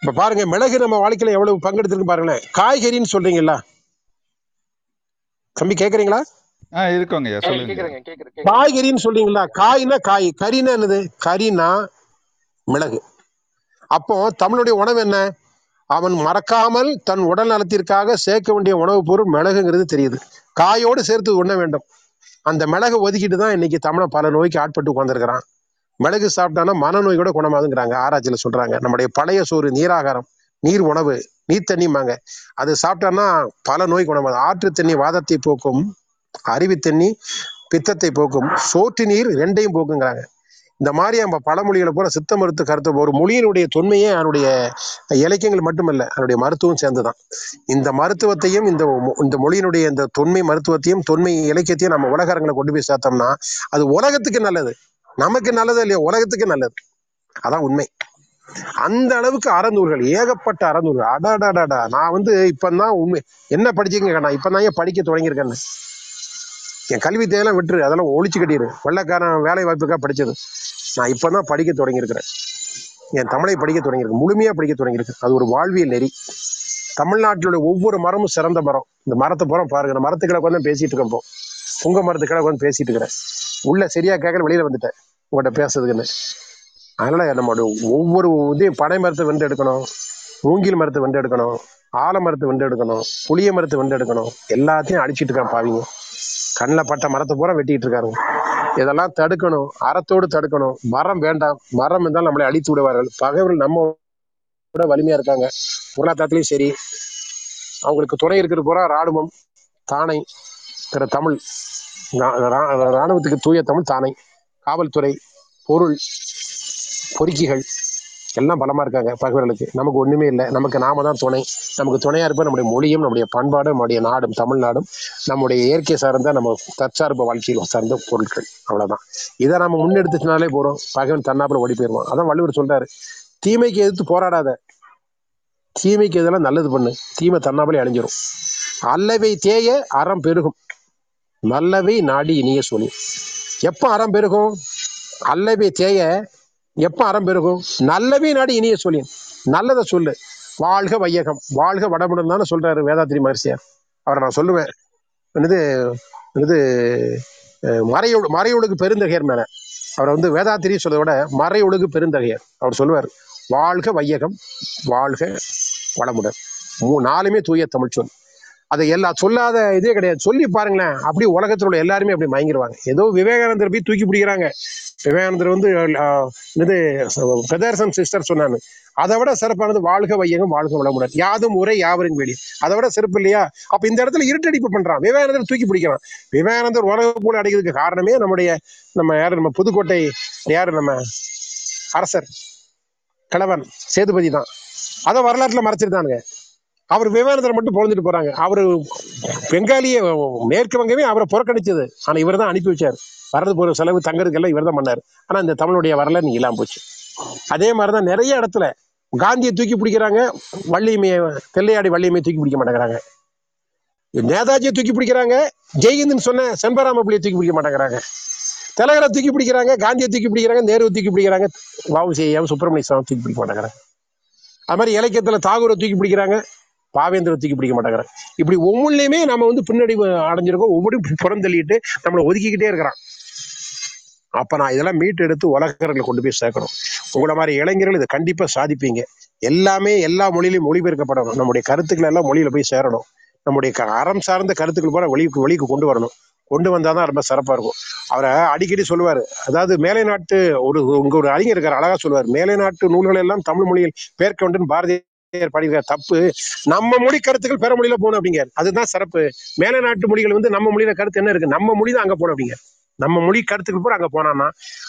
இப்ப 0.00 0.12
பாருங்க 0.12 0.44
மிளகு 0.46 0.78
நம்ம 0.78 0.96
வாழ்க்கையில 1.02 1.36
எவ்வளவு 1.38 1.64
பங்கெடுத்துருக்கு 1.66 2.12
பாருங்களேன். 2.12 2.42
காய்கறின்னு 2.58 3.12
சொல்றீங்களா 3.12 3.56
தம்பி 5.56 5.74
கேக்குறீங்களா? 5.74 6.20
ஆ 6.72 6.82
இருக்கோங்க 6.88 7.38
சொல்லுங்க. 7.40 7.82
காய்கறின்னு 8.48 9.04
சொல்றீங்களா 9.04 9.42
காய்னா 9.60 9.96
காய் 10.00 10.28
கறினா 10.42 10.72
என்னது? 10.76 10.98
கறினா 11.26 11.68
மிளகு. 12.68 12.98
அப்போ 13.90 14.16
தமிழுடைய 14.42 14.74
உணவு 14.82 15.00
என்ன? 15.00 15.16
அவன் 15.90 16.14
மறக்காமல் 16.26 16.90
தன் 17.04 17.24
உடல் 17.30 17.50
நலத்திற்காக 17.50 18.14
சேர்க்க 18.16 18.52
வேண்டிய 18.52 18.76
உணவுப் 18.76 19.06
பொருள் 19.06 19.32
மிளகுங்கிறது 19.34 19.84
தெரியுது. 19.92 20.18
காயோடு 20.60 21.00
சேர்த்து 21.00 21.36
உண்ண 21.36 21.52
வேண்டும். 21.56 21.84
அந்த 22.46 22.66
மிளகு 22.66 22.96
ஒதுக்கிட்டு 23.06 23.36
தான் 23.36 23.52
இன்னைக்கு 23.52 23.78
தமிழன் 23.78 24.08
பல 24.08 24.30
நோய்க்கு 24.30 24.60
ஆட்பட்டு 24.60 24.92
உட்காந்துருக்கிறான் 24.94 25.44
மிளகு 26.00 26.28
சாப்பிட்டானா 26.36 26.72
மனநோய் 26.74 27.16
கூட 27.16 27.30
குணமாகுங்கிறாங்க 27.30 27.94
ஆராய்ச்சியில 28.04 28.38
சொல்றாங்க. 28.44 28.74
நம்முடைய 28.80 29.08
பழைய 29.12 29.42
சோறு 29.42 29.68
நீராகாரம் 29.70 30.26
நீர் 30.62 30.80
உணவு 30.82 31.14
நீர் 31.46 31.68
தண்ணிம்பாங்க. 31.70 32.12
அது 32.54 32.72
சாப்பிட்டான்னா 32.82 33.26
பல 33.62 33.86
நோய் 33.86 34.08
குணமாகும். 34.10 34.44
ஆற்று 34.48 34.70
தண்ணி 34.70 34.94
வாதத்தை 34.94 35.38
போக்கும் 35.38 35.82
அருவி 36.54 36.76
தண்ணி 36.76 37.18
பித்தத்தை 37.68 38.10
போக்கும் 38.10 38.50
சோற்று 38.72 39.04
நீர் 39.06 39.26
ரெண்டையும் 39.26 39.74
போக்குங்கிறாங்க. 39.74 40.22
இந்த 40.80 40.92
மாதிரி 40.92 41.16
நம்ம 41.20 41.36
பழமொழிகளை 41.44 41.88
பூரா 41.88 42.08
சித்த 42.08 42.36
மருத்துவ 42.36 42.66
கருத்து 42.68 42.94
ஒரு 42.94 43.10
மொழியினுடைய 43.10 43.66
தொன்மையே 43.76 44.08
அதனுடைய 44.12 44.46
இலக்கியங்கள் 45.08 45.64
மட்டுமல்ல 45.64 46.06
அதனுடைய 46.06 46.36
மருத்துவம் 46.44 46.76
சேர்ந்துதான். 46.76 47.18
இந்த 47.66 47.92
மருத்துவத்தையும் 47.92 48.66
இந்த 48.66 48.84
இந்த 49.22 49.36
மொழியினுடைய 49.38 49.84
இந்த 49.88 50.06
தொன்மை 50.12 50.42
மருத்துவத்தையும் 50.42 51.04
தொன்மை 51.04 51.46
இலக்கியத்தையும் 51.46 51.94
நம்ம 51.96 52.08
உலகரங்களை 52.08 52.54
கொண்டு 52.54 52.72
போய் 52.72 52.88
சேர்த்தோம்னா 52.90 53.28
அது 53.68 53.86
உலகத்துக்கு 53.86 54.40
நல்லது. 54.40 54.72
நமக்கு 55.16 55.52
நல்லது 55.52 55.80
இல்லையா 55.80 56.00
உலகத்துக்கு 56.00 56.46
நல்லது. 56.46 56.74
அதான் 57.46 57.64
உண்மை. 57.68 57.86
அந்த 58.74 59.16
அளவுக்கு 59.16 59.50
அறநூல்கள் 59.50 60.02
ஏகப்பட்ட 60.18 60.62
அறநூல்கள். 60.72 61.08
அடாடாடாடா 61.14 61.88
நான் 61.88 62.10
வந்து 62.10 62.52
இப்பதான் 62.54 62.94
உண்மை 63.02 63.20
என்ன 63.48 63.70
படிச்சீங்க 63.76 64.20
நான் 64.20 64.36
இப்பதான் 64.38 64.60
ஏன் 64.60 64.78
படிக்க 64.80 65.00
தொடங்கியிருக்கேன்னு? 65.02 65.58
என் 66.88 66.98
கல்வி 66.98 67.24
தேவையெல்லாம் 67.26 67.58
விட்டுரு 67.58 67.80
அதெல்லாம் 67.80 68.08
ஒழிச்சு 68.08 68.38
கட்டிடு 68.38 68.66
வெள்ளைக்காரன் 68.82 69.42
வேலை 69.42 69.64
வாய்ப்புக்காக 69.64 69.98
படிச்சது. 70.06 70.32
நான் 70.94 71.08
இப்போ 71.08 71.30
தான் 71.30 71.42
படிக்க 71.46 71.84
தொடங்கியிருக்கிறேன். 71.84 72.28
என் 73.10 73.30
தமிழை 73.30 73.56
படிக்க 73.56 73.90
தொடங்கியிருக்கேன். 73.90 74.22
முழுமையாக 74.22 74.56
படிக்க 74.56 74.84
தொடங்கியிருக்கேன். 74.84 75.18
அது 75.20 75.34
ஒரு 75.34 75.44
வாழ்வியல் 75.44 75.88
நெறி. 75.88 76.10
தமிழ்நாட்டிலுடைய 77.02 77.58
ஒவ்வொரு 77.58 77.98
மரமும் 77.98 78.26
சிறந்த 78.26 78.60
மரம். 78.62 78.86
இந்த 79.02 79.16
மரத்தை 79.16 79.48
புறம் 79.48 79.66
பாருங்க. 79.66 79.98
நான் 79.98 80.12
மரத்துக்கிட 80.12 80.36
உட்காந்து 80.36 80.68
பேசிட்டு 80.68 80.92
இருக்கேன் 80.92 81.04
இப்போ. 81.04 81.22
புங்க 81.82 82.02
மரத்துக்கிட 82.02 82.38
உட்காந்து 82.38 82.64
பேசிட்டு 82.64 82.90
இருக்கிறேன். 82.90 83.10
உள்ள 83.62 83.88
சரியா 83.88 84.14
கேட்கல 84.14 84.44
வெளியில 84.48 84.66
வந்துட்டேன். 84.68 84.96
உங்கள்கிட்ட 85.32 85.66
பேசுறதுக்குன்னு. 85.66 86.04
அதனால 86.96 87.34
நம்மளோட 87.34 87.82
ஒவ்வொரு 87.82 88.50
இதையும் 88.54 88.74
பனை 88.76 88.98
மரத்தை 88.98 89.26
வெண்டு 89.26 89.48
எடுக்கணும். 89.48 89.84
மூங்கில் 90.42 90.76
மரத்தை 90.76 91.02
வெண்டு 91.02 91.20
எடுக்கணும். 91.22 91.56
ஆலமரத்தை 91.96 92.46
வெண்டு 92.46 92.68
எடுக்கணும். 92.68 93.00
புளிய 93.26 93.52
மரத்தை 93.52 93.80
வெண்டு 93.80 93.96
எடுக்கணும். 93.96 94.28
எல்லாத்தையும் 94.48 95.02
அடிச்சிட்டு 95.06 95.32
இருக்கான் 95.32 95.52
பாவிங்க. 95.52 95.82
கண்ணில் 96.54 96.84
பட்ட 96.86 97.08
மரத்தை 97.08 97.36
பூரா 97.36 97.52
வெட்டிட்டு 97.52 97.86
இருக்காருங்க. 97.86 98.18
இதெல்லாம் 98.80 99.12
தடுக்கணும். 99.16 99.66
அறத்தோடு 99.80 100.26
தடுக்கணும். 100.26 100.74
மரம் 100.82 101.18
வேண்டாம். 101.18 101.58
மரம் 101.70 102.00
இருந்தால் 102.00 102.26
நம்மளை 102.26 102.42
அழித்து 102.42 102.72
விடுவார்கள். 102.72 103.08
பகைவர்கள் 103.16 103.56
நம்ம 103.56 103.98
விட 104.70 104.94
வலிமையா 104.94 105.12
இருக்காங்க. 105.12 105.50
பொருளாதாரத்துலேயும் 105.96 106.40
சரி. 106.40 106.74
அவங்களுக்கு 107.80 108.16
துணை 108.16 108.38
இருக்கிறது 108.38 108.68
பூரா 108.68 108.86
ராணுவம் 108.86 109.28
தானை 109.92 110.22
பிற 110.90 111.06
தமிழ். 111.06 111.38
ரா- 112.12 112.70
ராணுவத்துக்கு 112.72 113.36
தூய 113.40 113.62
தமிழ் 113.62 113.82
தானை 113.92 114.14
காவல்துறை 114.58 115.18
பொருள் 115.64 115.96
பொறுக்கிகள். 117.16 117.62
எல்லாம் 118.34 118.60
பலமா 118.60 118.80
இருக்காங்க 118.80 119.14
பகைவர்களுக்கு. 119.18 119.68
நமக்கு 119.72 119.98
ஒண்ணுமே 119.98 120.26
இல்லை. 120.26 120.50
நமக்கு 120.50 120.78
நாம 120.78 121.02
தான் 121.02 121.18
துணை. 121.18 121.44
நமக்கு 121.76 121.98
துணையா 122.04 122.24
இருப்ப 122.24 122.42
நம்முடைய 122.42 122.70
மொழியும் 122.70 123.00
நம்முடைய 123.00 123.26
பண்பாடும் 123.30 123.72
நம்முடைய 123.72 124.00
நாடும் 124.00 124.36
தமிழ்நாடும் 124.36 124.86
நம்முடைய 125.26 125.64
இயற்கை 125.64 125.96
சார்ந்த 125.96 126.32
நம்ம 126.32 126.54
தற்சார்பு 126.76 127.24
வாழ்க்கையில் 127.24 127.64
சார்ந்த 127.64 127.98
பொருட்கள். 128.08 128.46
அவ்வளவுதான். 128.64 129.02
இதை 129.36 129.58
நம்ம 129.58 129.78
முன்னெடுத்துனாலே 129.82 130.48
போறோம். 130.56 130.78
பகைவன் 130.92 131.28
தன்னாப்புல 131.28 131.62
ஓடி 131.64 131.74
போயிருவோம் 131.78 132.08
அதான் 132.10 132.26
வள்ளுவர் 132.26 132.58
சொல்றாரு. 132.60 132.86
தீமைக்கு 133.46 133.80
எதிர்த்து 133.84 134.04
போராடாத. 134.04 134.50
தீமைக்கு 135.76 136.22
எதெல்லாம் 136.22 136.38
நல்லது 136.38 136.70
பண்ணு. 136.70 136.90
தீமை 137.14 137.40
தன்னாமலே 137.42 137.80
அழிஞ்சிரும். 137.82 138.16
அல்லவை 138.80 139.36
தேய 139.36 139.86
அறம் 139.88 140.20
பெருகும். 140.20 140.56
நல்லவை 141.42 142.00
நாடி 142.00 142.36
இனிய 142.36 142.60
சொல்லி 142.60 142.88
எப்போ 143.60 143.88
அறம் 143.88 144.10
பெருகும்? 144.10 144.52
அல்லவை 145.24 145.70
தேய 145.70 145.98
எப்போ 146.76 147.02
அறம் 147.04 147.26
பெருகும் 147.28 147.60
நல்லவை 147.90 148.30
இனிய 148.58 148.76
சொல்லி 148.76 149.00
நல்லதை 149.54 149.82
சொல்லு. 149.92 150.12
வாழ்க 150.64 150.98
வையகம் 151.02 151.40
வாழ்க 151.58 151.84
வடமுடன் 151.92 152.32
தானே 152.32 152.44
சொல்றாரு 152.52 152.80
வேதாத்திரி 152.88 153.20
மகர்ஷியார். 153.24 153.62
அவரை 154.06 154.20
நான் 154.24 154.38
சொல்லுவேன். 154.38 154.70
என்னது 155.34 155.58
என்னது 156.34 156.56
மறையொழு 157.94 158.28
மறையொழுகு 158.36 158.76
பெருந்தகையர் 158.82 159.28
மேல. 159.30 159.42
அவரை 159.96 160.10
வந்து 160.14 160.28
வேதாத்திரி 160.36 160.76
சொல்றதை 160.84 161.00
விட 161.02 161.14
மறையொழுகு 161.40 161.86
பெருந்தகையர். 161.96 162.42
அவர் 162.62 162.78
சொல்லுவார் 162.80 163.08
வாழ்க 163.48 163.92
வையகம் 163.98 164.34
வாழ்க 164.92 165.22
வளமுடன் 165.98 166.38
மூ 166.80 166.94
நாலுமே 167.08 167.40
தூய 167.48 167.64
தமிழ் 167.74 167.94
சொல் 167.96 168.12
அதை 168.72 168.84
எல்லா 168.94 169.08
சொல்லாத 169.22 169.56
இதே 169.78 169.90
கிடையாது. 169.96 170.24
சொல்லி 170.26 170.44
பாருங்களேன். 170.56 170.94
அப்படி 171.08 171.26
உலகத்தில் 171.36 171.68
உள்ள 171.68 171.78
எல்லாருமே 171.84 172.14
அப்படி 172.14 172.30
மயங்கிடுவாங்க 172.34 172.76
ஏதோ 172.92 173.04
விவேகானந்தர் 173.18 173.72
போய் 173.74 173.86
தூக்கி 173.88 174.04
பிடிக்கிறாங்க. 174.04 174.46
விவேகானந்தர் 175.06 175.52
வந்து 175.54 175.68
இது 176.62 176.76
பிரதர்சன் 177.50 177.94
சிஸ்டர் 177.98 178.28
சொன்னாங்க 178.30 178.58
அதை 179.02 179.14
விட 179.20 179.30
சிறப்பானது 179.40 179.80
வாழ்க 179.88 180.16
வையகம் 180.20 180.54
வாழ்க 180.54 180.72
வளமுடன். 180.80 181.12
யாதும் 181.22 181.56
உரை 181.60 181.74
யாவரும் 181.78 182.18
வெளி 182.20 182.34
அதை 182.64 182.72
விட 182.78 182.88
சிறப்பு 182.96 183.18
இல்லையா? 183.20 183.42
அப்ப 183.74 183.82
இந்த 183.90 183.98
இடத்துல 184.04 184.26
இருட்டடிப்பு 184.30 184.70
பண்றான். 184.74 185.02
விவேகானந்தர் 185.06 185.50
தூக்கி 185.50 185.66
பிடிக்கிறான். 185.70 186.02
விவேகானந்தர் 186.36 186.88
உலக 186.92 187.12
போல 187.26 187.40
அடைக்கிறதுக்கு 187.42 187.80
காரணமே 187.82 188.14
நம்முடைய 188.24 188.50
நம்ம 189.00 189.16
யாரு? 189.22 189.38
நம்ம 189.40 189.52
புதுக்கோட்டை 189.60 190.00
யாரு? 190.56 190.72
நம்ம 190.78 190.92
அரசர். 191.98 192.28
கணவன் 193.32 193.64
சேதுபதி 193.94 194.30
தான். 194.36 194.48
அதை 195.10 195.20
வரலாற்றுல 195.28 195.62
மறைச்சிருந்தானுங்க. 195.68 196.18
அவர் 196.86 197.08
விவேகானந்தர் 197.08 197.52
மட்டும் 197.52 197.76
பொழுதுட்டு 197.76 198.06
போறாங்க. 198.08 198.30
அவரு 198.30 198.84
பெங்காலிய 199.50 199.98
மேற்கு 200.46 200.76
வங்கமே 200.80 201.00
அவரை 201.00 201.26
புறக்கணிச்சது. 201.30 201.88
ஆனா 202.06 202.18
இவர் 202.18 202.36
தான் 202.36 202.48
அனுப்பி 202.48 202.70
வச்சார். 202.70 202.96
வரது 203.36 203.54
போற 203.54 203.72
செலவு 203.72 203.98
தங்கறதுக்கு 203.98 204.32
எல்லாம் 204.32 204.50
இவர் 204.50 204.64
தான் 204.64 204.78
பண்ணாரு. 204.78 205.00
ஆனா 205.26 205.40
இந்த 205.40 205.54
தமிழுடைய 205.64 205.96
வரல 206.00 206.20
நீ 206.20 206.32
இல்லாம 206.32 206.54
போச்சு. 206.56 206.80
அதே 207.48 207.72
மாதிரிதான் 207.72 208.04
நிறைய 208.04 208.40
இடத்துல 208.40 208.70
காந்தியை 209.18 209.52
தூக்கி 209.52 209.74
பிடிக்கிறாங்க. 209.74 210.30
வள்ளியமைய 210.70 211.38
தெல்லையாடி 211.50 211.88
வள்ளியமையை 211.88 212.20
தூக்கி 212.20 212.38
பிடிக்க 212.38 212.58
மாட்டேங்கிறாங்க. 212.58 212.98
நேதாஜியை 214.14 214.72
தூக்கி 214.72 214.92
பிடிக்கிறாங்க. 214.92 215.48
ஜெய்ஹிந்த்னு 215.80 216.16
சொன்ன 216.16 216.54
செண்பராம 216.62 217.02
பிள்ளையை 217.06 217.18
தூக்கி 217.18 217.38
பிடிக்க 217.38 217.54
மாட்டேங்கிறாங்க. 217.58 217.98
திலகரை 218.76 219.08
தூக்கி 219.08 219.30
பிடிக்கிறாங்க. 219.30 219.76
காந்தியை 219.76 220.08
தூக்கி 220.08 220.28
பிடிக்கிறாங்க. 220.28 220.62
நேரு 220.62 220.90
தூக்கி 220.90 221.10
பிடிக்கிறாங்க. 221.10 221.46
வாவுசியாவும் 221.88 222.44
சுப்பிரமணிய 222.44 222.82
சுவாமி 222.82 223.04
தூக்கி 223.08 223.22
பிடிக்க 223.22 223.44
மாட்டேங்கிறாங்க. 223.44 223.80
அது 224.68 224.78
மாதிரி 224.78 224.98
இலக்கியத்துல 224.98 225.38
தாகூரை 225.48 225.74
தூக்கி 225.82 225.94
பிடிக்கிறாங்க. 225.94 226.42
பாவேந்திர 226.98 227.22
தூக்கி 227.22 227.54
பிடிக்க 227.54 227.82
மாட்டேங்கிறான். 227.82 228.06
இப்படி 228.36 228.58
ஒவ்வொன்றுலையுமே 228.58 229.24
நம்ம 229.24 229.46
வந்து 229.46 229.62
பின்னாடி 229.72 229.90
அடைஞ்சிருக்கோம். 229.98 230.68
ஒவ்வொரு 230.68 231.00
புறந்தள்ளிட்டு 231.24 231.78
நம்மளை 232.04 232.24
ஒதுக்கிக்கிட்டே 232.28 232.62
இருக்கிறான். 232.62 232.92
அப்ப 234.28 234.56
நான் 234.56 234.72
இதெல்லாம் 234.72 234.96
மீட்டு 234.96 235.24
எடுத்து 235.24 235.48
உலகர்களை 235.48 236.02
கொண்டு 236.04 236.22
போய் 236.22 236.32
சேர்க்கணும். 236.40 236.72
உங்களை 237.12 237.36
மாதிரி 237.36 237.56
இளைஞர்கள் 237.56 237.94
இதை 237.94 238.06
கண்டிப்பா 238.08 238.44
சாதிப்பீங்க. 238.54 239.02
எல்லாமே 239.38 240.00
எல்லா 240.00 240.30
மொழியிலையும் 240.30 240.66
மொழிபெயர்க்கப்படணும். 240.72 241.34
நம்முடைய 241.34 241.60
கருத்துக்கள் 241.62 242.06
எல்லாம் 242.06 242.34
மொழியில 242.34 242.50
போய் 242.50 242.62
சேரணும். 242.74 243.12
நம்முடைய 243.42 243.74
க- 243.74 243.92
அறம் 243.92 244.20
சார்ந்த 244.20 244.52
கருத்துக்கள் 244.52 244.92
பூரா 244.92 245.06
வழி 245.06 245.26
வழிக்கு 245.30 245.66
கொண்டு 245.66 245.94
வரணும். 245.94 246.20
கொண்டு 246.44 246.78
வந்தாதான் 246.78 247.04
ரொம்ப 247.04 247.20
சிறப்பாக 247.20 247.62
இருக்கும். 247.62 247.80
அவரை 248.08 248.30
அடிக்கடி 248.30 248.82
சொல்லுவாரு. 248.88 249.22
அதாவது 249.46 249.78
மேலை 249.78 250.04
நாட்டு 250.04 250.62
ஒரு 250.62 250.84
உங்க 250.84 251.16
ஒரு 251.16 251.30
அறிஞர் 251.30 251.56
இருக்கார் 251.56 251.78
அழகா 251.78 251.94
சொல்லுவார். 251.96 252.26
மேலை 252.26 252.56
நாட்டு 252.56 252.88
நூல்கள் 252.88 253.14
எல்லாம் 253.14 253.40
தமிழ் 253.42 253.64
மொழியில் 253.64 253.92
பேர்க்க 254.22 254.44
வேண்டும் 254.44 254.68
பாரதிய 254.68 255.10
பாடியிருக்கார் 255.46 255.90
தப்பு 255.92 256.18
நம்ம 256.72 256.98
மொழி 257.04 257.18
கருத்துக்கள் 257.18 257.62
பிற 257.64 257.72
மொழியில 257.78 257.96
போகணும் 257.96 258.18
அப்படிங்க. 258.18 258.42
அதுதான் 258.60 258.90
சிறப்பு. 258.92 259.22
மேல 259.62 259.80
நாட்டு 259.86 260.08
மொழிகள் 260.10 260.36
வந்து 260.38 260.52
நம்ம 260.56 260.66
மொழியில 260.74 260.92
கருத்து 260.92 261.20
என்ன 261.22 261.32
இருக்கு? 261.34 261.54
நம்ம 261.56 261.74
மொழி 261.80 261.92
தான் 261.92 262.04
அங்க 262.06 262.16
போகணும் 262.16 262.34
அப்படிங்க. 262.34 262.56
நம்ம 262.98 263.16
மொழி 263.26 263.40
கருத்துக்கள் 263.42 263.84
பூரா 263.84 263.96
அங்க 263.98 264.08
போனான்னா 264.12 264.46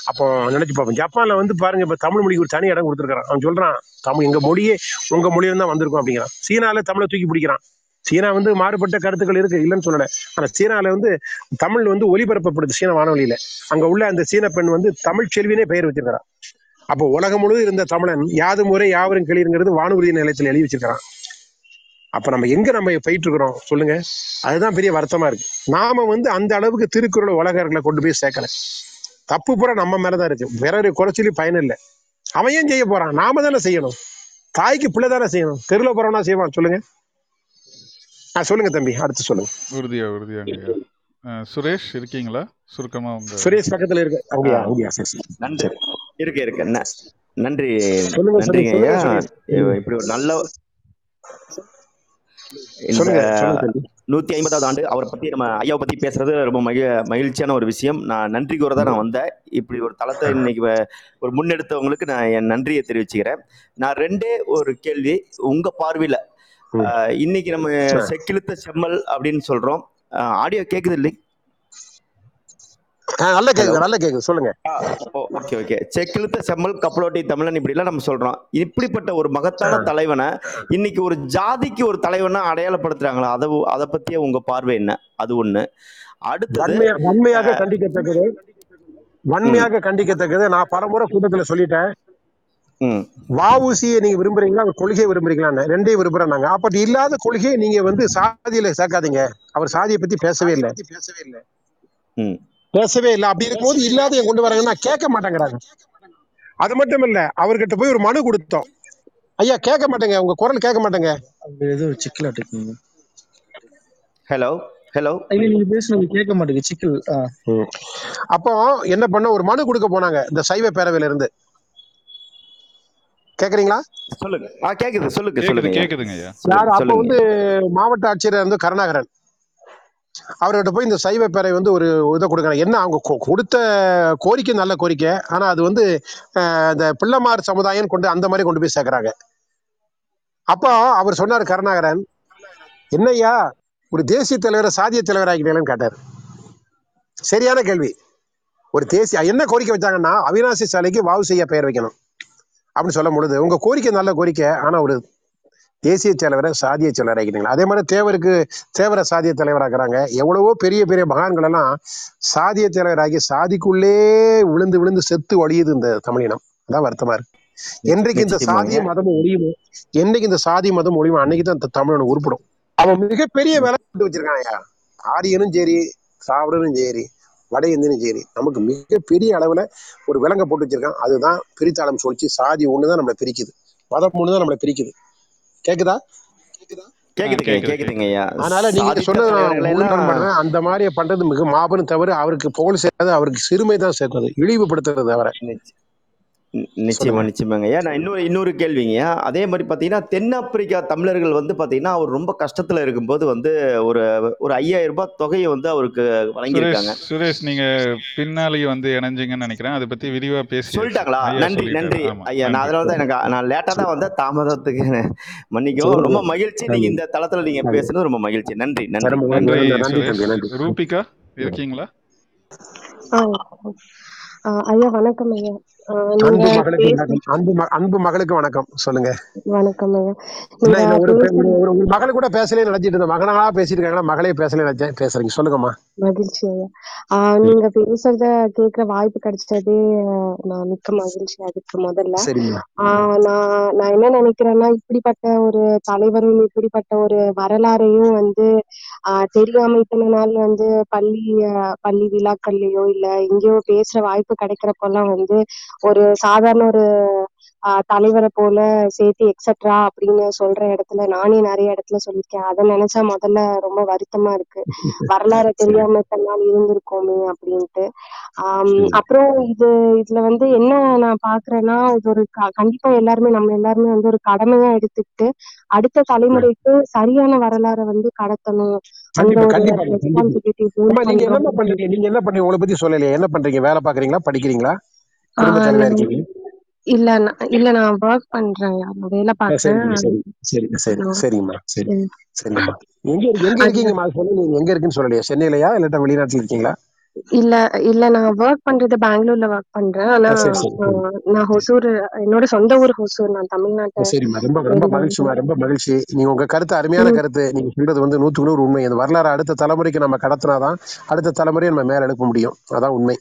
அப்போ 0.09 0.23
நினைச்சு 0.55 0.73
பார்ப்போம். 0.73 0.97
ஜப்பான்ல 1.01 1.35
வந்து 1.41 1.53
பாருங்க 1.61 1.85
இப்ப 1.87 1.97
தமிழ் 2.05 2.23
மொழிக்கு 2.23 2.43
ஒரு 2.45 2.53
தனி 2.55 2.71
இடம் 2.73 2.87
கொடுத்துருக்கான் 2.87 3.29
அவன் 3.29 3.45
சொல்றான் 3.45 3.77
தமிழ் 4.03 4.27
எங்க 4.29 4.39
மொழியே 4.39 4.73
உங்க 5.15 5.27
மொழியில 5.35 5.61
தான் 5.61 5.71
வந்திருக்கும் 5.73 6.01
அப்படிங்கிறான். 6.01 6.33
சீனால 6.47 6.83
தமிழை 6.89 7.07
தூக்கி 7.07 7.29
பிடிக்கிறான். 7.31 7.63
சீனா 8.05 8.29
வந்து 8.37 8.51
மாறுபட்ட 8.61 8.97
கருத்துக்கள் 8.97 9.39
இருக்கு 9.41 9.63
இல்லைன்னு 9.65 9.85
சொல்லல. 9.87 10.05
ஆனா 10.35 10.47
சீனால 10.57 10.89
வந்து 10.89 11.09
தமிழ் 11.57 11.85
வந்து 11.93 12.05
ஒலிபரப்பப்படுது 12.13 12.77
சீன 12.79 12.93
வானொலியில. 12.99 13.35
அங்க 13.73 13.85
உள்ள 13.87 14.03
அந்த 14.05 14.23
சீன 14.31 14.49
பெண் 14.57 14.73
வந்து 14.75 14.91
தமிழ் 15.07 15.33
செல்வினே 15.35 15.65
பெயர் 15.71 15.87
வச்சிருக்கிறான் 15.89 16.25
அப்போ 16.85 17.05
உலகம் 17.05 17.39
முழுவதும் 17.39 17.63
இருந்த 17.63 17.83
தமிழன் 17.83 18.21
யாது 18.21 18.65
முறை 18.65 18.89
யாவரும் 18.89 19.25
கிளிங்கிறது 19.25 19.71
வானூர்தி 19.77 20.11
நிலையத்தில் 20.11 20.47
எழுதி 20.47 20.77
வச்சிருக்கிறான். 20.77 21.01
அப்ப 22.09 22.31
நம்ம 22.31 22.45
எங்க 22.45 22.71
நம்ம 22.71 22.85
போயிட்டு 22.85 23.29
இருக்கிறோம்? 23.29 23.59
சொல்லுங்க. 23.65 24.01
அதுதான் 24.41 24.73
பெரிய 24.73 24.93
வருத்தமா 24.93 25.27
இருக்கு. 25.27 25.45
நாம 25.65 26.05
வந்து 26.05 26.29
அந்த 26.29 26.55
அளவுக்கு 26.55 26.87
திருக்குறள் 26.87 27.33
உலகர்களை 27.33 27.81
கொண்டு 27.81 28.01
போய் 28.01 28.11
சேர்க்கல. 28.21 28.43
தப்பு 29.25 29.57
பூரா 29.57 29.73
நம்ம 29.73 29.97
மேலதான் 29.97 30.23
இருக்கு. 30.23 30.49
வேற 30.59 30.77
ஒரு 30.77 30.93
குறைச்சலி 30.97 31.29
பயன் 31.29 31.55
இல்லை. 31.55 31.75
அவன் 32.31 32.53
ஏன் 32.53 32.67
செய்ய 32.67 32.85
போறான்? 32.85 33.13
நாம 33.13 33.41
தானே 33.41 33.57
செய்யணும். 33.63 33.95
தாய்க்கு 34.51 34.91
பிள்ளை 34.91 35.17
தானே 35.17 35.25
செய்யணும். 35.25 35.57
தெருல 35.71 35.91
போறவனா 35.95 36.21
செய்வான். 36.21 36.49
சொல்லுங்க. 36.51 36.81
ஆ 38.35 38.43
சொல்லுங்க 38.43 38.71
தம்பி. 38.71 38.95
அடுத்து 38.95 39.23
சொல்லுங்க. 39.23 39.51
உறுதியா 39.71 40.81
அஹ் 41.25 41.45
சுரேஷ் 41.55 41.95
இருக்கீங்களா? 41.95 42.51
சுருக்கமா 42.65 43.15
சுரேஷ் 43.43 43.71
பக்கத்துல 43.71 43.99
இருக்கு 43.99 44.25
நன்றி. 45.37 45.69
இருக்கு 46.19 46.41
இருக்கு. 46.45 46.63
நன்றி. 47.45 47.69
நன்றிங்க 48.39 48.73
ஐயா. 48.79 48.97
இப்படி 49.79 49.95
ஒரு 49.99 50.07
நல்ல 50.13 50.41
நூத்தி 54.11 54.33
ஐம்பதாவது 54.37 54.65
ஆண்டு 54.67 54.81
அவரை 54.93 55.05
பத்தி 55.11 55.27
நம்ம 55.33 55.45
ஐயாவை 55.63 55.79
பத்தி 55.81 55.95
பேசுறது 56.03 56.31
ரொம்ப 56.47 56.59
மகிழ 56.61 56.87
மகிழ்ச்சியான 57.11 57.53
ஒரு 57.53 57.65
விஷயம். 57.65 57.99
நான் 58.11 58.33
நன்றி 58.35 58.55
கூற 58.57 58.75
தான் 58.75 58.89
நான் 58.89 59.01
வந்தேன். 59.03 59.29
இப்படி 59.59 59.79
ஒரு 59.87 59.95
தளத்தை 60.01 60.29
இன்னைக்கு 60.35 60.61
ஒரு 61.23 61.31
முன்னெடுத்தவங்களுக்கு 61.37 62.05
நான் 62.11 62.33
என் 62.37 62.51
நன்றியை 62.53 62.83
தெரிவிச்சுக்கிறேன். 62.89 63.41
நான் 63.77 63.99
ரெண்டே 64.03 64.33
ஒரு 64.57 64.73
கேள்வி 64.87 65.15
உங்க 65.51 65.73
பார்வையில. 65.81 66.19
இன்னைக்கு 67.25 67.51
நம்ம. 67.55 67.69
செக்கிழுத்த 68.11 68.51
செம்மல் 68.65 68.97
அப்படின்னு 69.15 69.43
சொல்றோம். 69.51 69.81
ஆடியோ 70.43 70.63
கேக்குது 70.73 70.97
இல்லை 70.99 71.13
நல்ல 73.07 73.51
ஹலோ. 73.51 73.55
கேக்குது 73.57 73.79
நல்ல 73.79 73.95
கேக்குது 73.97 74.27
சொல்லுங்க. 74.27 74.51
ஓகே 75.39 75.55
ஓகே 75.59 75.77
செக்கிழுத்த 75.95 76.39
செம்மல் 76.39 76.75
கப்பலோட்டி 76.75 77.21
தமிழன் 77.25 77.53
இப்படிலாம் 77.53 77.89
நம்ம 77.89 78.03
சொல்றோம். 78.05 78.37
இப்படிப்பட்ட 78.61 79.13
ஒரு. 79.13 79.29
மகத்தான 79.29 79.79
தலைவனை 79.81 80.27
இன்னைக்கு 80.69 81.03
ஒரு 81.03 81.15
ஜாதிக்கு 81.35 81.83
ஒரு 81.83 81.99
தலைவனா 81.99 82.53
அடையாளப்படுத்துறாங்களா? 82.53 83.29
அதை 83.35 83.47
அதை 83.65 83.85
பத்திய 83.91 84.15
உங்க 84.17 84.39
பார்வை 84.45 84.75
என்ன? 84.75 84.91
அது 85.15 85.43
ஒண்ணு. 85.43 85.63
வன்மையா 86.59 86.93
வன்மையாக 87.05 87.55
கண்டிக்கத்தக்கது. 87.59 88.23
வன்மையாக 89.25 89.79
கண்டிக்கத்தக்கது. 89.79 90.47
நான் 90.49 90.69
பலமுறை 90.69 91.05
கூட்டத்துல 91.09 91.43
சொல்லிட்டேன். 91.51 91.91
ம். 92.81 93.03
வஉசியை 93.39 93.97
நீங்க 93.99 94.17
விரும்புறீங்களா? 94.21 94.63
கொள்கையை 94.75 95.05
விரும்புறீங்களா 95.11 95.49
ரெண்டையும் 95.73 96.01
விரும்புறேன் 96.01 96.33
நாங்க. 96.33 96.47
அப்படி 96.49 96.79
இல்லாத 96.79 97.15
கொள்கையை 97.17 97.55
நீங்க 97.55 97.81
வந்து 97.81 98.05
சாதியில 98.15 98.71
சேர்க்காதீங்க. 98.79 99.21
அவர் 99.51 99.73
சாதியை 99.75 99.97
பத்தி 99.97 100.15
பேசவே 100.25 100.51
இல்லை. 100.51 100.71
ம். 102.17 102.37
பேசவே 102.73 103.09
இல்லை. 103.15 103.27
அப்படி 103.31 103.47
இருக்கும்போது 103.47 103.81
இல்லாத 103.89 104.21
கொண்டு 104.27 104.45
வராங்கன்னா 104.45 104.75
கேட்க 104.87 105.05
மாட்டேங்கிறாங்க. 105.13 105.57
அது 106.63 106.73
மட்டும் 106.79 107.05
இல்ல 107.07 107.19
அவர்கிட்ட 107.43 107.75
போய் 107.79 107.93
ஒரு 107.93 108.01
மனு 108.07 108.25
கொடுத்தோம். 108.27 108.67
ஐயா 109.39 109.55
கேட்க 109.67 109.85
மாட்டேங்க. 109.91 110.17
உங்க 110.23 110.33
குரல் 110.41 110.63
கேட்க 110.65 110.79
மாட்டேங்க. 110.83 111.11
ஏதோ 111.75 111.85
சிக்கலாட்டு 112.03 112.41
இருக்குங்க. 112.41 112.73
ஹலோ 114.27 114.49
ஹலோ 114.95 115.13
இல்ல 115.33 115.45
நீங்க 115.51 115.65
பேசுனது 115.71 116.05
கேட்க 116.15 116.33
மாட்டேங்குது 116.37 116.69
சிக்கல். 116.69 116.97
அப்போ 118.35 118.51
என்ன 118.95 119.05
பண்ண 119.15 119.31
ஒரு 119.37 119.43
மனு 119.49 119.67
கொடுக்க 119.69 119.87
போனாங்க 119.93 120.19
இந்த 120.31 120.41
சைவ 120.49 120.69
பேரவையில 120.77 121.09
இருந்து 121.09 121.27
கேக்குறீங்களா 123.39 123.79
சொல்லுங்க. 124.21 124.47
ஆ 124.65 124.69
கேக்குது. 124.81 125.07
சொல்லுங்க 125.17 125.41
சொல்லுங்க. 125.47 125.71
கேக்குதுங்க 125.77 126.13
ஐயா. 126.17 126.31
யார்? 126.51 126.69
அப்ப 126.77 126.91
வந்து 127.01 127.17
மாவட்ட 127.77 128.05
ஆட்சியர் 128.11 128.43
வந்து 128.43 128.63
கருணாகரன். 128.63 129.09
அவர்கிட்ட 130.41 130.69
போய் 130.71 130.83
இந்த 130.83 130.97
சைவ 130.97 131.27
பேரை 131.27 131.51
வந்து 131.51 131.71
ஒரு 131.71 132.11
இதை 132.15 132.27
கொடுக்குறாங்க. 132.27 132.57
என்ன? 132.57 132.77
அவங்க 132.77 133.01
கொ- 133.09 133.17
கொடுத்த 133.19 134.15
கோரிக்கை 134.17 134.53
நல்ல 134.53 134.75
கோரிக்கை. 134.75 135.19
ஆனா 135.27 135.47
அது 135.47 135.63
வந்து 135.63 136.01
இந்த 136.33 136.93
பிள்ளைமார் 137.05 137.39
சமுதாயம் 137.39 137.87
கொண்டு 137.87 138.07
அந்த 138.07 138.27
மாதிரி 138.27 138.47
கொண்டு 138.47 138.59
போய் 138.59 138.83
சேர்க்குறாங்க. 138.83 139.11
அப்போ 140.43 140.69
அவர் 140.69 141.13
சொன்னார் 141.13 141.43
கருணாகரன் 141.43 142.05
என்னய்யா? 142.95 143.51
ஒரு 143.89 144.03
தேசிய 144.03 144.39
தலைவரை 144.39 144.71
சாதிய 144.77 145.01
தலைவர் 145.01 145.37
ஆகிட்டீங்களேன்னு 145.37 145.61
கேட்டார். 145.61 145.97
சரியான 147.13 147.61
கேள்வி. 147.61 147.97
ஒரு 148.71 148.85
தேசிய 148.85 149.21
என்ன 149.21 149.45
கோரிக்கை 149.45 149.77
வச்சாங்கன்னா 149.77 150.23
அவினாசி 150.31 150.63
சாலைக்கு 150.63 151.09
வாவு 151.09 151.19
செய்ய 151.19 151.45
பெயர் 151.45 151.65
வைக்கணும். 151.65 151.95
அப்படின்னு 152.75 152.87
சொல்லும் 152.87 153.15
பொழுது 153.15 153.41
உங்க 153.41 153.57
கோரிக்கை 153.59 153.91
நல்ல 153.91 154.13
கோரிக்கை. 154.13 154.47
ஆனா 154.47 154.81
ஒரு 154.81 155.12
தேசிய 155.83 156.11
தலைவரை 156.21 156.49
சாதிய 156.61 156.89
தலைவர் 156.97 157.19
ஆக்கிட்டீங்களா? 157.21 157.53
அதே 157.55 157.63
மாதிரி 157.69 157.83
தேவருக்கு 157.93 158.33
தேவரை 158.79 159.03
சாதிய 159.11 159.31
தலைவராக்குறாங்க 159.41 159.97
எவ்வளவோ 160.21 160.51
பெரிய 160.63 160.81
பெரிய 160.91 161.05
மகான்கள் 161.11 161.47
எல்லாம் 161.49 161.71
சாதிய 162.33 162.67
தலைவராகி 162.77 163.19
சாதிக்குள்ளே 163.29 163.95
விழுந்து 164.51 164.79
விழுந்து 164.81 165.01
செத்து 165.09 165.35
ஒழியுது 165.43 165.73
இந்த 165.77 165.89
தமிழினம். 166.07 166.43
அதான் 166.69 166.85
வருத்தமா 166.87 167.15
இருக்கு. 167.17 167.33
என்றைக்கு 167.93 168.25
இந்த 168.27 168.37
சாதிய 168.49 168.77
மதமும் 168.89 169.17
ஒழியுமோ 169.19 169.49
என்னைக்கு 170.01 170.29
இந்த 170.29 170.39
சாதி 170.47 170.69
மதம் 170.77 170.97
ஒழியுமோ 170.99 171.19
அன்னைக்கு 171.23 171.45
தான் 171.47 171.59
இந்த 171.59 171.69
தமிழன் 171.77 172.09
உருப்படும். 172.11 172.43
அவன் 172.77 173.01
மிகப்பெரிய 173.11 173.55
வேலை 173.65 173.77
போட்டு 173.81 174.05
வச்சிருக்கான்யா 174.07 174.55
ஆரியனும் 175.13 175.53
சரி 175.57 175.75
சாவடனும் 176.21 176.77
சரி 176.79 177.03
வட 177.51 177.65
இந்தியனும் 177.73 178.03
சரி 178.03 178.21
நமக்கு 178.37 178.59
மிகப்பெரிய 178.69 179.31
அளவுல 179.39 179.61
ஒரு 180.09 180.17
விலங்கை 180.23 180.45
போட்டு 180.45 180.65
வச்சிருக்கான். 180.65 180.99
அதுதான் 181.05 181.37
பிரித்தாளம் 181.57 182.01
சொல்லிச்சு 182.03 182.27
சாதி 182.37 182.65
ஒண்ணுதான் 182.73 182.99
நம்மளை 182.99 183.17
பிரிக்குது. 183.21 183.51
மதம் 183.91 184.17
ஒண்ணுதான் 184.21 184.41
நம்மளை 184.43 184.59
பிரிக்குது. 184.63 184.91
கேக்குதா? 185.65 185.95
கேக்குது 187.17 187.43
கேக்குதுங்க 187.63 188.03
ஐயா 188.03 188.23
அதனால 188.37 188.69
நீங்க 188.71 188.91
சொன்னது 189.01 189.27
அந்த 190.39 190.61
மாதிரி 190.61 190.85
பண்றது 190.95 191.23
மிக 191.23 191.45
மாபெரும் 191.47 191.85
தவறு. 191.85 192.11
அவருக்கு 192.13 192.51
புகழ் 192.51 192.81
சேர்க்காது 192.83 193.11
அவருக்கு 193.11 193.41
சிறுமை 193.41 193.77
தான் 193.77 193.97
சேர்க்காது 193.99 194.29
இழிவுபடுத்துறது 194.37 195.11
நி- 195.41 195.59
நிச்சயமா 196.87 197.21
நிச்சயமாங்க. 197.27 197.65
ஐயா 197.67 197.79
நான் 197.85 197.95
இன்னொரு 197.99 198.23
இன்னொரு 198.27 198.51
கேள்விங்க. 198.59 198.97
அதே 199.27 199.43
மாதிரி 199.51 199.63
பார்த்தீங்கன்னா 199.69 200.01
தென்னாப்பிரிக்கா 200.11 200.79
தமிழர்கள் 200.91 201.33
வந்து 201.37 201.53
பார்த்தீங்கன்னா 201.59 201.93
அவர் 201.97 202.13
ரொம்ப 202.15 202.31
கஷ்டத்துல 202.41 202.81
இருக்கும்போது 202.85 203.23
வந்து 203.31 203.51
ஒரு 203.87 204.01
ஒரு 204.45 204.53
ஐயாயிரம் 204.59 204.91
ரூபாய் 204.93 205.15
தொகையை 205.21 205.47
வந்து 205.53 205.67
அவருக்கு 205.71 206.03
வழங்கியிருக்காங்க. 206.35 206.93
சுரேஷ் 207.07 207.41
நீங்க 207.49 207.63
பின்னாடி 208.17 208.61
வந்து 208.73 208.91
இணைஞ்சீங்கன்னு 208.99 209.45
நினைக்கிறேன். 209.47 209.77
அதை 209.77 209.87
பத்தி 209.93 210.13
விரிவா 210.17 210.43
பேசியாச்சு 210.53 210.79
சொல்லிட்டாங்களா? 210.79 211.21
நன்றி 211.45 211.65
நன்றி. 211.79 212.03
ஐயா 212.33 212.51
நான் 212.55 212.63
அதனால 212.65 212.83
தான் 212.91 212.99
எனக்கு 212.99 213.33
நான் 213.35 213.49
லேட்டாக 213.53 213.75
தான் 213.81 213.91
வந்தேன் 213.93 214.15
தாமதத்துக்கு 214.21 214.85
மன்னிக்கவும். 215.57 216.05
ரொம்ப 216.07 216.23
மகிழ்ச்சி. 216.31 216.63
நீங்க 216.75 216.89
இந்த 216.93 217.09
தளத்துல 217.17 217.47
நீங்க 217.49 217.63
பேசுனது 217.77 218.07
ரொம்ப 218.09 218.21
மகிழ்ச்சி. 218.27 218.55
நன்றி 218.63 218.85
நன்றி. 218.95 220.47
ரூபிகா 220.63 221.03
இருக்கீங்களா? 221.43 221.87
ஐயா 224.71 224.87
வணக்கம் 224.99 225.35
ஐயா. 225.39 225.53
அன்பு 226.23 226.49
மகளுக்கு 226.51 226.89
அன்பு 227.27 227.53
அன்பு 227.77 227.97
மகளுக்கு 227.99 228.37
வணக்கம். 228.37 228.67
சொல்லுங்க. 228.83 229.09
வணக்கம் 229.53 229.95
ஒரு 230.97 231.13
ஒரு 231.63 231.71
மகள் 231.93 232.15
கூட 232.17 232.27
பேசலே 232.35 232.67
நினைச்சிட்டு 232.67 232.93
இருந்தேன் 232.93 233.13
மகனா 233.13 233.33
பேசிட்டு 233.57 233.77
இருக்காங்களா? 233.77 234.09
மகளே 234.11 234.33
பேசலே 234.35 234.65
நினைச்சேன் 234.65 234.97
பேசுறீங்க. 235.01 235.33
சொல்லுங்கம்மா. 235.37 235.71
மகிழ்ச்சி 236.01 236.47
நீங்க 237.43 237.65
பேசுறத 237.75 238.25
கேட்கிற 238.57 238.83
வாய்ப்பு 238.91 239.19
கிடைச்சதே 239.19 239.77
நான் 240.49 240.69
மிக்க 240.71 240.91
மகிழ்ச்சி. 240.95 241.37
அதுக்கு 241.43 241.75
முதல்ல. 241.85 242.15
நான் 243.25 243.51
நான் 243.77 243.93
என்ன 243.95 244.11
நினைக்கிறேன்னா 244.17 244.69
இப்படிப்பட்ட 244.77 245.25
ஒரு 245.45 245.61
தலைவரும் 245.89 246.41
இப்படிப்பட்ட 246.47 246.91
ஒரு 247.03 247.19
வரலாறையும் 247.39 248.11
வந்து 248.13 248.47
தெரியாம 249.35 249.79
இத்தனை 249.83 250.07
நாள் 250.09 250.33
வந்து 250.43 250.65
பள்ளி 250.89 251.23
பள்ளி 251.83 252.05
விழாக்கள்லயோ 252.13 252.83
இல்ல 252.93 253.05
எங்கேயோ 253.25 253.57
பேசுற 253.69 253.99
வாய்ப்பு 254.07 254.33
கிடைக்கிறப்பெல்லாம் 254.41 255.11
வந்து 255.13 255.37
ஒரு 255.83 256.15
சாதாரண 256.15 256.65
ஒரு 256.65 256.83
ஆ, 257.65 257.79
தலைவரை 257.85 258.29
போல 258.33 258.59
சேர்த்து 258.87 259.25
எக்ஸெட்ரா 259.25 259.87
அப்படின்னு 259.87 260.27
சொல்ற 260.39 260.75
இடத்துல 260.75 261.07
நானே 261.07 261.41
நிறைய 261.41 261.73
இடத்துல 261.73 261.95
சொல்லியிருக்கேன். 262.05 262.41
அதை 262.41 262.69
நினைச்சா 262.69 263.01
முதல்ல 263.03 263.59
ரொம்ப 263.59 263.85
வருத்தமா 263.85 264.33
இருக்கு. 264.33 264.61
வரலாறு 265.13 265.53
தெரியாம 265.55 265.97
இத்தனை 265.97 266.25
நாள் 266.25 266.43
இருந்திருக்கோமே 266.51 267.31
அப்படின்ட்டு. 267.31 267.85
சரி. 268.63 268.87
அப்புறம் 268.91 269.39
இது 269.43 269.67
இதுல 270.01 270.21
வந்து 270.21 270.49
என்ன 270.49 270.97
நான் 270.97 271.17
பாக்குறேன்னா 271.27 271.95
இது 271.95 272.09
ஒரு 272.09 272.25
க- 272.31 272.49
கண்டிப்பா 272.53 272.93
எல்லாருமே 272.93 273.29
நம்ம 273.29 273.53
எல்லாருமே 273.53 273.89
வந்து 273.89 274.07
ஒரு 274.07 274.19
கடமையா 274.29 274.77
எடுத்துக்கிட்டு 274.77 275.29
அடுத்த 275.67 276.01
தலைமுறைக்கு 276.13 276.79
சரியான 276.81 277.47
வரலாறை 277.47 277.85
வந்து 277.85 278.11
கடத்தணும். 278.23 278.77
என்னம்மா 281.25 281.51
பண்றீங்க? 281.55 281.87
நீங்க 281.87 282.07
என்ன 282.07 282.19
பண்றீங்க 282.19 282.39
உங்களை 282.39 282.57
பத்தி 282.57 282.87
சொல்லலையே. 282.87 283.13
என்ன 283.13 283.27
பண்றீங்க? 283.33 283.61
வேலை 283.61 283.79
பாக்குறீங்களா 283.83 284.19
படிக்கிறீங்களா? 284.31 284.73
நான் 285.37 285.85
இல்ல. 286.87 287.09
இல்ல 287.55 287.67
நான் 287.71 287.99
ஒர்க் 288.03 288.25
பண்றேன். 288.29 288.77
வேலை 289.11 289.33
ஆ, 289.43 289.55
சரிங்கம்மா 289.63 289.97
சரி 290.01 290.17
சரி 290.49 290.67
சரிங்கம்மா 290.83 291.15
சரி 291.21 291.39
சரி. 291.73 291.91
சரிங்கம்மா 292.39 292.73
எங்க 293.05 293.25
எங்க 293.41 293.61
இருக்கீங்கம்மா? 293.65 294.05
சொல்லுங்க 294.11 294.39
நீங்க 294.41 294.57
எங்க 294.59 294.71
இருக்குன்னு 294.71 294.97
சொல்லலையா? 294.97 295.27
சென்னையிலயா 295.29 295.71
இல்லாட்டா 295.77 296.01
வெளிநாட்டுல 296.03 296.41
இருக்கீங்களா? 296.41 296.73
இல்ல 297.37 297.55
இல்ல 297.89 298.03
நான் 298.09 298.37
ஒர்க் 298.39 298.63
பண்றது 298.63 298.95
பெங்களூர்ல 299.03 299.47
ஒர்க் 299.51 299.67
பண்றேன். 299.69 300.11
ஆனா 300.15 300.29
ஆ, 300.29 300.33
ஹொசூர் 301.51 301.87
என்னோட 302.21 302.45
சொந்த 302.49 302.79
ஊர் 302.79 302.93
ஹொசூர். 302.95 303.29
நான் 303.29 303.51
தமிழ்நாட்டை 303.51 304.05
சரிம்மா. 304.09 304.39
ரொம்ப 304.43 304.59
ரொம்ப 305.39 305.53
மகிழ்ச்சி. 305.57 305.95
நீங்க 306.11 306.29
உங்க 306.31 306.45
கருத்து 306.45 306.75
அருமையான 306.75 307.11
கருத்து. 307.11 307.43
நீங்க 307.53 307.69
சொல்றது 307.71 307.99
வந்து 307.99 308.19
நூத்துக்கு 308.19 308.49
நூறு 308.49 308.63
உண்மை. 308.63 308.81
இந்த 308.83 308.95
வரலாறு 308.95 309.29
அடுத்த 309.29 309.57
தலைமுறைக்கு 309.61 309.95
நம்ம 309.97 310.17
கடத்தினாதான் 310.17 310.77
அடுத்த 311.07 311.35
தலைமுறையை 311.39 311.71
நம்ம 311.73 311.85
மேல 311.91 312.07
எழுப்ப 312.07 312.25
முடியும். 312.25 312.57
அதான் 312.75 312.95
உண்மை. 312.97 313.15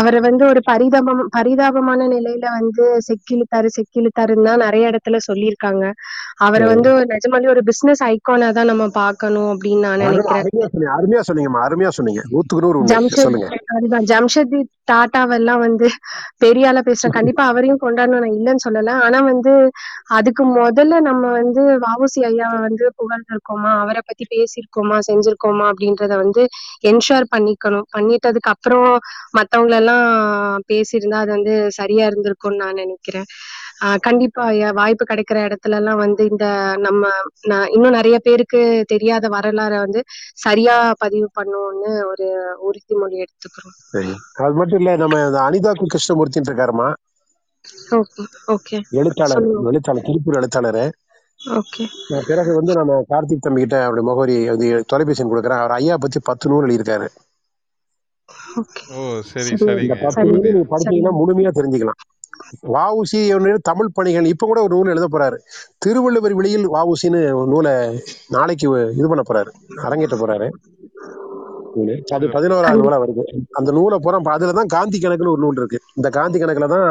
அவரை 0.00 0.20
வந்து 0.26 0.44
ஒரு 0.50 0.60
பரிதாபம் 0.68 1.22
பரிதாபமான 1.36 2.06
நிலையில 2.14 2.46
வந்து 2.58 2.84
செக்கிழுத்தாரு 3.08 3.68
செக்கிழுத்தாருன்னு 3.76 4.48
தான் 4.48 4.64
நிறைய 4.64 4.90
இடத்துல 4.92 5.18
சொல்லியிருக்காங்க. 5.28 5.84
அவரை 6.46 6.66
வந்து 6.72 6.90
நிஜமாலே 7.12 7.52
ஒரு 7.54 7.62
பிசினஸ் 7.70 8.02
ஐகானா 8.10 8.48
தான் 8.58 8.70
நம்ம 8.72 8.86
பார்க்கணும் 9.00 9.50
அப்படின்னு 9.52 9.84
நான் 9.86 10.04
நினைக்கிறேன். 10.04 10.42
அருமையா 10.42 10.68
சொன்னீங்க 10.68 10.92
அருமையா 10.98 11.22
சொன்னீங்கம்மா 11.28 11.62
அருமையா 11.66 11.92
சொன்னீங்க. 11.92 12.22
ஜம்ஷெட் 12.90 13.36
ஜம்ஷெட்ஜி 14.10 14.60
டாட்டாவெல்லாம் 14.90 15.60
வந்து 15.64 15.86
பெரிய 16.42 16.68
ஆளா 16.68 16.80
பேசுறேன் 16.86 17.14
கண்டிப்பா 17.16 17.42
அவரையும் 17.50 17.82
கொண்டாடணும் 17.82 18.22
நான் 18.24 18.36
இல்லைன்னு 18.36 18.64
சொல்லல. 18.64 18.94
ஆனா 19.04 19.18
வந்து 19.28 19.52
அதுக்கு 20.18 20.44
முதல்ல 20.56 20.98
நம்ம 21.08 21.30
வந்து 21.38 21.62
வஉசி 21.84 22.20
ஐயாவை 22.28 22.58
வந்து 22.66 22.84
புகழ்ந்திருக்கோமா 22.98 23.72
அவரை 23.82 24.02
பத்தி 24.02 24.24
பேசியிருக்கோமா 24.32 24.98
செஞ்சிருக்கோமா 25.08 25.66
அப்படின்றத 25.72 26.12
வந்து 26.24 26.44
என்ஷூர் 26.90 27.26
பண்ணிக்கணும். 27.34 27.86
பண்ணிட்டதுக்கு 27.94 28.52
அப்புறம் 28.54 28.88
மத்தவங்க 29.42 29.76
எல்லாம் 29.76 30.06
பேசியிருந்தா 30.70 31.20
அது 31.24 31.32
வந்து 31.36 31.54
சரியா 31.78 32.04
இருந்திருக்கும்னு 32.10 32.62
நான் 32.62 32.80
நினைக்கிறேன். 32.82 33.28
கண்டிப்பா 34.06 34.42
வாய்ப்பு 34.78 35.04
கிடைக்கிற 35.04 35.38
இடத்துல 35.46 35.78
எல்லாம் 35.80 36.00
வந்து 36.02 36.22
இந்த 36.32 36.46
நம்ம 36.84 37.02
இன்னும் 37.74 37.96
நிறைய 37.98 38.16
பேருக்கு 38.20 38.60
தெரியாத 38.92 39.28
வரலாறை 39.36 39.78
வந்து 39.84 40.02
சரியா 40.44 40.74
பதிவு 40.98 41.28
பண்ணுவோம்னு 41.38 41.92
ஒரு 42.10 42.28
உறுதிமொழி 42.68 43.16
எடுத்துக்கிறோம். 43.24 43.76
அது 44.42 44.54
மட்டும் 44.58 44.80
இல்ல 44.80 44.92
நம்ம 45.02 45.16
அனிதா 45.44 45.72
கு 45.74 45.86
கிருஷ்ணமூர்த்தின்னு 45.94 46.50
இருக்காருமா? 46.50 46.88
எழுத்தாளர் 49.00 49.46
எழுத்தாளர் 49.70 50.06
திருப்பூர் 50.08 50.38
எழுத்தாளர். 50.40 50.82
பிறகு 52.28 52.50
வந்து 52.58 52.72
நம்ம 52.78 52.98
கார்த்திக் 53.10 53.44
தம்பி 53.44 53.62
கிட்ட 53.62 53.76
அவருடைய 53.84 54.06
முகவரி 54.08 54.36
தொலைபேசி 54.92 55.22
கொடுக்குறேன். 55.24 55.62
அவர் 55.62 55.76
ஐயா 55.78 55.96
பத்தி 55.98 56.18
பத்து 56.30 56.50
நூல் 56.50 56.66
எழுதியிருக்காரு. 56.66 57.08
ஓ 58.92 59.00
சரி 59.30 59.52
சரி 59.58 59.84
படிச்சீங்கன்னா 60.70 61.12
முழுமையா 61.20 61.50
தெரிஞ்சுக்கலாம். 61.52 62.00
வஉசி 62.72 63.20
தமிழ் 63.62 63.94
பணிகள் 63.94 64.24
இப்ப 64.24 64.46
கூட 64.46 64.60
ஒரு 64.62 64.74
நூல் 64.74 64.88
எழுத 64.88 65.06
போறாரு. 65.08 65.36
திருவள்ளுவர் 65.78 66.34
வெளியில் 66.34 66.66
வஉசின்னு 66.68 67.22
ஒரு 67.32 67.48
நூலை 67.50 67.74
நாளைக்கு 68.28 68.66
இது 68.92 69.08
பண்ண 69.08 69.24
போறாரு 69.24 69.52
அரங்கேற்ற 69.82 70.16
போறாரு. 70.16 70.48
நூலு 71.74 71.94
அது 72.16 72.26
பதினோராவது 72.34 72.82
நூலா 72.82 72.98
வருது. 73.02 73.22
அந்த 73.58 73.70
நூலை 73.78 73.96
பூரா 74.04 74.18
அதுலதான் 74.34 74.70
காந்தி 74.74 74.98
கணக்குன்னு 75.04 75.34
ஒரு 75.34 75.42
நூல் 75.44 75.58
இருக்கு. 75.60 75.78
இந்த 75.98 76.08
காந்தி 76.18 76.38
கணக்குல 76.42 76.68
தான் 76.74 76.86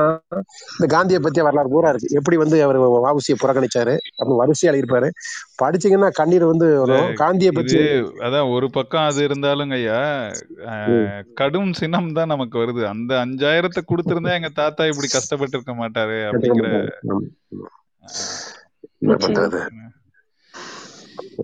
இந்த 0.78 0.88
காந்தியை 0.96 1.20
பத்திய 1.26 1.44
வரலாறு 1.48 1.74
பூரா 1.74 1.92
இருக்கு. 1.94 2.10
எப்படி 2.20 2.38
வந்து 2.44 2.58
அவர் 2.68 2.80
வாவுசியை 3.06 3.38
புறக்கணிச்சாரு 3.44 3.96
அப்படின்னு 4.18 4.42
வரிசையா 4.42 4.74
இருப்பாரு 4.82 5.10
படிச்சீங்கன்னா 5.62 6.10
கண்ணீர் 6.20 6.46
வந்து 6.52 6.68
காந்தியை 7.24 7.52
பத்தி 7.58 7.80
அதான் 8.28 8.52
ஒரு 8.56 8.70
பக்கம் 8.78 9.08
அது 9.10 9.22
இருந்தாலும் 9.28 9.74
ஐயா 9.78 10.00
கடும் 11.42 11.74
சினம் 11.80 12.12
தான் 12.20 12.32
நமக்கு 12.34 12.56
வருது. 12.64 12.84
அந்த 12.94 13.12
அஞ்சாயிரத்தை 13.26 13.84
கொடுத்திருந்தா 13.92 14.38
எங்க 14.40 14.52
தாத்தா 14.62 14.90
இப்படி 14.92 15.10
கஷ்டப்பட்டு 15.16 15.58
இருக்க 15.58 15.76
மாட்டாரு 15.82 16.18
அப்படிங்கிற 16.30 16.70
என்ன 19.04 19.16
பண்றது? 19.24 19.60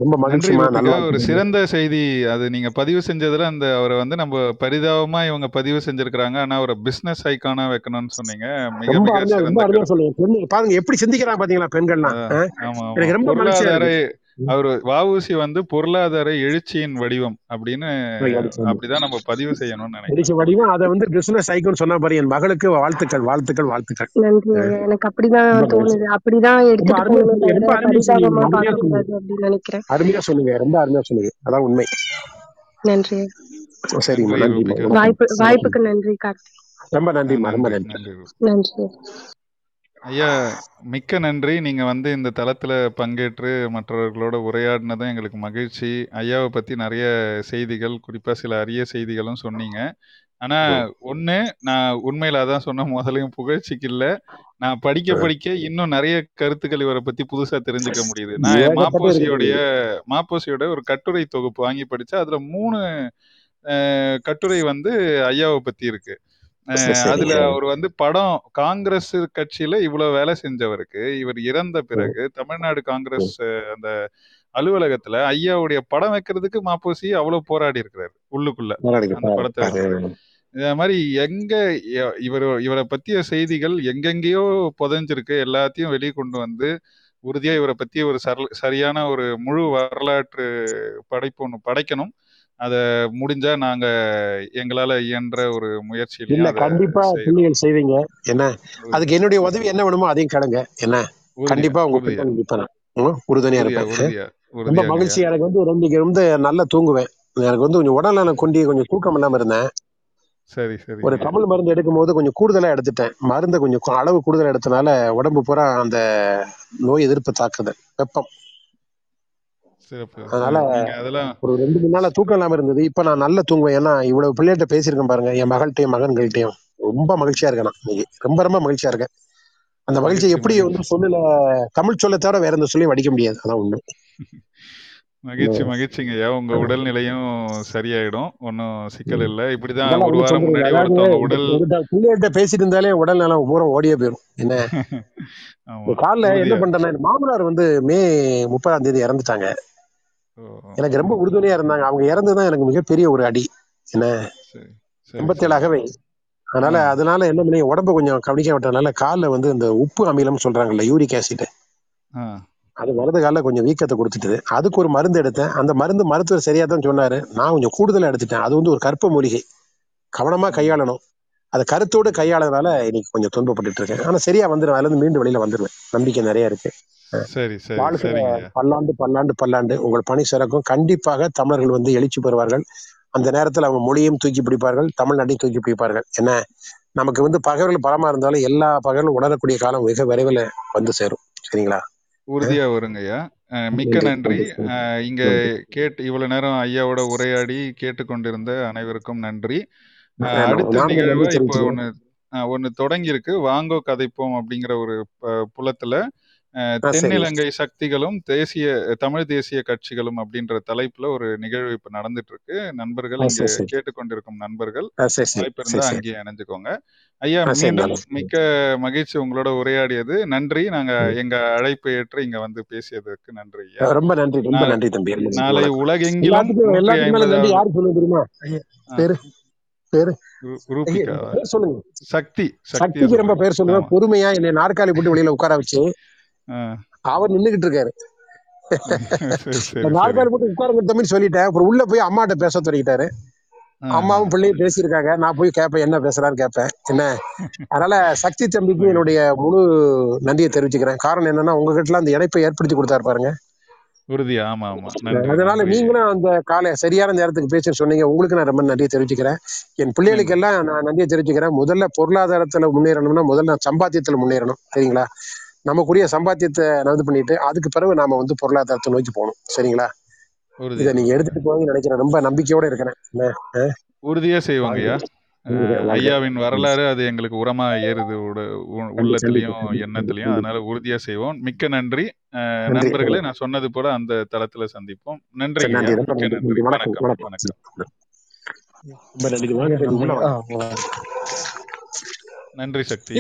ரொம்ப 0.02 0.16
மகிழ்ச்சிமா 0.24 0.66
ஒரு 1.08 1.20
சிறந்த 1.20 1.58
செய்தி 1.66 2.02
அது 2.34 2.46
நீங்க 2.50 2.70
பதிவு 2.70 3.00
செஞ்சதுல 3.08 3.48
அந்த 3.52 3.66
அவரை 3.78 3.96
வந்து 3.98 4.16
நம்ம 4.16 4.42
பரிதாபமா 4.64 5.22
இவங்க 5.28 5.48
பதிவு 5.48 5.80
செஞ்சிருக்கிறாங்க. 5.86 6.38
ஆனா 6.38 6.56
ஒரு 6.62 6.76
பிசினஸ் 6.78 7.24
ஐக்கானா 7.28 7.66
வைக்கணும்னு 7.74 8.16
சொன்னீங்க. 8.20 8.48
மிக 8.80 9.00
மிக 9.00 9.24
சொல்லுங்க. 9.34 10.48
பாருங்க 10.48 10.76
எப்படி 10.82 11.00
சிந்திக்கிறாங்க 11.04 11.42
பாத்தீங்களா 11.44 11.74
பெண்கள்லாம் 11.78 12.20
எனக்கு 12.96 13.18
ரொம்ப 13.20 13.36
மகிழ்ச்சியா. 13.42 13.76
அவர் 14.46 14.66
வஉசி 14.66 15.38
வந்து 15.38 15.66
பொருளாதார 15.66 16.32
எழுச்சியின் 16.32 16.92
வடிவம் 16.92 17.38
அப்படின்னு. 17.54 17.90
அப்படிதான் 18.64 19.00
நம்ம 19.00 19.18
பதிவு 19.26 19.52
செய்யணும்னு 19.60 19.90
நினைக்கிறேன். 19.90 20.38
வடிவம். 20.38 20.70
அதை 20.70 20.88
வந்து 20.88 21.10
பிசினஸ் 21.10 21.52
ஐக்கோன்னு 21.52 21.74
சொன்ன 21.74 21.98
பாரு 21.98 22.16
என் 22.16 22.26
மகளுக்கு 22.26 22.70
வாழ்த்துக்கள் 22.70 23.22
வாழ்த்துக்கள் 23.22 23.66
வாழ்த்துக்கள். 23.66 24.08
நன்றி. 24.14 24.52
எனக்கு 24.54 25.12
அப்படிதான் 25.12 25.52
தோணுது. 25.52 26.16
அப்படிதான் 26.16 26.68
எடுத்துட்டு 26.68 27.12
அருமையா 29.94 30.18
சொன்னீங்க. 30.18 30.58
ரொம்ப 30.58 30.86
அருமையா 30.86 31.00
சொன்னீங்க. 31.02 31.32
அதான் 31.50 31.58
உண்மை. 31.58 31.86
நன்றி. 32.82 33.28
நன்றி 33.92 34.24
வணக்கம் 34.24 34.90
வாய்ப்பு 34.90 35.26
வாய்ப்புக்கு 35.38 35.82
நன்றி 35.82 36.16
கார்த்திக். 36.26 36.56
ரொம்ப 36.90 37.16
ஆ, 37.16 37.24
நன்றிம்மா. 37.24 37.50
ரொம்ப 37.50 37.70
நன்றி 37.70 37.94
நன்றி. 37.94 38.12
நன்றி. 38.38 38.74
நன்றி. 38.76 38.94
ஐயா 40.02 40.30
மிக்க 40.84 41.20
நன்றி. 41.20 41.62
நீங்க 41.62 41.84
வந்து 41.84 42.12
இந்த 42.12 42.32
தளத்துல 42.36 42.74
பங்கேற்று 42.98 43.52
மற்றவர்களோட 43.70 44.36
உரையாடினதும் 44.50 45.10
எங்களுக்கு 45.10 45.38
மகிழ்ச்சி. 45.38 45.88
ஐயாவை 46.14 46.48
பத்தி 46.48 46.76
நிறைய 46.76 47.06
செய்திகள் 47.44 48.00
குறிப்பா 48.08 48.32
சில 48.34 48.60
அரிய 48.60 48.84
செய்திகளும் 48.86 49.36
சொன்னீங்க. 49.36 49.80
ஆனா. 50.42 50.60
ஒண்ணு 51.04 51.38
நான் 51.60 52.02
உண்மையில 52.06 52.42
அதான் 52.44 52.58
சொன்ன 52.58 52.84
முதலையும் 52.86 53.32
புகழ்ச்சிக்கு 53.38 53.88
இல்ல. 53.92 54.04
நான் 54.58 54.78
படிக்க. 54.82 55.16
படிக்க 55.16 55.54
இன்னும் 55.68 55.90
நிறைய 55.90 56.26
கருத்துக்கள் 56.34 56.80
இவரை 56.80 57.02
பத்தி 57.04 57.26
புதுசா 57.34 57.58
தெரிஞ்சுக்க 57.66 58.02
முடியுது. 58.10 58.36
நான் 58.38 58.56
மாப்போசியோடைய 58.78 59.56
மாப்போசியோட 60.10 60.68
ஒரு 60.68 60.82
கட்டுரை 60.84 61.26
தொகுப்பு 61.26 61.64
வாங்கி 61.64 61.86
படிச்சா 61.90 62.16
அதுல 62.16 62.40
மூணு 62.40 62.80
கட்டுரை 64.22 64.62
வந்து 64.62 64.92
ஐயாவை 65.30 65.58
பத்தி 65.58 65.86
இருக்கு. 65.86 66.16
அதுல 67.12 67.34
அவர் 67.48 67.66
வந்து 67.66 67.88
படம் 67.96 68.32
காங்கிரஸ் 68.52 69.12
கட்சியில 69.38 69.80
இவ்வளவு 69.86 70.16
வேலை 70.18 70.34
செஞ்சவருக்கு 70.42 71.02
இவர் 71.22 71.40
இறந்த. 71.50 71.78
பிறகு 71.92 72.24
தமிழ்நாடு. 72.34 72.82
காங்கிரஸ் 72.84 73.34
அந்த 73.74 73.90
அலுவலகத்துல 74.56 75.16
ஐயாவுடைய 75.32 75.80
படம் 75.88 76.14
வைக்கிறதுக்கு 76.14 76.60
மாப்போசி 76.64 77.08
அவ்வளவு 77.14 77.42
போராடி 77.46 77.82
இருக்கிறாரு 77.84 78.14
உள்ளுக்குள்ள. 78.32 78.74
அந்த 79.18 79.32
படத்தை 79.40 79.66
இந்த 80.56 80.70
மாதிரி 80.76 80.98
எங்க 81.24 81.54
இவர் 82.20 82.46
இவரை 82.62 82.84
பத்திய 82.94 83.18
செய்திகள் 83.32 83.76
எங்கெங்கேயோ 83.92 84.44
புதைஞ்சிருக்கு 84.82 85.36
எல்லாத்தையும் 85.46 85.94
வெளியே 85.94 86.12
கொண்டு 86.12 86.38
வந்து 86.38 86.70
உறுதியா 87.24 87.54
இவரை 87.56 87.76
பத்தி 87.78 88.00
ஒரு 88.02 88.18
சர 88.26 88.46
சரியான 88.60 89.04
ஒரு 89.10 89.26
முழு 89.46 89.64
வரலாற்று 89.70 90.46
படைப்பு 91.08 91.44
ஒன்று 91.46 91.58
படைக்கணும். 91.66 92.12
அதை 92.60 92.80
முடிஞ்சா 93.20 93.52
நாங்க 93.58 93.86
எங்களால 94.62 94.94
இயன்ற 95.04 95.42
ஒரு 95.52 95.70
இல்ல 96.32 96.48
முயற்சியிலையும் 96.48 96.54
அதை 96.54 96.62
கண்டிப்பா 96.62 97.04
புள்ளிகள் 97.24 97.62
செய்வீங்க. 97.62 97.96
என்ன? 98.26 98.44
அதுக்கு 98.92 99.16
என்னுடைய 99.16 99.40
உதவி 99.42 99.66
என்ன 99.66 99.84
வேணுமோ 99.84 100.08
அதையும் 100.08 100.34
கேளுங்க. 100.34 100.60
என்ன? 100.78 100.96
கண்டிப்பா 101.48 101.82
உங்க 101.88 102.00
உறுதுணையா 103.30 103.64
இருப்பேன். 103.64 103.88
ரொம்ப 104.66 104.82
மகிழ்ச்சி 104.84 105.20
எனக்கு 105.22 105.48
வந்து 105.48 105.62
ரெண்டு 105.64 106.04
வந்து 106.06 106.24
நல்லா 106.40 106.64
தூங்குவேன். 106.74 107.10
எனக்கு 107.42 107.66
வந்து 107.66 107.80
கொஞ்சம் 107.80 107.98
உடல்நலம் 108.00 108.36
கொண்டி 108.36 108.60
கொஞ்சம் 108.64 108.90
தூக்கம் 108.90 109.18
இல்லாம 109.18 109.38
இருந்தேன். 109.38 109.68
சரி 110.52 110.76
ஒரு 111.02 111.16
சரிங்கய்யா 111.16 111.26
தமிழ் 111.26 111.46
மருந்து 111.46 111.74
எடுக்கும் 111.74 111.96
போது 111.96 112.12
கொஞ்சம் 112.14 112.38
கூடுதலா 112.40 112.72
எடுத்துட்டேன். 112.74 113.14
மருந்தை 113.32 113.58
கொஞ்சம் 113.60 113.98
அளவு 113.98 114.20
கூடுதலா 114.22 114.52
எடுத்தனால 114.54 114.90
உடம்பு 115.12 115.42
பூரா 115.42 115.66
அந்த 115.80 115.98
நோய் 116.80 117.06
எதிர்ப்பு 117.06 117.32
தாக்குதல் 117.34 117.80
வெப்பம். 117.96 118.30
சிறப்பு. 119.92 120.22
அதனால 120.28 120.58
அதெல்லாம் 120.98 121.30
ஒரு 121.40 121.56
ரெண்டு 121.56 121.80
மூணு 121.80 121.94
நாளா 121.96 122.10
தூக்கம் 122.10 122.38
இல்லாம 122.38 122.54
இருந்தது. 122.54 122.84
இப்ப 122.84 123.04
நான் 123.04 123.18
நல்லா 123.18 123.42
தூங்குவேன். 123.52 123.78
ஏன்னா 123.80 123.94
இவ்வளவு 124.04 124.38
பிள்ளைகிட்ட 124.40 124.68
பேசியிருக்கேன் 124.74 125.06
பாருங்க. 125.06 125.32
என் 125.34 125.52
மகள்கிட்டயும் 125.52 125.96
மகன்கள்கிட்டயும். 125.96 126.56
ரொம்ப 126.90 127.18
மகிழ்ச்சியா 127.18 127.50
இருக்கேன் 127.50 127.70
நான் 127.70 127.80
இன்னைக்கு. 127.84 128.06
ரொம்ப 128.20 128.40
ரொம்ப 128.44 128.60
மகிழ்ச்சியா 128.60 128.88
இருக்கேன். 128.88 129.14
அந்த 129.88 130.00
மகிழ்ச்சியை 130.00 130.30
மகிழ்ச்சி. 130.30 130.38
எப்படி 130.38 130.56
வந்து 130.62 130.90
சொல்லல 130.92 131.20
தமிழ் 131.74 132.02
சொல்ல 132.04 132.18
தவிர 132.18 132.40
வேற 132.40 132.56
எந்த 132.56 132.66
சொல்லியும் 132.66 132.94
வடிக்க 132.94 133.10
முடியாது. 133.10 133.38
அதான் 133.44 133.62
உண்மை. 133.64 133.80
மகிழ்ச்சி 135.24 135.62
மகிழ்ச்சிங்கய்யா 135.64 136.28
உங்க 136.36 136.54
உடல்நிலையும் 136.56 137.24
சரியாயிடும். 137.72 138.30
ஒன்றும் 138.40 138.76
சிக்கல். 138.88 139.22
இல்லை. 139.22 139.46
இப்படிதான் 139.56 140.04
ஒரு 140.08 140.18
வாரம் 140.18 140.46
முன்னாடி 140.46 140.78
ஒருத்தவங்க 140.78 141.18
உடல் 141.18 141.48
பிள்ளைகிட்ட 141.92 142.30
பேசிட்டு 142.38 142.64
இருந்தாலே 142.64 142.92
உடல் 143.02 143.18
நலம் 143.18 143.48
பூரா 143.48 143.66
ஓடியே 143.76 143.96
போயிடும் 143.96 144.24
என்ன? 144.36 144.54
காலைல 146.02 146.30
என்ன 146.44 146.56
பண்றேன்னா 146.56 146.92
மாமனார் 147.06 147.44
வந்து 147.44 147.66
மே 147.82 148.00
முப்பதாம் 148.48 148.86
தேதி 148.86 149.06
இறந்துட்டாங்க. 149.06 149.48
எனக்கு 150.78 151.00
ரொம்ப 151.02 151.14
உறுதுணையா 151.16 151.56
இருந்தாங்க. 151.58 151.86
அவங்க 151.90 152.04
இறந்துதான் 152.12 152.50
எனக்கு 152.50 152.66
மிகப்பெரிய 152.66 153.06
ஒரு 153.12 153.24
அடி. 153.26 153.44
என்ன? 153.88 154.06
சரி 154.44 154.72
சரி 155.14 155.20
எண்பத்தேழு 155.20 155.56
சரி. 155.58 155.58
அகவை 155.58 155.82
அதனால 156.48 156.76
அதனால 156.92 157.28
என்ன 157.28 157.42
பண்ணி 157.44 157.60
உடம்ப 157.64 157.94
கொஞ்சம் 157.94 158.20
கவனிக்க 158.20 158.52
விட்டதுனால 158.54 158.92
காலில் 158.96 159.34
வந்து 159.36 159.48
இந்த 159.50 159.68
உப்பு 159.84 160.04
அமிலம் 160.12 160.44
சொல்றாங்கல்ல 160.44 160.86
யூரிக் 160.90 161.16
ஆசிட். 161.20 161.46
அது 162.78 162.92
வரது 162.94 163.20
காலில் 163.22 163.46
கொஞ்சம் 163.46 163.66
வீக்கத்தை 163.68 163.96
கொடுத்துட்டு 163.96 164.38
அதுக்கு 164.56 164.82
ஒரு 164.82 164.90
மருந்து 164.90 165.22
எடுத்தேன். 165.22 165.52
அந்த 165.60 165.72
மருந்து 165.74 166.04
மருத்துவர் 166.06 166.46
சரியா 166.48 166.66
தான் 166.66 166.86
சொன்னாரு. 166.88 167.18
நான் 167.34 167.54
கொஞ்சம் 167.56 167.76
கூடுதலா 167.78 168.10
எடுத்துட்டேன். 168.12 168.46
அது 168.46 168.56
வந்து 168.56 168.74
ஒரு 168.74 168.80
கற்ப 168.80 169.10
மூலிகை. 169.10 169.42
கவனமா 170.14 170.50
கையாளணும். 170.52 171.02
அதை 171.54 171.64
கருத்தோடு 171.68 172.10
ம் 172.10 172.18
கையாளறதுனால 172.20 172.68
இன்னைக்கு 172.88 173.10
கொஞ்சம் 173.12 173.34
துன்பப்பட்டுட்டு 173.36 173.82
இருக்கேன். 173.82 174.04
ஆனா 174.06 174.18
சரியா 174.26 174.46
வந்துடும் 174.48 174.76
அதுல 174.76 174.88
இருந்து 174.88 175.02
மீண்டு 175.04 175.22
வெளியில 175.22 175.44
வந்துடுவேன் 175.44 175.76
நம்பிக்கை 175.92 176.24
நிறைய 176.24 176.50
இருக்கு. 176.52 176.70
சரி 177.34 177.58
சரி 177.66 177.80
பல்லாண்டு 178.58 178.94
பல்லாண்டு 179.02 179.34
பல்லாண்டு 179.36 179.76
உங்கள் 179.86 180.06
பணி 180.06 180.24
சிறக்கும். 180.32 180.66
கண்டிப்பாக 180.72 181.30
தமிழர்கள் 181.40 181.76
வந்து 181.78 181.92
எழுச்சி 181.92 182.20
பெறுவார்கள். 182.22 182.64
அந்த 183.10 183.28
நேரத்தில் 183.32 183.68
அவங்க 183.68 183.82
மொழியும் 183.86 184.20
தூக்கி 184.24 184.42
பிடிப்பார்கள் 184.42 184.90
தமிழ்நாட்டையும் 185.02 185.42
தூக்கி 185.44 185.60
பிடிப்பார்கள். 185.66 186.06
என்ன? 186.20 186.32
நமக்கு 186.92 187.22
வந்து 187.22 187.40
பகைவர்கள் 187.40 187.86
பலமா 187.88 188.08
இருந்தாலும் 188.08 188.46
எல்லா 188.50 188.70
பகைவர்களும் 188.86 189.18
உணரக்கூடிய 189.20 189.58
காலம் 189.64 189.84
மிக 189.84 190.06
விரைவில் 190.06 190.42
வந்து 190.72 190.94
சேரும். 190.94 191.24
சரிங்களா? 191.48 191.80
உறுதியா 192.28 192.66
வருங்கய்யா. 192.76 193.20
மிக்க 193.78 194.00
நன்றி 194.00 194.38
இங்க 195.10 195.24
கேட்டு 195.76 196.00
இவ்வளவு 196.04 196.32
நேரம் 196.34 196.58
ஐயாவோட 196.64 197.02
உரையாடி 197.14 197.60
கேட்டுக்கொண்டிருந்த 197.82 198.52
அனைவருக்கும் 198.68 199.20
நன்றி. 199.20 199.60
அடுத்த 200.20 200.86
நிகழ்வா 200.90 201.16
இப்போ 201.16 201.30
தெரிவிச்சுக்கிறேன். 201.36 201.68
ஒன்று 201.70 201.86
ஒன்று 202.54 202.70
தொடங்கி 202.72 203.08
இருக்கு 203.08 203.34
வாங்கோ 203.48 203.78
கதைப்போம் 203.90 204.36
அப்படிங்கிற 204.40 204.74
ஒரு 204.84 204.96
புலத்துல 205.56 205.96
தென்னிலங்கை 206.86 207.48
சக்திகளும் 207.50 208.18
தேசிய 208.26 208.68
தமிழ் 209.00 209.26
தேசிய 209.26 209.60
கட்சிகளும் 209.66 210.20
அப்படின்ற 210.22 210.60
தலைப்புல 210.70 211.08
ஒரு 211.08 211.38
நிகழ்வு 211.38 211.72
இப்ப 211.72 211.90
நடந்துட்டு 211.94 212.32
இருக்கு 212.34 212.74
நண்பர்கள் 212.74 213.20
இங்க 213.20 213.46
கேட்டுக்கொண்டிருக்கும் 213.74 214.40
நண்பர்கள். 214.40 214.88
ஆ 215.00 215.08
சரி 215.08 215.28
சரி. 215.28 215.42
வாய்ப்பு 215.42 215.64
சரி 215.64 215.66
இருந்தா 215.66 215.88
சரி. 215.88 215.96
அங்கேயே 215.96 216.16
இணைஞ்சுக்கோங்க. 216.16 216.72
ஐயா 217.22 217.42
மீண்டும் 217.62 217.94
மிக்க 218.10 218.36
மகிழ்ச்சி 218.80 219.16
உங்களோட 219.20 219.50
உரையாடியது. 219.62 220.28
நன்றி. 220.28 220.70
நாங்க 220.70 220.94
எங்க 221.14 221.36
அழைப்பை 221.58 221.94
ஏற்று 221.94 222.24
இங்க 222.24 222.40
வந்து 222.40 222.64
பேசியதற்கு 222.70 223.32
நன்றி 223.32 223.64
ஐயா. 223.68 223.92
ரொம்ப 223.92 224.14
நன்றி 224.16 224.42
ரொம்ப 224.42 224.66
நன்றி 224.66 224.90
தம்பி 224.90 225.16
நாளை 225.42 225.68
உலகெங்கிலும் 225.84 226.54
சொல்லுங்க. 231.44 231.78
சக்தி 232.08 232.46
சக்திக்கு 232.72 233.16
ரொம்ப 233.16 233.36
பேர் 233.36 233.58
சொல்லுவேன் 233.58 233.88
பொறுமையா 233.92 234.30
என்னை 234.34 234.52
நாற்காலி 234.52 234.92
போட்டு 234.94 235.14
வெளியில 235.14 235.28
உட்கார 235.28 235.56
வச்சு. 235.56 235.82
அவர் 237.14 237.36
நின்னுகிட்டு 237.36 237.68
இருக்காரு 237.68 237.92
நாற்காலி 239.98 240.30
போட்டு 240.32 240.50
உட்காருங்க 240.52 240.82
தம்பி 240.88 241.04
சொல்லிட்டேன். 241.12 241.48
அப்புறம் 241.48 241.68
உள்ள 241.70 241.82
போய் 241.92 242.08
அம்மாட்ட 242.08 242.36
பேச 242.44 242.60
தொடங்கிட்டாரு 242.60 243.06
அம்மாவும். 243.98 244.32
பிள்ளையும் 244.34 244.60
பேசியிருக்காங்க. 244.62 245.12
நான் 245.24 245.38
போய் 245.40 245.58
கேட்பேன் 245.58 245.86
என்ன 245.86 245.98
பேசுறான்னு 246.06 246.42
கேட்பேன். 246.42 246.72
என்ன? 246.92 247.04
அதனால 247.74 247.94
சக்தி 248.24 248.46
தம்பிக்கு 248.48 248.90
என்னுடைய 248.92 249.20
முழு 249.44 249.60
நன்றியை 250.28 250.50
தெரிவிச்சுக்கிறேன். 250.50 251.02
காரணம் 251.06 251.32
என்னன்னா 251.32 251.56
உங்ககிட்ட 251.60 252.02
அந்த 252.02 252.12
இணைப்பை 252.18 252.44
ஏற்படுத்தி 252.48 252.78
கொடுத்தாரு 252.78 253.06
பாருங்க. 253.10 253.30
உறுதியா? 254.10 254.44
ஆமா 254.52 254.68
ஆமா. 254.74 254.90
நன்றி 255.06 255.32
அதனால 255.34 255.64
நீங்களும் 255.72 256.10
அந்த 256.12 256.30
காலை 256.52 256.70
சரியான 256.84 257.16
நேரத்துக்கு 257.20 257.54
பேசுன்னு 257.54 257.80
சொன்னீங்க. 257.82 258.06
உங்களுக்கு 258.12 258.38
நான் 258.40 258.50
ரொம்ப 258.52 258.64
நன்றியை 258.64 258.90
தெரிவிச்சுக்கிறேன். 258.94 259.40
என் 259.84 259.94
பிள்ளைகளுக்கு 259.98 260.36
எல்லாம் 260.38 260.56
நான் 260.70 260.88
நன்றியை 260.88 261.08
தெரிவிச்சுக்கிறேன். 261.12 261.56
முதல்ல 261.62 261.88
பொருளாதாரத்துல 262.00 262.70
முன்னேறணும்னா 262.76 263.24
முதல்ல 263.32 263.58
சம்பாத்தியத்துல 263.68 264.18
முன்னேறணும். 264.24 264.62
சரிங்களா? 264.76 265.06
நமக்குரிய 265.68 266.08
சம்பாத்தியத்தை 266.12 266.94
இது 266.94 267.04
பண்ணிட்டு 267.06 267.40
அதுக்கு 267.40 267.70
பிறகு 267.70 267.94
நாம 267.94 268.18
வந்து 268.18 268.36
பொருளாதாரத்தை 268.38 268.94
நோக்கி 268.94 269.12
போகணும். 269.14 269.36
சரிங்களா? 269.58 269.88
இதை 270.80 270.94
நீங்க 270.94 271.14
எடுத்துட்டு 271.14 271.42
போய் 271.44 271.64
நினைக்கிறேன். 271.64 271.98
ரொம்ப 271.98 272.22
நம்பிக்கையோட 272.22 272.66
இருக்கிறேன்? 272.66 272.94
உறுதியா 274.04 274.40
செய்வோங்க 274.48 274.72
ஐயா. 274.72 274.90
வாழ்க, 274.92 275.06
அஹ், 275.50 275.86
வாழ்க. 275.86 276.10
ஐயாவின் 276.10 276.34
வரலாறு 276.34 276.88
அது 276.88 277.06
எங்களுக்கு 277.06 277.46
உரமா 277.46 277.70
ஏறுது 277.80 278.16
உள்ளத்திலையும் 278.96 279.86
எண்ணத்திலையும். 279.86 280.32
அதனால 280.32 280.60
உறுதியா 280.60 280.96
செய்வோம். 280.96 281.40
மிக்க 281.40 281.68
நன்றி. 281.68 282.12
நண்பர்களே 282.72 283.20
நான் 283.22 283.32
சொன்னது 283.32 283.72
போல 283.72 283.94
அந்த 283.94 284.26
தளத்துல 284.36 284.66
சந்திப்போம். 284.80 285.20
நன்றி 285.34 285.68
மிக்க 285.68 286.28
நன்றி. 286.28 286.62
வணக்கம். 286.62 286.94
வணக்கம். 287.00 287.30
நன்றி. 292.54 292.84
சக்தி. 292.84 293.16